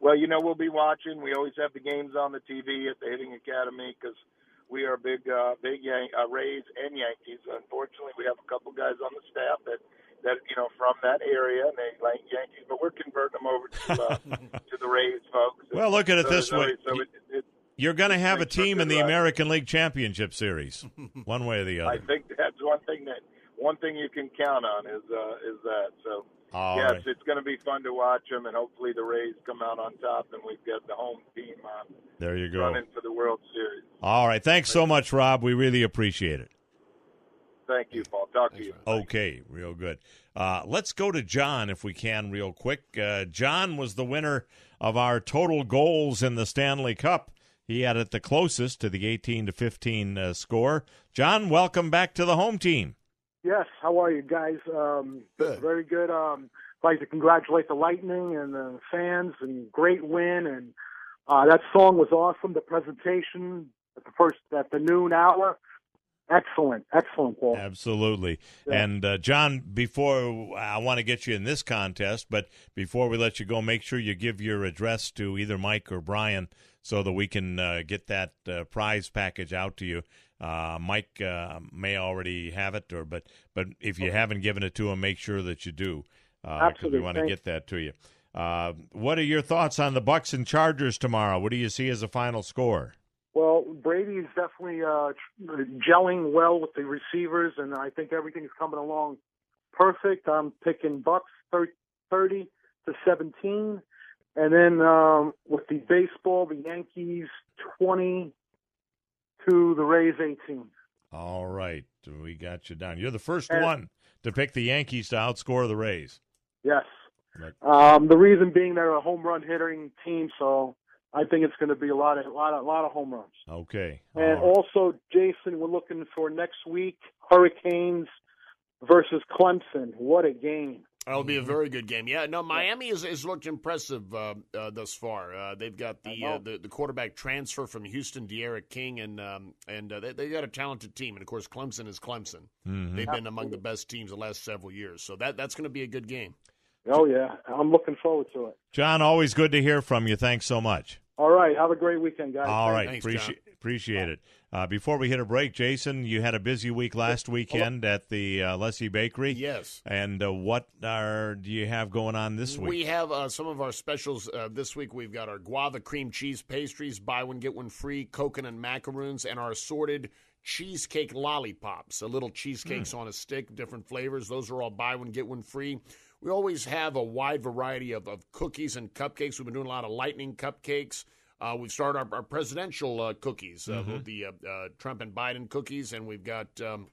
Well, 0.00 0.16
you 0.16 0.26
know, 0.26 0.40
we'll 0.40 0.54
be 0.54 0.68
watching. 0.68 1.20
We 1.20 1.34
always 1.34 1.54
have 1.58 1.72
the 1.72 1.80
games 1.80 2.14
on 2.16 2.32
the 2.32 2.38
TV 2.40 2.88
at 2.90 3.00
the 3.00 3.10
Hitting 3.10 3.34
Academy 3.34 3.96
because 4.00 4.16
we 4.70 4.84
are 4.84 4.96
big, 4.96 5.28
uh, 5.28 5.54
big 5.62 5.82
Yan- 5.82 6.08
uh, 6.18 6.28
Rays 6.28 6.62
and 6.84 6.96
Yankees. 6.96 7.40
Unfortunately, 7.50 8.12
we 8.16 8.24
have 8.24 8.36
a 8.38 8.48
couple 8.48 8.70
guys 8.72 8.94
on 9.02 9.10
the 9.14 9.22
staff 9.30 9.58
that, 9.66 9.78
that 10.22 10.36
you 10.48 10.56
know, 10.56 10.68
from 10.78 10.94
that 11.02 11.20
area, 11.22 11.64
and 11.66 11.76
they 11.76 11.90
like 12.02 12.20
Yankees, 12.30 12.64
but 12.68 12.80
we're 12.80 12.90
converting 12.92 13.38
them 13.42 13.46
over 13.50 13.66
to 13.68 14.02
uh, 14.02 14.36
to 14.70 14.76
the 14.80 14.86
Rays 14.86 15.20
folks. 15.32 15.64
Well, 15.72 15.90
look 15.90 16.08
at 16.08 16.18
it 16.18 16.26
So- 16.26 16.30
this 16.34 16.52
way. 16.52 16.76
So 16.86 17.00
it, 17.00 17.08
it, 17.30 17.44
You're 17.76 17.94
going 17.94 18.10
to 18.10 18.18
have 18.18 18.40
a 18.40 18.46
team 18.46 18.80
in 18.80 18.88
the 18.88 18.96
ride. 18.96 19.04
American 19.04 19.48
League 19.48 19.66
Championship 19.66 20.32
Series, 20.34 20.84
one 21.24 21.44
way 21.46 21.60
or 21.60 21.64
the 21.64 21.80
other. 21.80 21.90
I 21.90 21.98
think 21.98 22.26
that's 22.36 22.56
one 22.62 22.78
thing 22.86 23.04
that 23.06 23.20
one 23.58 23.76
thing 23.76 23.96
you 23.96 24.08
can 24.08 24.28
count 24.38 24.64
on 24.64 24.86
is 24.86 25.02
uh, 25.10 25.32
is 25.50 25.58
that. 25.64 25.88
So 26.04 26.24
All 26.52 26.76
yes, 26.76 26.92
right. 26.92 27.02
it's 27.06 27.22
going 27.24 27.36
to 27.38 27.42
be 27.44 27.56
fun 27.64 27.82
to 27.82 27.92
watch 27.92 28.22
them, 28.30 28.46
and 28.46 28.56
hopefully 28.56 28.92
the 28.94 29.02
Rays 29.02 29.34
come 29.44 29.62
out 29.62 29.78
on 29.78 29.96
top, 29.98 30.28
and 30.32 30.42
we've 30.46 30.64
got 30.66 30.86
the 30.86 30.94
home 30.94 31.18
team 31.34 31.54
uh, 31.64 31.84
There 32.18 32.36
you 32.36 32.48
go. 32.48 32.60
running 32.60 32.86
for 32.94 33.00
the 33.02 33.12
World 33.12 33.40
Series. 33.54 33.84
All 34.02 34.26
right. 34.28 34.42
Thanks 34.42 34.70
so 34.70 34.86
much, 34.86 35.12
Rob. 35.12 35.42
We 35.42 35.54
really 35.54 35.82
appreciate 35.82 36.40
it. 36.40 36.50
Thank 37.66 37.88
you, 37.90 38.02
Paul. 38.10 38.28
Talk 38.32 38.54
to 38.56 38.64
you. 38.64 38.72
Okay, 38.86 39.42
real 39.46 39.74
good. 39.74 39.98
Uh, 40.34 40.62
let's 40.64 40.92
go 40.92 41.10
to 41.12 41.20
John 41.22 41.68
if 41.68 41.84
we 41.84 41.92
can, 41.92 42.30
real 42.30 42.52
quick. 42.52 42.82
Uh, 42.98 43.26
John 43.26 43.76
was 43.76 43.94
the 43.94 44.04
winner 44.06 44.46
of 44.80 44.96
our 44.96 45.20
total 45.20 45.64
goals 45.64 46.22
in 46.22 46.34
the 46.34 46.46
Stanley 46.46 46.94
Cup. 46.94 47.30
He 47.66 47.82
had 47.82 47.98
it 47.98 48.10
the 48.10 48.20
closest 48.20 48.80
to 48.80 48.88
the 48.88 49.06
18 49.06 49.44
to 49.46 49.52
15 49.52 50.16
uh, 50.16 50.32
score. 50.32 50.86
John, 51.12 51.50
welcome 51.50 51.90
back 51.90 52.14
to 52.14 52.24
the 52.24 52.36
home 52.36 52.58
team. 52.58 52.94
Yes, 53.48 53.64
how 53.80 53.98
are 53.98 54.10
you 54.10 54.20
guys? 54.20 54.58
Um, 54.70 55.22
Very 55.58 55.82
good. 55.82 56.10
Um, 56.10 56.50
I'd 56.84 56.86
like 56.86 57.00
to 57.00 57.06
congratulate 57.06 57.66
the 57.66 57.74
Lightning 57.74 58.36
and 58.36 58.52
the 58.52 58.78
fans, 58.90 59.32
and 59.40 59.72
great 59.72 60.04
win. 60.04 60.46
And 60.46 60.74
uh, 61.26 61.46
that 61.46 61.62
song 61.72 61.96
was 61.96 62.08
awesome. 62.12 62.52
The 62.52 62.60
presentation 62.60 63.70
at 63.96 64.04
the 64.04 64.10
first 64.18 64.36
at 64.54 64.70
the 64.70 64.78
noon 64.78 65.14
hour, 65.14 65.58
excellent, 66.30 66.84
excellent, 66.92 67.40
Paul. 67.40 67.56
Absolutely. 67.56 68.38
And 68.70 69.02
uh, 69.02 69.16
John, 69.16 69.62
before 69.72 70.58
I 70.58 70.76
want 70.76 70.98
to 70.98 71.02
get 71.02 71.26
you 71.26 71.34
in 71.34 71.44
this 71.44 71.62
contest, 71.62 72.26
but 72.28 72.50
before 72.74 73.08
we 73.08 73.16
let 73.16 73.40
you 73.40 73.46
go, 73.46 73.62
make 73.62 73.82
sure 73.82 73.98
you 73.98 74.14
give 74.14 74.42
your 74.42 74.66
address 74.66 75.10
to 75.12 75.38
either 75.38 75.56
Mike 75.56 75.90
or 75.90 76.02
Brian 76.02 76.48
so 76.82 77.02
that 77.02 77.12
we 77.12 77.26
can 77.26 77.58
uh, 77.58 77.82
get 77.86 78.08
that 78.08 78.34
uh, 78.46 78.64
prize 78.64 79.08
package 79.08 79.54
out 79.54 79.78
to 79.78 79.86
you. 79.86 80.02
Uh, 80.40 80.78
Mike 80.80 81.20
uh, 81.20 81.58
may 81.72 81.96
already 81.96 82.50
have 82.50 82.74
it, 82.74 82.92
or 82.92 83.04
but 83.04 83.24
but 83.54 83.66
if 83.80 83.98
you 83.98 84.12
haven't 84.12 84.40
given 84.40 84.62
it 84.62 84.74
to 84.76 84.90
him, 84.90 85.00
make 85.00 85.18
sure 85.18 85.42
that 85.42 85.66
you 85.66 85.72
do, 85.72 86.04
because 86.42 86.92
we 86.92 87.00
want 87.00 87.18
to 87.18 87.26
get 87.26 87.44
that 87.44 87.66
to 87.68 87.78
you. 87.78 87.92
Uh, 88.34 88.74
what 88.92 89.18
are 89.18 89.24
your 89.24 89.42
thoughts 89.42 89.78
on 89.78 89.94
the 89.94 90.02
Bucs 90.02 90.32
and 90.32 90.46
Chargers 90.46 90.96
tomorrow? 90.98 91.40
What 91.40 91.50
do 91.50 91.56
you 91.56 91.68
see 91.68 91.88
as 91.88 92.02
a 92.02 92.08
final 92.08 92.42
score? 92.42 92.94
Well, 93.34 93.64
Brady 93.82 94.14
is 94.14 94.26
definitely 94.36 94.82
uh, 94.82 95.12
gelling 95.88 96.32
well 96.32 96.60
with 96.60 96.70
the 96.74 96.84
receivers, 96.84 97.54
and 97.56 97.74
I 97.74 97.90
think 97.90 98.12
everything's 98.12 98.50
coming 98.58 98.78
along 98.78 99.16
perfect. 99.72 100.28
I'm 100.28 100.52
picking 100.62 101.02
Bucs 101.02 101.20
30 102.10 102.48
to 102.86 102.92
17, 103.06 103.82
and 104.36 104.52
then 104.52 104.80
um, 104.80 105.32
with 105.48 105.66
the 105.68 105.82
baseball, 105.88 106.46
the 106.46 106.56
Yankees 106.56 107.28
20 107.80 108.32
to 109.48 109.74
the 109.74 109.82
Rays 109.84 110.14
18. 110.20 110.64
All 111.12 111.46
right, 111.46 111.84
we 112.22 112.34
got 112.34 112.68
you 112.68 112.76
down. 112.76 112.98
You're 112.98 113.10
the 113.10 113.18
first 113.18 113.50
And- 113.50 113.64
one 113.64 113.88
to 114.22 114.32
pick 114.32 114.52
the 114.52 114.62
Yankees 114.62 115.08
to 115.08 115.16
outscore 115.16 115.66
the 115.68 115.76
Rays. 115.76 116.20
Yes. 116.62 116.84
Right. 117.38 117.52
Um, 117.62 118.08
the 118.08 118.16
reason 118.18 118.50
being 118.52 118.74
they're 118.74 118.94
a 118.94 119.00
home 119.00 119.22
run 119.22 119.42
hitting 119.42 119.92
team, 120.04 120.28
so 120.38 120.74
I 121.14 121.24
think 121.24 121.44
it's 121.44 121.54
going 121.60 121.68
to 121.68 121.76
be 121.76 121.88
a 121.88 121.94
lot 121.94 122.18
of 122.18 122.26
a 122.26 122.30
lot 122.30 122.52
of, 122.52 122.64
lot 122.64 122.84
of 122.84 122.90
home 122.92 123.14
runs. 123.14 123.32
Okay. 123.48 124.02
And 124.16 124.38
also, 124.40 124.94
Jason, 125.12 125.58
we're 125.60 125.68
looking 125.68 126.04
for 126.14 126.30
next 126.30 126.66
week 126.66 126.98
Hurricanes 127.30 128.08
versus 128.82 129.22
Clemson. 129.30 129.94
What 129.96 130.24
a 130.24 130.32
game! 130.32 130.82
That'll 131.08 131.24
be 131.24 131.36
a 131.36 131.42
very 131.42 131.70
good 131.70 131.86
game. 131.86 132.06
Yeah, 132.06 132.26
no, 132.26 132.42
Miami 132.42 132.90
has, 132.90 133.02
has 133.02 133.24
looked 133.24 133.46
impressive 133.46 134.14
uh, 134.14 134.34
uh, 134.52 134.68
thus 134.70 134.92
far. 134.92 135.34
Uh, 135.34 135.54
they've 135.54 135.74
got 135.74 136.02
the, 136.02 136.22
uh, 136.22 136.38
the 136.38 136.58
the 136.58 136.68
quarterback 136.68 137.16
transfer 137.16 137.66
from 137.66 137.84
Houston, 137.84 138.26
D'Eriq 138.26 138.68
King, 138.68 139.00
and 139.00 139.18
um, 139.18 139.54
and 139.66 139.90
uh, 139.90 140.00
they 140.00 140.12
they 140.12 140.28
got 140.28 140.44
a 140.44 140.48
talented 140.48 140.94
team. 140.94 141.14
And 141.14 141.22
of 141.22 141.26
course, 141.26 141.48
Clemson 141.48 141.88
is 141.88 141.98
Clemson. 141.98 142.42
Mhm. 142.68 142.94
They've 142.94 143.06
been 143.06 143.26
among 143.26 143.48
the 143.48 143.56
best 143.56 143.88
teams 143.88 144.10
the 144.10 144.16
last 144.16 144.44
several 144.44 144.70
years. 144.70 145.02
So 145.02 145.16
that 145.16 145.38
that's 145.38 145.54
going 145.54 145.64
to 145.64 145.70
be 145.70 145.82
a 145.82 145.86
good 145.86 146.08
game. 146.08 146.34
Oh 146.90 147.06
yeah, 147.06 147.36
I'm 147.46 147.70
looking 147.70 147.96
forward 148.02 148.26
to 148.34 148.48
it. 148.48 148.58
John, 148.72 149.00
always 149.00 149.32
good 149.32 149.52
to 149.52 149.62
hear 149.62 149.80
from 149.80 150.06
you. 150.08 150.14
Thanks 150.16 150.44
so 150.44 150.60
much. 150.60 151.00
All 151.16 151.30
right, 151.30 151.56
have 151.56 151.70
a 151.70 151.76
great 151.76 152.02
weekend, 152.02 152.34
guys. 152.34 152.46
All 152.46 152.70
right, 152.70 152.86
Thanks. 152.86 153.02
appreciate 153.02 153.40
Appreciate 153.60 154.08
it. 154.08 154.20
Uh, 154.52 154.68
before 154.68 154.98
we 154.98 155.08
hit 155.08 155.18
a 155.18 155.24
break, 155.24 155.52
Jason, 155.52 156.04
you 156.06 156.22
had 156.22 156.32
a 156.32 156.38
busy 156.38 156.70
week 156.70 156.94
last 156.94 157.28
weekend 157.28 157.84
at 157.84 158.08
the 158.08 158.40
uh, 158.42 158.56
Lessie 158.56 158.90
Bakery. 158.90 159.32
Yes. 159.32 159.82
And 159.84 160.22
uh, 160.22 160.32
what 160.32 160.68
are 160.84 161.34
do 161.34 161.50
you 161.50 161.66
have 161.66 161.90
going 161.90 162.14
on 162.14 162.36
this 162.36 162.56
week? 162.56 162.68
We 162.70 162.84
have 162.84 163.10
uh, 163.10 163.28
some 163.28 163.48
of 163.48 163.60
our 163.60 163.72
specials 163.72 164.28
uh, 164.32 164.48
this 164.52 164.76
week. 164.76 164.94
We've 164.94 165.12
got 165.12 165.28
our 165.28 165.38
guava 165.38 165.80
cream 165.80 166.12
cheese 166.12 166.40
pastries, 166.40 167.00
buy 167.00 167.24
one 167.24 167.40
get 167.40 167.52
one 167.52 167.68
free, 167.68 168.04
coconut 168.04 168.54
macaroons, 168.54 169.24
and 169.24 169.40
our 169.40 169.50
assorted 169.50 170.10
cheesecake 170.44 171.12
lollipops. 171.12 172.02
A 172.02 172.06
little 172.06 172.30
cheesecakes 172.30 172.92
Hmm. 172.92 172.98
on 172.98 173.08
a 173.08 173.12
stick, 173.12 173.52
different 173.56 173.88
flavors. 173.88 174.28
Those 174.28 174.50
are 174.52 174.62
all 174.62 174.70
buy 174.70 174.94
one 174.94 175.10
get 175.10 175.26
one 175.26 175.42
free. 175.42 175.80
We 176.20 176.30
always 176.30 176.64
have 176.64 176.94
a 176.94 177.02
wide 177.02 177.42
variety 177.42 177.90
of, 177.90 178.06
of 178.06 178.22
cookies 178.30 178.76
and 178.76 178.94
cupcakes. 178.94 179.38
We've 179.38 179.46
been 179.46 179.54
doing 179.54 179.66
a 179.66 179.70
lot 179.70 179.84
of 179.84 179.90
lightning 179.90 180.36
cupcakes. 180.36 181.04
Uh, 181.40 181.56
we've 181.58 181.70
started 181.72 181.98
our, 182.00 182.08
our 182.12 182.22
presidential 182.22 183.00
uh, 183.00 183.14
cookies, 183.14 183.68
uh, 183.68 183.82
Mhm. 183.86 184.04
the 184.04 184.24
uh, 184.26 184.32
uh, 184.48 184.68
Trump 184.78 185.00
and 185.00 185.14
Biden 185.14 185.48
cookies, 185.48 185.92
and 185.92 186.06
we've 186.06 186.24
got 186.24 186.60
um, 186.60 186.88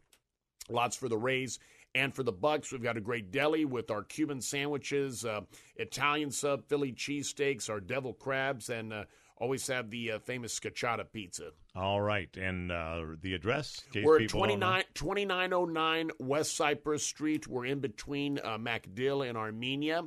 lots 0.70 0.96
for 0.96 1.10
the 1.10 1.18
Rays 1.18 1.60
and 1.96 2.14
for 2.14 2.24
the 2.24 2.34
Bucs. 2.34 2.72
We've 2.72 2.84
got 2.84 2.98
a 2.98 3.02
great 3.02 3.32
deli 3.32 3.66
with 3.66 3.90
our 3.90 4.04
Cuban 4.04 4.42
sandwiches, 4.42 5.26
uh, 5.26 5.42
Italian 5.78 6.30
sub, 6.32 6.68
Philly 6.68 6.92
cheesesteaks, 6.94 7.70
our 7.70 7.80
devil 7.80 8.14
crabs, 8.14 8.70
and 8.70 8.94
uh, 8.94 9.06
always 9.38 9.66
have 9.68 9.90
the 9.90 10.12
uh, 10.14 10.20
famous 10.20 10.58
scacciata 10.60 11.06
pizza. 11.12 11.52
All 11.76 12.02
right, 12.02 12.30
and 12.38 12.72
uh, 12.72 13.02
the 13.22 13.34
address? 13.34 13.82
We're 13.96 14.16
at 14.16 14.22
people 14.22 14.42
29, 14.42 14.84
2909 14.94 16.12
West 16.20 16.56
Cypress 16.56 17.04
Street. 17.06 17.48
We're 17.48 17.66
in 17.66 17.80
between 17.80 18.40
uh, 18.40 18.58
MacDill 18.58 19.28
and 19.28 19.38
Armenia. 19.38 20.04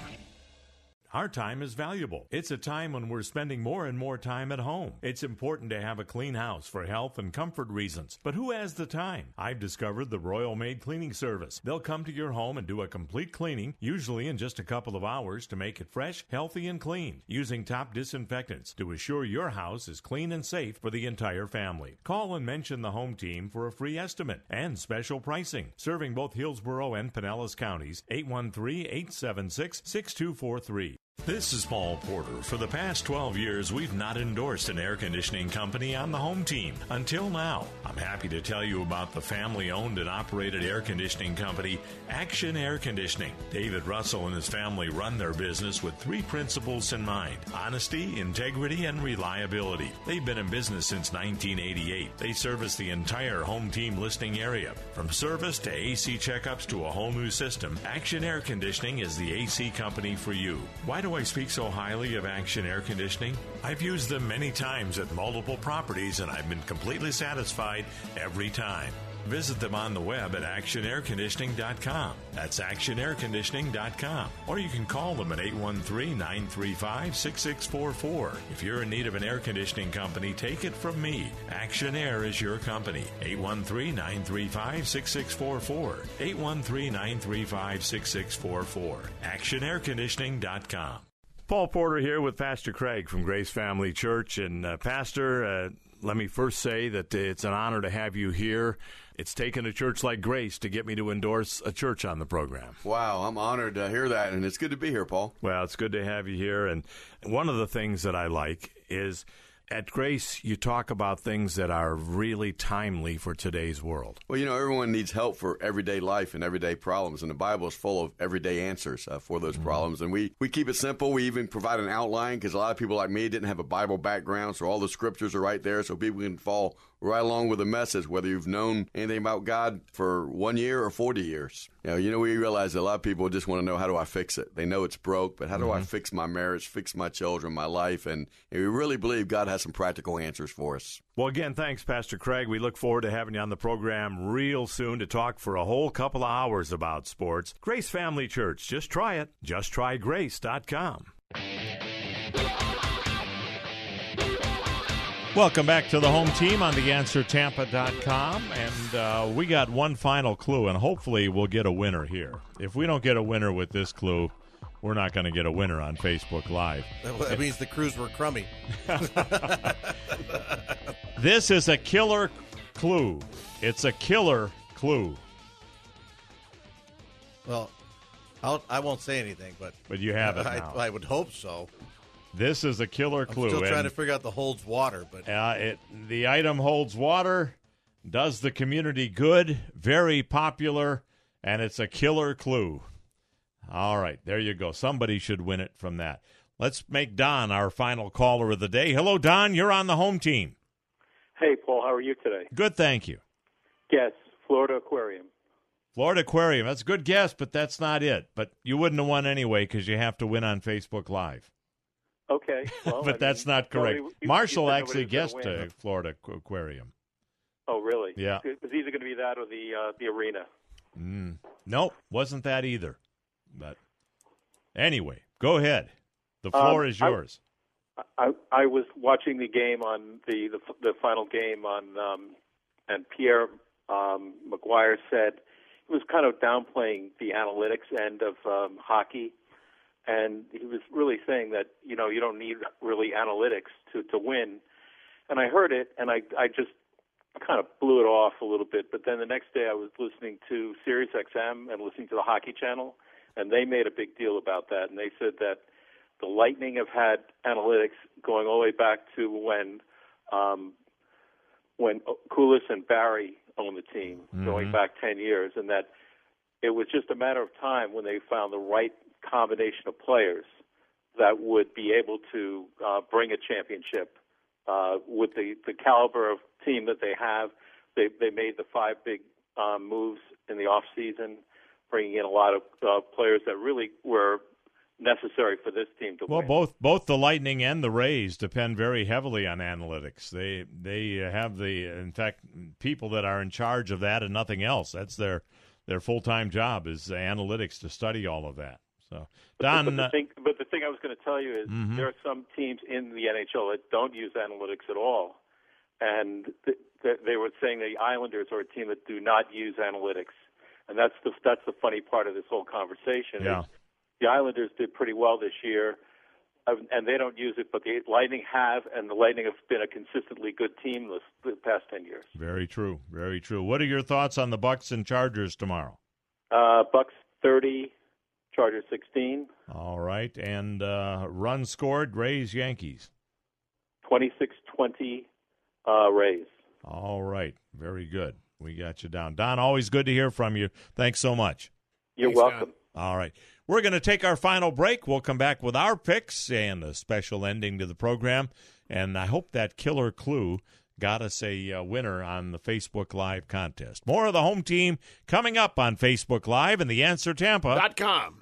Our 1.14 1.28
time 1.28 1.60
is 1.60 1.74
valuable. 1.74 2.26
It's 2.30 2.51
a 2.51 2.56
time 2.56 2.94
when 2.94 3.10
we're 3.10 3.20
spending 3.20 3.60
more 3.60 3.84
and 3.84 3.98
more 3.98 4.16
time 4.16 4.51
at 4.51 4.60
home. 4.60 4.94
It's 5.02 5.22
important 5.22 5.68
to 5.68 5.82
have 5.82 5.98
a 5.98 6.06
clean 6.06 6.32
house 6.32 6.66
for 6.66 6.86
health 6.86 7.18
and 7.18 7.30
comfort 7.30 7.68
reasons. 7.68 8.18
But 8.22 8.34
who 8.34 8.51
has 8.51 8.72
the 8.72 8.86
time? 8.86 9.26
I've 9.36 9.59
discovered 9.59 10.09
the 10.09 10.18
Royal 10.18 10.56
Maid 10.56 10.80
Cleaning 10.80 11.12
Service. 11.12 11.60
They'll 11.62 11.80
come 11.80 12.02
to 12.06 12.12
your 12.12 12.32
home 12.32 12.56
and 12.56 12.66
do 12.66 12.80
a 12.80 12.89
complete 12.89 13.30
cleaning, 13.30 13.74
usually 13.78 14.26
in 14.26 14.39
just 14.39 14.59
a 14.59 14.64
couple 14.64 14.97
of 14.97 15.05
hours, 15.05 15.47
to 15.48 15.56
make 15.56 15.82
it 15.82 15.93
fresh, 15.93 16.24
healthy, 16.30 16.66
and 16.66 16.80
clean, 16.80 17.20
using 17.26 17.62
top 17.62 17.93
disinfectants 17.93 18.72
to 18.72 18.93
assure 18.93 19.26
your 19.26 19.51
house 19.51 19.89
is 19.89 20.01
clean 20.01 20.32
and 20.32 20.47
safe 20.47 20.78
for 20.78 20.89
the 20.89 21.05
entire 21.05 21.47
family. 21.47 21.98
Call 22.05 22.34
and 22.34 22.47
mention 22.47 22.80
the 22.80 22.93
home 22.93 23.16
team 23.16 23.51
for 23.51 23.66
a 23.66 23.72
free 23.72 23.98
estimate 23.98 24.40
and 24.48 24.78
special 24.78 25.20
pricing. 25.20 25.74
Serving 25.76 26.14
both 26.14 26.32
Hillsborough 26.32 26.94
and 26.94 27.12
Pinellas 27.12 27.55
counties, 27.55 28.02
813 28.09 28.86
876 28.86 29.82
6243. 29.84 31.02
This 31.24 31.52
is 31.52 31.64
Paul 31.64 31.98
Porter. 31.98 32.43
For 32.43 32.56
the 32.56 32.66
past 32.66 33.05
12 33.05 33.36
years, 33.36 33.72
we've 33.72 33.94
not 33.94 34.16
endorsed 34.16 34.68
an 34.68 34.78
air 34.80 34.97
conditioning 34.97 35.48
company 35.48 35.94
on 35.94 36.10
the 36.10 36.18
home 36.18 36.43
team. 36.43 36.74
Until 36.90 37.30
now, 37.30 37.68
I'm 37.86 37.97
happy 37.97 38.28
to 38.30 38.40
tell 38.40 38.64
you 38.64 38.82
about 38.82 39.12
the 39.12 39.20
family 39.20 39.70
owned 39.70 39.98
and 39.98 40.09
operated 40.09 40.64
air 40.64 40.80
conditioning 40.80 41.36
company, 41.36 41.78
Action 42.09 42.56
Air 42.56 42.76
Conditioning. 42.76 43.30
David 43.52 43.86
Russell 43.86 44.26
and 44.26 44.34
his 44.34 44.48
family 44.48 44.89
run 44.89 45.16
their 45.16 45.32
business 45.32 45.80
with 45.80 45.94
three 45.94 46.22
principles 46.22 46.93
in 46.93 47.05
mind 47.05 47.36
honesty, 47.55 48.18
integrity, 48.18 48.86
and 48.86 49.01
reliability. 49.01 49.93
They've 50.05 50.24
been 50.24 50.39
in 50.39 50.51
business 50.51 50.86
since 50.86 51.12
1988. 51.12 52.18
They 52.18 52.32
service 52.32 52.74
the 52.74 52.90
entire 52.90 53.43
home 53.43 53.70
team 53.70 53.97
listing 53.97 54.40
area. 54.40 54.74
From 54.93 55.09
service 55.09 55.60
to 55.60 55.72
AC 55.72 56.16
checkups 56.16 56.66
to 56.66 56.84
a 56.84 56.90
whole 56.90 57.12
new 57.12 57.30
system, 57.30 57.78
Action 57.84 58.24
Air 58.24 58.40
Conditioning 58.40 58.98
is 58.98 59.16
the 59.16 59.32
AC 59.32 59.70
company 59.70 60.16
for 60.16 60.32
you. 60.32 60.60
Why 60.84 61.01
do 61.03 61.16
I 61.16 61.24
speak 61.24 61.51
so 61.51 61.69
highly 61.69 62.15
of 62.15 62.24
Action 62.24 62.65
Air 62.65 62.81
Conditioning? 62.81 63.37
I've 63.65 63.83
used 63.83 64.09
them 64.09 64.27
many 64.29 64.53
times 64.53 65.01
at 65.01 65.12
multiple 65.12 65.57
properties 65.57 66.20
and 66.20 66.31
I've 66.31 66.49
been 66.49 66.62
completely 66.62 67.11
satisfied 67.11 67.85
every 68.16 68.51
time. 68.51 68.93
Visit 69.27 69.61
them 69.61 69.74
on 69.74 69.94
the 69.94 70.01
web 70.01 70.35
at 70.35 70.43
actionairconditioning.com. 70.43 72.12
That's 72.32 72.61
actionairconditioning.com. 72.61 74.31
Or 74.47 74.59
you 74.59 74.69
can 74.69 74.86
call 74.86 75.15
them 75.15 75.32
at 75.32 75.40
813 75.40 76.19
935 76.19 77.16
6644. 77.16 78.32
If 78.51 78.62
you're 78.62 78.82
in 78.82 78.90
need 78.90 79.07
of 79.07 79.15
an 79.15 79.24
air 79.24 79.39
conditioning 79.39 79.90
company, 79.90 80.32
take 80.32 80.65
it 80.65 80.74
from 80.74 81.01
me. 81.01 81.31
Action 81.51 81.94
Air 81.97 82.24
is 82.24 82.40
your 82.40 82.59
company. 82.59 83.05
813 83.20 83.94
935 83.94 84.89
6644. 84.89 85.99
813 86.20 86.93
935 86.93 87.85
6644. 87.85 89.01
ActionAirConditioning.com. 89.23 90.99
Paul 91.49 91.69
Porter 91.69 91.99
here 91.99 92.20
with 92.20 92.36
Pastor 92.36 92.73
Craig 92.73 93.09
from 93.09 93.24
Grace 93.24 93.51
Family 93.51 93.93
Church. 93.93 94.39
And, 94.39 94.65
uh, 94.65 94.78
Pastor, 94.78 95.44
uh, 95.44 95.69
let 96.01 96.16
me 96.16 96.27
first 96.27 96.61
say 96.61 96.89
that 96.89 97.12
it's 97.15 97.44
an 97.44 97.53
honor 97.53 97.81
to 97.81 97.90
have 97.90 98.16
you 98.16 98.31
here. 98.31 98.78
It's 99.16 99.34
taken 99.34 99.66
a 99.66 99.72
church 99.72 100.02
like 100.02 100.20
Grace 100.20 100.59
to 100.60 100.68
get 100.68 100.86
me 100.86 100.94
to 100.97 101.10
endorse 101.10 101.62
a 101.64 101.72
church 101.72 102.05
on 102.05 102.18
the 102.18 102.26
program. 102.26 102.74
Wow, 102.84 103.22
I'm 103.22 103.39
honored 103.39 103.74
to 103.74 103.89
hear 103.89 104.09
that, 104.09 104.32
and 104.32 104.44
it's 104.44 104.59
good 104.59 104.70
to 104.70 104.76
be 104.76 104.90
here, 104.90 105.05
Paul. 105.05 105.34
Well, 105.40 105.64
it's 105.64 105.76
good 105.76 105.93
to 105.93 106.05
have 106.05 106.28
you 106.28 106.36
here. 106.36 106.66
And 106.66 106.84
one 107.24 107.48
of 107.48 107.56
the 107.56 107.66
things 107.66 108.02
that 108.02 108.16
I 108.16 108.26
like 108.26 108.72
is 108.89 109.24
at 109.70 109.90
Grace, 109.90 110.44
you 110.44 110.56
talk 110.56 110.90
about 110.90 111.20
things 111.20 111.55
that 111.55 111.70
are 111.70 111.94
really 111.94 112.52
timely 112.52 113.16
for 113.16 113.34
today's 113.34 113.82
world. 113.82 114.20
Well, 114.28 114.39
you 114.39 114.44
know, 114.44 114.56
everyone 114.56 114.93
needs 114.93 115.12
help 115.12 115.36
for 115.36 115.59
everyday 115.62 115.98
life 116.01 116.34
and 116.34 116.44
everyday 116.44 116.74
problems, 116.74 117.22
and 117.22 117.30
the 117.30 117.34
Bible 117.34 117.68
is 117.68 117.74
full 117.74 118.02
of 118.02 118.12
everyday 118.20 118.68
answers 118.68 119.09
uh, 119.09 119.18
for 119.18 119.40
those 119.40 119.55
mm-hmm. 119.55 119.64
problems. 119.64 120.01
And 120.02 120.12
we, 120.12 120.34
we 120.40 120.48
keep 120.48 120.68
it 120.68 120.74
simple. 120.74 121.12
We 121.12 121.24
even 121.24 121.48
provide 121.48 121.80
an 121.80 121.89
outline 121.89 122.39
because 122.39 122.55
a 122.55 122.59
lot 122.59 122.70
of 122.70 122.76
people 122.76 122.97
like 122.97 123.10
me 123.10 123.28
didn't 123.28 123.48
have 123.48 123.60
a 123.60 123.64
Bible 123.64 123.98
background, 123.98 124.56
so 124.56 124.66
all 124.66 124.78
the 124.78 124.89
scriptures 124.89 125.34
are 125.34 125.40
right 125.40 125.62
there 125.62 125.82
so 125.82 125.97
people 125.97 126.20
can 126.20 126.39
fall 126.39 126.76
right 127.03 127.23
along 127.23 127.49
with 127.49 127.59
the 127.59 127.65
message, 127.65 128.09
whether 128.09 128.29
you've 128.29 128.47
known 128.47 128.89
anything 128.95 129.19
about 129.19 129.45
God 129.45 129.81
for 129.93 130.27
one 130.29 130.57
year 130.57 130.83
or 130.83 130.91
40 130.91 131.20
years. 131.20 131.69
You 131.85 131.91
know, 131.91 131.97
you 131.97 132.11
know, 132.11 132.19
we 132.20 132.37
realize 132.37 132.73
that 132.73 132.81
a 132.81 132.83
lot 132.83 132.95
of 132.95 133.03
people 133.03 133.29
just 133.29 133.49
want 133.49 133.61
to 133.61 133.65
know 133.65 133.77
how 133.77 133.89
do 133.89 133.97
I 133.97 134.05
fix 134.05 134.39
it? 134.39 134.55
They 134.55 134.65
know 134.65 134.85
it's 134.85 134.97
broke, 134.97 135.37
but 135.37 135.49
how 135.49 135.59
do 135.59 135.65
mm-hmm. 135.65 135.83
I 135.83 135.83
fix 135.83 136.12
my 136.12 136.27
marriage, 136.27 136.69
fix 136.69 136.95
my 136.95 137.09
children, 137.09 137.53
my 137.53 137.65
life? 137.65 138.07
And, 138.07 138.29
and 138.51 138.61
we 138.61 138.66
really 138.66 138.97
believe 138.97 139.29
God 139.29 139.49
has 139.49 139.62
some 139.62 139.73
practical 139.73 140.19
answers 140.19 140.51
for 140.51 140.77
us. 140.77 141.03
Well, 141.16 141.27
again, 141.27 141.55
thanks, 141.55 141.83
Pastor 141.85 142.16
Craig. 142.16 142.49
We 142.49 142.59
look 142.59 142.77
forward 142.77 143.03
to 143.03 143.11
having 143.11 143.35
you 143.35 143.41
on 143.41 143.51
the 143.51 143.57
program 143.57 144.29
real 144.29 144.66
soon 144.66 145.01
to 145.01 145.07
talk 145.07 145.39
for 145.41 145.57
a 145.57 145.65
whole 145.65 145.91
couple 145.91 146.23
of 146.23 146.31
hours 146.31 146.73
about 146.73 147.07
sports. 147.07 147.53
Grace 147.61 147.91
Family 147.91 148.29
Church. 148.29 148.66
Just 148.69 148.91
try 148.91 149.16
it. 149.16 149.31
JustTryGrace.com. 149.45 151.07
Welcome 155.34 155.64
back 155.64 155.88
to 155.88 155.98
the 155.98 156.10
home 156.10 156.28
team 156.32 156.62
on 156.62 156.74
theanswertampa.com. 156.74 158.42
And 158.52 158.94
uh, 158.94 159.32
we 159.34 159.46
got 159.46 159.70
one 159.70 159.94
final 159.94 160.36
clue, 160.36 160.68
and 160.68 160.76
hopefully 160.76 161.28
we'll 161.28 161.46
get 161.46 161.64
a 161.64 161.72
winner 161.72 162.04
here. 162.04 162.34
If 162.60 162.74
we 162.74 162.86
don't 162.86 163.02
get 163.02 163.16
a 163.16 163.22
winner 163.22 163.50
with 163.50 163.70
this 163.70 163.92
clue, 163.92 164.30
we're 164.82 164.92
not 164.92 165.14
going 165.14 165.24
to 165.24 165.30
get 165.30 165.46
a 165.46 165.50
winner 165.50 165.80
on 165.80 165.96
Facebook 165.96 166.50
Live. 166.50 166.84
That 167.02 167.38
means 167.38 167.56
the 167.56 167.64
crews 167.64 167.96
were 167.96 168.09
crummy. 168.09 168.44
this 171.18 171.50
is 171.50 171.66
a 171.66 171.78
killer 171.78 172.30
clue. 172.74 173.18
It's 173.62 173.84
a 173.84 173.92
killer 173.92 174.50
clue. 174.74 175.16
Well, 177.46 177.70
I'll, 178.42 178.62
I 178.68 178.80
will 178.80 178.90
not 178.90 179.00
say 179.00 179.18
anything, 179.18 179.56
but 179.59 179.72
but 179.88 179.98
you 179.98 180.12
have 180.12 180.36
it. 180.36 180.46
I, 180.46 180.59
I, 180.59 180.90
would 180.90 181.04
hope 181.04 181.32
so. 181.32 181.68
This 182.34 182.64
is 182.64 182.80
a 182.80 182.86
killer 182.86 183.26
clue. 183.26 183.44
I'm 183.44 183.50
still 183.50 183.60
trying 183.60 183.80
and, 183.80 183.84
to 183.84 183.94
figure 183.94 184.14
out 184.14 184.22
the 184.22 184.30
holds 184.30 184.64
water, 184.64 185.04
but 185.10 185.28
uh, 185.28 185.54
it 185.59 185.78
the 186.09 186.26
item 186.26 186.59
holds 186.59 186.96
water, 186.96 187.56
does 188.09 188.40
the 188.40 188.50
community 188.50 189.09
good, 189.09 189.59
very 189.74 190.22
popular, 190.22 191.02
and 191.44 191.60
it's 191.60 191.78
a 191.78 191.86
killer 191.86 192.34
clue. 192.34 192.82
All 193.70 193.98
right, 193.98 194.18
there 194.24 194.38
you 194.38 194.54
go. 194.54 194.72
Somebody 194.72 195.18
should 195.18 195.42
win 195.42 195.60
it 195.60 195.72
from 195.76 195.98
that. 195.98 196.22
Let's 196.59 196.84
make 196.88 197.16
Don 197.16 197.50
our 197.50 197.70
final 197.70 198.09
caller 198.09 198.52
of 198.52 198.60
the 198.60 198.68
day. 198.68 198.92
Hello, 198.92 199.18
Don. 199.18 199.54
You're 199.54 199.72
on 199.72 199.86
the 199.86 199.96
home 199.96 200.18
team. 200.18 200.56
Hey, 201.38 201.56
Paul. 201.56 201.82
How 201.82 201.92
are 201.92 202.00
you 202.00 202.14
today? 202.14 202.46
Good, 202.54 202.76
thank 202.76 203.09
you. 203.09 203.18
Yes, 203.90 204.12
Florida 204.46 204.74
Aquarium. 204.74 205.26
Florida 205.94 206.22
Aquarium. 206.22 206.66
That's 206.66 206.82
a 206.82 206.86
good 206.86 207.04
guess, 207.04 207.34
but 207.34 207.52
that's 207.52 207.80
not 207.80 208.02
it. 208.02 208.30
But 208.34 208.52
you 208.62 208.76
wouldn't 208.76 209.00
have 209.00 209.09
won 209.09 209.26
anyway 209.26 209.64
because 209.64 209.88
you 209.88 209.98
have 209.98 210.16
to 210.18 210.26
win 210.26 210.44
on 210.44 210.60
Facebook 210.60 211.09
Live. 211.10 211.50
Okay, 212.32 212.64
well, 212.86 213.02
but 213.02 213.14
I 213.16 213.18
that's 213.18 213.46
mean, 213.46 213.56
not 213.56 213.70
correct. 213.70 213.98
Nobody, 213.98 214.26
Marshall 214.26 214.70
actually 214.70 215.04
guessed 215.04 215.36
uh, 215.36 215.66
Florida 215.78 216.14
Aquarium. 216.28 216.92
Oh, 217.68 217.80
really? 217.80 218.12
Yeah. 218.16 218.38
It 218.44 218.59
was 218.62 218.72
either 218.72 218.90
going 218.90 219.00
to 219.00 219.06
be 219.06 219.14
that 219.14 219.38
or 219.38 219.46
the 219.46 219.70
uh, 219.78 219.92
the 219.98 220.06
arena. 220.06 220.46
Mm. 220.98 221.38
Nope, 221.66 221.94
wasn't 222.10 222.44
that 222.44 222.64
either. 222.64 222.96
But 223.54 223.76
anyway, 224.74 225.22
go 225.38 225.59
ahead. 225.59 225.90
The 226.42 226.50
floor 226.50 226.84
um, 226.84 226.90
is 226.90 226.98
yours. 226.98 227.40
I, 227.96 228.02
I, 228.18 228.30
I 228.50 228.66
was 228.66 228.84
watching 228.96 229.38
the 229.38 229.48
game 229.48 229.82
on 229.82 230.20
the 230.26 230.48
the, 230.48 230.59
the 230.80 230.92
final 231.00 231.26
game 231.26 231.64
on, 231.64 231.98
um, 231.98 232.30
and 232.88 233.04
Pierre 233.16 233.48
um, 233.88 234.34
McGuire 234.50 234.96
said 235.10 235.34
he 235.86 235.92
was 235.92 236.02
kind 236.10 236.26
of 236.26 236.40
downplaying 236.40 237.10
the 237.20 237.30
analytics 237.30 237.92
end 238.00 238.22
of 238.22 238.34
um, 238.46 238.78
hockey 238.80 239.32
and 240.07 240.45
he 240.51 240.66
was 240.66 240.81
really 240.93 241.19
saying 241.27 241.51
that 241.53 241.66
you 241.85 241.97
know 241.97 242.09
you 242.09 242.20
don't 242.20 242.39
need 242.39 242.57
really 242.81 243.11
analytics 243.16 243.73
to 243.93 244.03
to 244.05 244.19
win. 244.19 244.59
And 245.29 245.39
I 245.39 245.49
heard 245.49 245.73
it, 245.73 245.89
and 245.99 246.11
I 246.11 246.23
I 246.39 246.49
just 246.49 246.70
kind 247.47 247.59
of 247.59 247.66
blew 247.81 248.01
it 248.01 248.07
off 248.07 248.35
a 248.43 248.45
little 248.45 248.66
bit. 248.70 248.91
But 248.91 249.03
then 249.07 249.19
the 249.19 249.27
next 249.27 249.55
day 249.55 249.69
I 249.70 249.74
was 249.74 249.91
listening 249.99 250.39
to 250.49 250.74
Sirius 250.85 251.11
XM 251.15 251.73
and 251.73 251.83
listening 251.83 252.09
to 252.09 252.16
the 252.16 252.23
Hockey 252.23 252.53
Channel, 252.59 252.95
and 253.37 253.51
they 253.51 253.65
made 253.65 253.87
a 253.87 253.91
big 253.91 254.16
deal 254.19 254.39
about 254.39 254.69
that, 254.70 254.91
and 254.91 254.99
they 254.99 255.11
said 255.19 255.35
that 255.39 255.59
the 256.20 256.27
Lightning 256.27 256.77
have 256.77 256.89
had 256.89 257.20
analytics 257.47 257.99
going 258.24 258.47
all 258.47 258.61
the 258.61 258.62
way 258.62 258.70
back 258.70 259.01
to 259.16 259.31
when 259.31 259.81
um, 260.33 260.73
when 261.77 262.01
Koules 262.31 262.61
and 262.69 262.87
Barrie 262.87 263.35
owned 263.59 263.77
the 263.77 263.83
team, 263.83 264.20
mm-hmm. 264.35 264.45
going 264.45 264.73
back 264.73 264.91
ten 265.01 265.19
years, 265.19 265.53
and 265.57 265.69
that 265.70 265.91
it 266.62 266.70
was 266.70 266.87
just 266.93 267.11
a 267.11 267.15
matter 267.15 267.43
of 267.43 267.49
time 267.61 267.93
when 267.93 268.05
they 268.05 268.19
found 268.31 268.53
the 268.53 268.59
right 268.59 268.93
combination 269.28 269.86
of 269.86 269.99
players 269.99 270.44
that 271.19 271.40
would 271.40 271.74
be 271.74 271.93
able 271.93 272.19
to 272.32 272.65
uh, 272.85 273.01
bring 273.11 273.32
a 273.32 273.36
championship 273.36 274.16
uh, 274.66 274.97
with 275.07 275.31
the, 275.35 275.55
the 275.66 275.74
caliber 275.74 276.31
of 276.31 276.39
team 276.65 276.86
that 276.86 277.01
they 277.01 277.12
have. 277.19 277.51
They, 277.97 278.09
they 278.20 278.31
made 278.31 278.55
the 278.57 278.65
five 278.73 278.97
big 279.05 279.20
um, 279.57 279.89
moves 279.89 280.20
in 280.49 280.57
the 280.57 280.65
off 280.65 280.85
season, 280.97 281.39
bringing 281.90 282.16
in 282.16 282.24
a 282.24 282.31
lot 282.31 282.55
of 282.55 282.62
uh, 282.82 283.01
players 283.15 283.43
that 283.47 283.57
really 283.57 283.90
were 284.03 284.40
necessary 284.99 285.57
for 285.62 285.70
this 285.70 285.89
team 285.99 286.16
to 286.19 286.27
well, 286.27 286.40
win. 286.40 286.49
Well, 286.49 286.61
both 286.61 286.74
both 286.81 287.07
the 287.07 287.19
Lightning 287.19 287.62
and 287.62 287.82
the 287.82 287.90
Rays 287.90 288.36
depend 288.36 288.77
very 288.77 289.05
heavily 289.05 289.47
on 289.47 289.59
analytics. 289.59 290.31
They 290.31 290.65
they 290.70 291.16
have 291.16 291.57
the 291.59 291.86
in 291.86 292.12
fact 292.12 292.40
people 292.78 293.11
that 293.11 293.24
are 293.24 293.43
in 293.43 293.51
charge 293.51 293.90
of 293.90 294.01
that 294.01 294.23
and 294.23 294.32
nothing 294.32 294.62
else. 294.62 294.93
That's 294.93 295.16
their 295.16 295.43
their 295.86 296.01
full 296.01 296.20
time 296.20 296.51
job 296.51 296.86
is 296.86 297.09
analytics 297.09 297.78
to 297.81 297.89
study 297.89 298.27
all 298.27 298.47
of 298.47 298.57
that. 298.57 298.81
So, 299.12 299.28
Don. 299.60 299.84
But, 299.84 299.97
but, 299.97 300.02
the, 300.02 300.09
thing, 300.10 300.28
but 300.43 300.59
the 300.59 300.64
thing 300.64 300.80
I 300.84 300.89
was 300.89 300.98
going 301.02 301.14
to 301.14 301.22
tell 301.22 301.40
you 301.40 301.60
is 301.60 301.68
mm-hmm. 301.68 301.97
there 301.97 302.09
are 302.09 302.18
some 302.24 302.47
teams 302.56 302.80
in 302.89 303.10
the 303.10 303.28
NHL 303.28 303.72
that 303.72 303.90
don't 303.90 304.14
use 304.14 304.32
analytics 304.32 304.89
at 304.90 304.97
all, 304.97 305.36
and 306.01 306.47
th- 306.64 306.78
th- 307.02 307.20
they 307.24 307.36
were 307.36 307.51
saying 307.60 307.78
the 307.78 308.01
Islanders 308.01 308.48
are 308.52 308.60
a 308.60 308.66
team 308.66 308.89
that 308.89 309.06
do 309.06 309.20
not 309.20 309.52
use 309.52 309.76
analytics, 309.76 310.34
and 310.89 310.98
that's 310.98 311.14
the 311.24 311.30
that's 311.44 311.60
the 311.66 311.74
funny 311.80 312.01
part 312.01 312.26
of 312.26 312.34
this 312.34 312.44
whole 312.48 312.64
conversation. 312.64 313.44
Yeah. 313.44 313.64
the 314.20 314.28
Islanders 314.28 314.70
did 314.78 314.94
pretty 314.94 315.12
well 315.12 315.39
this 315.39 315.52
year, 315.62 315.97
um, 316.66 316.86
and 316.90 317.06
they 317.06 317.18
don't 317.18 317.36
use 317.36 317.55
it, 317.59 317.68
but 317.72 317.82
the 317.84 318.01
Lightning 318.09 318.43
have, 318.51 318.84
and 318.94 319.10
the 319.10 319.14
Lightning 319.14 319.44
have 319.44 319.55
been 319.68 319.82
a 319.82 319.86
consistently 319.86 320.52
good 320.52 320.70
team 320.82 321.09
this, 321.09 321.20
the 321.44 321.56
past 321.62 321.84
ten 321.90 322.05
years. 322.05 322.24
Very 322.36 322.66
true. 322.66 323.01
Very 323.10 323.40
true. 323.40 323.62
What 323.62 323.82
are 323.82 323.86
your 323.86 324.02
thoughts 324.02 324.39
on 324.39 324.51
the 324.51 324.59
Bucs 324.59 324.93
and 324.93 325.05
Chargers 325.05 325.56
tomorrow? 325.56 325.98
Uh, 326.51 326.84
Bucs 326.94 327.16
thirty, 327.43 327.93
Chargers 328.55 328.85
16. 328.91 329.47
All 329.73 330.01
right. 330.01 330.37
And 330.37 330.83
uh, 330.83 331.27
run 331.29 331.65
scored, 331.65 332.16
Rays, 332.16 332.55
Yankees. 332.55 333.11
26 334.09 334.55
20 334.77 335.27
uh, 335.89 336.11
Rays. 336.11 336.47
All 336.85 337.23
right. 337.23 337.55
Very 337.74 338.07
good. 338.07 338.37
We 338.59 338.74
got 338.74 339.03
you 339.03 339.09
down. 339.09 339.35
Don, 339.35 339.59
always 339.59 339.91
good 339.91 340.07
to 340.07 340.12
hear 340.12 340.31
from 340.31 340.57
you. 340.57 340.69
Thanks 340.95 341.20
so 341.20 341.35
much. 341.35 341.73
You're 342.16 342.29
Thanks, 342.29 342.37
welcome. 342.37 342.73
Don. 342.95 343.05
All 343.05 343.16
right. 343.16 343.33
We're 343.66 343.81
going 343.81 343.93
to 343.93 344.01
take 344.01 344.24
our 344.24 344.37
final 344.37 344.70
break. 344.70 345.07
We'll 345.07 345.20
come 345.20 345.39
back 345.39 345.62
with 345.62 345.74
our 345.74 345.97
picks 345.97 346.51
and 346.51 346.85
a 346.85 346.95
special 346.95 347.47
ending 347.47 347.79
to 347.79 347.87
the 347.87 347.95
program. 347.95 348.51
And 348.89 349.16
I 349.16 349.27
hope 349.27 349.53
that 349.53 349.77
killer 349.77 350.11
clue 350.11 350.59
got 351.01 351.23
us 351.23 351.43
a 351.43 351.73
uh, 351.73 351.83
winner 351.83 352.23
on 352.23 352.53
the 352.53 352.59
Facebook 352.59 353.15
Live 353.15 353.49
contest. 353.49 354.07
More 354.07 354.27
of 354.27 354.35
the 354.35 354.43
home 354.43 354.62
team 354.62 354.99
coming 355.27 355.57
up 355.57 355.79
on 355.79 355.97
Facebook 355.97 356.47
Live 356.47 356.81
and 356.81 356.91
the 356.91 357.03
answer 357.03 357.35
Tampa.com. 357.35 358.41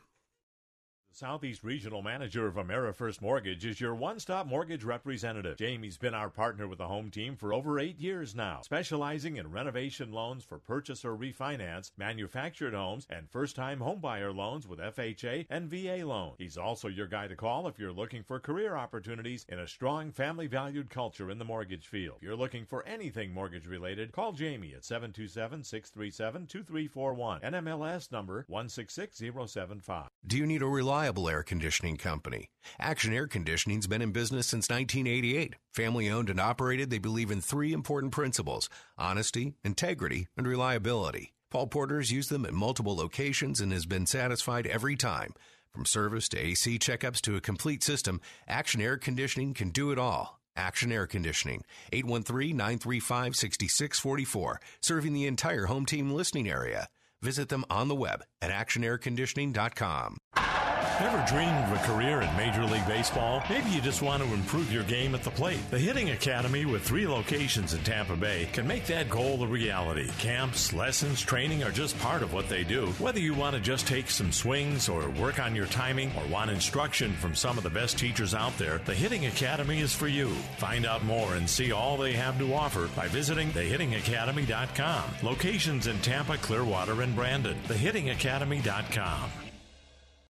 Southeast 1.20 1.62
Regional 1.62 2.00
Manager 2.00 2.46
of 2.46 2.54
AmeriFirst 2.54 3.20
Mortgage, 3.20 3.66
is 3.66 3.78
your 3.78 3.94
one 3.94 4.18
stop 4.18 4.46
mortgage 4.46 4.84
representative. 4.84 5.58
Jamie's 5.58 5.98
been 5.98 6.14
our 6.14 6.30
partner 6.30 6.66
with 6.66 6.78
the 6.78 6.86
home 6.86 7.10
team 7.10 7.36
for 7.36 7.52
over 7.52 7.78
eight 7.78 8.00
years 8.00 8.34
now, 8.34 8.62
specializing 8.62 9.36
in 9.36 9.50
renovation 9.50 10.12
loans 10.12 10.44
for 10.44 10.58
purchase 10.58 11.04
or 11.04 11.14
refinance, 11.14 11.90
manufactured 11.98 12.72
homes, 12.72 13.06
and 13.10 13.28
first 13.28 13.54
time 13.54 13.80
homebuyer 13.80 14.34
loans 14.34 14.66
with 14.66 14.78
FHA 14.78 15.44
and 15.50 15.68
VA 15.68 16.06
loans. 16.06 16.36
He's 16.38 16.56
also 16.56 16.88
your 16.88 17.06
guy 17.06 17.28
to 17.28 17.36
call 17.36 17.68
if 17.68 17.78
you're 17.78 17.92
looking 17.92 18.22
for 18.22 18.40
career 18.40 18.74
opportunities 18.74 19.44
in 19.50 19.58
a 19.58 19.68
strong 19.68 20.12
family 20.12 20.46
valued 20.46 20.88
culture 20.88 21.30
in 21.30 21.38
the 21.38 21.44
mortgage 21.44 21.86
field. 21.86 22.16
If 22.16 22.22
you're 22.22 22.34
looking 22.34 22.64
for 22.64 22.82
anything 22.86 23.34
mortgage 23.34 23.66
related, 23.66 24.12
call 24.12 24.32
Jamie 24.32 24.72
at 24.74 24.86
727 24.86 25.64
637 25.64 26.46
2341. 26.46 27.40
NMLS 27.42 28.10
number 28.10 28.46
166075. 28.48 30.08
Do 30.26 30.38
you 30.38 30.46
need 30.46 30.62
a 30.62 30.66
reliable 30.66 31.09
air 31.28 31.42
conditioning 31.42 31.96
company? 31.96 32.50
Action 32.78 33.12
Air 33.12 33.26
Conditioning's 33.26 33.86
been 33.86 34.02
in 34.02 34.12
business 34.12 34.46
since 34.46 34.68
1988. 34.68 35.56
Family 35.72 36.08
owned 36.08 36.30
and 36.30 36.38
operated, 36.38 36.90
they 36.90 36.98
believe 36.98 37.30
in 37.30 37.40
three 37.40 37.72
important 37.72 38.12
principles 38.12 38.68
honesty, 38.96 39.54
integrity, 39.64 40.28
and 40.36 40.46
reliability. 40.46 41.32
Paul 41.50 41.66
Porter's 41.66 42.12
used 42.12 42.30
them 42.30 42.44
at 42.44 42.54
multiple 42.54 42.94
locations 42.94 43.60
and 43.60 43.72
has 43.72 43.86
been 43.86 44.06
satisfied 44.06 44.66
every 44.66 44.94
time. 44.94 45.34
From 45.72 45.84
service 45.84 46.28
to 46.28 46.38
AC 46.38 46.78
checkups 46.78 47.20
to 47.22 47.36
a 47.36 47.40
complete 47.40 47.82
system, 47.82 48.20
Action 48.46 48.80
Air 48.80 48.96
Conditioning 48.96 49.54
can 49.54 49.70
do 49.70 49.90
it 49.90 49.98
all. 49.98 50.40
Action 50.56 50.92
Air 50.92 51.06
Conditioning, 51.06 51.62
813 51.92 52.56
935 52.56 53.34
6644, 53.34 54.60
serving 54.80 55.12
the 55.12 55.26
entire 55.26 55.66
home 55.66 55.86
team 55.86 56.12
listening 56.12 56.48
area. 56.48 56.88
Visit 57.22 57.48
them 57.48 57.64
on 57.68 57.88
the 57.88 57.94
web 57.94 58.24
at 58.40 58.50
actionairconditioning.com. 58.50 60.16
Ever 61.00 61.24
dreamed 61.26 61.64
of 61.64 61.72
a 61.72 61.86
career 61.86 62.20
in 62.20 62.36
Major 62.36 62.62
League 62.66 62.86
Baseball? 62.86 63.42
Maybe 63.48 63.70
you 63.70 63.80
just 63.80 64.02
want 64.02 64.22
to 64.22 64.34
improve 64.34 64.70
your 64.70 64.82
game 64.82 65.14
at 65.14 65.22
the 65.22 65.30
plate. 65.30 65.58
The 65.70 65.78
Hitting 65.78 66.10
Academy, 66.10 66.66
with 66.66 66.82
three 66.82 67.08
locations 67.08 67.72
in 67.72 67.82
Tampa 67.84 68.16
Bay, 68.16 68.50
can 68.52 68.66
make 68.66 68.84
that 68.84 69.08
goal 69.08 69.42
a 69.42 69.46
reality. 69.46 70.10
Camps, 70.18 70.74
lessons, 70.74 71.22
training 71.22 71.64
are 71.64 71.70
just 71.70 71.98
part 72.00 72.22
of 72.22 72.34
what 72.34 72.50
they 72.50 72.64
do. 72.64 72.88
Whether 72.98 73.18
you 73.18 73.32
want 73.32 73.56
to 73.56 73.62
just 73.62 73.86
take 73.86 74.10
some 74.10 74.30
swings 74.30 74.90
or 74.90 75.08
work 75.12 75.40
on 75.40 75.56
your 75.56 75.64
timing 75.64 76.12
or 76.18 76.26
want 76.26 76.50
instruction 76.50 77.14
from 77.14 77.34
some 77.34 77.56
of 77.56 77.64
the 77.64 77.70
best 77.70 77.98
teachers 77.98 78.34
out 78.34 78.56
there, 78.58 78.82
the 78.84 78.92
Hitting 78.92 79.24
Academy 79.24 79.80
is 79.80 79.94
for 79.94 80.06
you. 80.06 80.28
Find 80.58 80.84
out 80.84 81.02
more 81.06 81.34
and 81.36 81.48
see 81.48 81.72
all 81.72 81.96
they 81.96 82.12
have 82.12 82.38
to 82.38 82.52
offer 82.52 82.90
by 82.94 83.08
visiting 83.08 83.48
thehittingacademy.com. 83.52 85.04
Locations 85.22 85.86
in 85.86 85.98
Tampa, 86.00 86.36
Clearwater, 86.36 87.00
and 87.00 87.16
Brandon. 87.16 87.56
Thehittingacademy.com. 87.68 89.49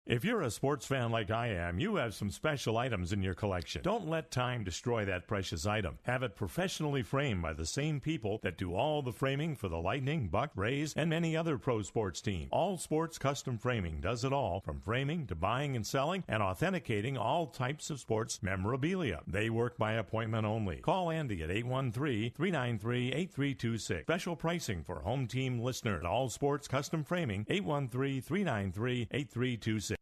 If 0.07 0.23
you're 0.23 0.43
a 0.43 0.51
sports 0.51 0.85
fan 0.85 1.09
like 1.09 1.31
I 1.31 1.47
am, 1.47 1.79
you 1.79 1.95
have 1.95 2.13
some 2.13 2.29
special 2.29 2.77
items 2.77 3.11
in 3.11 3.23
your 3.23 3.33
collection. 3.33 3.81
Don't 3.81 4.07
let 4.07 4.29
time 4.29 4.63
destroy 4.63 5.03
that 5.05 5.25
precious 5.25 5.65
item. 5.65 5.97
Have 6.03 6.21
it 6.21 6.35
professionally 6.35 7.01
framed 7.01 7.41
by 7.41 7.53
the 7.53 7.65
same 7.65 7.99
people 7.99 8.39
that 8.43 8.55
do 8.55 8.75
all 8.75 9.01
the 9.01 9.11
framing 9.11 9.55
for 9.55 9.67
the 9.67 9.79
Lightning, 9.79 10.27
Buck, 10.27 10.51
Rays, 10.55 10.93
and 10.95 11.09
many 11.09 11.35
other 11.35 11.57
pro 11.57 11.81
sports 11.81 12.21
teams. 12.21 12.49
All 12.51 12.77
Sports 12.77 13.17
Custom 13.17 13.57
Framing 13.57 13.99
does 13.99 14.23
it 14.23 14.31
all, 14.31 14.61
from 14.63 14.79
framing 14.79 15.25
to 15.25 15.33
buying 15.33 15.75
and 15.75 15.87
selling 15.87 16.23
and 16.27 16.43
authenticating 16.43 17.17
all 17.17 17.47
types 17.47 17.89
of 17.89 17.99
sports 17.99 18.43
memorabilia. 18.43 19.21
They 19.25 19.49
work 19.49 19.75
by 19.75 19.93
appointment 19.93 20.45
only. 20.45 20.81
Call 20.81 21.09
Andy 21.09 21.41
at 21.41 21.49
813-393-8326. 21.49 24.03
Special 24.03 24.35
pricing 24.35 24.83
for 24.83 24.99
home 24.99 25.25
team 25.25 25.57
listeners. 25.57 26.05
All 26.05 26.29
Sports 26.29 26.67
Custom 26.67 27.03
Framing, 27.03 27.43
813-393-8326. 27.45 29.94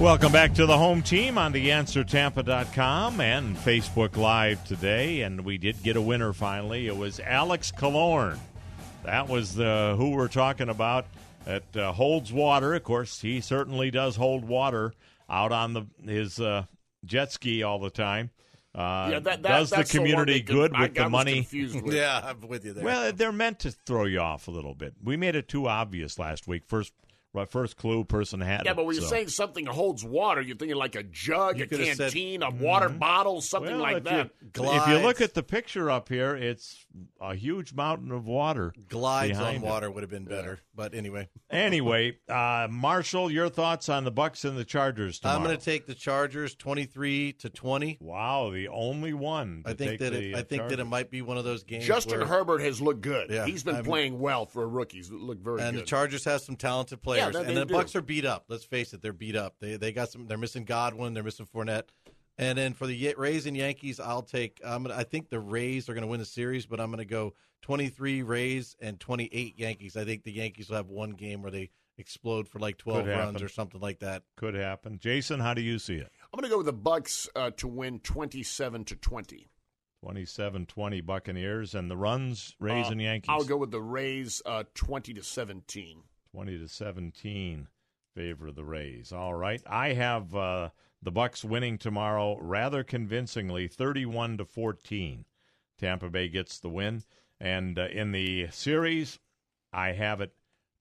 Welcome 0.00 0.32
back 0.32 0.54
to 0.54 0.64
the 0.64 0.78
home 0.78 1.02
team 1.02 1.36
on 1.36 1.52
theanswertampa.com 1.52 3.20
and 3.20 3.54
Facebook 3.58 4.16
Live 4.16 4.64
today. 4.64 5.20
And 5.20 5.44
we 5.44 5.58
did 5.58 5.82
get 5.82 5.96
a 5.96 6.00
winner 6.00 6.32
finally. 6.32 6.86
It 6.86 6.96
was 6.96 7.20
Alex 7.20 7.70
Killorn. 7.70 8.38
That 9.04 9.28
was 9.28 9.54
the, 9.54 9.94
who 9.98 10.10
we're 10.10 10.28
talking 10.28 10.70
about 10.70 11.04
that 11.44 11.76
uh, 11.76 11.92
holds 11.92 12.32
water. 12.32 12.72
Of 12.74 12.82
course, 12.82 13.20
he 13.20 13.42
certainly 13.42 13.90
does 13.90 14.16
hold 14.16 14.44
water 14.44 14.94
out 15.28 15.52
on 15.52 15.74
the 15.74 15.86
his 16.10 16.40
uh, 16.40 16.64
jet 17.04 17.30
ski 17.30 17.62
all 17.62 17.78
the 17.78 17.90
time. 17.90 18.30
Uh, 18.74 19.08
Yeah, 19.12 19.18
that- 19.18 19.42
that- 19.42 19.42
does 19.42 19.68
the 19.70 19.76
that's 19.76 19.92
the 19.92 19.98
community 19.98 20.38
that 20.38 20.46
good 20.46 20.72
with 20.72 20.80
I 20.80 20.88
the 20.88 21.02
was 21.02 21.10
money? 21.10 21.46
with. 21.52 21.92
Yeah, 21.94 22.22
I'm 22.24 22.40
with 22.48 22.64
you 22.64 22.72
there. 22.72 22.84
Well, 22.84 23.12
they're 23.12 23.32
meant 23.32 23.58
to 23.60 23.70
throw 23.70 24.06
you 24.06 24.20
off 24.20 24.48
a 24.48 24.50
little 24.50 24.74
bit. 24.74 24.94
We 25.04 25.18
made 25.18 25.34
it 25.36 25.46
too 25.46 25.68
obvious 25.68 26.18
last 26.18 26.48
week. 26.48 26.62
First, 26.66 26.92
right, 27.32 27.48
first 27.50 27.76
clue 27.76 28.04
person 28.04 28.40
had 28.40 28.62
Yeah, 28.64 28.72
it. 28.72 28.76
but 28.76 28.86
when 28.86 28.96
you're 28.96 29.04
saying 29.04 29.28
something 29.28 29.66
holds 29.66 30.04
water, 30.04 30.40
you're 30.40 30.56
thinking 30.56 30.76
like 30.76 30.94
a 30.96 31.02
jug, 31.02 31.58
You 31.58 31.64
a 31.64 31.66
could've 31.66 31.86
said- 31.88 31.98
canteen, 32.12 32.42
a 32.42 32.50
mm-hmm. 32.50 32.62
water 32.62 32.88
bottle, 32.88 33.40
something 33.40 33.72
Well, 33.72 33.80
like 33.82 33.96
if 33.98 34.04
that. 34.04 34.30
You, 34.56 34.72
if 34.72 34.88
you 34.88 34.98
look 34.98 35.20
at 35.20 35.34
the 35.34 35.42
picture 35.42 35.90
up 35.90 36.08
here, 36.08 36.34
it's 36.34 36.84
a 37.20 37.34
huge 37.34 37.72
mountain 37.72 38.10
of 38.10 38.26
water. 38.26 38.72
glides 38.88 39.32
on 39.32 39.44
behind 39.44 39.64
it. 39.64 39.66
water 39.66 39.90
would 39.90 40.02
have 40.02 40.10
been 40.10 40.24
better. 40.24 40.60
But 40.74 40.94
anyway, 40.94 41.28
Anyway, 41.50 42.16
uh, 42.28 42.66
Marshall, 42.70 43.30
your 43.30 43.48
thoughts 43.48 43.88
on 43.88 44.04
the 44.04 44.12
Bucs 44.12 44.44
and 44.44 44.56
the 44.56 44.64
Chargers 44.64 45.18
tomorrow? 45.20 45.38
I'm 45.38 45.44
going 45.44 45.56
to 45.56 45.64
take 45.64 45.86
the 45.86 45.94
Chargers 45.94 46.54
23 46.54 47.32
to 47.34 47.50
20. 47.50 47.98
Wow, 48.00 48.50
the 48.50 48.68
only 48.68 49.12
one. 49.12 49.62
I 49.66 49.74
think 49.74 49.92
take 49.92 49.98
that 50.00 50.12
the, 50.12 50.30
it, 50.30 50.34
uh, 50.34 50.38
I 50.38 50.42
think 50.42 50.68
that 50.68 50.80
it 50.80 50.84
might 50.84 51.10
be 51.10 51.22
one 51.22 51.38
of 51.38 51.44
those 51.44 51.62
games. 51.62 51.84
Justin 51.86 52.18
where, 52.18 52.26
Herbert 52.28 52.60
has 52.60 52.80
looked 52.80 53.02
good. 53.02 53.30
Yeah, 53.30 53.46
He's 53.46 53.62
been 53.62 53.76
I'm- 53.76 53.84
playing 53.84 54.18
well 54.18 54.46
for 54.46 54.62
a 54.62 54.66
rookie. 54.66 54.96
He's 54.98 55.10
looked 55.10 55.42
very 55.44 55.60
and 55.60 55.72
good. 55.76 55.82
the 55.82 55.86
Chargers 55.86 56.24
have 56.24 56.40
some 56.40 56.56
talented 56.56 57.02
players, 57.02 57.34
that 57.34 57.46
and 57.46 57.56
the 57.56 57.66
do. 57.66 57.74
Bucs 57.74 57.94
are 57.94 58.02
beat 58.02 58.24
up. 58.24 58.44
Let's 58.48 58.64
face 58.64 58.92
it, 58.92 59.02
they're 59.02 59.12
beat 59.12 59.36
up. 59.36 59.56
They 59.60 59.76
they 59.76 59.92
got 59.92 60.10
some. 60.10 60.26
They're 60.26 60.38
missing 60.38 60.64
Godwin. 60.64 61.14
They're 61.14 61.22
missing 61.22 61.46
Fournette. 61.46 61.84
And 62.38 62.56
then 62.56 62.72
for 62.72 62.86
the 62.86 63.14
Rays 63.18 63.46
and 63.46 63.56
Yankees, 63.56 64.00
I'll 64.00 64.22
take. 64.22 64.60
I'm 64.64 64.84
gonna, 64.84 64.94
I 64.96 65.04
think 65.04 65.28
the 65.28 65.40
Rays 65.40 65.88
are 65.88 65.94
going 65.94 66.02
to 66.02 66.08
win 66.08 66.20
the 66.20 66.26
series, 66.26 66.64
but 66.66 66.80
I'm 66.80 66.88
going 66.90 66.98
to 66.98 67.04
go 67.04 67.34
23 67.62 68.22
Rays 68.22 68.76
and 68.80 68.98
28 68.98 69.58
Yankees. 69.58 69.96
I 69.96 70.04
think 70.04 70.24
the 70.24 70.32
Yankees 70.32 70.70
will 70.70 70.76
have 70.76 70.88
one 70.88 71.10
game 71.10 71.42
where 71.42 71.50
they 71.50 71.70
explode 71.98 72.48
for 72.48 72.58
like 72.58 72.78
12 72.78 73.04
Could 73.04 73.10
runs 73.10 73.32
happen. 73.32 73.44
or 73.44 73.48
something 73.48 73.80
like 73.80 73.98
that. 73.98 74.22
Could 74.36 74.54
happen. 74.54 74.98
Jason, 74.98 75.38
how 75.40 75.52
do 75.52 75.60
you 75.60 75.78
see 75.78 75.96
it? 75.96 76.10
I'm 76.32 76.40
going 76.40 76.48
to 76.48 76.54
go 76.54 76.56
with 76.56 76.66
the 76.66 76.72
Bucs 76.72 77.28
uh, 77.36 77.50
to 77.58 77.68
win 77.68 77.98
27 78.00 78.84
to 78.86 78.96
20. 78.96 79.46
27-20 80.02 81.04
Buccaneers 81.04 81.74
and 81.74 81.90
the 81.90 81.96
runs, 81.96 82.54
Rays 82.58 82.86
Uh, 82.86 82.92
and 82.92 83.02
Yankees. 83.02 83.28
I'll 83.28 83.44
go 83.44 83.56
with 83.58 83.70
the 83.70 83.82
Rays 83.82 84.40
uh, 84.46 84.64
20 84.74 85.12
to 85.14 85.22
17. 85.22 86.02
20 86.32 86.58
to 86.58 86.68
17 86.68 87.68
favor 88.14 88.46
of 88.48 88.54
the 88.54 88.64
Rays. 88.64 89.12
All 89.12 89.34
right. 89.34 89.62
I 89.66 89.92
have 89.92 90.34
uh, 90.34 90.70
the 91.02 91.12
Bucs 91.12 91.44
winning 91.44 91.78
tomorrow 91.78 92.38
rather 92.40 92.84
convincingly 92.84 93.68
31 93.68 94.38
to 94.38 94.44
14. 94.44 95.24
Tampa 95.78 96.10
Bay 96.10 96.28
gets 96.28 96.58
the 96.58 96.68
win 96.68 97.02
and 97.40 97.78
uh, 97.78 97.86
in 97.86 98.12
the 98.12 98.48
series 98.50 99.18
I 99.72 99.92
have 99.92 100.20
it 100.20 100.32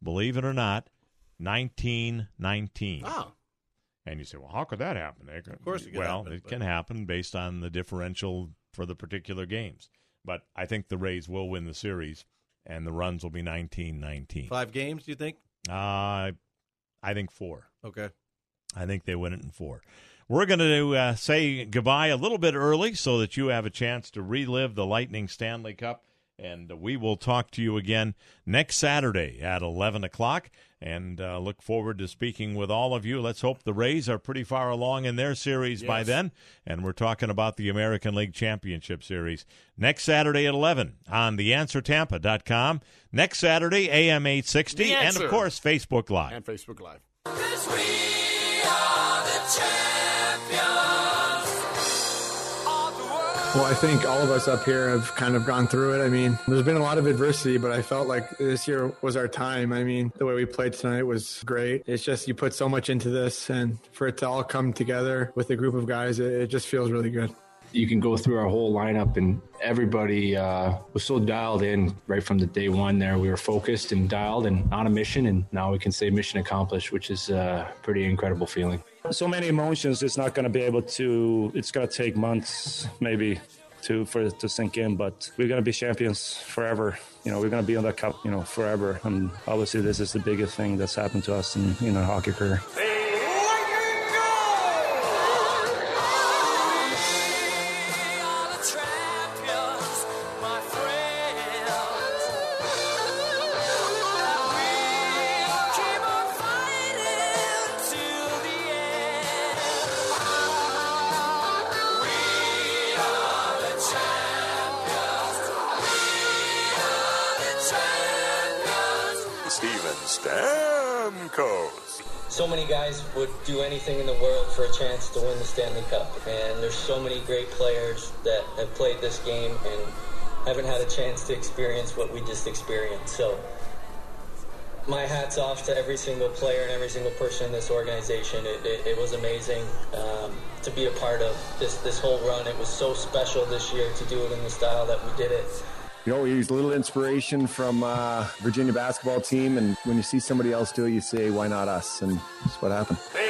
believe 0.03 0.37
it 0.37 0.45
or 0.45 0.53
not 0.53 0.89
19-19. 1.41 3.03
Oh. 3.05 3.31
And 4.05 4.19
you 4.19 4.25
say, 4.25 4.37
"Well, 4.37 4.51
how 4.51 4.63
could 4.63 4.79
that 4.79 4.95
happen?" 4.95 5.29
Of 5.29 5.63
course 5.63 5.83
it 5.83 5.91
could 5.91 5.99
well, 5.99 6.23
happen, 6.23 6.33
it 6.33 6.43
but- 6.43 6.49
can 6.49 6.61
happen 6.61 7.05
based 7.05 7.35
on 7.35 7.59
the 7.59 7.69
differential 7.69 8.49
for 8.73 8.85
the 8.85 8.95
particular 8.95 9.45
games. 9.45 9.89
But 10.25 10.41
I 10.55 10.65
think 10.65 10.87
the 10.87 10.97
Rays 10.97 11.29
will 11.29 11.49
win 11.49 11.65
the 11.65 11.73
series 11.73 12.25
and 12.65 12.85
the 12.85 12.91
runs 12.91 13.23
will 13.23 13.29
be 13.29 13.41
19-19. 13.41 14.49
Five 14.49 14.71
games, 14.71 15.03
do 15.03 15.11
you 15.11 15.15
think? 15.15 15.37
Uh, 15.69 16.31
I 17.01 17.13
think 17.13 17.31
four. 17.31 17.69
Okay. 17.85 18.09
I 18.75 18.85
think 18.85 19.05
they 19.05 19.15
win 19.15 19.33
it 19.33 19.41
in 19.41 19.49
four. 19.49 19.81
We're 20.29 20.45
going 20.45 20.59
to 20.59 20.95
uh, 20.95 21.15
say 21.15 21.65
goodbye 21.65 22.07
a 22.07 22.15
little 22.15 22.37
bit 22.37 22.53
early 22.53 22.93
so 22.93 23.17
that 23.17 23.35
you 23.35 23.47
have 23.47 23.65
a 23.65 23.71
chance 23.71 24.11
to 24.11 24.21
relive 24.21 24.75
the 24.75 24.85
Lightning 24.85 25.27
Stanley 25.27 25.73
Cup. 25.73 26.03
And 26.37 26.71
we 26.79 26.95
will 26.95 27.17
talk 27.17 27.49
to 27.51 27.63
you 27.63 27.77
again 27.77 28.13
next 28.45 28.75
Saturday 28.77 29.41
at 29.41 29.63
11 29.63 30.03
o'clock. 30.03 30.51
And 30.79 31.19
uh, 31.19 31.39
look 31.39 31.63
forward 31.63 31.97
to 31.97 32.07
speaking 32.07 32.53
with 32.53 32.69
all 32.69 32.93
of 32.93 33.07
you. 33.07 33.19
Let's 33.19 33.41
hope 33.41 33.63
the 33.63 33.73
Rays 33.73 34.07
are 34.07 34.19
pretty 34.19 34.43
far 34.43 34.69
along 34.69 35.05
in 35.05 35.15
their 35.15 35.33
series 35.33 35.81
by 35.81 36.03
then. 36.03 36.31
And 36.63 36.83
we're 36.83 36.93
talking 36.93 37.31
about 37.31 37.57
the 37.57 37.67
American 37.67 38.13
League 38.13 38.33
Championship 38.33 39.03
Series 39.03 39.47
next 39.77 40.03
Saturday 40.03 40.45
at 40.45 40.53
11 40.53 40.97
on 41.11 41.37
theanswertampa.com. 41.37 42.81
Next 43.11 43.39
Saturday, 43.39 43.89
AM 43.89 44.27
860. 44.27 44.93
And, 44.93 45.17
of 45.17 45.29
course, 45.31 45.59
Facebook 45.59 46.11
Live. 46.11 46.33
And 46.33 46.45
Facebook 46.45 46.79
Live. 46.79 47.01
Well, 53.55 53.65
I 53.65 53.73
think 53.73 54.05
all 54.05 54.21
of 54.21 54.29
us 54.29 54.47
up 54.47 54.63
here 54.63 54.89
have 54.89 55.15
kind 55.15 55.35
of 55.35 55.43
gone 55.43 55.67
through 55.67 55.99
it. 55.99 56.05
I 56.05 56.09
mean, 56.09 56.37
there's 56.47 56.61
been 56.61 56.75
a 56.77 56.81
lot 56.83 56.99
of 56.99 57.07
adversity, 57.07 57.57
but 57.57 57.71
I 57.71 57.81
felt 57.81 58.07
like 58.07 58.37
this 58.37 58.67
year 58.67 58.93
was 59.01 59.17
our 59.17 59.27
time. 59.27 59.73
I 59.73 59.83
mean, 59.83 60.13
the 60.17 60.25
way 60.25 60.35
we 60.35 60.45
played 60.45 60.73
tonight 60.73 61.01
was 61.01 61.41
great. 61.45 61.81
It's 61.87 62.03
just 62.03 62.27
you 62.27 62.35
put 62.35 62.53
so 62.53 62.69
much 62.69 62.91
into 62.91 63.09
this, 63.09 63.49
and 63.49 63.79
for 63.91 64.07
it 64.07 64.17
to 64.17 64.27
all 64.29 64.43
come 64.43 64.71
together 64.71 65.31
with 65.33 65.49
a 65.49 65.55
group 65.55 65.73
of 65.73 65.87
guys, 65.87 66.19
it, 66.19 66.31
it 66.31 66.47
just 66.47 66.67
feels 66.67 66.91
really 66.91 67.09
good. 67.09 67.33
you 67.71 67.87
can 67.87 67.99
go 67.99 68.15
through 68.17 68.37
our 68.37 68.47
whole 68.47 68.73
lineup 68.73 69.17
and 69.17 69.41
everybody 69.61 70.35
uh, 70.37 70.73
was 70.93 71.03
so 71.03 71.19
dialed 71.19 71.61
in 71.63 71.95
right 72.07 72.23
from 72.23 72.37
the 72.37 72.45
day 72.47 72.69
one 72.69 72.97
there. 72.99 73.17
We 73.17 73.29
were 73.29 73.37
focused 73.37 73.91
and 73.91 74.07
dialed 74.09 74.45
and 74.45 74.71
on 74.73 74.85
a 74.87 74.89
mission, 74.91 75.25
and 75.25 75.45
now 75.51 75.71
we 75.71 75.79
can 75.79 75.91
say 75.91 76.09
mission 76.11 76.39
accomplished, 76.39 76.91
which 76.91 77.09
is 77.09 77.29
a 77.29 77.67
pretty 77.81 78.05
incredible 78.05 78.45
feeling. 78.47 78.83
So 79.11 79.27
many 79.27 79.47
emotions, 79.47 80.03
it's 80.03 80.17
not 80.17 80.33
going 80.35 80.43
to 80.43 80.49
be 80.49 80.61
able 80.61 80.81
to, 80.83 81.51
it's 81.55 81.71
going 81.71 81.87
to 81.87 81.93
take 81.93 82.15
months, 82.15 82.87
maybe 82.99 83.39
to 83.83 84.05
for 84.05 84.21
it 84.21 84.39
to 84.39 84.49
sink 84.49 84.77
in. 84.77 84.95
But 84.95 85.31
we're 85.37 85.47
gonna 85.47 85.61
be 85.61 85.71
champions 85.71 86.37
forever. 86.37 86.97
You 87.23 87.31
know, 87.31 87.39
we're 87.39 87.49
gonna 87.49 87.63
be 87.63 87.77
on 87.77 87.83
that 87.83 87.97
cup, 87.97 88.15
you 88.23 88.31
know, 88.31 88.41
forever. 88.41 88.99
And 89.03 89.31
obviously, 89.47 89.81
this 89.81 89.99
is 89.99 90.13
the 90.13 90.19
biggest 90.19 90.55
thing 90.55 90.77
that's 90.77 90.95
happened 90.95 91.23
to 91.25 91.35
us 91.35 91.55
in 91.55 91.75
in 91.81 91.95
our 91.95 92.03
hockey 92.03 92.31
career. 92.31 92.61
Chance 124.79 125.09
to 125.09 125.19
win 125.19 125.37
the 125.37 125.43
Stanley 125.43 125.81
Cup, 125.89 126.09
and 126.25 126.63
there's 126.63 126.73
so 126.73 127.01
many 127.01 127.19
great 127.21 127.49
players 127.51 128.13
that 128.23 128.43
have 128.55 128.73
played 128.75 129.01
this 129.01 129.19
game 129.19 129.51
and 129.51 129.81
haven't 130.47 130.65
had 130.65 130.79
a 130.79 130.89
chance 130.89 131.27
to 131.27 131.33
experience 131.33 131.97
what 131.97 132.13
we 132.13 132.21
just 132.21 132.47
experienced. 132.47 133.15
So, 133.15 133.37
my 134.87 135.01
hats 135.01 135.37
off 135.37 135.65
to 135.65 135.77
every 135.77 135.97
single 135.97 136.29
player 136.29 136.63
and 136.63 136.71
every 136.71 136.87
single 136.87 137.11
person 137.11 137.47
in 137.47 137.51
this 137.51 137.69
organization. 137.69 138.45
It, 138.45 138.65
it, 138.65 138.87
it 138.87 138.97
was 138.97 139.11
amazing 139.13 139.63
um, 139.93 140.31
to 140.63 140.71
be 140.71 140.85
a 140.85 140.91
part 140.91 141.21
of 141.21 141.35
this 141.59 141.75
this 141.81 141.99
whole 141.99 142.19
run. 142.27 142.47
It 142.47 142.57
was 142.57 142.69
so 142.69 142.93
special 142.93 143.45
this 143.45 143.73
year 143.73 143.91
to 143.93 144.05
do 144.05 144.17
it 144.25 144.31
in 144.31 144.41
the 144.43 144.49
style 144.49 144.87
that 144.87 145.03
we 145.05 145.11
did 145.17 145.31
it. 145.31 145.63
You 146.05 146.13
know, 146.13 146.21
we 146.23 146.29
use 146.29 146.49
a 146.49 146.53
little 146.53 146.71
inspiration 146.71 147.45
from 147.45 147.83
uh, 147.83 148.25
Virginia 148.39 148.71
basketball 148.71 149.19
team, 149.19 149.57
and 149.57 149.75
when 149.83 149.97
you 149.97 150.03
see 150.03 150.19
somebody 150.19 150.53
else 150.53 150.71
do 150.71 150.85
it, 150.85 150.91
you 150.91 151.01
say, 151.01 151.29
"Why 151.29 151.47
not 151.49 151.67
us?" 151.67 152.01
And 152.01 152.19
that's 152.41 152.55
what 152.61 152.71
happened. 152.71 152.97
Hey, 153.13 153.28